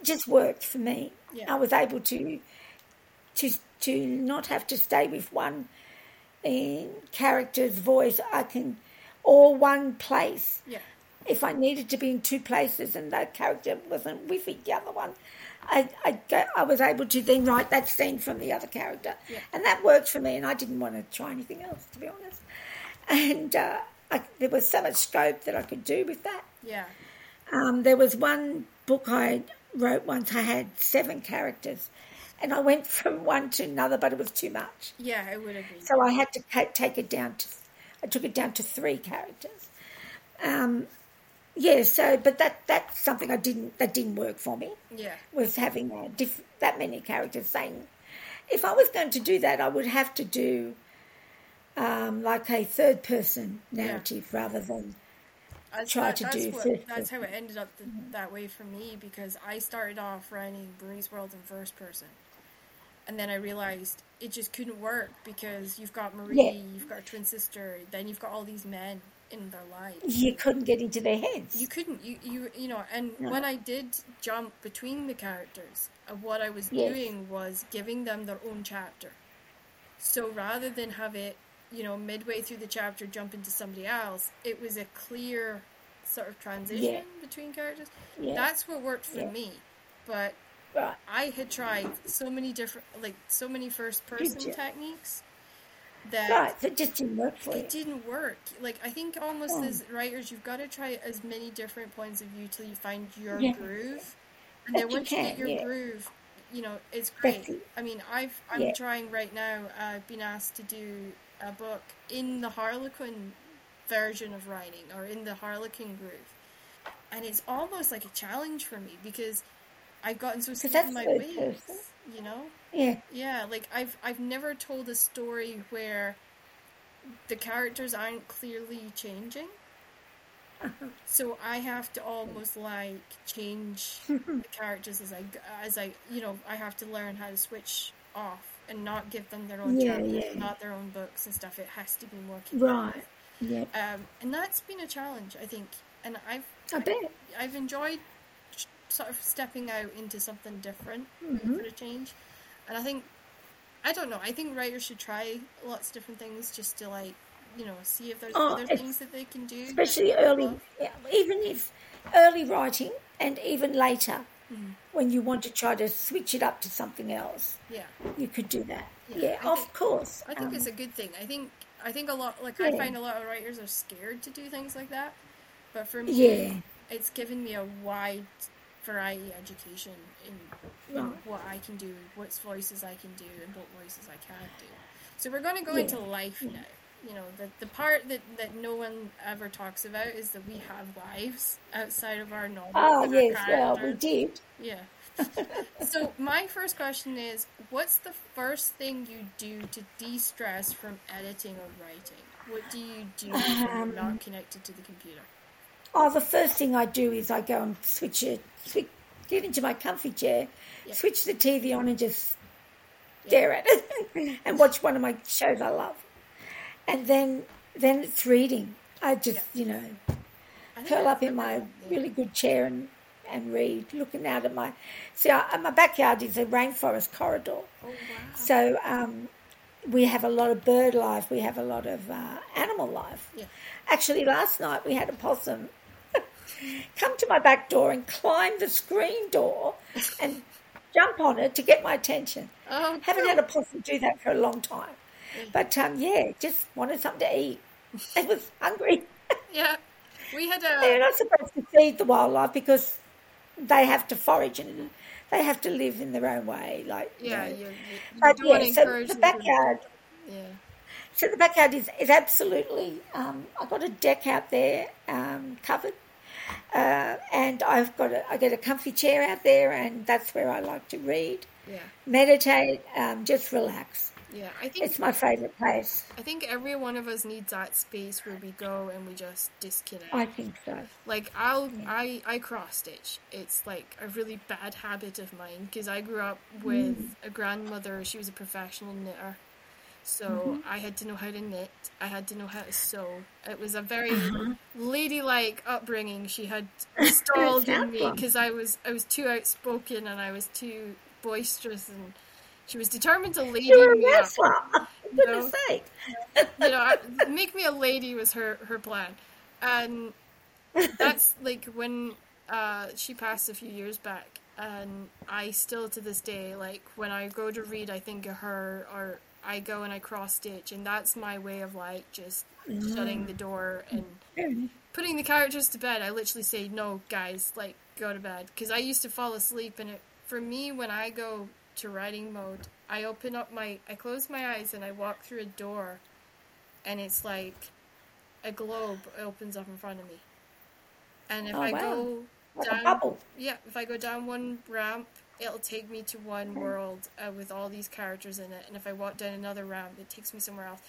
It 0.00 0.04
just 0.04 0.26
worked 0.26 0.64
for 0.64 0.78
me. 0.78 1.12
Yeah. 1.32 1.52
I 1.54 1.58
was 1.58 1.72
able 1.72 2.00
to 2.00 2.40
to 3.36 3.50
to 3.80 4.06
not 4.06 4.46
have 4.48 4.66
to 4.68 4.76
stay 4.76 5.06
with 5.06 5.32
one 5.32 5.68
uh, 6.44 6.84
character's 7.12 7.78
voice. 7.78 8.20
I 8.32 8.42
can, 8.42 8.76
or 9.22 9.54
one 9.54 9.94
place. 9.94 10.60
Yeah. 10.66 10.78
If 11.26 11.44
I 11.44 11.52
needed 11.52 11.88
to 11.90 11.96
be 11.96 12.10
in 12.10 12.20
two 12.20 12.40
places 12.40 12.96
and 12.96 13.12
that 13.12 13.34
character 13.34 13.78
wasn't 13.88 14.28
with 14.28 14.46
the 14.46 14.72
other 14.72 14.90
one, 14.90 15.12
I, 15.64 15.88
I, 16.04 16.18
go, 16.28 16.44
I 16.56 16.64
was 16.64 16.80
able 16.80 17.06
to 17.06 17.22
then 17.22 17.44
write 17.44 17.70
that 17.70 17.88
scene 17.88 18.18
from 18.18 18.38
the 18.38 18.52
other 18.52 18.66
character. 18.66 19.14
Yeah. 19.28 19.38
And 19.52 19.64
that 19.64 19.84
worked 19.84 20.08
for 20.08 20.20
me, 20.20 20.36
and 20.36 20.46
I 20.46 20.54
didn't 20.54 20.80
want 20.80 20.94
to 20.94 21.16
try 21.16 21.30
anything 21.30 21.62
else, 21.62 21.86
to 21.92 21.98
be 21.98 22.08
honest. 22.08 22.40
And 23.08 23.54
uh, 23.54 23.78
I, 24.10 24.22
there 24.38 24.48
was 24.48 24.68
so 24.68 24.82
much 24.82 24.94
scope 24.96 25.44
that 25.44 25.56
I 25.56 25.62
could 25.62 25.84
do 25.84 26.04
with 26.04 26.22
that. 26.24 26.42
Yeah. 26.62 26.84
Um, 27.52 27.82
there 27.82 27.96
was 27.96 28.16
one 28.16 28.66
book 28.86 29.04
I 29.08 29.42
wrote 29.74 30.06
once, 30.06 30.34
I 30.34 30.40
had 30.40 30.78
seven 30.78 31.20
characters, 31.20 31.90
and 32.40 32.52
I 32.52 32.60
went 32.60 32.86
from 32.98 33.24
one 33.24 33.50
to 33.50 33.64
another, 33.64 33.98
but 33.98 34.12
it 34.12 34.18
was 34.18 34.30
too 34.30 34.50
much. 34.50 34.92
Yeah, 34.98 35.26
I 35.30 35.36
would 35.36 35.56
agree. 35.56 35.80
So 35.80 36.00
I 36.00 36.12
had 36.12 36.32
to 36.32 36.42
take 36.72 36.98
it 36.98 37.08
down 37.08 37.36
to, 37.36 37.48
I 38.02 38.06
took 38.06 38.24
it 38.24 38.34
down 38.34 38.52
to 38.54 38.62
three 38.62 38.96
characters. 38.96 39.68
Um, 40.42 40.88
yeah, 41.54 41.82
so 41.82 42.16
but 42.16 42.38
that 42.38 42.60
that's 42.66 42.98
something 42.98 43.30
I 43.30 43.36
didn't 43.36 43.78
that 43.78 43.92
didn't 43.94 44.16
work 44.16 44.38
for 44.38 44.56
me 44.56 44.70
Yeah. 44.94 45.14
was 45.32 45.56
having 45.56 46.12
diff- 46.16 46.42
that 46.60 46.78
many 46.78 47.00
characters 47.00 47.46
saying. 47.46 47.86
If 48.50 48.64
I 48.64 48.72
was 48.72 48.88
going 48.90 49.10
to 49.10 49.20
do 49.20 49.38
that, 49.40 49.60
I 49.60 49.68
would 49.68 49.86
have 49.86 50.12
to 50.14 50.24
do 50.24 50.74
um, 51.76 52.22
like 52.22 52.50
a 52.50 52.64
third 52.64 53.02
person 53.02 53.62
narrative 53.70 54.32
rather 54.34 54.60
than 54.60 54.94
That's, 55.72 55.90
Try 55.90 56.08
that- 56.08 56.16
to 56.16 56.24
that's 56.24 56.36
do 56.36 56.50
what- 56.50 56.86
That's 56.86 57.08
how 57.10 57.22
it 57.22 57.30
ended 57.32 57.56
up 57.56 57.68
th- 57.78 57.88
that 58.10 58.30
way 58.30 58.46
for 58.46 58.64
me 58.64 58.96
because 59.00 59.38
I 59.46 59.58
started 59.58 59.98
off 59.98 60.30
writing 60.30 60.68
Bernie's 60.78 61.10
World 61.10 61.30
in 61.32 61.40
first 61.40 61.76
person. 61.76 62.08
And 63.08 63.18
then 63.18 63.30
I 63.30 63.36
realized 63.36 64.02
it 64.20 64.32
just 64.32 64.52
couldn't 64.52 64.80
work 64.80 65.10
because 65.24 65.78
you've 65.78 65.92
got 65.94 66.14
Marie, 66.14 66.36
Yeah. 66.36 66.50
you've 66.52 66.88
got 66.90 66.98
a 66.98 67.02
twin 67.02 67.24
sister, 67.24 67.78
then 67.90 68.06
you've 68.06 68.20
got 68.20 68.32
all 68.32 68.44
these 68.44 68.66
men 68.66 69.00
in 69.32 69.50
their 69.50 69.64
lives. 69.70 70.16
you 70.22 70.34
couldn't 70.34 70.64
get 70.64 70.80
into 70.80 71.00
their 71.00 71.18
heads. 71.18 71.60
You 71.60 71.66
couldn't, 71.66 72.04
you, 72.04 72.18
you, 72.22 72.50
you 72.56 72.68
know, 72.68 72.84
and 72.92 73.18
No. 73.18 73.30
when 73.30 73.44
I 73.44 73.56
did 73.56 73.96
jump 74.20 74.52
between 74.62 75.06
the 75.06 75.14
characters, 75.14 75.88
uh, 76.08 76.14
what 76.14 76.40
I 76.40 76.50
was 76.50 76.70
Yes. 76.70 76.92
doing 76.94 77.28
was 77.28 77.64
giving 77.70 78.04
them 78.04 78.26
their 78.26 78.38
own 78.48 78.62
chapter. 78.64 79.12
So 79.98 80.28
rather 80.30 80.68
than 80.70 80.90
have 80.92 81.14
it, 81.14 81.36
you 81.70 81.82
know, 81.82 81.96
midway 81.96 82.42
through 82.42 82.58
the 82.58 82.66
chapter 82.66 83.06
jump 83.06 83.32
into 83.34 83.50
somebody 83.50 83.86
else, 83.86 84.30
it 84.44 84.60
was 84.60 84.76
a 84.76 84.84
clear 84.86 85.62
sort 86.04 86.28
of 86.28 86.38
transition 86.40 86.84
Yeah. 86.84 87.02
between 87.20 87.52
characters. 87.54 87.88
Yeah. 88.20 88.34
That's 88.34 88.68
what 88.68 88.82
worked 88.82 89.06
for 89.06 89.18
Yeah. 89.20 89.30
me. 89.30 89.52
But 90.06 90.34
right. 90.74 90.96
I 91.08 91.26
had 91.26 91.50
tried 91.50 91.90
so 92.08 92.28
many 92.28 92.52
different, 92.52 92.86
like, 93.00 93.14
so 93.28 93.48
many 93.48 93.70
first 93.70 94.04
person 94.06 94.52
techniques 94.52 95.22
that 96.10 96.44
Right, 96.44 96.54
it 96.62 96.76
just 96.76 96.94
didn't 96.94 97.16
work 97.16 97.38
for 97.38 97.56
you. 97.56 97.64
it 97.64 97.68
didn't 97.68 98.06
work. 98.06 98.38
Like 98.60 98.78
I 98.84 98.90
think 98.90 99.16
almost 99.20 99.62
Oh. 99.62 99.62
as 99.62 99.84
writers, 99.90 100.30
you've 100.30 100.44
got 100.44 100.58
to 100.58 100.68
try 100.68 100.98
as 101.04 101.22
many 101.24 101.50
different 101.50 101.94
points 101.94 102.20
of 102.20 102.28
view 102.28 102.48
till 102.48 102.66
you 102.66 102.74
find 102.74 103.08
your 103.16 103.42
Yeah. 103.42 103.52
groove. 103.52 104.16
And 104.66 104.76
But 104.76 104.78
then 104.78 104.90
you 104.90 105.00
once 105.00 105.12
you 105.12 105.18
get 105.18 105.36
your 105.38 105.48
yeah. 105.48 105.62
groove, 105.62 106.10
you 106.52 106.62
know 106.62 106.78
it's 106.92 107.10
great. 107.10 107.48
It. 107.48 107.66
I 107.76 107.82
mean, 107.82 108.02
I've 108.10 108.40
I'm 108.50 108.68
Yeah. 108.68 108.72
trying 108.72 109.10
right 109.10 109.32
now. 109.34 109.68
I've 109.78 110.06
been 110.06 110.20
asked 110.22 110.54
to 110.56 110.62
do 110.62 111.12
a 111.40 111.52
book 111.52 111.82
in 112.08 112.40
the 112.40 112.50
Harlequin 112.50 113.34
version 113.88 114.32
of 114.34 114.48
writing 114.48 114.84
or 114.94 115.04
in 115.06 115.24
the 115.24 115.34
Harlequin 115.34 115.96
groove, 115.96 116.32
and 117.12 117.24
it's 117.24 117.42
almost 117.48 117.90
like 117.92 118.04
a 118.04 118.08
challenge 118.10 118.64
for 118.66 118.80
me 118.80 118.98
because 119.02 119.42
I've 120.04 120.18
gotten 120.18 120.42
so 120.42 120.54
that's 120.68 120.88
in 120.88 120.92
my 120.92 121.06
ways. 121.08 121.28
person. 121.36 121.78
You 122.06 122.22
know. 122.22 122.52
Yeah, 122.72 123.00
Yeah, 123.10 123.46
like 123.50 123.68
I've 123.72 123.96
I've 124.02 124.20
never 124.20 124.54
told 124.54 124.88
a 124.88 124.94
story 124.94 125.64
where 125.70 126.18
the 127.26 127.34
characters 127.36 127.94
aren't 127.94 128.28
clearly 128.28 128.92
changing. 128.94 129.48
So 131.04 131.38
I 131.42 131.58
have 131.58 131.92
to 131.94 132.04
almost 132.04 132.56
like 132.56 133.02
change 133.26 134.00
the 134.42 134.48
characters 134.52 135.00
as 135.00 135.12
I 135.12 135.24
as 135.62 135.76
I 135.78 135.94
you 136.10 136.20
know 136.20 136.38
I 136.48 136.56
have 136.56 136.76
to 136.78 136.86
learn 136.86 137.16
how 137.16 137.28
to 137.30 137.36
switch 137.36 137.92
off 138.14 138.60
and 138.68 138.84
not 138.84 139.10
give 139.10 139.30
them 139.30 139.48
their 139.48 139.62
own 139.62 139.78
Yeah, 139.78 139.78
chapters, 139.78 140.24
yeah. 140.24 140.34
not 140.34 140.60
their 140.60 140.72
own 140.72 140.90
books 140.90 141.26
and 141.26 141.34
stuff. 141.34 141.58
It 141.58 141.68
has 141.68 141.96
to 141.96 142.06
be 142.06 142.18
more 142.18 142.42
right. 142.52 143.04
Yeah, 143.40 143.64
Um, 143.74 144.08
and 144.20 144.32
that's 144.32 144.60
been 144.60 144.80
a 144.80 144.86
challenge, 144.86 145.36
I 145.40 145.46
think. 145.46 145.68
And 146.04 146.18
I've 146.28 146.46
I 146.72 146.78
bet. 146.80 147.12
I've 147.38 147.54
enjoyed 147.54 148.00
sort 148.92 149.08
of 149.10 149.20
stepping 149.20 149.70
out 149.70 149.86
into 149.98 150.20
something 150.20 150.58
different 150.60 151.06
Mm-hmm. 151.24 151.56
for 151.56 151.62
a 151.62 151.70
change. 151.70 152.12
And 152.68 152.76
I 152.76 152.82
think, 152.82 153.04
I 153.84 153.92
don't 153.92 154.10
know, 154.10 154.20
I 154.22 154.32
think 154.32 154.56
writers 154.56 154.82
should 154.84 154.98
try 154.98 155.40
lots 155.66 155.88
of 155.88 155.94
different 155.94 156.18
things 156.20 156.54
just 156.54 156.76
to 156.78 156.88
like, 156.88 157.14
you 157.58 157.64
know, 157.66 157.74
see 157.82 158.10
if 158.10 158.20
there's 158.20 158.32
Oh, 158.36 158.54
other 158.54 158.66
things 158.66 158.98
that 158.98 159.12
they 159.12 159.24
can 159.24 159.46
do. 159.46 159.64
Especially 159.64 160.12
early, 160.14 160.58
yeah, 160.80 160.90
even 161.12 161.38
if 161.42 161.72
early 162.14 162.44
writing 162.44 162.92
and 163.20 163.38
even 163.40 163.72
later 163.72 164.20
Mm. 164.52 164.74
when 164.92 165.10
you 165.10 165.22
want 165.22 165.42
to 165.44 165.50
try 165.50 165.74
to 165.74 165.88
switch 165.88 166.34
it 166.34 166.42
up 166.42 166.60
to 166.60 166.68
something 166.68 167.10
else, 167.10 167.56
Yeah. 167.70 167.86
you 168.18 168.28
could 168.28 168.50
do 168.50 168.62
that. 168.64 168.86
Yeah, 169.08 169.16
Yeah, 169.40 169.50
of 169.50 169.58
think- 169.58 169.72
course. 169.72 170.22
I 170.28 170.34
think 170.34 170.48
Um, 170.50 170.54
it's 170.54 170.66
a 170.66 170.72
good 170.72 170.92
thing. 170.94 171.08
I 171.18 171.24
think, 171.24 171.50
I 171.82 171.90
think 171.90 172.10
a 172.10 172.12
lot, 172.14 172.42
like, 172.44 172.60
I 172.60 172.76
find 172.76 172.94
a 172.94 173.00
lot 173.00 173.16
of 173.16 173.24
writers 173.26 173.58
are 173.58 173.66
scared 173.66 174.20
to 174.24 174.30
do 174.30 174.50
things 174.50 174.76
like 174.76 174.90
that. 174.90 175.14
But 175.72 175.88
for 175.88 176.02
me, 176.02 176.12
Yeah. 176.12 176.54
it's 176.90 177.08
given 177.08 177.42
me 177.42 177.54
a 177.54 177.64
wide 177.64 178.26
variety 178.84 179.32
education 179.38 179.92
in, 180.26 180.96
in 180.96 181.04
what 181.24 181.40
I 181.48 181.58
can 181.58 181.76
do, 181.76 181.94
what 182.14 182.32
voices 182.44 182.82
I 182.84 182.94
can 182.94 183.10
do, 183.16 183.24
and 183.44 183.54
what 183.54 183.66
voices 183.82 184.08
I 184.08 184.16
can't 184.26 184.50
do. 184.58 184.66
So 185.18 185.30
we're 185.30 185.40
going 185.40 185.56
to 185.56 185.64
go 185.64 185.74
Yeah. 185.76 185.82
into 185.82 185.98
life 185.98 186.42
now. 186.42 186.60
You 187.08 187.14
know, 187.16 187.24
the, 187.36 187.48
the 187.58 187.66
part 187.66 188.08
that, 188.08 188.20
that 188.38 188.54
no 188.54 188.76
one 188.76 189.10
ever 189.26 189.48
talks 189.48 189.84
about 189.84 190.06
is 190.08 190.30
that 190.30 190.46
we 190.46 190.54
have 190.68 190.86
lives 190.96 191.58
outside 191.74 192.20
of 192.20 192.32
our 192.32 192.48
normal. 192.48 192.70
Oh 192.76 193.04
yes, 193.12 193.36
well 193.48 193.76
we 193.82 193.92
did. 193.94 194.40
Yeah. 194.60 194.76
so 195.84 196.12
my 196.16 196.46
first 196.46 196.76
question 196.76 197.18
is, 197.18 197.46
what's 197.70 197.96
the 197.98 198.12
first 198.36 198.74
thing 198.74 199.06
you 199.10 199.26
do 199.36 199.62
to 199.72 199.84
de-stress 199.98 200.72
from 200.72 201.00
editing 201.18 201.54
or 201.56 201.68
writing? 201.84 202.22
What 202.48 202.62
do 202.70 202.78
you 202.78 203.06
do 203.16 203.28
when 203.30 203.68
Um, 203.68 203.68
you're 203.68 203.86
not 203.96 204.20
connected 204.20 204.62
to 204.64 204.72
the 204.72 204.82
computer? 204.82 205.22
Oh, 205.94 206.10
the 206.12 206.20
first 206.20 206.54
thing 206.56 206.74
I 206.74 206.86
do 206.86 207.12
is 207.12 207.30
I 207.30 207.40
go 207.42 207.62
and 207.62 207.76
switch 207.82 208.22
it, 208.22 208.40
switch, 208.64 208.88
get 209.28 209.44
into 209.44 209.60
my 209.60 209.74
comfy 209.74 210.10
chair, 210.10 210.48
Yeah. 210.86 210.94
switch 210.94 211.24
the 211.24 211.34
TV 211.34 211.76
on, 211.76 211.88
and 211.88 211.98
just 211.98 212.36
stare 213.26 213.52
at 213.52 213.64
it 213.66 214.38
and 214.44 214.58
watch 214.58 214.82
one 214.82 214.96
of 214.96 215.02
my 215.02 215.16
shows 215.26 215.60
I 215.60 215.68
love. 215.68 215.96
And 216.88 217.06
then, 217.06 217.44
then 217.76 218.00
it's 218.00 218.24
reading. 218.26 218.74
I 219.02 219.14
just, 219.16 219.40
you 219.54 219.66
know, 219.66 219.82
curl 220.88 221.06
up 221.06 221.22
in 221.22 221.34
my 221.34 221.62
really 221.90 222.08
good 222.08 222.32
chair 222.34 222.64
and, 222.66 222.88
and 223.30 223.52
read, 223.52 223.92
looking 223.92 224.26
out 224.26 224.44
at 224.44 224.54
my. 224.54 224.72
See, 225.14 225.30
I, 225.30 225.56
my 225.58 225.70
backyard 225.70 226.22
is 226.22 226.36
a 226.38 226.44
rainforest 226.46 227.12
corridor. 227.12 227.58
Oh 227.84 227.86
wow. 227.86 227.92
So 228.34 228.78
um, 228.84 229.28
we 229.88 230.04
have 230.04 230.24
a 230.24 230.28
lot 230.28 230.50
of 230.50 230.64
bird 230.64 230.94
life, 230.94 231.30
we 231.30 231.40
have 231.40 231.58
a 231.58 231.62
lot 231.62 231.86
of 231.86 232.10
uh, 232.10 232.38
animal 232.56 232.88
life. 232.88 233.30
Yeah. 233.36 233.44
Actually, 233.88 234.24
last 234.24 234.58
night 234.60 234.84
we 234.86 234.94
had 234.94 235.08
a 235.08 235.12
possum 235.12 235.68
come 236.96 237.16
to 237.18 237.26
my 237.28 237.38
back 237.38 237.68
door 237.68 237.90
and 237.92 238.06
climb 238.06 238.58
the 238.58 238.68
screen 238.68 239.30
door 239.30 239.74
and 240.20 240.42
jump 240.94 241.20
on 241.20 241.38
it 241.38 241.54
to 241.56 241.62
get 241.62 241.82
my 241.82 241.94
attention. 241.94 242.50
Oh, 242.70 242.98
Haven't 243.02 243.26
had 243.26 243.38
a 243.38 243.42
possum 243.42 243.80
do 243.80 243.98
that 244.00 244.20
for 244.20 244.30
a 244.30 244.34
long 244.34 244.60
time. 244.60 244.94
But 245.52 245.76
um, 245.78 245.98
yeah, 245.98 246.32
just 246.38 246.66
wanted 246.74 247.00
something 247.00 247.26
to 247.28 247.38
eat. 247.38 247.60
It 248.16 248.28
was 248.28 248.50
hungry. 248.60 249.02
Yeah, 249.52 249.76
we 250.34 250.48
had 250.48 250.62
a. 250.62 250.80
They're 250.80 250.98
not 251.00 251.14
supposed 251.14 251.54
to 251.54 251.62
feed 251.74 251.98
the 251.98 252.04
wildlife 252.04 252.54
because 252.54 252.98
they 253.58 253.84
have 253.86 254.08
to 254.08 254.16
forage 254.16 254.58
and 254.58 254.88
they 255.30 255.42
have 255.44 255.60
to 255.62 255.70
live 255.70 256.00
in 256.00 256.12
their 256.12 256.26
own 256.26 256.46
way. 256.46 256.84
Like 256.86 257.12
you 257.20 257.30
yeah. 257.30 257.48
know. 257.48 257.54
You, 257.54 257.64
you, 257.66 257.66
you 257.66 257.74
But 258.20 258.36
don't 258.38 258.48
want 258.48 258.62
to 258.62 258.68
yeah, 258.68 258.74
so 258.74 259.00
the 259.04 259.14
to- 259.14 259.20
backyard 259.20 259.78
Yeah. 260.30 260.42
So 261.14 261.28
the 261.28 261.36
backyard 261.36 261.74
is, 261.74 261.90
is 262.00 262.08
absolutely. 262.10 263.00
Um, 263.14 263.46
I've 263.60 263.68
got 263.70 263.82
a 263.82 263.88
deck 263.88 264.26
out 264.26 264.50
there 264.50 264.88
um, 265.08 265.58
covered, 265.62 265.94
uh, 266.74 267.16
and 267.32 267.62
I've 267.62 267.96
got 267.96 268.12
a, 268.12 268.28
I 268.30 268.36
get 268.36 268.52
a 268.52 268.56
comfy 268.56 268.92
chair 268.92 269.22
out 269.28 269.42
there, 269.44 269.72
and 269.72 270.06
that's 270.06 270.34
where 270.34 270.50
I 270.50 270.60
like 270.60 270.88
to 270.88 270.98
read, 270.98 271.46
Yeah. 271.68 271.78
meditate, 272.06 272.80
um, 272.96 273.24
just 273.24 273.52
relax. 273.52 274.10
Yeah. 274.34 274.48
I 274.62 274.68
think 274.68 274.86
It's 274.86 274.98
my 274.98 275.12
favourite 275.12 275.56
place. 275.58 276.06
I 276.16 276.22
think 276.22 276.46
every 276.48 276.74
one 276.74 276.96
of 276.96 277.06
us 277.06 277.22
needs 277.26 277.50
that 277.50 277.76
space 277.76 278.24
where 278.24 278.36
we 278.42 278.52
go 278.52 278.88
and 278.88 279.06
we 279.06 279.12
just 279.12 279.50
disconnect. 279.60 280.14
I 280.14 280.24
think 280.24 280.54
so. 280.64 280.78
Like 281.04 281.30
I'll 281.36 281.70
I 281.86 282.22
I 282.24 282.38
cross 282.38 282.76
stitch. 282.76 283.18
It's 283.30 283.62
like 283.66 283.94
a 284.00 284.08
really 284.08 284.40
bad 284.48 284.72
habit 284.72 285.18
of 285.18 285.34
mine 285.34 285.66
because 285.70 285.86
I 285.86 286.00
grew 286.00 286.20
up 286.20 286.38
with 286.62 286.96
Mm. 286.98 287.08
a 287.22 287.28
grandmother. 287.28 288.02
She 288.06 288.16
was 288.16 288.28
a 288.28 288.32
professional 288.32 288.94
knitter, 288.94 289.36
so 290.02 290.58
Mm-hmm. 290.58 290.60
I 290.64 290.78
had 290.78 290.96
to 290.98 291.06
know 291.06 291.16
how 291.16 291.30
to 291.30 291.40
knit. 291.40 291.70
I 292.00 292.06
had 292.06 292.26
to 292.28 292.34
know 292.36 292.46
how 292.46 292.62
to 292.62 292.72
sew. 292.72 293.24
It 293.48 293.58
was 293.60 293.74
a 293.74 293.82
very 293.82 294.24
Uh-huh. 294.28 294.54
ladylike 294.74 295.62
upbringing. 295.66 296.26
She 296.26 296.46
had 296.46 296.68
installed 296.96 297.68
in 297.68 297.90
me 297.90 298.10
because 298.10 298.36
I 298.36 298.50
was 298.50 298.78
I 298.84 298.92
was 298.92 299.04
too 299.04 299.26
outspoken 299.28 300.06
and 300.06 300.20
I 300.20 300.32
was 300.32 300.48
too 300.48 300.96
boisterous 301.22 301.88
and. 301.88 302.14
She 302.66 302.78
was 302.78 302.88
determined 302.88 303.34
to 303.34 303.42
lady 303.42 303.68
You're 303.68 303.94
me 303.96 304.06
up. 304.14 304.30
For 305.24 305.26
goodness 305.26 305.52
sake. 305.68 305.84
You 306.60 306.70
know, 306.70 306.96
make 307.28 307.54
me 307.54 307.64
a 307.64 307.72
lady 307.72 308.14
was 308.14 308.32
her 308.32 308.58
her 308.68 308.78
plan, 308.78 309.16
and 309.60 310.12
that's 310.98 311.34
like 311.42 311.66
when 311.66 312.12
uh, 312.48 312.88
she 312.96 313.14
passed 313.14 313.48
a 313.48 313.54
few 313.54 313.70
years 313.70 313.98
back, 313.98 314.40
and 314.58 315.08
I 315.28 315.50
still 315.50 315.88
to 315.90 316.00
this 316.00 316.20
day 316.20 316.54
like 316.56 316.82
when 316.96 317.10
I 317.10 317.28
go 317.28 317.50
to 317.50 317.62
read, 317.64 317.90
I 317.90 318.00
think 318.00 318.26
of 318.26 318.36
her, 318.36 318.86
or 318.92 319.20
I 319.44 319.60
go 319.60 319.82
and 319.82 319.92
I 319.92 319.98
cross 319.98 320.34
stitch, 320.34 320.72
and 320.72 320.86
that's 320.86 321.16
my 321.16 321.38
way 321.38 321.60
of 321.62 321.74
like 321.74 322.10
just 322.12 322.46
shutting 322.94 323.26
the 323.26 323.34
door 323.34 323.84
and 323.90 324.04
putting 324.92 325.16
the 325.16 325.22
characters 325.22 325.68
to 325.70 325.78
bed. 325.78 326.02
I 326.02 326.10
literally 326.10 326.42
say, 326.44 326.68
"No, 326.68 327.02
guys, 327.08 327.52
like 327.56 327.76
go 327.96 328.12
to 328.12 328.20
bed," 328.20 328.46
because 328.54 328.70
I 328.70 328.78
used 328.78 329.02
to 329.02 329.10
fall 329.10 329.34
asleep, 329.34 329.78
and 329.78 329.90
it 329.90 330.02
for 330.26 330.40
me 330.40 330.72
when 330.72 330.90
I 330.90 331.10
go 331.10 331.48
to 331.76 331.88
writing 331.88 332.32
mode, 332.32 332.68
I 332.88 333.04
open 333.04 333.34
up 333.36 333.52
my, 333.52 333.80
I 333.88 333.94
close 333.94 334.28
my 334.30 334.46
eyes 334.48 334.74
and 334.74 334.84
I 334.84 334.92
walk 334.92 335.22
through 335.24 335.40
a 335.40 335.46
door, 335.46 336.00
and 336.84 337.00
it's 337.00 337.24
like 337.24 337.72
a 338.44 338.52
globe 338.52 339.06
opens 339.18 339.56
up 339.56 339.68
in 339.68 339.76
front 339.78 340.00
of 340.00 340.06
me, 340.08 340.20
and 341.28 341.48
if 341.48 341.56
Oh, 341.56 341.62
I 341.62 341.72
wow. 341.72 341.80
go 341.80 342.24
Like 342.54 342.68
down, 342.68 343.02
yeah, 343.36 343.56
if 343.66 343.76
I 343.76 343.84
go 343.84 343.96
down 343.96 344.26
one 344.26 344.58
ramp, 344.68 345.08
it'll 345.42 345.58
take 345.60 345.90
me 345.90 346.02
to 346.04 346.18
one 346.18 346.56
world 346.56 347.08
uh, 347.18 347.32
with 347.32 347.50
all 347.52 347.68
these 347.68 347.88
characters 347.88 348.38
in 348.38 348.52
it, 348.52 348.64
and 348.68 348.76
if 348.76 348.86
I 348.86 348.92
walk 348.92 349.16
down 349.18 349.34
another 349.34 349.66
ramp, 349.66 349.98
it 349.98 350.10
takes 350.10 350.32
me 350.34 350.40
somewhere 350.40 350.66
else, 350.66 350.82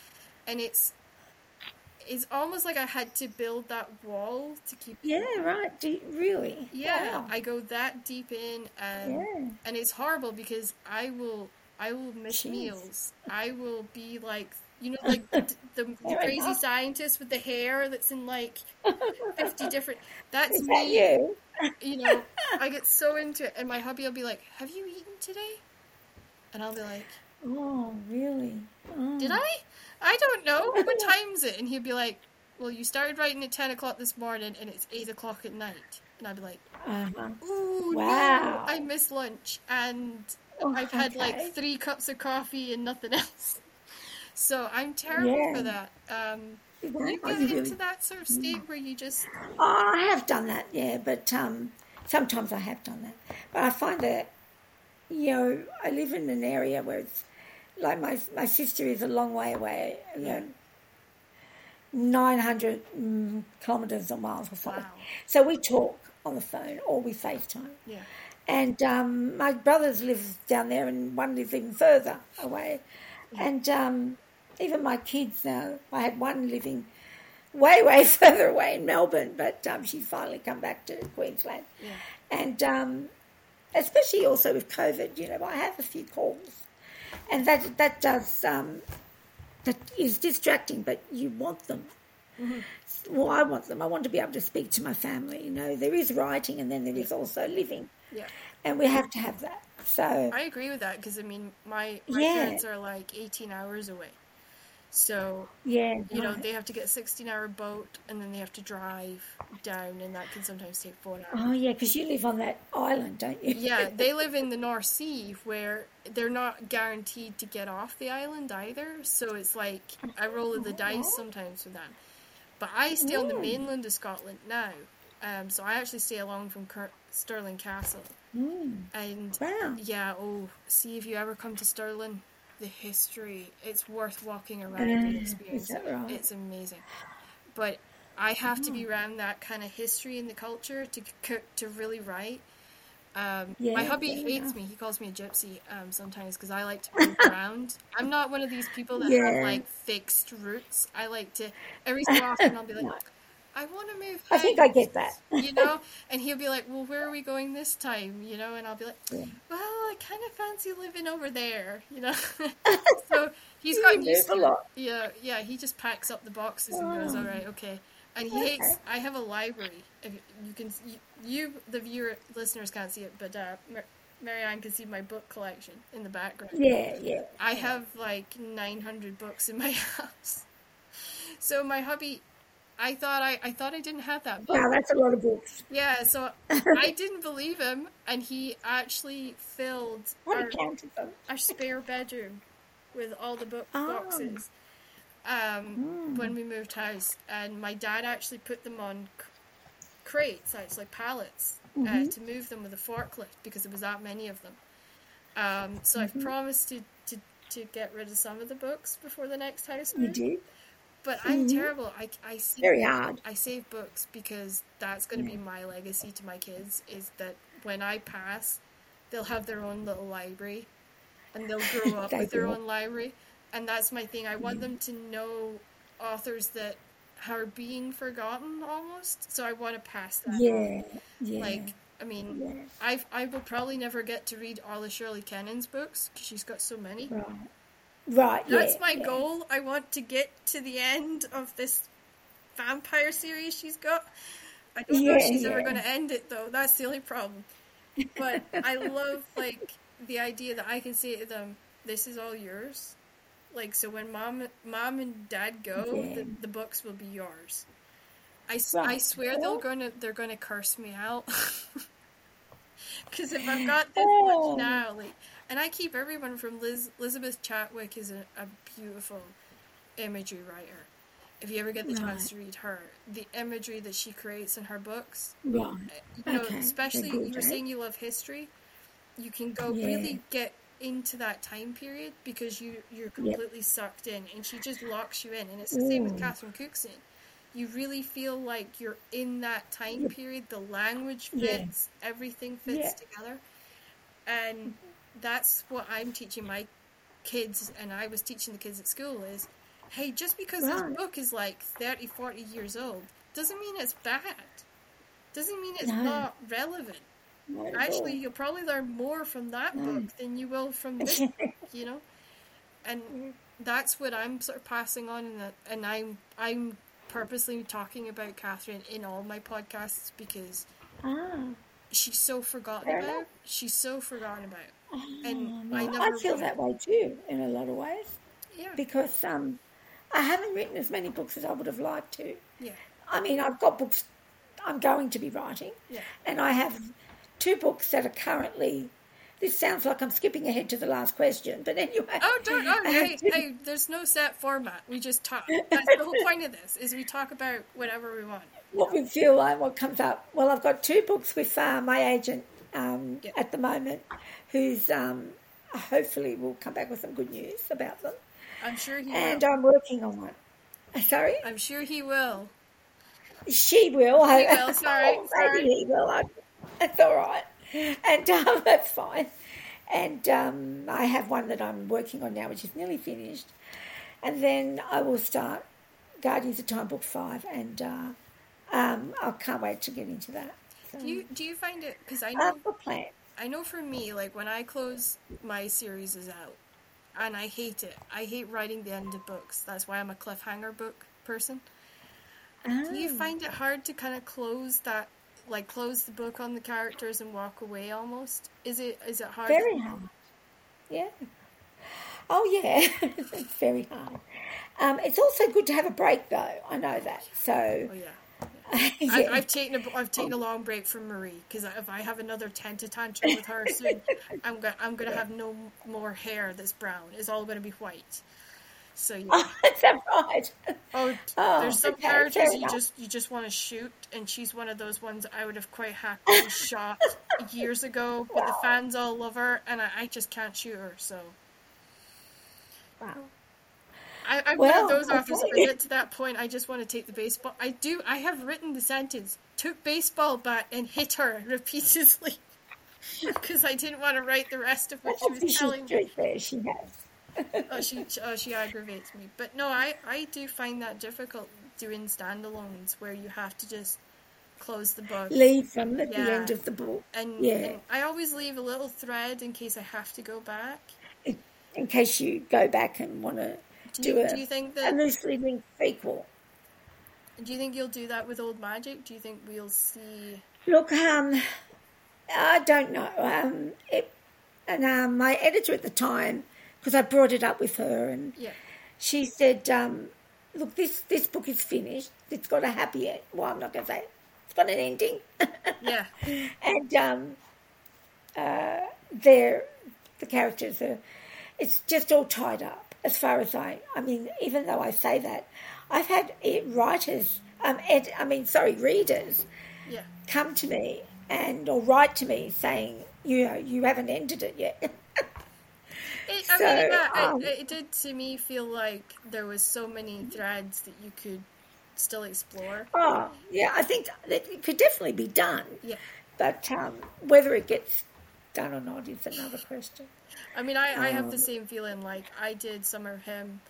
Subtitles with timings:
[0.47, 0.93] and it's
[1.99, 4.99] it's almost like I had to build that wall to keep.
[5.03, 5.79] Yeah, right.
[5.79, 6.71] Do you, really?
[6.71, 7.27] Yeah, Wow.
[7.29, 9.49] I go that deep in, and Yeah.
[9.65, 12.45] and it's horrible because I will I will miss Jeez.
[12.45, 13.13] meals.
[13.29, 16.55] I will be like you know like the, the, the crazy enough.
[16.55, 18.59] scientist with the hair that's in like
[19.35, 19.99] fifty different.
[20.31, 21.35] That's Is me that
[21.81, 21.97] you?
[21.97, 22.25] know,
[22.59, 25.63] I get so into it, and my hubby will be like, "Have you eaten today?"
[26.53, 28.67] And I'll be like, Oh, really?
[28.89, 29.19] Oh.
[29.19, 29.47] "Did I?
[30.01, 30.79] I don't know.
[30.83, 32.27] What time's it?" And he'll be like,
[32.57, 36.01] "Well, you started writing at ten o'clock this morning, and it's eight o'clock at night."
[36.19, 37.33] And I'd be like, Uh-huh.
[37.43, 38.05] "Ooh, Wow.
[38.05, 41.19] no, I missed lunch, and Oh, I've had okay.
[41.19, 43.61] like three cups of coffee and nothing else."
[44.35, 45.51] So I'm terrible Yeah.
[45.51, 45.93] for that.
[46.09, 49.27] Um, Wow, you get into that sort of state where you just
[49.59, 51.71] Oh, I have done that, yeah, but um,
[52.05, 53.15] sometimes I have done that.
[53.53, 54.31] But I find that,
[55.09, 57.23] you know, I live in an area where it's
[57.81, 60.43] like my my sister is a long way away, you know,
[61.93, 64.83] 900 mm, kilometres or miles or something.
[64.83, 64.89] Wow.
[65.27, 67.69] So we talk on the phone or we FaceTime.
[67.85, 67.99] yeah.
[68.47, 72.81] And um, my brothers live down there, and one lives even further away.
[73.37, 74.17] And um,
[74.59, 76.85] even my kids now, I had one living
[77.53, 81.65] way, way further away in Melbourne, but um, she's finally come back to Queensland.
[81.81, 81.89] Yeah.
[82.31, 83.09] And um,
[83.75, 86.63] especially also with COVID, you know, I have a few calls,
[87.31, 88.81] and that that does um,
[89.65, 91.85] that is distracting, but you want them.
[93.09, 93.81] Well, I want them.
[93.81, 95.43] I want to be able to speak to my family.
[95.43, 98.25] You know, there is writing, and then there is also living, Yeah.
[98.63, 99.63] and we have to have that.
[99.85, 102.33] So I agree with that because I mean, my my Yeah.
[102.33, 104.09] parents are like 18 hours away,
[104.95, 108.37] so yeah, you know they have to get a 16 hour boat and then they
[108.37, 109.23] have to drive
[109.63, 111.25] down, and that can sometimes take four hours.
[111.33, 113.55] Oh yeah, because you live on that island, don't you?
[113.57, 118.11] Yeah, they live in the North Sea where they're not guaranteed to get off the
[118.11, 118.97] island either.
[119.01, 119.81] So it's like
[120.19, 121.91] I roll of the dice sometimes with them.
[122.59, 124.69] But I stay on the mainland of Scotland now,
[125.23, 128.03] um, so I actually stay along from Cur- Stirling Castle.
[128.37, 128.83] Mm.
[128.93, 129.75] And Wow.
[129.79, 132.21] yeah, oh, see if you ever come to Stirling,
[132.59, 135.81] the history, it's worth walking around Uh, and is experiencing.
[135.85, 136.09] right?
[136.09, 136.81] It's amazing.
[137.55, 137.77] But
[138.17, 138.73] I have to Oh.
[138.73, 141.01] be around that kind of history and the culture to
[141.57, 142.41] to really write.
[143.15, 144.55] Um, Yeah, my hubby fair hates enough.
[144.55, 144.63] me.
[144.63, 147.77] He calls me a gypsy um, sometimes because I like to move around.
[147.95, 150.87] I'm not one of these people that have like fixed roots.
[150.95, 151.51] I like to
[151.85, 152.85] every so often I'll be like.
[153.55, 154.21] I want to move.
[154.31, 155.13] I think I get that.
[155.31, 158.55] you know, and he'll be like, "Well, where are we going this time?" You know,
[158.55, 159.25] and I'll be like, Yeah.
[159.49, 162.13] "Well, I kind of fancy living over there," you know.
[163.11, 163.29] so
[163.61, 164.65] he's got move used a lot.
[164.75, 165.41] Yeah, yeah.
[165.41, 167.19] He just packs up the boxes and goes, Oh.
[167.19, 167.79] "All right, okay."
[168.15, 168.49] And he Okay.
[168.51, 168.77] hates.
[168.87, 169.83] I have a library.
[170.03, 170.13] If
[170.45, 173.85] you can, you, you the viewer listeners can't see it, but uh, Mar-
[174.21, 176.53] Marianne can see my book collection in the background.
[176.57, 177.21] Yeah, yeah.
[177.39, 180.45] I have like 900 books in my house.
[181.39, 182.21] So my hubby,
[182.79, 184.57] I thought I, I thought I didn't have that book.
[184.57, 185.63] Wow, that's a lot of books.
[185.71, 192.41] Yeah, so I didn't believe him, and he actually filled our, a our spare bedroom
[192.95, 193.87] with all the book Oh.
[193.87, 194.49] boxes
[195.25, 197.15] um, when we moved house.
[197.29, 199.07] And my dad actually put them on
[200.03, 204.27] crates, actually pallets, uh, to move them with a forklift because there was that many
[204.27, 204.53] of them.
[205.35, 207.17] Um, so I've promised to, to,
[207.51, 210.13] to get rid of some of the books before the next house You move.
[210.13, 210.37] do?
[211.03, 211.57] But I'm mm-hmm.
[211.57, 211.93] terrible.
[211.97, 213.19] I, I save, Very hard.
[213.25, 215.43] I save books because that's going to be mm.
[215.43, 216.81] my legacy to my kids.
[216.87, 218.61] Is that when I pass,
[219.09, 220.65] they'll have their own little library,
[221.35, 223.13] and they'll grow up with their own library.
[223.51, 224.27] And that's my thing.
[224.27, 224.61] I want mm.
[224.61, 225.59] them to know
[225.99, 226.77] authors that
[227.29, 229.31] are being forgotten almost.
[229.31, 230.35] So I want to pass that.
[230.35, 230.41] on.
[230.41, 230.81] Yeah,
[231.21, 231.39] yeah.
[231.39, 232.51] Like, I mean, Yeah.
[232.81, 236.43] I I will probably never get to read all of Sherrilyn Kenyon's books because she's
[236.43, 237.07] got so many.
[237.07, 237.25] right.
[238.07, 238.57] Right, yeah.
[238.59, 239.05] That's my yeah.
[239.05, 239.45] goal.
[239.49, 241.81] I want to get to the end of this
[242.57, 244.03] vampire series she's got.
[244.75, 246.47] I don't know if Yeah, she's ever going to end it though.
[246.51, 247.43] That's the only problem.
[248.17, 249.73] But I love like
[250.07, 252.95] the idea that I can say to them, this is all yours.
[253.55, 256.15] Like so, when mom, mom and dad go, Yeah.
[256.15, 257.65] the, the books will be yours.
[258.49, 258.89] I, Right.
[258.95, 261.25] I swear they're gonna they're gonna curse me out.
[263.09, 264.49] Because if I've got this Oh.
[264.55, 265.13] much now, like,
[265.49, 269.21] and I keep everyone from Liz, Elizabeth Chadwick is a, a beautiful
[269.97, 270.87] imagery writer.
[271.41, 272.79] If you ever get the chance to read her,
[273.11, 275.73] the imagery that she creates in her books, Right.
[276.25, 277.49] you know, Okay, especially good, you were eh?
[277.49, 278.47] saying you love history,
[279.17, 279.85] you can go Yeah.
[279.87, 284.81] really get into that time period because you you're completely sucked in, and she just
[284.83, 285.47] locks you in.
[285.49, 286.91] And it's the same with Catherine Cookson.
[287.53, 290.45] You really feel like you're in that time period.
[290.49, 291.57] The language Yeah.
[291.57, 292.93] fits, everything fits Yeah.
[292.93, 293.39] together,
[294.27, 294.73] and
[295.21, 296.65] that's what I'm teaching my
[297.23, 299.47] kids, and I was teaching the kids at school is,
[299.91, 300.73] hey, just because Right.
[300.73, 303.03] this book is like 30, 40 years old,
[303.33, 304.21] doesn't mean it's bad.
[305.33, 306.03] Doesn't mean it's No.
[306.03, 306.99] not relevant.
[307.47, 309.83] Not Actually, you'll probably learn more from that No.
[309.83, 312.01] book than you will from this book, you know?
[312.85, 313.01] And
[313.59, 316.77] that's what I'm sort of passing on, and, and I'm, I'm
[317.09, 320.65] purposely talking about Catherine in all my podcasts because
[321.03, 321.37] ah,
[321.91, 323.09] she's so forgotten Fair about.
[323.09, 323.27] enough.
[323.45, 324.59] She's so forgotten about.
[325.25, 328.05] And I I, feel that way too in a lot of ways
[328.57, 328.69] Yeah.
[328.75, 329.59] because um,
[330.13, 332.35] I haven't written as many books as I would have liked to.
[332.59, 332.71] Yeah.
[333.09, 334.05] I mean, I've got books
[334.65, 336.01] I'm going to be writing, Yeah.
[336.25, 336.79] and I have
[337.39, 338.89] two books that are currently.
[339.39, 342.19] This sounds like I'm skipping ahead to the last question, but anyway.
[342.21, 342.65] Oh, don't.
[342.65, 344.81] Oh, hey, hey, there's no set format.
[344.87, 345.45] We just talk.
[345.69, 348.43] That's the whole point of this, is we talk about whatever we want.
[348.71, 350.29] what we feel like, what comes up.
[350.33, 354.01] Well, I've got two books with uh, my agent um, at the moment,
[354.53, 355.29] who's um,
[355.73, 358.13] hopefully will come back with some good news about them.
[358.63, 359.15] I'm sure he will.
[359.15, 359.51] And will.
[359.51, 361.01] I'm working on one.
[361.01, 362.47] Sorry, I'm sure he will.
[363.49, 364.25] she will.
[364.25, 365.63] He will, sorry, Oh, sorry.
[365.63, 366.21] he will.
[366.79, 367.43] That's all right,
[367.73, 369.27] and um, that's fine.
[369.93, 373.47] And um, I have one that I'm working on now, which is nearly finished,
[374.21, 375.65] and then I will start
[376.21, 378.07] Guardians of Time Book Five, and uh,
[378.71, 380.53] um, I can't wait to get into that.
[380.91, 381.97] So, Do you do you find it?
[382.05, 383.07] Because I know I've got plans.
[383.37, 386.55] I know for me, like when I close my series is out,
[387.19, 387.97] and I hate it.
[388.13, 389.61] I hate writing the end of books.
[389.61, 391.61] That's why I'm a cliffhanger book person.
[392.65, 393.17] Do you Ah.
[393.17, 395.07] find it hard to kind of close that,
[395.49, 398.49] like close the book on the characters and walk away almost?
[398.63, 399.49] Is it is it hard?
[399.49, 400.09] Very hard.
[400.89, 401.09] Yeah.
[402.29, 404.19] Oh yeah, it's very hard.
[404.79, 406.55] Um, it's also good to have a break, though.
[406.69, 407.23] I know that.
[407.33, 408.09] So Oh yeah.
[408.99, 409.09] yeah.
[409.11, 412.19] I, I've taken a I've taken a long break from Marie because if I have
[412.19, 414.01] another tenta tantrum with her soon,
[414.43, 417.03] I'm gonna I'm gonna have no more hair that's brown.
[417.17, 418.21] It's all gonna be white.
[418.95, 419.69] So oh, yeah.
[419.71, 420.51] Is that right?
[420.93, 424.53] Oh, Oh, there's some okay, characters you just you just want to shoot, and she's
[424.53, 427.01] one of those ones I would have quite happily shot
[427.51, 430.93] years ago, but the fans all love her, and I, I just can't shoot her.
[430.97, 431.19] So
[433.01, 433.15] Wow.
[434.27, 435.39] I, I'm Well, one of those authors.
[435.39, 435.65] If I okay.
[435.65, 437.55] get to that point, I just want to take the baseball.
[437.59, 438.01] I do.
[438.05, 442.37] I have written the sentence: took baseball bat and hit her repeatedly
[443.21, 446.09] because I didn't want to write the rest of what she was telling me.
[446.15, 446.39] there.
[446.39, 447.45] She has.
[447.71, 449.29] oh, she oh, she aggravates me.
[449.37, 453.97] But no, I I do find that difficult doing standalones where you have to just
[454.59, 457.55] close the book Leave them at the end of the book and, Yeah.
[457.55, 460.79] and I always leave a little thread in case I have to go back.
[461.75, 463.57] in case you go back and want to
[463.93, 466.25] Do a, do you think that loosely linked sequel.
[467.43, 469.05] do you think you'll do that with old magic?
[469.05, 470.41] Do you think we'll see?
[470.65, 471.39] Look, um,
[472.35, 473.09] I don't know.
[473.17, 474.11] Um, it,
[474.67, 476.43] and um, my editor at the time,
[476.79, 478.51] because I brought it up with her, and Yeah,
[478.97, 480.07] she said, um,
[480.55, 482.09] "Look, this this book is finished.
[482.31, 483.19] It's got a happy end.
[483.31, 484.09] Well, I'm not going to say it.
[484.45, 485.19] it's got an ending,
[485.83, 486.05] yeah,
[486.63, 487.35] and um,
[488.35, 488.79] uh,
[489.11, 489.65] they're
[490.19, 490.97] the characters are.
[491.59, 493.79] It's just all tied up as far as I.
[493.95, 495.47] I mean, even though I say that,
[495.89, 496.33] I've had
[496.67, 497.39] writers.
[497.63, 499.45] Um, ed, I mean, sorry, readers
[499.89, 500.01] yeah.
[500.27, 504.55] come to me and or write to me saying, you know, you haven't ended it
[504.57, 504.91] yet.
[506.27, 509.61] It, I So, mean, yeah, um, it, it did to me feel like there was
[509.61, 511.41] so many threads that you could
[511.95, 512.87] still explore.
[512.93, 515.95] oh, yeah, I think it could definitely be done, Yeah.
[516.37, 518.03] but um, whether it gets
[518.53, 520.05] done or not is another question.
[520.55, 522.01] I mean, I, I have the Um, same feeling.
[522.01, 523.61] Like I did some of him,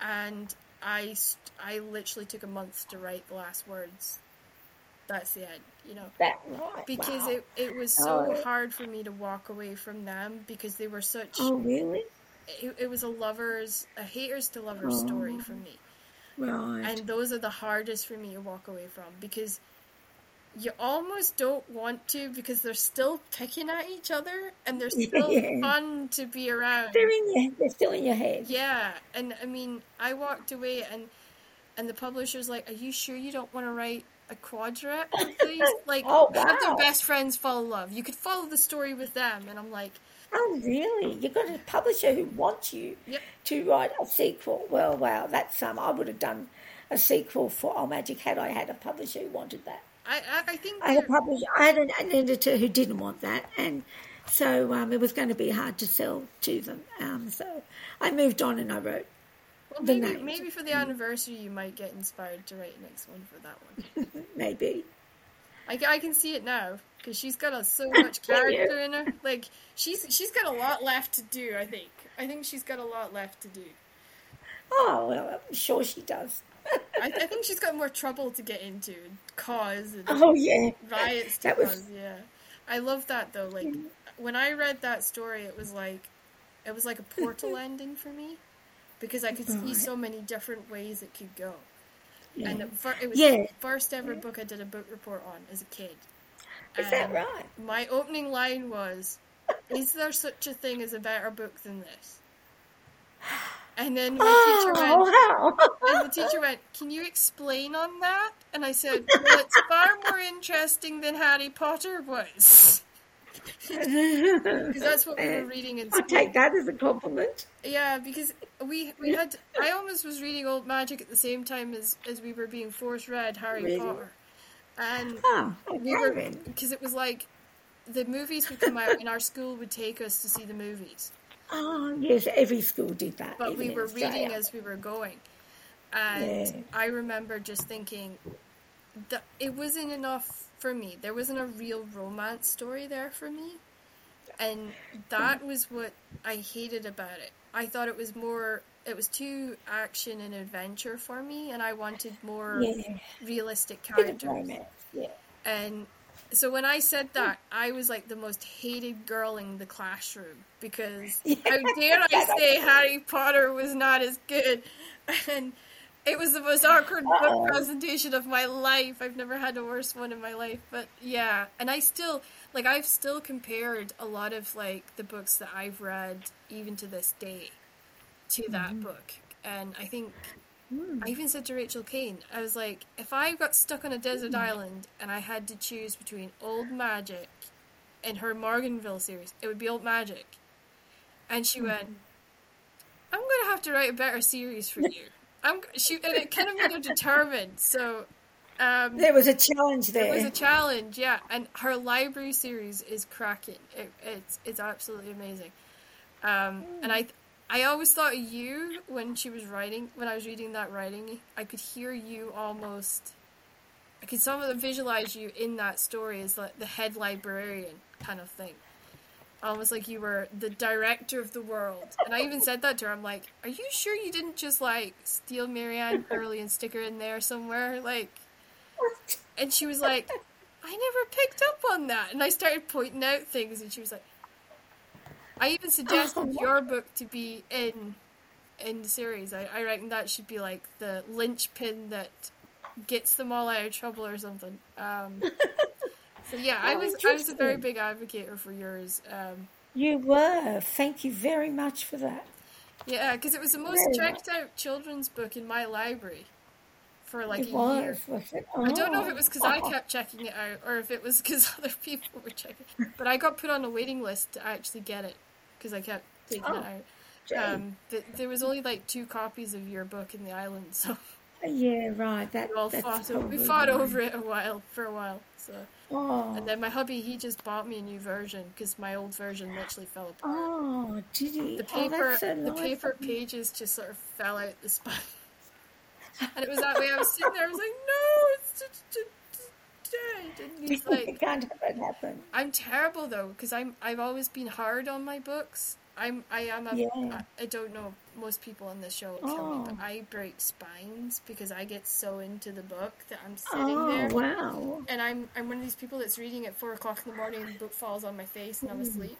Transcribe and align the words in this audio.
and 0.00 0.54
I 0.82 1.14
st- 1.14 1.50
I 1.64 1.78
literally 1.80 2.26
took 2.26 2.42
a 2.42 2.46
month 2.48 2.88
to 2.88 2.98
write 2.98 3.26
the 3.28 3.34
last 3.34 3.66
words. 3.68 4.18
That's 5.08 5.32
the 5.34 5.42
end, 5.50 5.60
you 5.86 5.94
know, 5.94 6.10
That 6.18 6.36
because 6.86 7.22
wow. 7.24 7.30
it 7.30 7.46
it 7.56 7.76
was 7.76 7.92
so 7.92 8.26
Oh. 8.30 8.42
hard 8.42 8.72
for 8.72 8.86
me 8.86 9.02
to 9.02 9.10
walk 9.10 9.48
away 9.48 9.74
from 9.74 10.04
them 10.04 10.44
because 10.46 10.76
they 10.76 10.86
were 10.86 11.02
such. 11.02 11.38
Oh, 11.40 11.56
really? 11.56 12.02
It, 12.62 12.76
it 12.78 12.90
was 12.90 13.02
a 13.02 13.08
lovers, 13.08 13.86
a 13.96 14.02
haters 14.02 14.48
to 14.50 14.60
lovers 14.62 14.98
story 15.00 15.34
Oh. 15.36 15.40
for 15.40 15.52
me, 15.52 15.78
Right. 16.38 16.84
and 16.88 17.06
those 17.06 17.32
are 17.32 17.38
the 17.38 17.50
hardest 17.50 18.06
for 18.06 18.16
me 18.16 18.32
to 18.34 18.40
walk 18.40 18.68
away 18.68 18.86
from 18.86 19.04
because 19.20 19.60
you 20.58 20.70
almost 20.78 21.36
don't 21.36 21.68
want 21.70 22.06
to 22.08 22.28
because 22.30 22.60
they're 22.62 22.74
still 22.74 23.20
picking 23.36 23.70
at 23.70 23.88
each 23.88 24.10
other 24.10 24.52
and 24.66 24.80
they're 24.80 24.90
still 25.08 25.30
Yeah. 25.32 25.60
fun 25.60 26.08
to 26.12 26.26
be 26.26 26.50
around. 26.50 26.90
They're 26.92 27.08
in 27.10 27.34
your, 27.42 27.52
they're 27.58 27.70
still 27.70 27.92
in 27.92 28.04
your 28.04 28.14
head. 28.14 28.46
Yeah, 28.48 28.92
and 29.14 29.34
I 29.42 29.46
mean, 29.46 29.82
I 29.98 30.14
walked 30.14 30.52
away 30.52 30.84
and 30.90 31.04
and 31.76 31.88
the 31.88 31.94
publisher's 31.94 32.48
like, 32.50 32.68
"Are 32.68 32.74
you 32.74 32.92
sure 32.92 33.16
you 33.16 33.32
don't 33.32 33.52
want 33.54 33.66
to 33.66 33.72
write 33.72 34.04
a 34.30 34.34
quadrat, 34.34 35.06
please? 35.40 35.62
Like, 35.86 36.04
Oh, 36.06 36.30
have 36.34 36.60
their 36.60 36.76
best 36.76 37.02
friends 37.04 37.36
fall 37.36 37.62
in 37.64 37.70
love. 37.70 37.92
You 37.92 38.02
could 38.02 38.14
follow 38.14 38.46
the 38.46 38.58
story 38.58 38.92
with 38.94 39.14
them." 39.14 39.44
And 39.48 39.58
I'm 39.58 39.70
like, 39.70 39.92
Oh, 40.34 40.60
really? 40.64 41.14
You've 41.14 41.34
got 41.34 41.48
a 41.48 41.58
publisher 41.66 42.14
who 42.14 42.24
wants 42.24 42.72
you 42.72 42.96
Yep. 43.06 43.20
to 43.44 43.64
write 43.70 43.90
a 44.02 44.06
sequel. 44.06 44.66
Well, 44.70 44.96
wow, 44.96 45.26
that's 45.26 45.62
um, 45.62 45.78
I 45.78 45.90
would 45.90 46.08
have 46.08 46.18
done 46.18 46.48
a 46.90 46.96
sequel 46.98 47.48
for 47.50 47.76
Old 47.76 47.90
Magic 47.90 48.20
had 48.20 48.36
I 48.38 48.48
had 48.48 48.68
a 48.70 48.74
publisher 48.74 49.20
who 49.20 49.28
wanted 49.28 49.64
that. 49.64 49.82
I 50.06 50.16
I, 50.18 50.42
I 50.48 50.56
think 50.56 50.82
I 50.82 50.92
had 50.92 51.04
a 51.04 51.06
publisher, 51.06 51.46
I 51.56 51.64
had 51.64 51.78
an, 51.78 51.90
an 52.00 52.12
editor 52.12 52.56
who 52.56 52.68
didn't 52.68 52.98
want 52.98 53.20
that, 53.20 53.44
and 53.56 53.82
so 54.26 54.72
um, 54.72 54.92
it 54.92 55.00
was 55.00 55.12
going 55.12 55.28
to 55.28 55.34
be 55.34 55.50
hard 55.50 55.78
to 55.78 55.86
sell 55.86 56.24
to 56.42 56.60
them. 56.60 56.80
Um, 57.00 57.30
so 57.30 57.62
I 58.00 58.10
moved 58.10 58.42
on 58.42 58.58
and 58.58 58.72
I 58.72 58.78
wrote. 58.78 59.06
well, 59.70 59.82
maybe 59.82 60.00
names. 60.00 60.22
maybe 60.22 60.50
for 60.50 60.62
the 60.62 60.72
anniversary 60.72 61.34
you 61.34 61.50
might 61.50 61.76
get 61.76 61.92
inspired 61.92 62.46
to 62.46 62.56
write 62.56 62.76
the 62.76 62.82
next 62.82 63.08
one 63.08 63.26
for 63.30 63.40
that 63.42 63.58
one. 64.04 64.24
Maybe. 64.36 64.84
I, 65.68 65.78
I 65.86 65.98
can 65.98 66.14
see 66.14 66.34
it 66.34 66.44
now 66.44 66.78
because 66.98 67.18
she's 67.18 67.36
got 67.36 67.52
a, 67.52 67.64
so 67.64 67.90
much 67.94 68.22
character 68.22 68.78
in 68.78 68.92
her. 68.92 69.06
Like 69.22 69.46
she's 69.74 70.06
she's 70.08 70.30
got 70.30 70.46
a 70.46 70.56
lot 70.56 70.82
left 70.82 71.14
to 71.14 71.22
do. 71.22 71.56
I 71.58 71.66
think 71.66 71.90
I 72.18 72.26
think 72.26 72.44
she's 72.44 72.62
got 72.62 72.78
a 72.78 72.84
lot 72.84 73.12
left 73.12 73.42
to 73.42 73.48
do. 73.48 73.64
Oh, 74.72 75.06
well, 75.08 75.40
I'm 75.48 75.54
sure 75.54 75.84
she 75.84 76.00
does. 76.00 76.42
I, 77.00 77.06
I 77.06 77.26
think 77.26 77.44
she's 77.44 77.58
got 77.60 77.74
more 77.76 77.88
trouble 77.88 78.30
to 78.32 78.42
get 78.42 78.60
into, 78.62 78.94
cause 79.36 79.94
and 79.94 80.04
oh, 80.08 80.34
yeah. 80.34 80.70
riots 80.90 81.38
to 81.38 81.42
That 81.48 81.58
was- 81.58 81.68
cause. 81.68 81.90
Yeah, 81.94 82.16
I 82.68 82.78
love 82.78 83.06
that 83.08 83.32
though. 83.32 83.48
Like 83.52 83.74
when 84.16 84.36
I 84.36 84.52
read 84.52 84.82
that 84.82 85.02
story, 85.02 85.42
it 85.42 85.56
was 85.56 85.72
like 85.72 86.08
it 86.64 86.74
was 86.74 86.84
like 86.84 86.98
a 86.98 87.02
portal 87.02 87.56
ending 87.66 87.96
for 87.96 88.10
me 88.10 88.36
because 89.00 89.24
I 89.24 89.32
could 89.32 89.48
see 89.48 89.74
so 89.74 89.96
many 89.96 90.20
different 90.20 90.70
ways 90.70 91.02
it 91.02 91.12
could 91.12 91.34
go. 91.34 91.54
yeah. 92.36 92.50
And 92.50 92.60
it, 92.60 92.72
fir- 92.72 92.94
it 93.02 93.10
was 93.10 93.18
Yeah. 93.18 93.30
the 93.30 93.48
first 93.58 93.92
ever 93.92 94.14
book 94.14 94.38
I 94.38 94.44
did 94.44 94.60
a 94.60 94.64
book 94.64 94.86
report 94.90 95.24
on 95.26 95.40
as 95.50 95.60
a 95.62 95.66
kid. 95.66 95.96
Is 96.78 96.88
that 96.90 97.12
right? 97.12 97.44
My 97.62 97.86
opening 97.88 98.30
line 98.30 98.70
was, 98.70 99.18
"Is 99.68 99.92
there 99.92 100.12
such 100.12 100.46
a 100.46 100.54
thing 100.54 100.80
as 100.82 100.92
a 100.94 101.00
better 101.00 101.30
book 101.30 101.60
than 101.62 101.80
this?" 101.80 102.18
And 103.76 103.96
then 103.96 104.18
my 104.18 104.24
teacher 104.24 104.72
oh, 104.76 104.98
went, 104.98 105.12
Oh, 105.38 105.56
wow. 105.58 105.78
and 105.88 106.10
the 106.10 106.14
teacher 106.14 106.40
went, 106.40 106.58
"Can 106.78 106.90
you 106.90 107.04
explain 107.04 107.74
on 107.74 108.00
that?" 108.00 108.32
And 108.52 108.64
I 108.64 108.72
said, 108.72 109.04
"Well, 109.12 109.38
it's 109.38 109.60
far 109.68 109.88
more 110.08 110.18
interesting 110.18 111.00
than 111.00 111.14
Harry 111.14 111.48
Potter 111.48 112.02
was." 112.02 112.82
Because 113.68 114.82
that's 114.82 115.06
what 115.06 115.18
we 115.18 115.26
were 115.26 115.46
reading 115.46 115.78
in 115.78 115.88
I'll 115.92 116.02
take 116.02 116.34
that 116.34 116.54
as 116.54 116.68
a 116.68 116.72
compliment. 116.72 117.46
Yeah, 117.64 117.98
because 117.98 118.34
we 118.64 118.92
we 119.00 119.14
had 119.14 119.36
I 119.60 119.70
almost 119.70 120.04
was 120.04 120.20
reading 120.20 120.46
Old 120.46 120.66
Magic 120.66 121.00
at 121.00 121.08
the 121.08 121.16
same 121.16 121.44
time 121.44 121.72
as 121.74 121.96
as 122.08 122.20
we 122.20 122.32
were 122.32 122.46
being 122.46 122.70
force 122.70 123.08
read 123.08 123.36
Harry 123.38 123.64
Really? 123.64 123.78
Potter, 123.78 124.12
and 124.78 125.18
Oh, 125.24 125.54
we 125.70 125.96
were 125.96 126.12
because 126.44 126.72
it 126.72 126.82
was 126.82 126.92
like 126.92 127.26
the 127.86 128.04
movies 128.04 128.48
would 128.50 128.60
come 128.60 128.76
out 128.76 129.00
and 129.00 129.08
our 129.08 129.20
school 129.20 129.56
would 129.56 129.70
take 129.70 130.00
us 130.00 130.22
to 130.22 130.28
see 130.28 130.44
the 130.44 130.54
movies, 130.54 131.10
Oh, 131.52 131.94
yes, 131.98 132.26
every 132.34 132.62
school 132.62 132.88
did 132.88 133.18
that. 133.18 133.38
but 133.38 133.56
we 133.56 133.70
were 133.70 133.86
reading 133.86 134.32
as 134.32 134.52
we 134.52 134.60
were 134.60 134.76
going, 134.76 135.20
and 135.92 136.46
Yeah. 136.46 136.62
I 136.72 136.86
remember 136.86 137.38
just 137.38 137.68
thinking 137.68 138.18
that 139.10 139.22
it 139.38 139.54
wasn't 139.54 139.92
enough 139.92 140.44
for 140.58 140.74
me. 140.74 140.96
There 141.00 141.14
wasn't 141.14 141.38
a 141.38 141.46
real 141.46 141.84
romance 141.94 142.50
story 142.50 142.86
there 142.86 143.10
for 143.10 143.30
me, 143.30 143.52
and 144.38 144.72
that 145.10 145.42
mm. 145.42 145.46
was 145.46 145.70
what 145.70 145.92
I 146.24 146.36
hated 146.36 146.86
about 146.86 147.18
it. 147.18 147.32
I 147.54 147.66
thought 147.66 147.88
it 147.88 147.96
was 147.96 148.16
more. 148.16 148.62
It 148.84 148.96
was 148.96 149.06
too 149.06 149.56
action 149.68 150.20
and 150.20 150.34
adventure 150.34 150.98
for 150.98 151.22
me, 151.22 151.50
and 151.50 151.62
I 151.62 151.74
wanted 151.74 152.16
more 152.22 152.60
Yeah, 152.62 152.98
realistic 153.22 153.82
characters. 153.82 154.48
Yeah. 154.92 155.08
And 155.44 155.86
so 156.32 156.50
when 156.50 156.64
I 156.64 156.78
said 156.78 157.10
that, 157.12 157.38
I 157.50 157.72
was 157.72 157.88
like 157.88 158.08
the 158.08 158.16
most 158.16 158.42
hated 158.44 159.06
girl 159.06 159.36
in 159.36 159.58
the 159.58 159.66
classroom 159.66 160.44
because 160.60 161.20
how 161.44 161.58
dare 161.74 162.00
I 162.00 162.36
say 162.38 162.56
Harry 162.60 162.98
Potter 163.00 163.52
was 163.52 163.74
not 163.74 164.02
as 164.02 164.18
good? 164.28 164.62
And 165.28 165.52
it 166.04 166.18
was 166.18 166.32
the 166.32 166.40
most 166.40 166.64
awkward 166.64 167.04
book 167.04 167.48
presentation 167.48 168.14
of 168.14 168.26
my 168.26 168.46
life. 168.46 168.96
I've 169.00 169.16
never 169.16 169.36
had 169.36 169.56
a 169.56 169.64
worse 169.64 169.94
one 169.94 170.12
in 170.12 170.20
my 170.20 170.32
life. 170.32 170.60
But 170.70 170.86
yeah, 171.00 171.46
and 171.58 171.70
I 171.70 171.80
still 171.80 172.22
like 172.54 172.66
I've 172.66 172.86
still 172.86 173.20
compared 173.20 173.92
a 173.98 174.06
lot 174.06 174.32
of 174.32 174.54
like 174.56 174.96
the 174.96 175.04
books 175.04 175.36
that 175.38 175.50
I've 175.54 175.80
read 175.80 176.22
even 176.50 176.76
to 176.76 176.86
this 176.86 177.14
day 177.18 177.50
to 178.30 178.44
that 178.50 178.80
book. 178.80 179.14
And 179.44 179.74
I 179.78 179.84
think 179.84 180.12
I 181.02 181.08
even 181.08 181.28
said 181.28 181.44
to 181.46 181.54
Rachel 181.54 181.82
Caine, 181.82 182.18
I 182.32 182.40
was 182.40 182.54
like, 182.56 182.86
if 182.96 183.12
I 183.12 183.34
got 183.34 183.54
stuck 183.54 183.84
on 183.84 183.92
a 183.92 183.98
desert 183.98 184.34
island 184.34 184.86
and 185.00 185.10
I 185.10 185.18
had 185.18 185.46
to 185.48 185.56
choose 185.56 185.96
between 185.96 186.30
Old 186.40 186.70
Magic 186.70 187.28
and 188.04 188.18
her 188.18 188.34
Morganville 188.34 189.00
series, 189.00 189.34
it 189.42 189.46
would 189.48 189.58
be 189.58 189.68
Old 189.68 189.84
Magic. 189.84 190.26
And 191.28 191.46
she 191.46 191.60
went, 191.60 191.88
I'm 193.12 193.20
going 193.20 193.40
to 193.44 193.50
have 193.50 193.62
to 193.62 193.72
write 193.72 193.90
a 193.90 193.94
better 193.94 194.20
series 194.20 194.68
for 194.68 194.80
you. 194.80 195.04
I'm 195.44 195.60
she 195.76 195.96
and 195.96 196.14
it 196.14 196.30
kind 196.34 196.48
of 196.48 196.56
made 196.56 196.70
her 196.72 196.78
determined. 196.78 197.58
So 197.58 198.04
um, 198.60 198.96
There 198.96 199.12
was 199.12 199.26
a 199.26 199.34
challenge 199.34 199.88
there. 199.88 200.12
it 200.12 200.14
was 200.14 200.24
a 200.24 200.30
challenge, 200.30 200.96
yeah. 200.98 201.18
And 201.30 201.48
her 201.54 201.76
library 201.76 202.32
series 202.32 202.80
is 202.82 203.04
cracking. 203.06 203.58
It, 203.76 203.90
it's 204.04 204.38
it's 204.44 204.60
absolutely 204.60 205.10
amazing. 205.10 205.50
Um, 206.22 206.64
and 206.82 206.92
I 206.92 207.06
I 207.52 207.64
always 207.64 207.92
thought 207.92 208.14
of 208.14 208.18
you 208.18 208.80
when 208.88 209.14
she 209.14 209.28
was 209.28 209.44
writing 209.44 209.90
when 209.94 210.08
I 210.08 210.14
was 210.14 210.26
reading 210.26 210.54
that 210.54 210.72
writing. 210.72 211.20
I 211.36 211.44
could 211.44 211.60
hear 211.60 211.92
you 211.92 212.32
almost. 212.34 213.12
I 214.02 214.06
could 214.06 214.22
somewhat 214.22 214.56
visualize 214.56 215.14
you 215.14 215.30
in 215.38 215.56
that 215.56 215.78
story 215.78 216.22
as 216.22 216.38
like 216.38 216.58
the 216.58 216.64
head 216.64 216.96
librarian 216.96 217.74
kind 218.00 218.20
of 218.20 218.30
thing. 218.30 218.54
Almost 219.42 219.70
like 219.70 219.86
you 219.86 220.00
were 220.00 220.28
the 220.36 220.48
director 220.48 221.20
of 221.20 221.34
the 221.34 221.42
world. 221.42 221.84
And 222.06 222.14
I 222.14 222.22
even 222.22 222.40
said 222.40 222.62
that 222.62 222.78
to 222.78 222.86
her. 222.86 222.92
I'm 222.92 223.02
like, 223.02 223.24
are 223.44 223.50
you 223.50 223.66
sure 223.70 223.94
you 223.94 224.10
didn't 224.10 224.36
just 224.36 224.62
like 224.62 224.94
steal 225.04 225.46
Marianne 225.46 226.04
Curley 226.04 226.40
and 226.40 226.50
stick 226.50 226.72
her 226.72 226.80
in 226.80 226.98
there 226.98 227.20
somewhere? 227.20 227.82
Like, 227.82 228.08
and 229.36 229.52
she 229.52 229.66
was 229.66 229.78
like, 229.78 230.08
I 230.64 230.70
never 230.70 231.10
picked 231.10 231.42
up 231.42 231.60
on 231.70 231.88
that. 231.88 232.14
And 232.14 232.22
I 232.22 232.30
started 232.30 232.66
pointing 232.68 233.04
out 233.04 233.24
things, 233.24 233.60
and 233.60 233.70
she 233.70 233.80
was 233.80 233.92
like, 233.92 234.04
I 235.42 235.48
even 235.50 235.70
suggested 235.80 236.34
your 236.40 236.62
book 236.62 236.86
to 236.96 237.04
be 237.04 237.42
in 237.50 237.96
in 238.64 238.82
the 238.82 238.88
series. 238.88 239.34
I, 239.34 239.48
I 239.52 239.64
reckon 239.64 239.88
that 239.88 240.08
should 240.08 240.28
be 240.28 240.38
like 240.38 240.62
the 240.78 241.02
linchpin 241.10 241.90
that 241.90 242.10
gets 242.86 243.16
them 243.16 243.32
all 243.32 243.48
out 243.48 243.64
of 243.66 243.72
trouble 243.72 244.06
or 244.06 244.16
something. 244.18 244.58
Um, 244.78 245.20
so 246.30 246.36
yeah, 246.36 246.60
I 246.62 246.74
Oh, 246.74 246.78
was 246.78 246.94
I 247.04 247.12
was 247.14 247.28
a 247.28 247.34
very 247.34 247.56
big 247.56 247.76
advocate 247.76 248.38
for 248.38 248.52
yours. 248.52 249.02
Um, 249.10 249.48
You 249.74 249.98
were. 249.98 250.60
Thank 250.60 251.02
you 251.04 251.12
very 251.12 251.50
much 251.50 251.84
for 251.84 251.96
that. 251.96 252.24
yeah, 252.86 253.16
because 253.16 253.34
it 253.34 253.40
was 253.40 253.50
the 253.52 253.58
most 253.58 253.80
Very 253.96 254.12
checked 254.12 254.28
out 254.28 254.54
children's 254.56 255.08
book 255.08 255.36
in 255.36 255.46
my 255.46 255.64
library 255.64 256.24
for 257.04 257.26
like 257.26 257.40
it 257.40 257.50
a 257.50 257.54
was. 257.54 257.82
year. 257.82 257.98
Was 258.06 258.32
it? 258.32 258.46
I 258.56 258.70
don't 258.72 258.92
know 258.92 259.00
if 259.00 259.06
Oh. 259.08 259.10
it 259.10 259.16
was 259.16 259.28
because 259.28 259.42
I 259.42 259.60
kept 259.68 259.90
checking 259.90 260.26
it 260.26 260.34
out 260.34 260.60
or 260.64 260.76
if 260.78 260.90
it 260.92 261.02
was 261.02 261.20
because 261.20 261.52
other 261.58 261.74
people 261.82 262.20
were 262.22 262.30
checking. 262.30 262.64
But 262.96 263.06
I 263.08 263.16
got 263.16 263.38
put 263.38 263.50
on 263.50 263.64
a 263.64 263.70
waiting 263.70 264.02
list 264.02 264.32
to 264.34 264.46
actually 264.46 264.80
get 264.82 265.04
it 265.04 265.16
because 265.62 265.72
I 265.72 265.80
kept 265.80 266.04
taking 266.28 266.44
Oh, 266.46 266.56
it 266.58 266.64
out. 266.64 267.54
Um, 267.54 267.76
th- 267.90 268.04
there 268.16 268.28
was 268.28 268.42
only 268.42 268.60
like 268.62 268.84
two 268.88 269.06
copies 269.06 269.54
of 269.54 269.68
your 269.68 269.84
book 269.84 270.12
in 270.14 270.24
the 270.24 270.32
island, 270.32 270.66
so 270.72 270.96
Yeah, 271.46 271.90
right. 271.96 272.30
That, 272.32 272.48
we 272.50 272.54
all 272.56 272.68
fought. 272.70 273.08
o- 273.10 273.20
We 273.20 273.38
fought 273.38 273.68
right. 273.68 273.80
over 273.80 274.00
it 274.00 274.14
a 274.14 274.18
while 274.18 274.62
for 274.72 274.84
a 274.84 274.92
while. 274.92 275.20
So 275.38 275.52
Oh, 275.94 276.34
and 276.36 276.48
then 276.48 276.58
my 276.60 276.68
hubby 276.70 277.00
he 277.00 277.16
just 277.16 277.44
bought 277.44 277.68
me 277.68 277.78
a 277.78 277.82
new 277.82 277.98
version 278.00 278.44
because 278.54 278.78
my 278.78 278.94
old 278.94 279.14
version 279.14 279.54
literally 279.54 279.86
fell 279.86 280.08
apart. 280.10 280.34
oh, 280.36 281.02
did 281.12 281.32
he? 281.34 281.56
The 281.58 281.64
oh, 281.64 281.66
paper, 281.66 282.08
that's 282.10 282.20
so 282.20 282.34
the 282.34 282.50
nice 282.50 282.60
paper 282.60 282.96
pages 283.00 283.50
just 283.50 283.74
sort 283.74 283.90
of 283.90 283.96
fell 284.18 284.38
out 284.38 284.54
the 284.62 284.68
spine, 284.70 284.94
and 286.36 286.44
it 286.44 286.48
was 286.48 286.58
that 286.60 286.78
way. 286.78 286.90
I 286.92 286.96
was 286.98 287.12
sitting 287.12 287.32
there. 287.34 287.44
I 287.44 287.48
was 287.48 287.58
like, 287.58 287.76
"No, 287.86 288.26
it's 288.34 288.60
just, 288.60 288.82
just 288.92 289.08
dead." 289.92 290.50
And 290.58 290.68
he's 290.68 290.84
you 290.84 290.90
like, 290.90 291.20
that. 291.20 291.48
I'm 292.32 292.50
terrible 292.50 293.06
though 293.06 293.28
because 293.28 293.52
I'm 293.52 293.76
I've 293.82 294.00
always 294.00 294.28
been 294.28 294.46
hard 294.48 294.88
on 294.88 295.04
my 295.04 295.18
books. 295.18 295.76
I'm 295.96 296.24
I 296.30 296.42
am 296.42 296.66
a 296.66 296.74
Yeah. 296.74 296.88
I, 296.94 297.42
I 297.42 297.46
don't 297.46 297.74
know 297.74 297.92
most 298.16 298.40
people 298.42 298.66
on 298.68 298.80
this 298.80 298.94
show 298.94 299.12
will 299.20 299.28
kill 299.36 299.54
me, 299.58 299.64
but 299.66 299.74
Oh. 299.74 299.84
I 299.84 300.02
break 300.10 300.34
spines 300.38 301.20
because 301.26 301.52
I 301.52 301.64
get 301.64 301.86
so 301.86 302.18
into 302.18 302.50
the 302.50 302.62
book 302.62 302.92
that 303.10 303.18
I'm 303.26 303.36
sitting 303.36 303.76
Oh, 303.76 303.86
there 303.92 304.08
wow. 304.08 304.82
and 304.88 305.02
I'm 305.02 305.28
I'm 305.36 305.48
one 305.48 305.58
of 305.58 305.62
these 305.62 305.74
people 305.74 305.98
that's 305.98 306.18
reading 306.18 306.46
at 306.46 306.54
four 306.56 306.72
o'clock 306.72 307.00
in 307.04 307.10
the 307.12 307.16
morning 307.16 307.42
and 307.42 307.54
the 307.54 307.58
book 307.58 307.72
falls 307.72 308.04
on 308.04 308.16
my 308.16 308.24
face 308.24 308.62
and 308.62 308.70
I'm 308.70 308.80
asleep 308.80 309.18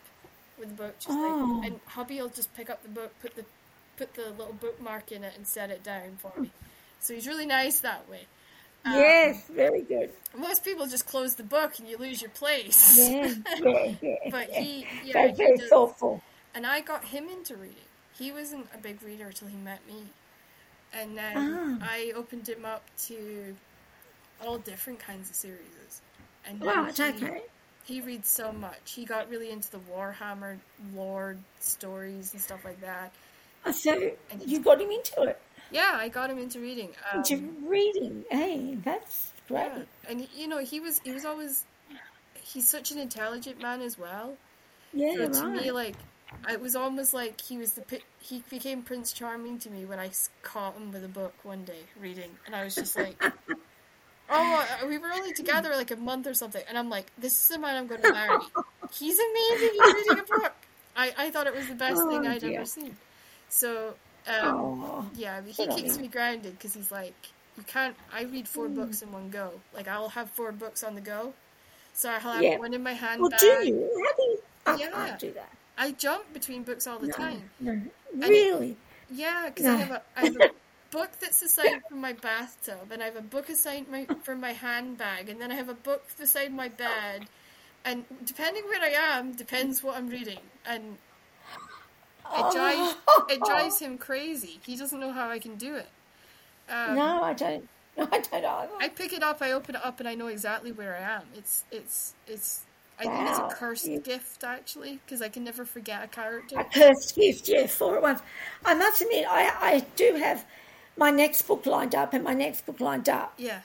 with 0.59 0.69
the 0.71 0.75
book 0.75 0.99
just 0.99 1.11
Oh. 1.11 1.59
like 1.61 1.71
and 1.71 1.81
hubby 1.87 2.21
will 2.23 2.29
just 2.31 2.55
pick 2.55 2.71
up 2.71 2.83
the 2.83 2.89
book, 2.89 3.13
put 3.21 3.35
the 3.37 3.45
put 3.99 4.15
the 4.15 4.31
little 4.31 4.55
bookmark 4.59 5.13
in 5.13 5.25
it 5.25 5.35
and 5.37 5.47
set 5.47 5.71
it 5.71 5.83
down 5.85 6.17
for 6.19 6.33
me. 6.41 6.51
So 7.01 7.13
he's 7.13 7.27
really 7.27 7.47
nice 7.47 7.81
that 7.81 8.09
way. 8.09 8.23
Yes, 8.85 9.47
very 9.49 9.83
good. 9.83 10.11
Most 10.37 10.65
people 10.65 10.87
just 10.87 11.07
close 11.07 11.35
the 11.35 11.43
book 11.45 11.79
and 11.79 11.89
you 11.89 11.97
lose 11.99 12.21
your 12.21 12.31
place. 12.31 12.97
Yeah, 12.99 13.35
yeah, 13.61 13.95
yeah. 14.03 14.15
But 14.31 14.51
he, 14.51 14.87
yeah, 15.05 15.13
They're 15.13 15.29
he 15.29 15.35
very 15.35 15.57
does. 15.59 15.69
thoughtful. 15.69 16.23
And 16.55 16.67
I 16.67 16.81
got 16.81 17.05
him 17.05 17.29
into 17.29 17.57
reading. 17.57 17.77
He 18.19 18.33
wasn't 18.33 18.67
a 18.75 18.79
big 18.79 19.03
reader 19.03 19.27
until 19.27 19.49
he 19.49 19.57
met 19.57 19.87
me. 19.87 20.05
And 20.93 21.17
then 21.17 21.79
Ah. 21.83 21.89
I 21.91 22.13
opened 22.15 22.49
him 22.49 22.65
up 22.65 22.83
to 23.07 23.57
all 24.45 24.59
different 24.59 24.99
kinds 24.99 25.31
of 25.31 25.37
series. 25.37 26.03
And 26.47 26.61
Right, 26.63 26.95
he, 26.97 27.03
okay. 27.05 27.43
he 27.85 28.01
reads 28.01 28.29
so 28.29 28.53
much. 28.53 28.93
He 28.95 29.05
got 29.05 29.31
really 29.31 29.51
into 29.51 29.71
the 29.71 29.79
Warhammer 29.79 30.59
Lord 30.95 31.39
stories 31.61 32.33
and 32.33 32.43
stuff 32.43 32.65
like 32.65 32.81
that. 32.81 33.13
So 33.73 34.11
you 34.45 34.59
got 34.61 34.81
him 34.81 34.91
into 34.91 35.23
it, 35.23 35.41
Yeah, 35.73 35.93
I 35.95 36.09
got 36.09 36.31
him 36.31 36.39
into 36.39 36.61
reading. 36.61 36.91
Um, 37.13 37.23
into 37.25 37.37
reading. 37.67 38.25
Hey, 38.31 38.77
that's 38.85 39.33
great. 39.49 39.67
yeah. 39.67 39.83
And 40.09 40.27
you 40.37 40.49
know, 40.49 40.59
he 40.59 40.81
was 40.81 41.01
he 41.05 41.13
was 41.13 41.25
always 41.25 41.65
he's 42.43 42.69
such 42.69 42.91
an 42.91 42.99
intelligent 42.99 43.61
man 43.61 43.81
as 43.81 43.99
well. 43.99 44.35
Yeah, 44.93 45.15
So 45.17 45.29
to 45.29 45.47
right. 45.47 45.63
me, 45.63 45.71
like, 45.73 45.97
it 46.49 46.61
was 46.61 46.75
almost 46.77 47.15
like 47.15 47.41
he 47.41 47.59
was 47.59 47.73
the 47.75 48.01
he 48.21 48.43
became 48.51 48.83
Prince 48.83 49.13
Charming 49.13 49.59
to 49.61 49.71
me 49.71 49.85
when 49.85 49.99
I 49.99 50.11
caught 50.43 50.77
him 50.77 50.93
with 50.93 51.05
a 51.05 51.09
book 51.09 51.35
one 51.45 51.65
day 51.65 51.81
reading, 52.01 52.31
and 52.47 52.55
I 52.55 52.65
was 52.65 52.79
just 52.79 52.97
like, 52.97 53.17
oh, 54.29 54.67
uh, 54.83 54.87
we 54.87 54.99
were 54.99 55.13
only 55.13 55.33
together 55.33 55.71
like 55.77 55.91
a 55.91 55.97
month 55.97 56.27
or 56.27 56.35
something, 56.35 56.63
and 56.69 56.79
I'm 56.79 56.89
like, 56.91 57.11
this 57.19 57.33
is 57.33 57.49
the 57.49 57.59
man 57.59 57.77
I'm 57.77 57.87
going 57.87 58.03
to 58.03 58.09
marry. 58.09 58.41
He's 58.93 59.19
amazing. 59.19 59.71
He's 59.75 59.93
reading 59.93 60.19
a 60.19 60.25
book. 60.25 60.53
I 60.97 61.13
I 61.17 61.31
thought 61.31 61.47
it 61.47 61.55
was 61.55 61.69
the 61.69 61.75
best 61.75 61.99
Oh, 61.99 62.09
thing 62.09 62.27
I'd 62.27 62.41
dear. 62.41 62.59
ever 62.59 62.65
seen. 62.65 62.97
So. 63.49 63.95
Um, 64.27 65.11
yeah, 65.17 65.41
but 65.41 65.51
he 65.51 65.67
keeps 65.67 65.99
me 65.99 66.09
grounded 66.09 66.53
because 66.59 66.75
he's 66.75 66.91
like, 66.93 67.15
you 67.57 67.63
can't. 67.65 67.97
I 68.13 68.23
read 68.23 68.49
four 68.49 68.69
Mm. 68.69 68.75
books 68.77 69.03
in 69.03 69.13
one 69.13 69.31
go. 69.31 69.51
Like 69.75 69.89
I'll 69.89 70.09
have 70.11 70.31
four 70.31 70.53
books 70.53 70.83
on 70.83 70.95
the 70.95 71.01
go, 71.01 71.33
so 71.95 72.11
I'll 72.11 72.21
have 72.21 72.43
Yeah. 72.43 72.59
one 72.59 72.73
in 72.75 72.83
my 72.83 72.93
handbag. 72.93 73.21
well, 73.21 73.31
do 73.63 73.69
you? 73.69 74.03
How 74.05 74.13
do 74.17 74.23
you? 74.23 74.39
I 74.67 74.77
Yeah. 74.79 74.91
can't 74.91 75.19
do 75.19 75.33
that. 75.33 75.51
I 75.77 75.91
jump 75.93 76.33
between 76.33 76.63
books 76.63 76.87
all 76.87 76.99
the 76.99 77.09
No, 77.09 77.13
time. 77.15 77.51
no, 77.61 77.81
really. 78.29 78.77
Yeah, 79.11 79.47
because 79.49 79.67
No. 79.67 79.75
I 79.75 79.77
have 79.79 79.91
a 79.91 80.03
I 80.17 80.23
have 80.23 80.37
a 80.37 80.45
book 80.91 81.11
that's 81.21 81.43
assigned 81.43 81.83
for 81.89 81.97
my 81.97 82.13
bathtub, 82.13 82.91
and 82.93 83.03
I 83.03 83.07
have 83.07 83.17
a 83.17 83.23
book 83.23 83.49
assigned 83.49 83.89
my, 83.89 84.07
for 84.23 84.35
my 84.37 84.53
handbag, 84.53 85.29
and 85.29 85.41
then 85.41 85.51
I 85.51 85.55
have 85.57 85.69
a 85.69 85.75
book 85.75 86.03
beside 86.19 86.53
my 86.53 86.69
bed. 86.69 87.27
And 87.85 88.05
depending 88.25 88.63
where 88.65 88.81
I 88.81 88.91
am, 89.19 89.33
depends 89.33 89.83
what 89.83 89.97
I'm 89.97 90.09
reading, 90.09 90.39
and 90.65 90.97
it 92.35 92.53
drives 92.55 92.97
it 93.31 93.41
drives 93.47 93.79
him 93.79 93.99
crazy. 93.99 94.61
He 94.65 94.77
doesn't 94.77 94.99
know 94.99 95.13
how 95.13 95.29
I 95.29 95.39
can 95.39 95.57
do 95.57 95.77
it. 95.77 95.89
Um, 96.71 96.97
No, 96.97 97.23
I 97.23 97.33
don't. 97.35 97.69
No, 97.99 98.09
I 98.11 98.21
don't 98.21 98.45
either. 98.45 98.73
I 98.81 98.89
pick 98.89 99.13
it 99.13 99.23
up, 99.23 99.43
I 99.43 99.53
open 99.53 99.75
it 99.75 99.85
up, 99.85 100.01
and 100.01 100.09
I 100.09 100.15
know 100.15 100.29
exactly 100.29 100.73
where 100.73 100.97
I 100.97 101.17
am. 101.17 101.23
It's 101.37 101.65
it's 101.71 102.15
it's. 102.27 102.63
I 102.99 103.03
think 103.05 103.29
it's 103.29 103.39
a 103.39 103.49
cursed 103.55 103.87
You- 103.87 104.01
gift 104.01 104.45
actually, 104.45 104.99
because 105.05 105.21
I 105.21 105.29
can 105.29 105.45
never 105.45 105.65
forget 105.67 106.03
a 106.03 106.07
character. 106.07 106.59
a 106.59 106.65
cursed 106.65 107.15
gift, 107.17 107.49
yeah, 107.49 107.67
four 107.67 107.97
at 107.97 108.03
once. 108.03 108.21
I 108.65 108.73
must 108.75 109.03
admit, 109.03 109.27
I, 109.29 109.51
I 109.61 109.87
do 109.97 110.15
have 110.15 110.45
my 110.97 111.11
next 111.11 111.43
book 111.43 111.67
lined 111.67 111.95
up 111.95 112.15
and 112.15 112.23
my 112.25 112.33
next 112.35 112.65
book 112.65 112.81
lined 112.81 113.09
up. 113.11 113.35
Yeah. 113.37 113.61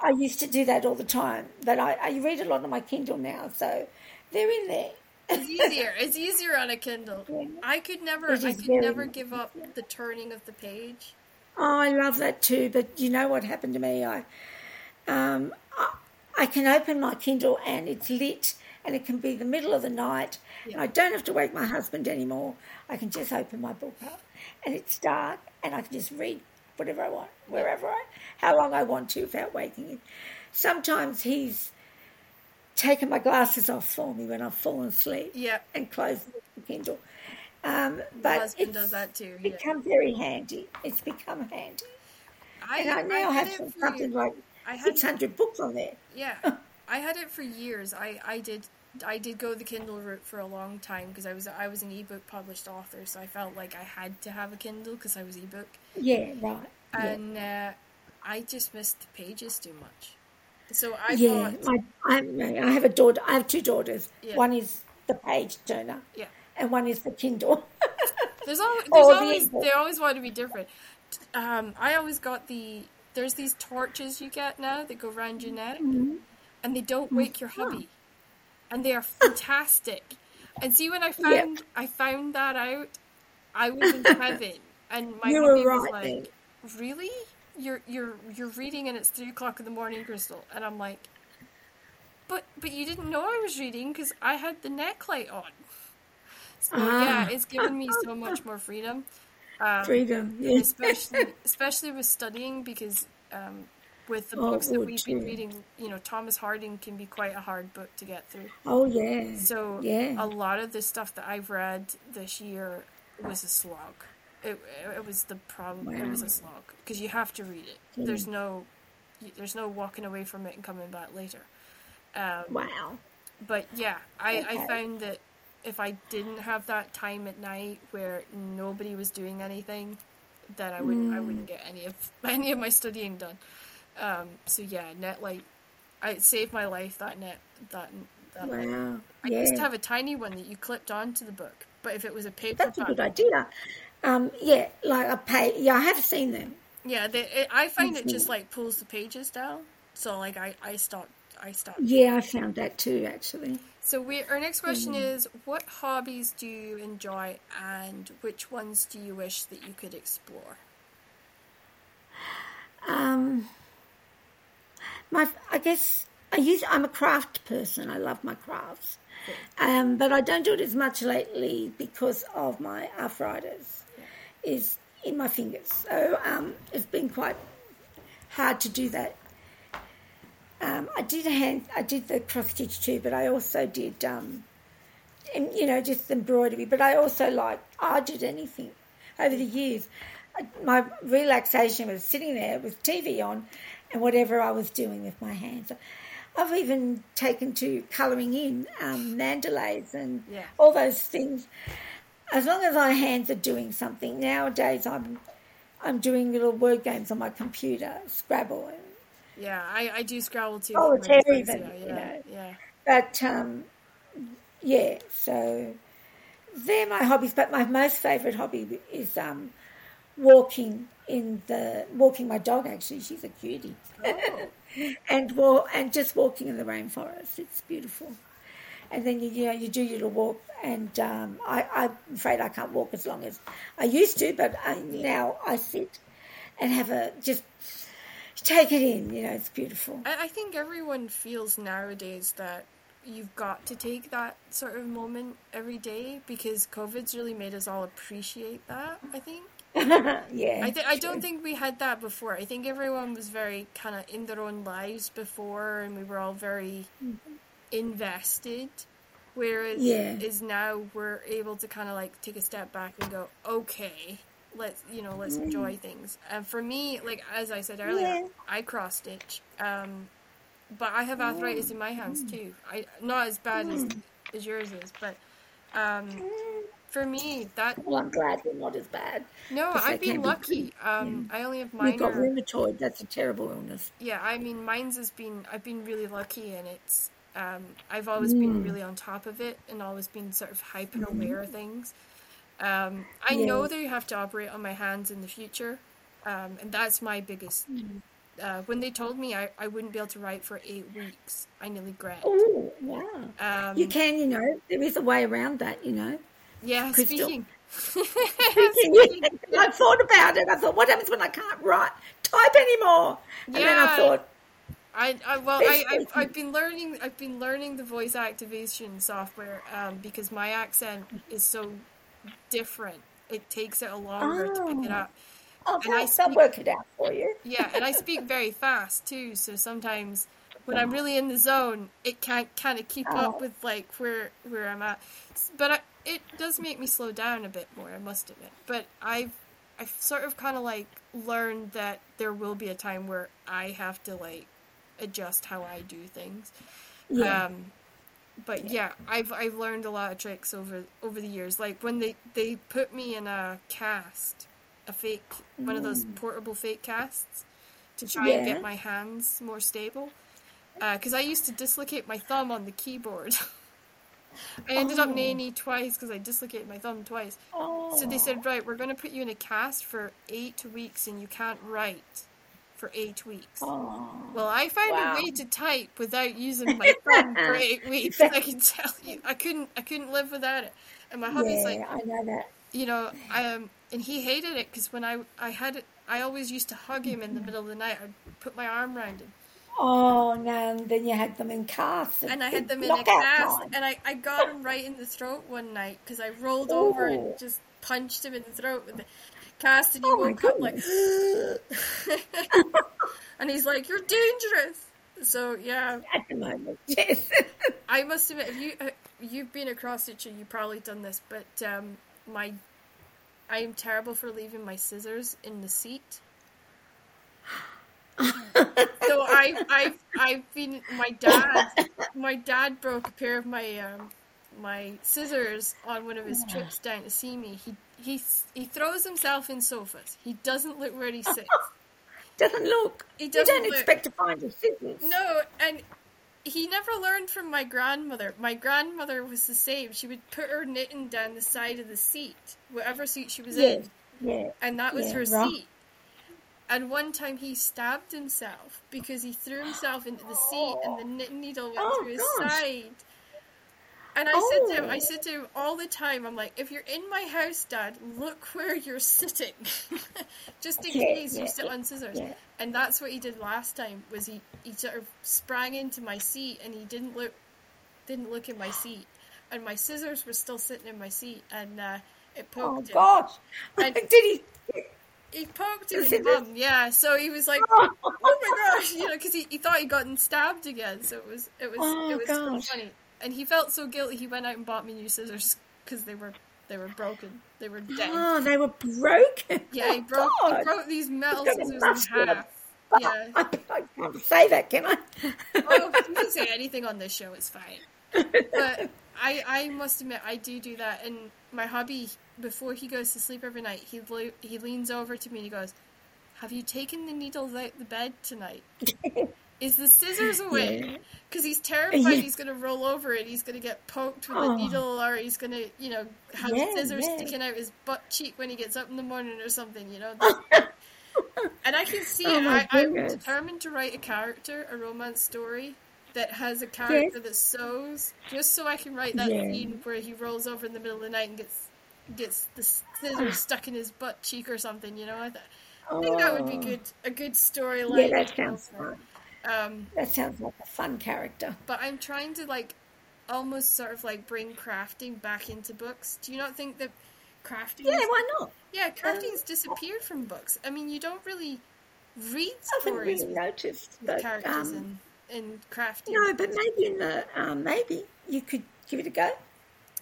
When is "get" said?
74.30-74.58, 108.04-108.28, 131.46-131.62, 358.54-358.62, 513.62-513.86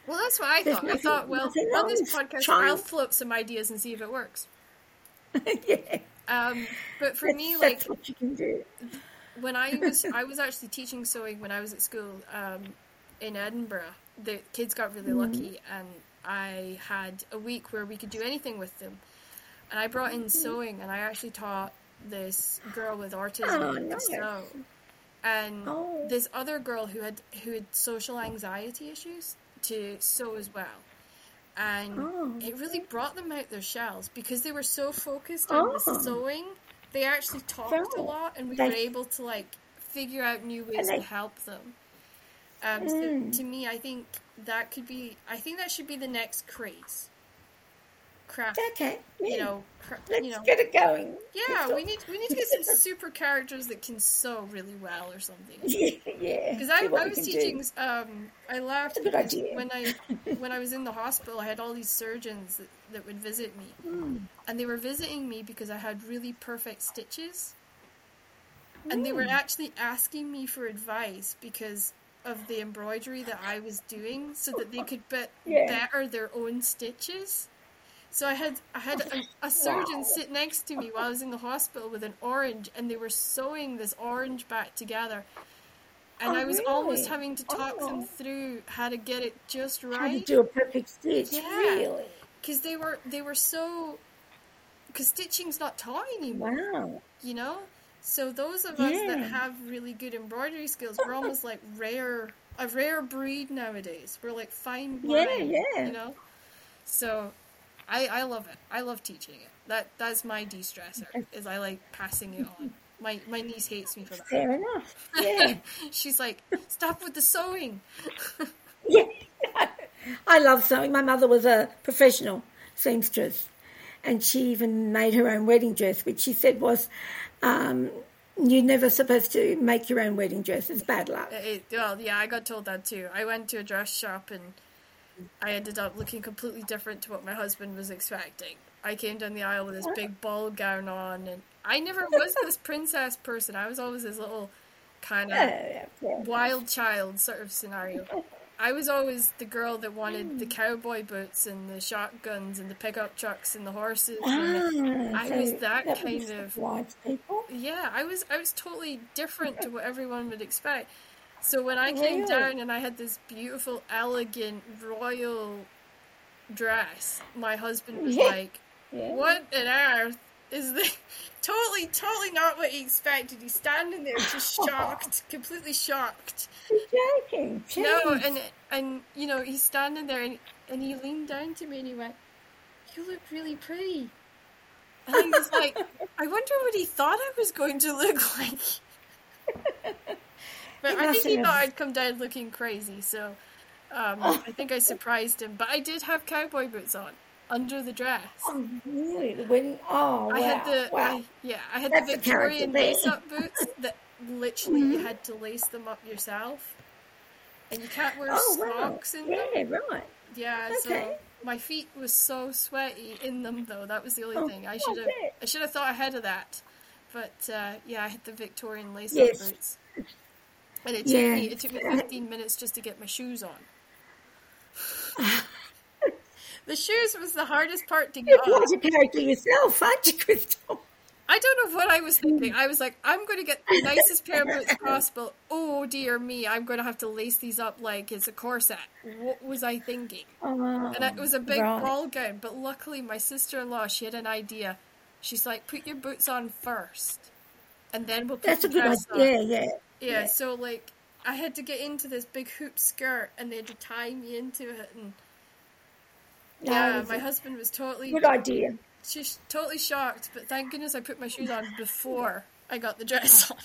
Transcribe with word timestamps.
Well, 0.07 0.19
that's 0.19 0.41
what 0.41 0.49
I 0.49 0.63
There's 0.63 0.79
thought. 0.79 0.91
I 0.91 0.97
thought, 0.97 1.29
well, 1.29 1.45
nothing 1.45 1.69
on 1.77 1.87
this 1.89 2.15
podcast, 2.15 2.41
Try. 2.43 2.67
I'll 2.67 2.79
float 2.79 3.13
some 3.13 3.31
ideas 3.31 3.71
and 3.71 3.79
see 3.79 3.93
if 3.93 4.01
it 4.01 4.11
works. 4.11 4.49
yeah, 5.69 5.99
Um, 6.27 6.67
but 6.99 7.15
for 7.15 7.27
that's, 7.27 7.37
me, 7.37 7.57
that's 7.61 7.87
like 7.89 7.99
what 7.99 8.09
you 8.09 8.15
can 8.15 8.35
do. 8.35 8.65
When 9.41 9.57
I 9.57 9.75
was, 9.81 10.05
I 10.05 10.25
was 10.25 10.39
actually 10.39 10.69
teaching 10.69 11.05
sewing 11.05 11.41
when 11.41 11.51
I 11.51 11.61
was 11.61 11.73
at 11.73 11.81
school 11.83 12.21
um, 12.33 12.63
in 13.21 13.37
Edinburgh. 13.37 13.93
The 14.23 14.41
kids 14.53 14.75
got 14.75 14.95
really 14.95 15.13
Mm. 15.13 15.17
lucky, 15.33 15.61
and 15.73 15.87
I 16.25 16.79
had 16.89 17.25
a 17.33 17.39
week 17.39 17.73
where 17.73 17.85
we 17.85 17.97
could 17.97 18.11
do 18.11 18.21
anything 18.23 18.59
with 18.59 18.77
them. 18.79 18.99
And 19.71 19.79
I 19.79 19.87
brought 19.87 20.13
in 20.13 20.29
sewing, 20.29 20.81
and 20.81 20.91
I 20.91 20.99
actually 20.99 21.31
taught 21.31 21.73
this 22.09 22.61
girl 22.75 22.97
with 22.97 23.13
autism 23.13 23.61
Oh, 23.61 23.75
to 23.75 23.81
nice. 23.81 24.07
sew, 24.07 24.43
and 25.23 25.69
Oh. 25.69 26.07
this 26.09 26.29
other 26.33 26.59
girl 26.59 26.87
who 26.87 27.01
had 27.01 27.21
who 27.45 27.53
had 27.53 27.67
social 27.75 28.19
anxiety 28.19 28.89
issues 28.91 29.37
to 29.63 29.97
sew 30.01 30.37
as 30.37 30.53
well. 30.55 30.79
And 31.57 31.99
Oh. 31.99 32.35
it 32.41 32.57
really 32.57 32.81
brought 32.81 33.15
them 33.17 33.33
out 33.33 33.51
their 33.51 33.61
shells 33.63 34.09
because 34.15 34.43
they 34.43 34.53
were 34.53 34.63
so 34.63 34.93
focused 34.93 35.51
on 35.51 35.69
the 35.69 35.83
Oh. 35.87 35.99
sewing. 36.03 36.45
They 36.93 37.05
actually 37.05 37.41
talked 37.43 37.97
a 37.97 38.03
lot, 38.03 38.35
and 38.37 38.49
we 38.49 38.57
They- 38.57 38.69
were 38.69 38.75
able 38.75 39.05
to 39.05 39.23
like 39.23 39.57
figure 39.77 40.23
out 40.23 40.43
new 40.45 40.65
ways 40.65 40.89
they- 40.89 40.97
to 40.97 41.03
help 41.03 41.35
them. 41.45 41.75
Um, 42.63 42.89
so 42.89 42.95
Mm. 42.97 43.37
to 43.37 43.45
me, 43.45 43.67
I 43.69 43.79
think 43.79 44.07
that 44.37 44.71
could 44.71 44.87
be. 44.87 45.17
I 45.29 45.37
think 45.39 45.59
that 45.59 45.71
should 45.71 45.87
be 45.87 45.97
the 45.97 46.09
next 46.09 46.47
craze. 46.47 47.09
Craft, 48.29 48.61
Okay, 48.73 48.99
yeah. 49.21 49.27
you 49.29 49.39
know, 49.39 49.65
cra- 49.87 49.99
let's 50.11 50.25
you 50.25 50.31
know. 50.33 50.43
get 50.45 50.59
it 50.61 50.71
going. 50.73 51.15
Yeah, 51.35 51.67
Let's 51.67 51.73
we 51.73 51.85
need 51.85 51.99
we 52.11 52.19
need 52.19 52.29
to 52.29 52.37
get 52.37 52.47
some 52.47 52.63
super 52.77 53.09
characters 53.11 53.67
that 53.69 53.81
can 53.83 53.99
sew 53.99 54.43
really 54.51 54.75
well 54.83 55.11
or 55.13 55.19
something. 55.19 55.59
Yeah. 56.21 56.53
Because 56.53 56.69
I, 56.69 56.87
I 56.87 57.07
was 57.07 57.19
teaching. 57.19 57.63
Um, 57.79 58.31
I 58.51 58.59
laughed 58.59 58.97
That's 58.97 59.07
a 59.07 59.11
good 59.11 59.13
because 59.13 59.35
idea. 59.35 59.55
when 59.57 59.71
I 59.73 59.95
when 60.39 60.53
I 60.53 60.59
was 60.59 60.73
in 60.73 60.85
the 60.85 60.93
hospital. 60.93 61.41
I 61.41 61.47
had 61.47 61.59
all 61.61 61.73
these 61.73 61.89
surgeons 61.89 62.59
that, 62.59 62.69
that 62.93 63.07
would 63.07 63.17
visit 63.19 63.57
me, 63.57 63.65
Mm. 63.87 64.21
and 64.47 64.59
they 64.61 64.67
were 64.67 64.77
visiting 64.77 65.29
me 65.29 65.43
because 65.43 65.71
I 65.71 65.77
had 65.79 66.03
really 66.05 66.33
perfect 66.35 66.83
stitches, 66.83 67.55
and 68.91 69.05
they 69.07 69.13
were 69.13 69.25
Mm. 69.25 69.31
actually 69.33 69.73
asking 69.79 70.31
me 70.31 70.45
for 70.47 70.67
advice 70.67 71.37
because 71.41 71.93
of 72.25 72.47
the 72.49 72.61
embroidery 72.61 73.23
that 73.23 73.41
I 73.47 73.61
was 73.61 73.81
doing, 73.89 74.35
so 74.35 74.53
that 74.59 74.71
they 74.73 74.83
could 74.83 75.09
be- 75.09 75.25
Yeah. 75.47 75.67
better 75.67 76.07
their 76.07 76.31
own 76.35 76.61
stitches. 76.63 77.49
So 78.11 78.27
I 78.27 78.35
had 78.35 78.55
I 78.75 78.79
had 78.81 79.01
a, 79.01 79.47
a 79.47 79.51
surgeon 79.65 79.99
Wow. 79.99 80.03
sit 80.03 80.33
next 80.33 80.67
to 80.69 80.77
me 80.77 80.91
while 80.93 81.05
I 81.05 81.09
was 81.09 81.23
in 81.23 81.31
the 81.31 81.39
hospital 81.39 81.89
with 81.89 82.03
an 82.03 82.15
orange, 82.21 82.71
and 82.77 82.91
they 82.91 82.97
were 82.97 83.11
sewing 83.11 83.77
this 83.77 83.95
orange 83.99 84.49
back 84.49 84.75
together. 84.75 85.25
And 86.21 86.33
Oh, 86.33 86.41
I 86.41 86.45
was 86.45 86.61
almost 86.67 87.07
having 87.09 87.37
to 87.37 87.45
talk 87.45 87.79
them 87.79 88.01
Oh. 88.01 88.03
through 88.03 88.63
how 88.67 88.89
to 88.89 88.97
get 88.97 89.23
it 89.23 89.35
just 89.47 89.85
right. 89.85 90.01
How 90.01 90.09
to 90.09 90.21
do 90.21 90.41
a 90.41 90.45
perfect 90.45 90.89
stitch? 90.89 91.33
Yeah. 91.33 91.43
Really? 91.57 92.05
because 92.41 92.61
they 92.61 92.77
were 92.77 92.99
they 93.05 93.21
were 93.21 93.35
so 93.35 93.99
because 94.89 95.09
stitching's 95.09 95.61
not 95.61 95.77
taught 95.79 96.07
anymore, 96.19 96.73
Wow. 96.73 97.03
you 97.23 97.35
know. 97.35 97.59
So 98.01 98.33
those 98.33 98.65
of 98.65 98.81
us 98.81 98.99
that 99.07 99.19
have 99.21 99.55
really 99.69 99.93
good 99.93 100.15
embroidery 100.15 100.67
skills, 100.67 100.99
we're 101.05 101.15
almost 101.15 101.45
like 101.45 101.61
rare 101.77 102.31
a 102.59 102.67
rare 102.69 103.03
breed 103.03 103.51
nowadays. 103.51 104.19
We're 104.23 104.33
like 104.33 104.51
fine 104.51 105.01
Yeah, 105.05 105.37
yeah. 105.37 105.87
you 105.87 105.93
know. 105.93 106.15
So 106.85 107.33
I 107.89 108.07
I 108.07 108.23
love 108.25 108.47
it. 108.49 108.59
I 108.71 108.81
love 108.83 109.03
teaching 109.03 109.37
it. 109.37 109.49
That 109.69 109.89
that's 109.99 110.25
my 110.25 110.45
de-stressor. 110.45 111.27
Is 111.33 111.47
I 111.47 111.59
like 111.59 111.81
passing 111.93 112.35
it 112.35 112.47
on. 112.59 112.73
My 113.01 113.21
my 113.29 113.41
niece 113.41 113.67
hates 113.67 113.97
me 113.97 114.05
for 114.05 114.15
that. 114.17 114.27
Fair 114.27 114.53
enough. 114.53 115.11
Yeah. 115.21 115.55
She's 115.91 116.19
like, 116.21 116.43
stop 116.69 117.03
with 117.03 117.15
the 117.15 117.23
sewing. 117.23 117.81
yeah. 118.89 119.05
I 120.27 120.39
love 120.39 120.65
sewing. 120.65 120.93
My 120.93 121.03
mother 121.03 121.27
was 121.27 121.45
a 121.45 121.69
professional 121.83 122.43
seamstress, 122.75 123.49
and 124.05 124.23
she 124.23 124.51
even 124.53 124.93
made 124.93 125.15
her 125.15 125.29
own 125.29 125.47
wedding 125.47 125.75
dress, 125.75 126.05
which 126.05 126.21
she 126.21 126.33
said 126.33 126.61
was, 126.61 126.89
um, 127.43 127.91
"You're 128.43 128.63
never 128.63 128.91
supposed 128.91 129.33
to 129.33 129.57
make 129.57 129.91
your 129.91 130.01
own 130.01 130.17
wedding 130.17 130.43
dress. 130.43 130.71
It's 130.71 130.83
bad 130.83 131.09
luck." 131.09 131.31
It, 131.33 131.65
well, 131.73 132.01
yeah, 132.01 132.19
I 132.19 132.27
got 132.27 132.47
told 132.47 132.65
that 132.67 132.85
too. 132.85 133.09
I 133.13 133.25
went 133.25 133.49
to 133.51 133.59
a 133.59 133.63
dress 133.63 133.95
shop 133.95 134.31
and 134.31 134.55
I 135.43 135.53
ended 135.53 135.79
up 135.79 135.97
looking 135.97 136.23
completely 136.23 136.63
different 136.63 137.03
to 137.03 137.11
what 137.13 137.25
my 137.25 137.35
husband 137.35 137.77
was 137.77 137.91
expecting. 137.91 138.57
I 138.85 138.95
came 138.95 139.19
down 139.19 139.35
the 139.35 139.43
aisle 139.43 139.67
with 139.67 139.75
this 139.75 139.87
big 139.95 140.21
ball 140.21 140.51
gown 140.51 140.89
on, 140.89 141.27
and 141.27 141.43
I 141.65 141.81
never 141.81 142.07
was 142.13 142.35
this 142.43 142.57
princess 142.57 143.17
person. 143.17 143.57
I 143.57 143.67
was 143.69 143.79
always 143.79 144.03
this 144.05 144.19
little 144.19 144.51
kind 145.03 145.31
of 145.31 145.37
Yeah, 145.39 145.69
yeah, 145.69 145.87
yeah. 146.03 146.19
wild 146.21 146.69
child 146.69 147.19
sort 147.21 147.41
of 147.41 147.53
scenario. 147.53 148.07
I 148.61 148.73
was 148.73 148.89
always 148.89 149.33
the 149.39 149.45
girl 149.45 149.79
that 149.79 149.93
wanted 149.93 150.41
the 150.41 150.47
cowboy 150.47 151.05
boots 151.05 151.47
and 151.47 151.71
the 151.71 151.81
shotguns 151.81 152.59
and 152.59 152.69
the 152.69 152.75
pickup 152.75 153.15
trucks 153.17 153.55
and 153.55 153.65
the 153.65 153.71
horses. 153.71 154.19
and 154.25 155.15
Ah, 155.15 155.21
I 155.23 155.29
so 155.29 155.37
was 155.41 155.53
that 155.55 155.87
would 155.87 155.97
kind 155.99 156.31
of- 156.31 156.59
yeah, 157.51 157.91
I 157.93 158.03
was 158.05 158.25
I 158.31 158.37
was 158.37 158.53
totally 158.53 158.99
different 159.15 159.61
to 159.63 159.69
what 159.69 159.85
everyone 159.85 160.29
would 160.31 160.43
expect. 160.43 160.91
So 161.41 161.63
when 161.63 161.79
I 161.79 161.93
came 161.93 162.21
Really? 162.21 162.27
down 162.27 162.59
and 162.61 162.71
I 162.71 162.79
had 162.79 162.97
this 162.97 163.19
beautiful, 163.29 163.83
elegant, 163.91 164.63
royal 164.83 165.61
dress, 166.53 167.23
my 167.35 167.57
husband 167.57 168.03
was 168.03 168.17
Yeah. 168.17 168.25
like, 168.27 168.61
Yeah. 168.93 169.11
"What 169.13 169.45
on 169.55 169.67
earth 169.67 170.19
is 170.51 170.73
this?" 170.73 170.97
Totally, 171.41 171.87
totally 171.87 172.31
not 172.33 172.59
what 172.59 172.71
he 172.71 172.83
expected. 172.83 173.39
He's 173.41 173.55
standing 173.55 174.05
there 174.05 174.17
just 174.19 174.55
shocked, 174.69 175.23
completely 175.31 175.73
shocked. 175.73 176.49
You're 176.69 176.81
joking. 177.31 177.65
No, 177.77 178.01
and 178.23 178.41
and 178.71 179.01
you 179.15 179.27
know 179.27 179.41
he's 179.41 179.63
standing 179.63 180.07
there 180.07 180.23
and 180.23 180.39
and 180.69 180.83
he 180.83 180.95
leaned 180.97 181.29
down 181.29 181.55
to 181.55 181.67
me 181.67 181.79
and 181.79 181.89
he 181.89 181.95
went, 181.95 182.15
"You 182.95 183.07
look 183.07 183.21
really 183.31 183.57
pretty." 183.57 184.11
And 185.07 185.17
I 185.17 185.39
was 185.39 185.51
like, 185.53 185.75
I 186.19 186.27
wonder 186.27 186.53
what 186.61 186.75
he 186.75 186.85
thought 186.85 187.19
I 187.19 187.31
was 187.39 187.51
going 187.51 187.79
to 187.79 187.97
look 187.97 188.39
like. 188.39 188.59
But 190.83 190.99
I 190.99 191.13
think 191.13 191.25
he 191.25 191.37
thought 191.37 191.55
I'd 191.55 191.77
come 191.77 191.93
down 191.93 192.19
looking 192.19 192.51
crazy, 192.51 193.01
so 193.01 193.35
um, 193.93 194.19
I 194.23 194.53
think 194.57 194.73
I 194.73 194.79
surprised 194.79 195.43
him. 195.43 195.55
But 195.57 195.69
I 195.71 195.81
did 195.81 196.03
have 196.03 196.27
cowboy 196.27 196.69
boots 196.69 196.95
on 196.95 197.11
under 197.51 197.83
the 197.83 197.93
dress. 197.93 198.23
Oh, 198.47 198.65
really? 198.87 199.35
Wedding? 199.47 199.79
Oh, 199.89 200.31
I 200.33 200.41
wow. 200.41 200.47
had 200.47 200.65
the 200.67 200.89
wow. 200.93 201.17
I, 201.19 201.25
yeah, 201.43 201.61
I 201.75 201.81
had 201.81 201.93
That's 201.93 202.11
the 202.11 202.17
Victorian 202.17 202.73
lace 202.73 203.07
up 203.07 203.29
boots 203.29 203.67
that 203.81 203.97
literally 204.29 204.81
you 204.81 204.99
had 204.99 205.23
to 205.25 205.35
lace 205.35 205.67
them 205.67 205.89
up 205.89 205.99
yourself, 206.09 206.75
and 207.73 207.83
you 207.83 207.89
can't 207.89 208.19
wear 208.19 208.29
oh, 208.33 208.57
wow. 208.61 208.91
socks 208.91 209.15
in 209.15 209.27
them. 209.27 209.39
Yeah, 209.55 209.65
right. 209.91 210.05
Yeah, 210.37 210.71
so 210.81 210.91
Okay. 210.91 211.17
my 211.45 211.59
feet 211.59 211.89
was 211.99 212.13
so 212.13 212.53
sweaty 212.53 213.19
in 213.25 213.43
them 213.43 213.65
though. 213.65 213.87
That 213.87 214.05
was 214.05 214.15
the 214.15 214.25
only 214.25 214.37
Oh, 214.37 214.49
thing. 214.49 214.67
I 214.67 214.75
I 214.75 214.79
should 214.79 214.99
have. 214.99 215.09
I 215.43 215.45
should 215.47 215.63
have 215.63 215.73
thought 215.73 215.91
ahead 215.91 216.15
of 216.15 216.23
that. 216.23 216.63
But 217.13 217.51
uh, 217.53 217.75
yeah, 217.87 218.05
I 218.05 218.09
had 218.09 218.25
the 218.25 218.33
Victorian 218.33 218.95
lace 218.95 219.15
Yes. 219.15 219.41
up 219.41 219.49
boots. 219.49 219.79
And 220.85 220.95
it 220.97 221.05
took 221.07 221.15
Yeah. 221.15 221.35
me 221.35 221.47
it 221.51 221.61
took 221.61 221.73
me 221.73 221.81
fifteen 221.81 222.29
minutes 222.31 222.57
just 222.57 222.75
to 222.77 222.81
get 222.81 222.99
my 223.01 223.07
shoes 223.07 223.43
on. 223.43 223.51
the 226.67 226.77
shoes 226.77 227.17
was 227.21 227.33
the 227.33 227.45
hardest 227.45 227.87
part 227.87 228.15
to 228.15 228.23
get 228.23 228.41
on. 228.41 228.63
a 228.75 228.79
character 228.79 229.21
yourself, 229.21 229.83
aren't 229.83 230.07
you, 230.07 230.13
Crystal? 230.19 230.81
I 231.31 231.39
don't 231.39 231.71
know 231.71 231.77
what 231.77 231.91
I 231.91 232.01
was 232.01 232.19
thinking. 232.19 232.55
I 232.55 232.67
was 232.67 232.81
like, 232.81 232.97
I'm 233.05 233.27
going 233.27 233.39
to 233.39 233.45
get 233.45 233.63
the 233.69 233.83
nicest 233.83 234.25
pair 234.25 234.43
of 234.43 234.49
boots 234.49 234.75
possible. 234.83 235.35
Oh 235.51 235.85
dear 235.85 236.19
me, 236.19 236.47
I'm 236.47 236.65
going 236.65 236.79
to 236.79 236.85
have 236.85 236.97
to 236.99 237.09
lace 237.09 237.37
these 237.37 237.59
up 237.59 237.79
like 237.83 238.11
it's 238.13 238.29
a 238.29 238.33
corset. 238.33 238.79
What 239.19 239.45
was 239.45 239.63
I 239.63 239.79
thinking? 239.79 240.25
Oh, 240.43 240.93
And 240.95 241.05
it 241.05 241.17
was 241.21 241.35
a 241.35 241.39
big 241.41 241.61
right. 241.61 241.83
ball 241.83 242.07
gown, 242.07 242.39
but 242.41 242.57
luckily 242.57 243.03
my 243.03 243.19
sister-in-law, 243.19 243.89
she 243.89 244.07
had 244.07 244.15
an 244.15 244.27
idea. 244.27 244.79
She's 245.21 245.45
like, 245.45 245.67
put 245.67 245.87
your 245.87 245.97
boots 245.97 246.29
on 246.31 246.49
first, 246.63 247.21
and 247.93 248.07
then 248.07 248.27
we'll 248.29 248.39
put 248.39 248.47
That's 248.47 248.63
the 248.63 248.69
a 248.69 248.71
good 248.71 248.83
dress 248.85 249.07
idea. 249.13 249.39
on. 249.41 249.49
Yeah, 249.51 249.61
yeah. 249.61 249.67
Yeah, 250.01 250.27
so 250.27 250.55
like 250.55 250.93
I 251.27 251.35
had 251.35 251.55
to 251.57 251.63
get 251.63 251.81
into 251.81 252.09
this 252.09 252.25
big 252.25 252.49
hoop 252.51 252.79
skirt, 252.79 253.31
and 253.39 253.51
they 253.51 253.57
had 253.57 253.67
to 253.69 253.75
tie 253.75 254.11
me 254.15 254.37
into 254.39 254.69
it, 254.71 254.91
and 254.95 255.13
No, 256.63 256.73
yeah, 256.73 257.05
my 257.09 257.19
husband 257.19 257.57
was 257.57 257.71
totally 257.71 258.11
good 258.11 258.25
idea. 258.25 258.75
she's 259.03 259.39
totally 259.49 259.79
shocked, 259.79 260.31
but 260.35 260.49
thank 260.49 260.71
goodness 260.71 260.95
I 260.95 261.01
put 261.01 261.21
my 261.21 261.29
shoes 261.29 261.51
on 261.51 261.67
before 261.77 262.45
I 262.71 262.79
got 262.79 262.99
the 262.99 263.05
dress 263.05 263.51
on. 263.51 263.59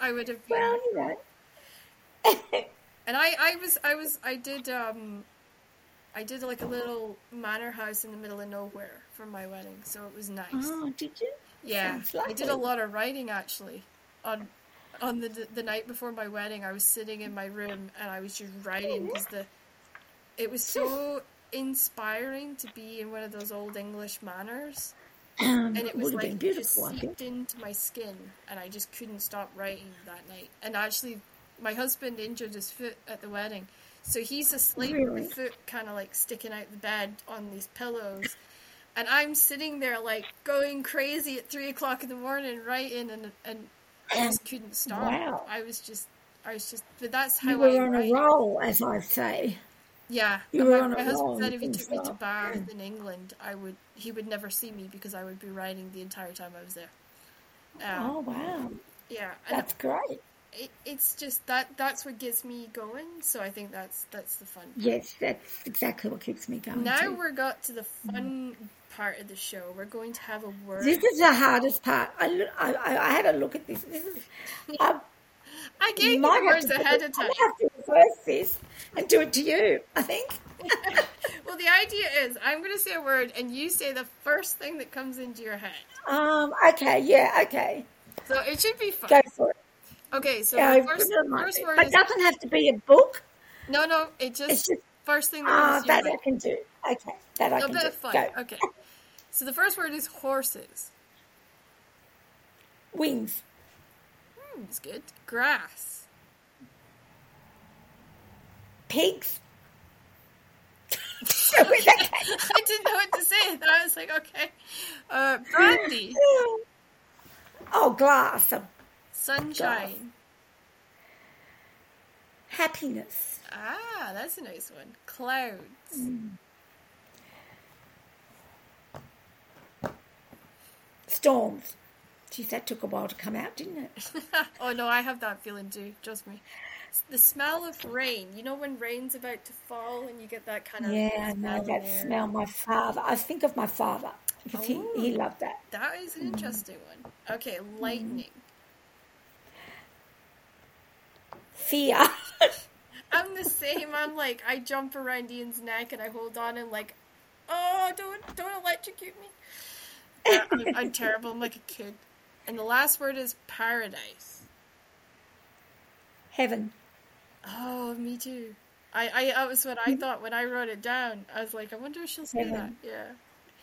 I 0.00 0.12
would 0.12 0.28
have 0.28 0.46
been. 0.48 0.58
Well, 0.58 0.80
you 0.92 0.94
know. 2.54 2.64
And 3.06 3.16
I, 3.16 3.34
I 3.40 3.56
was, 3.56 3.78
I 3.82 3.94
was, 3.94 4.18
I 4.22 4.36
did, 4.36 4.68
um, 4.68 5.24
I 6.14 6.22
did 6.24 6.42
like 6.42 6.60
a 6.60 6.66
little 6.66 7.16
manor 7.32 7.70
house 7.70 8.04
in 8.04 8.10
the 8.10 8.18
middle 8.18 8.40
of 8.40 8.48
nowhere 8.48 9.00
for 9.14 9.24
my 9.24 9.46
wedding, 9.46 9.78
so 9.82 10.04
it 10.06 10.14
was 10.14 10.28
nice. 10.28 10.46
oh, 10.54 10.92
did 10.96 11.12
you? 11.20 11.32
yeah, 11.64 12.00
I 12.26 12.32
did 12.34 12.48
a 12.50 12.54
lot 12.56 12.78
of 12.78 12.92
writing 12.92 13.30
actually. 13.30 13.82
On, 14.24 14.46
on 15.02 15.20
the 15.20 15.46
the 15.54 15.62
night 15.62 15.86
before 15.86 16.12
my 16.12 16.28
wedding, 16.28 16.64
I 16.64 16.72
was 16.72 16.84
sitting 16.84 17.20
in 17.22 17.34
my 17.34 17.46
room 17.46 17.90
and 18.00 18.10
I 18.10 18.20
was 18.20 18.36
just 18.38 18.52
writing 18.64 19.06
because 19.06 19.26
the, 19.26 19.46
it 20.36 20.50
was 20.50 20.64
so 20.64 21.22
inspiring 21.52 22.56
to 22.56 22.68
be 22.74 23.00
in 23.00 23.10
one 23.10 23.22
of 23.22 23.32
those 23.32 23.52
old 23.52 23.76
English 23.76 24.20
manors. 24.22 24.94
Um, 25.40 25.46
and 25.76 25.78
it 25.78 25.94
was 25.96 26.12
like 26.12 26.22
been 26.22 26.32
it 26.32 26.38
beautiful, 26.38 26.84
I 26.84 26.94
think. 26.94 27.18
seeped 27.18 27.20
into 27.20 27.58
my 27.58 27.72
skin, 27.72 28.16
and 28.48 28.58
I 28.58 28.68
just 28.68 28.90
couldn't 28.92 29.20
stop 29.20 29.50
writing 29.56 29.88
that 30.06 30.28
night. 30.28 30.50
And 30.62 30.74
actually, 30.76 31.20
my 31.60 31.74
husband 31.74 32.18
injured 32.18 32.54
his 32.54 32.70
foot 32.70 32.96
at 33.06 33.20
the 33.20 33.28
wedding, 33.28 33.68
so 34.02 34.20
he's 34.20 34.52
asleep 34.52 34.98
with 34.98 35.12
Really? 35.14 35.22
the 35.22 35.28
foot 35.28 35.66
kind 35.66 35.88
of 35.88 35.94
like 35.94 36.14
sticking 36.14 36.52
out 36.52 36.70
the 36.70 36.76
bed 36.78 37.14
on 37.28 37.50
these 37.52 37.68
pillows, 37.74 38.36
and 38.96 39.06
I'm 39.08 39.34
sitting 39.36 39.78
there 39.78 40.00
like 40.00 40.24
going 40.44 40.82
crazy 40.82 41.38
at 41.38 41.48
three 41.48 41.68
o'clock 41.68 42.02
in 42.02 42.08
the 42.08 42.16
morning 42.16 42.60
writing, 42.64 43.10
and 43.10 43.30
and 43.44 43.68
I 44.10 44.16
just 44.26 44.44
couldn't 44.44 44.74
stop. 44.74 45.02
Wow. 45.02 45.42
I 45.48 45.62
was 45.62 45.80
just, 45.80 46.08
I 46.44 46.54
was 46.54 46.70
just, 46.70 46.84
but 47.00 47.12
that's 47.12 47.38
how 47.38 47.50
You 47.50 47.62
I 47.64 47.74
were 47.74 47.82
on 47.82 47.92
write. 47.92 48.10
a 48.10 48.14
roll, 48.14 48.60
as 48.62 48.82
I 48.82 49.00
say. 49.00 49.58
Yeah, 50.10 50.40
You 50.52 50.64
were 50.64 50.78
my, 50.78 50.80
on 50.80 50.92
a 50.92 50.96
my 50.96 51.02
husband 51.04 51.20
roll 51.28 51.38
said 51.38 51.52
if 51.52 51.60
he 51.60 51.66
and 51.66 51.74
took 51.74 51.90
me 51.90 51.98
to. 52.04 52.12
Bath 52.14 52.68
in 52.68 52.80
England, 52.80 53.34
I 53.40 53.54
would 53.54 53.76
he 53.94 54.10
would 54.12 54.26
never 54.26 54.48
see 54.50 54.70
me 54.72 54.88
because 54.90 55.14
I 55.14 55.24
would 55.24 55.38
be 55.38 55.50
writing 55.50 55.90
the 55.92 56.00
entire 56.00 56.32
time 56.32 56.52
I 56.58 56.64
was 56.64 56.74
there. 56.74 56.90
Um, 57.82 58.10
Oh 58.10 58.20
wow, 58.20 58.70
yeah, 59.10 59.34
and 59.46 59.58
that's 59.58 59.74
great. 59.74 60.20
it, 60.52 60.70
it's 60.86 61.14
just 61.14 61.46
that 61.46 61.76
that's 61.76 62.04
what 62.06 62.18
gets 62.18 62.44
me 62.44 62.68
going. 62.72 63.06
So 63.22 63.40
I 63.40 63.50
think 63.50 63.70
that's 63.70 64.06
that's 64.10 64.36
the 64.36 64.46
fun. 64.46 64.74
Yes, 64.76 65.14
that's 65.20 65.62
exactly 65.66 66.10
what 66.10 66.20
keeps 66.20 66.48
me 66.48 66.58
going. 66.58 66.84
Now 66.84 67.00
too. 67.02 67.14
we're 67.16 67.32
got 67.32 67.62
to 67.64 67.72
the 67.72 67.84
fun 67.84 68.56
part 68.98 69.20
of 69.20 69.28
the 69.28 69.36
show. 69.36 69.62
We're 69.76 69.84
going 69.84 70.12
to 70.12 70.20
have 70.22 70.42
a 70.42 70.52
word. 70.66 70.84
This 70.84 70.98
is 71.02 71.18
the 71.20 71.32
hardest 71.32 71.84
part. 71.84 72.10
I, 72.18 72.46
I, 72.58 72.72
I 72.72 73.06
I 73.06 73.10
had 73.10 73.26
a 73.26 73.32
look 73.38 73.54
at 73.54 73.64
this. 73.66 73.82
This 73.82 74.04
is. 74.04 74.16
I 74.80 74.98
I 75.80 75.92
gave 75.96 76.14
you 76.14 76.22
the 76.22 76.28
words 76.44 76.68
ahead 76.68 77.00
of 77.02 77.12
time. 77.12 77.28
might 77.28 77.36
have 77.38 77.56
to 77.58 77.70
reverse 77.78 78.16
this 78.26 78.58
and 78.96 79.06
do 79.06 79.20
it 79.20 79.32
to 79.34 79.42
you. 79.42 79.80
I 79.94 80.02
think. 80.02 80.28
well, 81.46 81.56
the 81.56 81.68
idea 81.82 82.06
is 82.24 82.36
I'm 82.44 82.58
going 82.58 82.72
to 82.72 82.78
say 82.86 82.94
a 82.94 83.00
word, 83.00 83.32
and 83.38 83.54
you 83.54 83.70
say 83.70 83.92
the 83.92 84.06
first 84.24 84.58
thing 84.58 84.78
that 84.78 84.90
comes 84.90 85.18
into 85.18 85.42
your 85.42 85.58
head. 85.58 85.84
Um. 86.08 86.52
Okay. 86.70 86.98
Yeah. 87.00 87.38
Okay. 87.42 87.84
So 88.26 88.40
it 88.40 88.58
should 88.60 88.78
be 88.80 88.90
fun. 88.90 89.10
Go 89.10 89.20
for 89.32 89.50
it. 89.50 89.56
Okay, 90.12 90.42
so 90.42 90.56
Yeah, 90.56 90.80
the 90.80 90.86
first, 90.86 91.12
first 91.30 91.62
word 91.62 91.76
but 91.76 91.86
is 91.86 91.92
doesn't 91.92 92.20
have 92.22 92.38
to 92.40 92.48
be 92.48 92.68
a 92.70 92.78
book. 92.92 93.22
no, 93.68 93.84
no. 93.84 94.08
It 94.18 94.34
just, 94.34 94.50
It's 94.50 94.66
just- 94.68 94.80
first 95.04 95.30
thing 95.30 95.44
that 95.44 95.52
Ah, 95.52 95.66
comes 95.66 95.84
to 95.86 95.92
your 95.92 96.02
that 96.02 96.12
I 96.12 96.16
can 96.24 96.36
do. 96.38 96.56
Okay, 96.92 97.16
that 97.38 97.52
I 97.52 97.58
A 97.58 97.60
can 97.62 97.72
bit 97.72 97.80
do. 97.82 97.86
of 97.88 97.94
fun. 97.94 98.12
Go. 98.12 98.40
Okay. 98.42 98.58
So 99.30 99.44
the 99.44 99.52
first 99.52 99.76
word 99.78 99.92
is 99.92 100.06
horses. 100.06 100.90
Wings. 102.92 103.42
Hmm, 104.38 104.62
it's 104.64 104.78
good. 104.78 105.02
Grass. 105.26 106.06
Pigs. 108.88 109.38
I 111.58 112.62
didn't 112.66 112.84
know 112.84 112.92
what 112.92 113.12
to 113.12 113.24
say. 113.24 113.36
I 113.68 113.84
was 113.84 113.96
like, 113.96 114.10
okay. 114.10 114.50
Uh, 115.10 115.38
brandy. 115.52 116.14
Oh, 117.72 117.94
glass 117.96 118.52
Sunshine. 119.12 120.12
happiness. 122.48 123.40
Ah, 123.52 124.12
that's 124.14 124.38
a 124.38 124.42
nice 124.42 124.70
one. 124.70 124.94
Clouds. 125.06 125.60
Storms. 131.08 131.74
Geez, 132.30 132.48
that 132.50 132.66
took 132.66 132.82
a 132.82 132.86
while 132.86 133.08
to 133.08 133.14
come 133.14 133.34
out, 133.36 133.56
didn't 133.56 133.78
it? 133.78 134.10
oh 134.60 134.72
no, 134.72 134.86
I 134.86 135.00
have 135.00 135.20
that 135.20 135.42
feeling 135.42 135.70
too. 135.70 135.94
Trust 136.02 136.26
me. 136.26 136.42
The 137.10 137.18
smell 137.18 137.64
of 137.64 137.84
rain. 137.84 138.28
You 138.36 138.42
know 138.42 138.54
when 138.54 138.78
rain's 138.78 139.14
about 139.14 139.44
to 139.46 139.52
fall 139.52 140.06
and 140.08 140.20
you 140.20 140.26
get 140.26 140.46
that 140.46 140.64
kind 140.64 140.86
of 140.86 140.92
Yeah, 140.92 141.30
I 141.30 141.32
know 141.34 141.62
that 141.64 141.82
there? 141.84 142.00
smell. 142.02 142.26
My 142.28 142.46
father. 142.46 143.02
I 143.04 143.14
think 143.16 143.42
of 143.42 143.56
my 143.56 143.66
father 143.66 144.10
because 144.44 144.66
he, 144.66 144.84
he 144.96 145.14
Oh. 145.14 145.16
loved 145.16 145.40
that. 145.40 145.60
That 145.70 145.96
is 146.00 146.16
an 146.16 146.22
mm. 146.22 146.26
interesting 146.26 146.76
one. 146.86 147.12
Okay, 147.36 147.58
mm. 147.58 147.80
lightning. 147.80 148.30
Fear. 151.54 151.98
I'm 153.12 153.34
the 153.34 153.44
same. 153.44 153.88
I'm 153.94 154.16
like 154.16 154.42
I 154.46 154.58
jump 154.58 154.94
around 154.96 155.30
Ian's 155.30 155.60
neck 155.60 155.92
and 155.92 156.02
I 156.02 156.08
hold 156.08 156.36
on 156.38 156.56
and 156.58 156.70
like, 156.70 156.94
oh, 157.48 157.92
don't 157.96 158.36
don't 158.36 158.62
electrocute 158.62 159.18
me. 159.20 159.28
I'm, 160.28 160.76
I'm 160.76 160.92
terrible. 160.92 161.30
I'm 161.30 161.40
like 161.40 161.56
a 161.56 161.60
kid. 161.60 161.94
And 162.46 162.58
the 162.58 162.64
last 162.64 163.00
word 163.00 163.16
is 163.16 163.36
paradise. 163.46 164.42
Heaven. 166.30 166.72
Oh, 167.46 167.94
me 167.94 168.16
too. 168.16 168.54
I, 168.94 169.10
I 169.14 169.24
that 169.32 169.48
was 169.48 169.64
what 169.64 169.78
I 169.84 169.96
thought 169.96 170.22
when 170.22 170.32
I 170.32 170.44
wrote 170.44 170.68
it 170.68 170.80
down. 170.80 171.26
I 171.34 171.42
was 171.42 171.52
like, 171.52 171.72
I 171.72 171.76
wonder 171.76 172.02
if 172.02 172.10
she'll 172.10 172.26
say 172.26 172.44
that. 172.44 172.50
Heaven. 172.50 172.76
Yeah. 172.82 173.04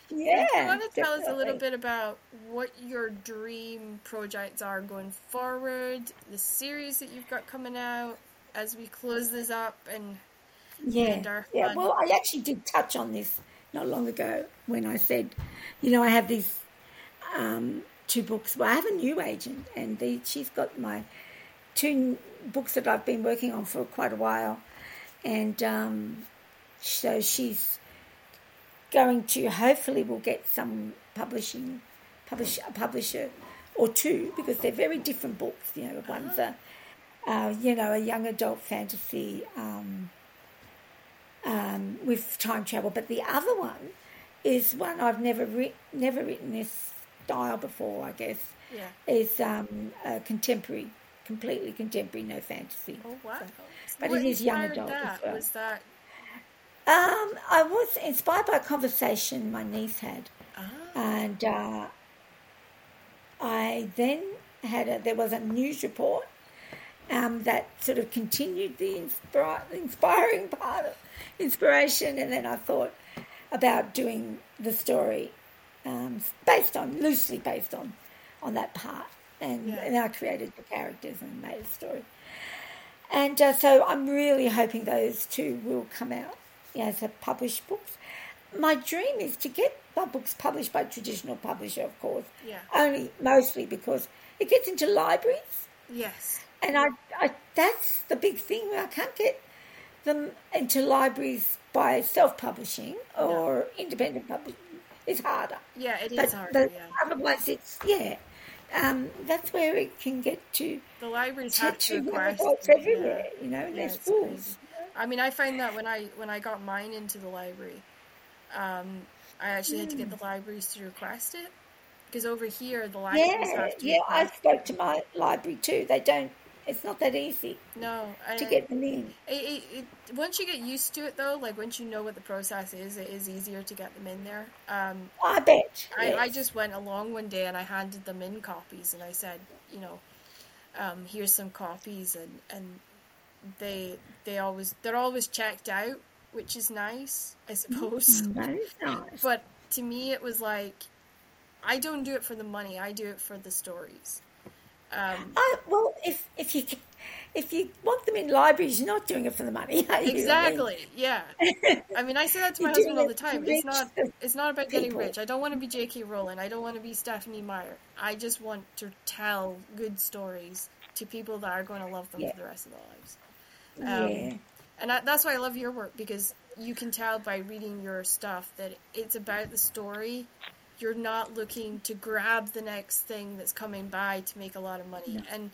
Yeah. 0.09 0.47
Do 0.53 0.59
you 0.59 0.65
want 0.67 0.81
to 0.83 1.01
tell 1.01 1.13
us 1.13 1.23
a 1.27 1.35
little 1.35 1.57
bit 1.57 1.73
about 1.73 2.19
what 2.49 2.69
your 2.79 3.09
dream 3.09 3.99
projects 4.03 4.61
are 4.61 4.81
going 4.81 5.11
forward, 5.29 6.03
the 6.29 6.37
series 6.37 6.99
that 6.99 7.11
you've 7.11 7.27
got 7.29 7.47
coming 7.47 7.75
out 7.75 8.17
as 8.53 8.75
we 8.77 8.85
close 8.85 9.31
this 9.31 9.49
up, 9.49 9.77
and 9.91 10.17
Yeah, 10.83 11.43
yeah. 11.53 11.73
Well, 11.73 11.97
I 11.99 12.13
actually 12.15 12.41
did 12.41 12.65
touch 12.65 12.95
on 12.95 13.13
this 13.13 13.39
not 13.76 13.88
long 13.88 14.07
ago 14.07 14.45
when 14.65 14.85
I 14.88 14.95
said, 14.95 15.35
you 15.81 15.91
know, 15.91 16.02
I 16.02 16.07
have 16.07 16.27
these 16.27 16.60
um, 17.38 17.84
two 18.07 18.23
books. 18.23 18.57
Well, 18.57 18.69
I 18.69 18.73
have 18.73 18.85
a 18.85 18.95
new 18.95 19.22
agent, 19.22 19.68
and 19.76 19.99
the, 19.99 20.22
she's 20.23 20.49
got 20.49 20.80
my 20.80 21.03
two 21.76 22.18
books 22.52 22.73
that 22.73 22.88
I've 22.88 23.06
been 23.06 23.22
working 23.22 23.52
on 23.52 23.65
for 23.65 23.84
quite 23.84 24.14
a 24.14 24.15
while, 24.15 24.60
and 25.23 25.61
um, 25.61 26.26
so 26.80 27.22
she's 27.22 27.77
going 28.91 29.26
to 29.26 29.47
hopefully 29.47 30.03
we'll 30.03 30.19
get 30.19 30.47
some 30.47 30.93
publishing 31.14 31.81
publish 32.27 32.57
a 32.68 32.72
publisher 32.72 33.30
or 33.76 33.88
two 33.89 34.34
because 34.35 34.57
they're 34.60 34.72
very 34.72 34.97
different 34.97 35.38
books. 35.38 35.72
You 35.76 35.84
know, 35.84 36.03
one's 36.07 36.39
a 36.39 36.56
uh, 37.27 37.53
you 37.61 37.76
know 37.76 37.91
a 37.91 37.97
young 37.97 38.26
adult 38.26 38.61
fantasy. 38.61 39.43
Um, 39.57 40.10
um, 41.45 41.99
with 42.03 42.38
time 42.39 42.65
travel, 42.65 42.89
but 42.89 43.07
the 43.07 43.22
other 43.22 43.55
one 43.57 43.91
is 44.43 44.73
one 44.73 44.99
I've 44.99 45.22
never 45.22 45.45
writ- 45.45 45.76
never 45.93 46.23
written 46.23 46.51
this 46.51 46.91
style 47.26 47.57
before. 47.57 48.05
I 48.05 48.11
guess 48.11 48.38
yeah. 48.73 48.88
is 49.07 49.39
um, 49.39 49.93
a 50.05 50.19
contemporary, 50.19 50.89
completely 51.26 51.72
contemporary, 51.72 52.26
no 52.27 52.39
fantasy. 52.41 52.99
Oh 53.05 53.17
wow! 53.23 53.39
But 53.99 54.09
what 54.09 54.22
it 54.22 54.26
is 54.27 54.41
young 54.41 54.63
adult 54.63 54.91
as 54.91 55.19
well. 55.23 55.35
Was 55.35 55.49
that 55.51 55.81
Um, 56.88 57.39
I 57.49 57.63
was 57.63 57.97
inspired 58.03 58.45
by 58.45 58.57
a 58.57 58.59
conversation 58.59 59.51
my 59.51 59.63
niece 59.63 59.99
had, 59.99 60.30
ah, 60.55 60.69
and 60.93 61.43
uh, 61.43 61.88
I 63.41 63.89
then 63.95 64.22
had 64.63 64.88
a, 64.88 64.99
there 64.99 65.15
was 65.15 65.34
a 65.34 65.39
news 65.39 65.81
report 65.81 66.27
um, 67.11 67.44
that 67.44 67.68
sort 67.80 67.98
of 67.98 68.11
continued 68.11 68.77
the 68.77 68.95
inspira- 68.95 69.61
inspiring 69.73 70.48
part 70.49 70.86
of 70.86 70.95
inspiration, 71.40 72.18
and 72.18 72.32
then 72.32 72.45
I 72.45 72.56
thought 72.56 72.94
about 73.52 73.94
doing 73.94 74.40
the 74.60 74.72
story 74.73 75.32
um, 75.86 76.22
based 76.45 76.76
on 76.76 77.02
loosely 77.02 77.38
based 77.38 77.73
on 77.73 77.94
on 78.41 78.53
that 78.56 78.73
part, 78.73 79.07
and, 79.41 79.68
Yeah. 79.69 79.76
and 79.76 79.98
I 79.98 80.07
created 80.10 80.53
the 80.56 80.64
characters 80.64 81.18
and 81.22 81.41
made 81.41 81.61
a 81.61 81.65
story. 81.65 82.03
And 83.11 83.40
uh, 83.41 83.53
so 83.53 83.84
I'm 83.86 84.07
really 84.10 84.48
hoping 84.48 84.84
those 84.86 85.26
two 85.26 85.60
will 85.64 85.88
come 85.95 86.11
out 86.11 86.38
as 86.77 87.02
a 87.03 87.07
published 87.07 87.68
books. 87.68 87.98
my 88.57 88.76
dream 88.76 89.19
is 89.19 89.36
to 89.38 89.48
get 89.49 89.77
my 89.95 90.06
books 90.06 90.34
published 90.38 90.72
by 90.73 90.82
a 90.82 90.86
traditional 90.86 91.36
publisher, 91.38 91.82
of 91.84 91.99
course. 91.99 92.26
Yeah. 92.45 92.60
Only 92.73 93.11
mostly 93.22 93.65
because 93.65 94.07
it 94.40 94.49
gets 94.49 94.68
into 94.68 94.88
libraries, 94.88 95.68
Yes. 95.90 96.40
And 96.61 96.77
I, 96.77 96.88
I 97.19 97.32
that's 97.56 98.02
the 98.03 98.15
big 98.15 98.38
thing. 98.38 98.72
I 98.76 98.88
can't 98.88 99.15
get 99.15 99.41
them 100.03 100.32
into 100.53 100.82
libraries 100.86 101.57
by 101.73 102.02
self-publishing 102.02 102.95
or 103.18 103.68
independent 103.77 104.27
publishing. 104.27 104.57
It's 105.07 105.22
harder. 105.22 105.57
Yeah, 105.76 105.98
it 106.03 106.11
is 106.11 106.18
But, 106.18 106.32
hard. 106.34 106.53
but 106.53 106.72
yeah. 106.73 106.88
otherwise, 107.06 107.48
it's 107.48 107.80
yeah. 107.86 108.18
Um, 108.73 109.10
that's 109.27 109.53
where 109.53 109.76
it 109.76 109.99
can 109.99 110.22
get 110.22 110.40
to 110.53 110.82
The 110.99 111.07
libraries 111.07 111.57
have 111.60 111.77
to 111.80 111.98
acquire 111.98 112.30
adults 112.30 112.68
everywhere. 112.68 113.27
You 113.41 113.48
know, 113.49 113.65
in 113.68 113.76
Yeah, 113.76 113.88
their 113.88 113.90
schools. 113.90 114.57
I 114.95 115.06
mean, 115.06 115.19
I 115.19 115.30
find 115.30 115.60
that 115.60 115.76
when 115.76 115.86
I 115.88 116.06
when 116.18 116.30
I 116.30 116.40
got 116.40 116.61
mine 116.61 116.94
into 116.94 117.18
the 117.18 117.27
library, 117.27 117.82
um, 118.56 119.02
I 119.40 119.49
actually 119.49 119.80
had 119.80 119.90
to 119.91 119.95
get 119.95 120.10
the 120.10 120.23
libraries 120.23 120.68
to 120.73 120.84
request 120.84 121.36
it 121.36 121.52
because 122.07 122.26
over 122.26 122.45
here 122.45 122.88
the 122.88 122.98
libraries 122.99 123.49
Yeah, 123.53 123.61
have 123.61 123.77
to. 123.77 123.86
yeah. 123.88 123.99
I 124.07 124.27
spoke 124.27 124.65
to 124.65 124.73
my 124.73 125.02
library 125.15 125.57
too. 125.57 125.86
They 125.88 125.99
don't. 125.99 126.32
It's 126.67 126.83
not 126.83 126.99
that 126.99 127.13
easy 127.13 127.57
no, 127.75 128.07
I, 128.27 128.37
to 128.37 128.45
get 128.45 128.69
them 128.69 128.81
in. 128.83 129.13
It, 129.27 129.33
it, 129.33 129.63
it, 130.09 130.15
once 130.15 130.39
you 130.39 130.47
get 130.47 130.57
used 130.57 130.95
to 130.95 131.05
it, 131.05 131.15
though, 131.15 131.37
like 131.39 131.57
once 131.57 131.79
you 131.79 131.85
know 131.85 132.01
what 132.01 132.15
the 132.15 132.21
process 132.21 132.73
is, 132.73 132.97
it 132.97 133.09
is 133.09 133.29
easier 133.29 133.61
to 133.61 133.73
get 133.75 133.93
them 133.93 134.07
in 134.07 134.23
there. 134.23 134.47
Um, 134.67 135.09
I 135.23 135.39
bet. 135.41 135.87
I, 135.97 136.15
I 136.15 136.29
just 136.29 136.55
went 136.55 136.73
along 136.73 137.13
one 137.13 137.27
day 137.27 137.45
and 137.45 137.55
I 137.55 137.61
handed 137.61 138.05
them 138.05 138.21
in 138.23 138.41
copies 138.41 138.95
and 138.95 139.03
I 139.03 139.11
said, 139.11 139.39
you 139.71 139.79
know, 139.79 139.99
um, 140.77 141.05
here's 141.07 141.31
some 141.31 141.51
copies 141.51 142.15
and, 142.15 142.39
and 142.49 142.79
they 143.59 143.97
they 144.23 144.39
always 144.39 144.73
they're 144.81 144.95
always 144.95 145.27
checked 145.27 145.69
out, 145.69 145.99
which 146.31 146.55
is 146.55 146.69
nice, 146.71 147.35
I 147.47 147.53
suppose. 147.53 148.27
That 148.29 148.49
is 148.49 148.73
nice. 148.81 149.21
But 149.21 149.43
to 149.71 149.83
me, 149.83 150.11
it 150.11 150.21
was 150.21 150.41
like, 150.41 150.75
I 151.63 151.77
don't 151.77 152.03
do 152.03 152.15
it 152.15 152.23
for 152.23 152.35
the 152.35 152.43
money. 152.43 152.79
I 152.79 152.91
do 152.91 153.05
it 153.07 153.19
for 153.19 153.37
the 153.37 153.51
stories. 153.51 154.21
Um, 154.91 155.31
I, 155.35 155.55
well, 155.67 155.93
if 156.05 156.29
if 156.37 156.55
you 156.55 156.63
if 157.33 157.51
you 157.51 157.69
want 157.83 158.05
them 158.05 158.15
in 158.15 158.29
libraries, 158.29 158.79
you're 158.79 158.87
not 158.87 159.07
doing 159.07 159.25
it 159.25 159.33
for 159.33 159.43
the 159.43 159.51
money. 159.51 159.85
Are 159.89 160.01
you? 160.01 160.03
I 160.03 160.05
mean, 160.05 160.15
exactly. 160.15 160.77
Yeah. 160.95 161.21
I 161.95 162.03
mean, 162.03 162.17
I 162.17 162.27
say 162.27 162.39
that 162.39 162.55
to 162.55 162.63
my 162.63 162.69
husband 162.69 162.97
all 162.97 163.07
the 163.07 163.13
time. 163.13 163.43
It's 163.45 163.65
not. 163.65 163.91
It's 164.21 164.35
not 164.35 164.51
about 164.51 164.69
getting 164.69 164.95
rich. 164.95 165.17
I 165.17 165.25
don't 165.25 165.41
want 165.41 165.53
to 165.53 165.59
be 165.59 165.67
J.K. 165.67 166.03
Rowling. 166.03 166.39
I 166.39 166.47
don't 166.47 166.61
want 166.61 166.75
to 166.75 166.81
be 166.81 166.93
Stephenie 166.93 167.41
Meyer. 167.41 167.77
I 168.01 168.15
just 168.15 168.41
want 168.41 168.63
to 168.77 168.91
tell 169.05 169.57
good 169.75 169.99
stories 169.99 170.69
to 170.95 171.05
people 171.05 171.37
that 171.39 171.51
are 171.51 171.63
going 171.63 171.81
to 171.81 171.87
love 171.87 172.09
them 172.11 172.21
Yeah. 172.21 172.31
for 172.31 172.37
the 172.37 172.45
rest 172.45 172.67
of 172.67 172.71
their 172.71 172.81
lives. 172.89 173.17
Um, 173.81 174.09
yeah. 174.09 174.33
And 174.79 174.91
I, 174.91 175.01
that's 175.01 175.25
why 175.25 175.33
I 175.33 175.37
love 175.37 175.57
your 175.57 175.71
work 175.71 175.95
because 175.97 176.33
you 176.57 176.73
can 176.75 176.91
tell 176.91 177.19
by 177.19 177.37
reading 177.37 177.81
your 177.81 178.03
stuff 178.03 178.49
that 178.57 178.77
it's 178.93 179.15
about 179.15 179.51
the 179.51 179.57
story. 179.57 180.25
You're 180.80 180.93
not 180.93 181.34
looking 181.34 181.80
to 181.81 181.93
grab 181.93 182.53
the 182.53 182.61
next 182.61 183.02
thing 183.02 183.38
that's 183.38 183.53
coming 183.53 183.88
by 183.88 184.22
to 184.22 184.38
make 184.39 184.56
a 184.56 184.60
lot 184.60 184.80
of 184.80 184.88
money. 184.88 185.23
And 185.31 185.52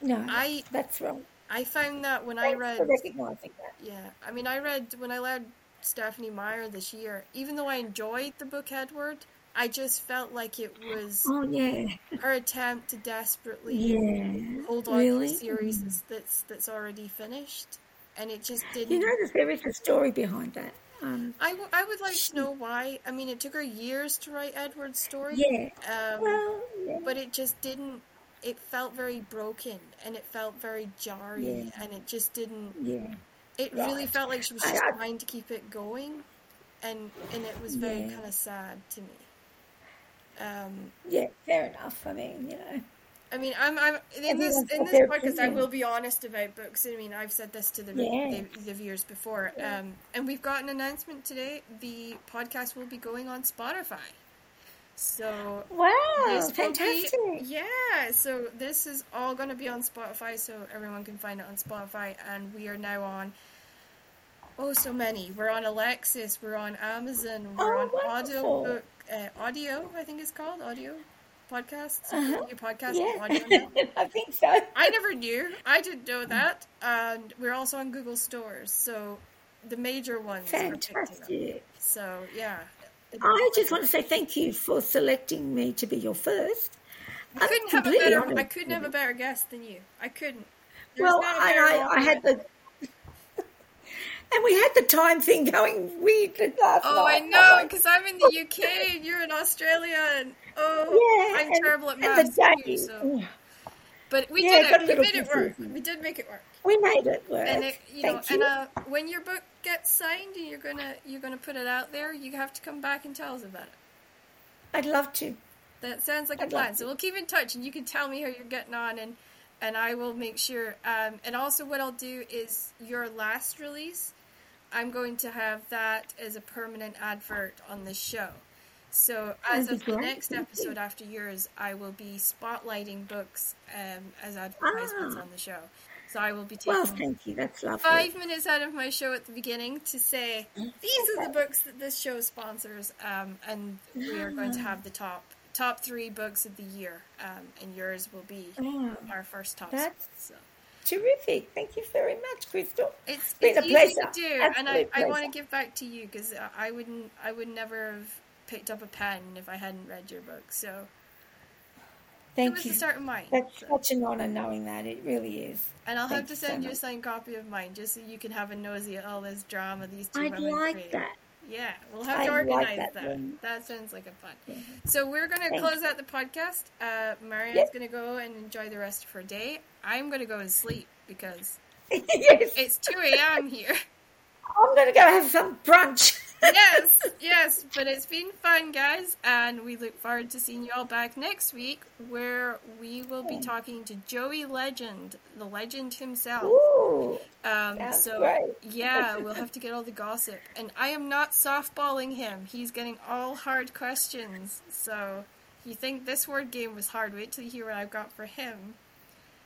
No, 0.00 0.24
I 0.28 0.64
that's 0.70 1.00
wrong. 1.00 1.22
I 1.50 1.64
found 1.64 2.04
that 2.04 2.24
when 2.26 2.38
I 2.38 2.54
read 2.54 2.88
recognizing 2.88 3.50
that. 3.58 3.74
yeah, 3.80 4.10
I 4.26 4.30
mean, 4.32 4.46
I 4.46 4.58
read 4.58 4.94
when 4.98 5.10
I 5.12 5.18
read 5.18 5.46
Stephenie 5.80 6.30
Meyer 6.30 6.68
this 6.68 6.92
year. 6.92 7.24
Even 7.34 7.56
though 7.56 7.68
I 7.68 7.76
enjoyed 7.76 8.34
the 8.38 8.46
book 8.46 8.72
Edward, 8.72 9.18
I 9.54 9.68
just 9.68 10.02
felt 10.02 10.32
like 10.32 10.58
it 10.58 10.76
was 10.82 11.24
Oh 11.28 11.42
yeah, 11.42 11.86
her 12.20 12.32
attempt 12.32 12.88
to 12.90 12.96
desperately 12.96 13.76
yeah. 13.76 14.62
hold 14.66 14.88
on 14.88 14.98
really? 14.98 15.28
to 15.28 15.34
a 15.34 15.38
series 15.38 15.82
that's, 15.82 16.00
that's 16.08 16.42
that's 16.42 16.68
already 16.68 17.08
finished, 17.08 17.78
and 18.16 18.30
it 18.30 18.42
just 18.44 18.64
didn't. 18.72 18.90
You 18.90 19.00
know, 19.00 19.14
that 19.22 19.32
there 19.34 19.50
is 19.50 19.64
a 19.64 19.72
story 19.72 20.10
behind 20.10 20.54
that. 20.54 20.72
Um, 21.02 21.34
I, 21.40 21.50
w- 21.50 21.68
I 21.72 21.84
would 21.84 22.00
like 22.00 22.14
to 22.16 22.36
know 22.36 22.50
why. 22.52 23.00
I 23.06 23.10
mean, 23.10 23.28
it 23.28 23.40
took 23.40 23.54
her 23.54 23.62
years 23.62 24.18
to 24.18 24.30
write 24.30 24.52
Edward's 24.54 24.98
story. 25.00 25.34
yeah. 25.36 25.70
Um, 26.14 26.20
Well, 26.22 26.60
yeah. 26.86 26.98
but 27.04 27.16
it 27.16 27.32
just 27.32 27.60
didn't. 27.60 28.00
It 28.42 28.58
felt 28.58 28.94
very 28.94 29.20
broken, 29.20 29.78
and 30.04 30.14
it 30.16 30.24
felt 30.24 30.54
very 30.60 30.90
jarring, 31.00 31.44
Yeah. 31.74 31.82
and 31.82 31.92
it 31.92 32.06
just 32.06 32.32
didn't. 32.34 32.74
yeah. 32.80 33.14
It 33.58 33.72
really 33.74 34.06
felt 34.06 34.30
like 34.30 34.42
she 34.42 34.54
was 34.54 34.64
I- 34.64 34.70
just 34.72 34.82
I- 34.82 34.90
trying 34.92 35.18
to 35.18 35.26
keep 35.26 35.50
it 35.50 35.70
going, 35.70 36.24
and 36.82 37.10
and 37.32 37.44
it 37.44 37.60
was 37.60 37.76
very 37.76 38.00
Yeah. 38.02 38.12
kind 38.14 38.24
of 38.26 38.34
sad 38.34 38.78
to 38.90 39.00
me. 39.00 39.08
Um, 40.40 40.92
Yeah, 41.08 41.28
fair 41.46 41.66
enough. 41.66 42.06
I 42.06 42.12
mean, 42.14 42.50
you 42.50 42.56
know, 42.56 42.80
I 43.32 43.38
mean, 43.38 43.54
I'm 43.58 43.78
I'm 43.78 43.96
in 44.22 44.38
this 44.38 44.56
in 44.72 44.84
this 44.84 45.08
podcast. 45.08 45.38
I 45.38 45.48
will 45.48 45.66
be 45.68 45.82
honest 45.84 46.24
about 46.24 46.54
books. 46.54 46.86
I 46.86 46.96
mean, 46.96 47.14
I've 47.14 47.32
said 47.32 47.52
this 47.52 47.70
to 47.72 47.82
the 47.82 47.94
Yeah. 47.94 48.30
the, 48.54 48.60
the 48.60 48.74
viewers 48.74 49.04
before, 49.04 49.52
um, 49.62 49.94
and 50.14 50.26
we've 50.26 50.42
got 50.42 50.62
an 50.62 50.68
announcement 50.68 51.24
today. 51.24 51.62
The 51.80 52.16
podcast 52.32 52.76
will 52.76 52.86
be 52.86 52.98
going 52.98 53.28
on 53.28 53.42
Spotify. 53.42 53.96
So 54.94 55.64
wow, 55.70 55.90
this 56.26 56.56
will 56.56 56.72
be- 56.72 57.40
yeah, 57.44 58.10
so 58.12 58.44
this 58.58 58.86
is 58.86 59.02
all 59.14 59.34
going 59.34 59.48
to 59.48 59.54
be 59.54 59.66
on 59.68 59.82
Spotify, 59.82 60.38
so 60.38 60.54
everyone 60.74 61.02
can 61.02 61.16
find 61.16 61.40
it 61.40 61.46
on 61.48 61.56
Spotify, 61.56 62.14
and 62.28 62.52
we 62.54 62.68
are 62.68 62.76
now 62.76 63.02
on. 63.02 63.32
Oh, 64.58 64.74
so 64.74 64.92
many. 64.92 65.32
We're 65.34 65.48
on 65.48 65.64
Alexis. 65.64 66.38
We're 66.42 66.56
on 66.56 66.76
Amazon. 66.76 67.56
We're 67.56 67.74
Oh, 67.74 67.80
on 67.80 67.90
wonderful. 68.06 68.60
Audio 68.66 68.82
uh, 69.10 69.42
Audio. 69.42 69.90
I 69.96 70.04
think 70.04 70.20
it's 70.20 70.30
called 70.30 70.60
Audio 70.60 70.94
Podcasts. 71.52 72.12
Uh-huh. 72.12 72.46
Your 72.48 72.56
podcast 72.56 72.94
Yeah, 72.94 73.86
I 73.96 74.06
think 74.06 74.32
so. 74.32 74.48
I 74.74 74.88
never 74.88 75.12
knew. 75.14 75.52
I 75.66 75.82
didn't 75.82 76.08
know 76.08 76.24
that. 76.24 76.66
And 76.80 77.34
we're 77.38 77.52
also 77.52 77.76
on 77.76 77.90
Google 77.90 78.16
stores, 78.16 78.70
so 78.72 79.18
the 79.68 79.76
major 79.76 80.18
ones 80.18 80.48
are 80.54 80.70
picked 80.70 80.90
up. 80.90 81.08
Fantastic. 81.08 81.64
So 81.78 82.20
yeah. 82.34 82.58
I 83.20 83.50
just 83.54 83.70
want 83.70 83.82
to 83.82 83.88
say 83.88 84.00
thank 84.00 84.36
you 84.36 84.54
for 84.54 84.80
selecting 84.80 85.54
me 85.54 85.72
to 85.74 85.86
be 85.86 85.98
your 85.98 86.14
first. 86.14 86.78
I 87.36 87.46
couldn't 87.46 87.70
have 87.70 87.86
a 87.86 87.90
better. 87.90 88.38
I 88.38 88.44
couldn't 88.44 88.70
have 88.70 88.84
a 88.84 88.88
better 88.88 89.12
guest 89.12 89.50
than 89.50 89.62
you. 89.62 89.80
I 90.00 90.08
couldn't. 90.08 90.46
There's 90.96 91.08
Well, 91.08 91.22
and 91.22 91.60
I, 91.60 91.88
I 91.96 92.00
had 92.00 92.22
the. 92.22 92.44
And 94.34 94.44
we 94.44 94.54
had 94.54 94.68
the 94.74 94.82
time 94.82 95.20
thing 95.20 95.44
going 95.44 96.02
weird 96.02 96.54
last 96.60 96.82
Oh, 96.84 97.04
I 97.06 97.20
know, 97.20 97.60
because 97.62 97.84
I'm 97.86 98.06
in 98.06 98.18
the 98.18 98.40
UK 98.40 98.94
and 98.94 99.04
you're 99.04 99.22
in 99.22 99.30
Australia, 99.30 99.98
and 100.16 100.32
oh, 100.56 101.28
Yeah, 101.30 101.40
I'm 101.40 101.46
and- 101.52 101.62
terrible 101.62 101.90
at 101.90 101.98
maths 101.98 102.36
the 102.36 102.56
too. 102.64 102.76
So. 102.78 103.22
But 104.08 104.30
we 104.30 104.44
Yeah, 104.44 104.76
did 104.78 104.82
it. 104.90 104.98
We 104.98 105.02
made 105.04 105.14
it 105.14 105.28
work. 105.34 105.54
We 105.58 105.80
did 105.80 106.02
make 106.02 106.18
it 106.18 106.28
work. 106.28 106.42
We 106.64 106.76
made 106.78 107.06
it 107.06 107.24
work. 107.30 107.48
And 107.48 107.64
it, 107.64 107.78
you 107.92 108.02
know, 108.02 108.18
Thank 108.18 108.30
and 108.30 108.42
uh, 108.42 108.66
when 108.86 109.08
your 109.08 109.22
book 109.22 109.42
gets 109.62 109.90
signed 109.90 110.36
and 110.36 110.46
you're 110.46 110.58
gonna 110.58 110.94
you're 111.06 111.20
gonna 111.20 111.38
put 111.38 111.56
it 111.56 111.66
out 111.66 111.92
there, 111.92 112.12
you 112.12 112.32
have 112.32 112.52
to 112.52 112.60
come 112.60 112.80
back 112.82 113.06
and 113.06 113.16
tell 113.16 113.34
us 113.34 113.42
about 113.42 113.62
it. 113.62 113.72
I'd 114.74 114.84
love 114.86 115.12
to. 115.14 115.34
That 115.80 116.02
sounds 116.02 116.28
like 116.28 116.40
a 116.40 116.44
I'd 116.44 116.52
love 116.52 116.62
plan. 116.62 116.76
So 116.76 116.86
we'll 116.86 116.96
keep 116.96 117.16
in 117.16 117.24
touch, 117.26 117.54
and 117.54 117.64
you 117.64 117.72
can 117.72 117.84
tell 117.86 118.06
me 118.06 118.20
how 118.20 118.28
you're 118.28 118.44
getting 118.44 118.74
on, 118.74 118.98
and 118.98 119.16
and 119.62 119.76
I 119.78 119.94
will 119.94 120.12
make 120.14 120.36
sure. 120.36 120.76
Um, 120.84 121.14
and 121.24 121.34
also, 121.34 121.64
what 121.64 121.80
I'll 121.80 121.92
do 121.92 122.24
is 122.30 122.72
your 122.84 123.08
last 123.08 123.58
release. 123.58 124.12
I'm 124.72 124.90
going 124.90 125.16
to 125.18 125.30
have 125.30 125.68
that 125.70 126.14
as 126.20 126.36
a 126.36 126.40
permanent 126.40 126.96
advert 127.00 127.54
on 127.68 127.84
the 127.84 127.94
show. 127.94 128.28
So 128.90 129.34
as 129.50 129.66
That'd 129.68 129.80
of 129.80 129.86
the 129.86 129.96
next 129.96 130.32
episode 130.32 130.76
after 130.76 131.04
yours, 131.04 131.48
I 131.56 131.74
will 131.74 131.92
be 131.92 132.16
spotlighting 132.18 133.08
books 133.08 133.54
um, 133.74 134.02
as 134.22 134.36
advertisements 134.36 135.16
Ah. 135.18 135.22
on 135.22 135.28
the 135.32 135.38
show. 135.38 135.58
So 136.10 136.20
I 136.20 136.32
will 136.32 136.44
be 136.44 136.56
taking 136.56 136.74
Well, 136.74 136.84
thank 136.84 137.26
you. 137.26 137.34
That's 137.34 137.62
lovely. 137.62 137.78
five 137.78 138.14
minutes 138.18 138.46
out 138.46 138.60
of 138.60 138.74
my 138.74 138.90
show 138.90 139.14
at 139.14 139.24
the 139.24 139.32
beginning 139.32 139.80
to 139.80 139.98
say 139.98 140.46
these 140.56 141.08
are 141.16 141.24
the 141.26 141.32
books 141.32 141.62
that 141.62 141.78
this 141.78 141.98
show 141.98 142.20
sponsors, 142.20 142.92
um, 143.02 143.38
and 143.48 143.78
we 143.94 144.20
are 144.20 144.30
going 144.30 144.52
to 144.52 144.58
have 144.58 144.84
the 144.84 144.90
top 144.90 145.24
top 145.54 145.80
three 145.80 146.10
books 146.10 146.44
of 146.44 146.56
the 146.58 146.62
year, 146.62 147.02
um, 147.20 147.46
and 147.62 147.74
yours 147.74 148.08
will 148.12 148.24
be 148.28 148.48
Oh, 148.58 148.94
our 149.10 149.22
first 149.22 149.56
top. 149.56 149.70
That's- 149.70 150.08
so 150.18 150.34
terrific. 150.84 151.50
Thank 151.54 151.76
you 151.76 151.84
very 151.92 152.14
much, 152.14 152.50
Crystal. 152.50 152.92
it's, 153.06 153.34
been 153.34 153.56
it's 153.56 153.66
a 153.66 153.68
pleasure. 153.68 154.12
to 154.12 154.20
do, 154.20 154.50
and 154.58 154.68
I, 154.68 154.86
I 154.94 155.06
want 155.06 155.24
to 155.24 155.30
give 155.30 155.50
back 155.50 155.74
to 155.76 155.84
you 155.84 156.02
because 156.06 156.34
I 156.56 156.70
wouldn't 156.70 157.10
I 157.22 157.32
would 157.32 157.48
never 157.48 157.92
have 157.92 158.14
picked 158.46 158.70
up 158.70 158.82
a 158.82 158.86
pen 158.86 159.20
if 159.36 159.48
I 159.48 159.56
hadn't 159.56 159.88
read 159.88 160.10
your 160.10 160.20
book. 160.22 160.50
So 160.50 160.86
it 160.86 162.36
Thank 162.36 162.54
was 162.56 162.64
you. 162.66 162.72
start 162.72 162.96
of 162.96 163.02
mine. 163.02 163.26
That's 163.30 163.60
So- 163.60 163.66
such 163.70 163.90
an 163.92 164.04
honour 164.04 164.26
knowing 164.28 164.64
that. 164.66 164.86
It 164.86 165.02
really 165.04 165.40
is. 165.44 165.64
And 165.86 165.98
I'll 165.98 166.08
have 166.08 166.26
to 166.26 166.30
you 166.32 166.36
so 166.36 166.46
send 166.46 166.64
you 166.64 166.70
a 166.70 166.74
signed 166.74 167.02
copy 167.02 167.34
of 167.34 167.48
mine 167.48 167.74
just 167.74 167.94
so 167.94 168.00
you 168.00 168.18
can 168.18 168.30
have 168.30 168.50
a 168.50 168.56
nosy 168.56 168.96
at 168.96 169.04
all 169.04 169.20
this 169.20 169.42
drama 169.44 169.86
these 169.86 170.08
2 170.08 170.20
I'd 170.20 170.32
women 170.32 170.50
like 170.50 170.72
create. 170.74 170.92
that. 170.92 171.16
Yeah, 171.50 171.72
we'll 171.92 172.04
have 172.04 172.20
I 172.20 172.26
to 172.26 172.30
like 172.32 172.40
organize 172.46 172.76
that 172.78 172.94
that. 172.94 173.42
That 173.42 173.66
sounds 173.66 173.92
like 173.92 174.06
a 174.06 174.12
fun. 174.12 174.62
So 174.86 175.10
we're 175.10 175.26
going 175.26 175.42
to 175.52 175.58
close 175.58 175.82
out 175.82 175.96
the 175.98 176.04
podcast. 176.04 176.64
Uh, 176.80 177.16
Marianne's 177.20 177.56
Yep. 177.56 177.72
going 177.72 177.86
to 177.86 177.92
go 177.92 178.16
and 178.18 178.36
enjoy 178.36 178.68
the 178.68 178.78
rest 178.78 179.04
of 179.04 179.10
her 179.10 179.22
day. 179.24 179.60
I'm 179.84 180.08
going 180.08 180.20
to 180.20 180.26
go 180.26 180.38
and 180.38 180.50
sleep 180.50 180.86
because 181.06 181.58
yes. 181.90 182.52
it's 182.56 182.76
2 182.78 182.92
a.m. 182.98 183.48
here. 183.48 183.74
I'm 184.56 184.74
going 184.74 184.88
to 184.88 184.92
go 184.92 185.00
have 185.00 185.30
some 185.30 185.58
brunch. 185.64 186.18
yes, 186.42 186.98
yes, 187.20 187.64
but 187.74 187.86
it's 187.86 188.04
been 188.04 188.30
fun, 188.42 188.72
guys, 188.72 189.16
and 189.22 189.62
we 189.64 189.76
look 189.76 189.96
forward 190.00 190.28
to 190.30 190.40
seeing 190.40 190.64
you 190.64 190.70
all 190.76 190.84
back 190.84 191.16
next 191.16 191.54
week, 191.54 191.82
where 192.08 192.58
we 192.80 193.02
will 193.02 193.22
be 193.22 193.38
talking 193.40 193.84
to 193.84 193.94
Joey 194.06 194.44
Legend, 194.44 195.16
the 195.38 195.44
legend 195.44 195.94
himself. 195.94 196.42
Ooh, 196.44 197.18
Um, 197.44 197.78
so 197.92 198.18
great. 198.18 198.50
yeah, 198.62 199.16
we'll 199.18 199.34
have 199.34 199.52
to 199.52 199.60
get 199.60 199.72
all 199.72 199.84
the 199.84 199.92
gossip, 199.92 200.40
and 200.56 200.72
I 200.76 200.88
am 200.88 201.08
not 201.08 201.30
softballing 201.30 202.16
him. 202.16 202.46
He's 202.50 202.72
getting 202.72 202.98
all 203.08 203.36
hard 203.36 203.72
questions. 203.72 204.62
So, 204.68 205.24
you 205.64 205.74
think 205.76 206.06
this 206.06 206.26
word 206.26 206.50
game 206.50 206.74
was 206.74 206.88
hard? 206.88 207.14
Wait 207.14 207.30
till 207.30 207.44
you 207.44 207.50
hear 207.50 207.66
what 207.66 207.74
I've 207.74 207.90
got 207.90 208.12
for 208.12 208.26
him. 208.26 208.74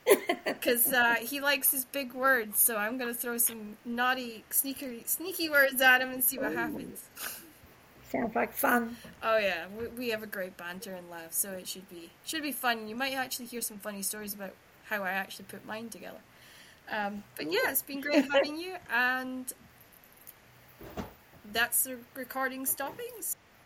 Because 0.44 0.92
uh, 0.92 1.16
he 1.20 1.40
likes 1.40 1.70
his 1.70 1.84
big 1.84 2.12
words, 2.12 2.60
so 2.60 2.76
I'm 2.76 2.98
gonna 2.98 3.14
throw 3.14 3.38
some 3.38 3.76
naughty, 3.84 4.44
sneaky, 4.50 5.02
sneaky 5.06 5.48
words 5.48 5.80
at 5.80 6.00
him 6.00 6.10
and 6.10 6.24
see 6.24 6.38
what 6.38 6.52
happens. 6.54 7.04
sounds 8.10 8.34
like 8.34 8.52
fun. 8.52 8.96
Oh 9.22 9.38
yeah, 9.38 9.66
we, 9.78 9.86
we 9.88 10.08
have 10.10 10.22
a 10.22 10.26
great 10.26 10.56
banter 10.56 10.94
and 10.94 11.08
laugh, 11.10 11.32
so 11.32 11.52
it 11.52 11.68
should 11.68 11.88
be 11.88 12.10
should 12.24 12.42
be 12.42 12.52
fun. 12.52 12.88
You 12.88 12.96
might 12.96 13.14
actually 13.14 13.46
hear 13.46 13.60
some 13.60 13.78
funny 13.78 14.02
stories 14.02 14.34
about 14.34 14.52
how 14.84 15.02
I 15.02 15.10
actually 15.10 15.46
put 15.46 15.64
mine 15.66 15.88
together. 15.88 16.20
Um, 16.90 17.24
but 17.36 17.52
yeah, 17.52 17.70
it's 17.70 17.82
been 17.82 18.00
great 18.00 18.30
having 18.30 18.56
you, 18.56 18.76
and 18.92 19.52
that's 21.52 21.84
the 21.84 21.96
recording 22.14 22.66
stoppings. 22.66 23.36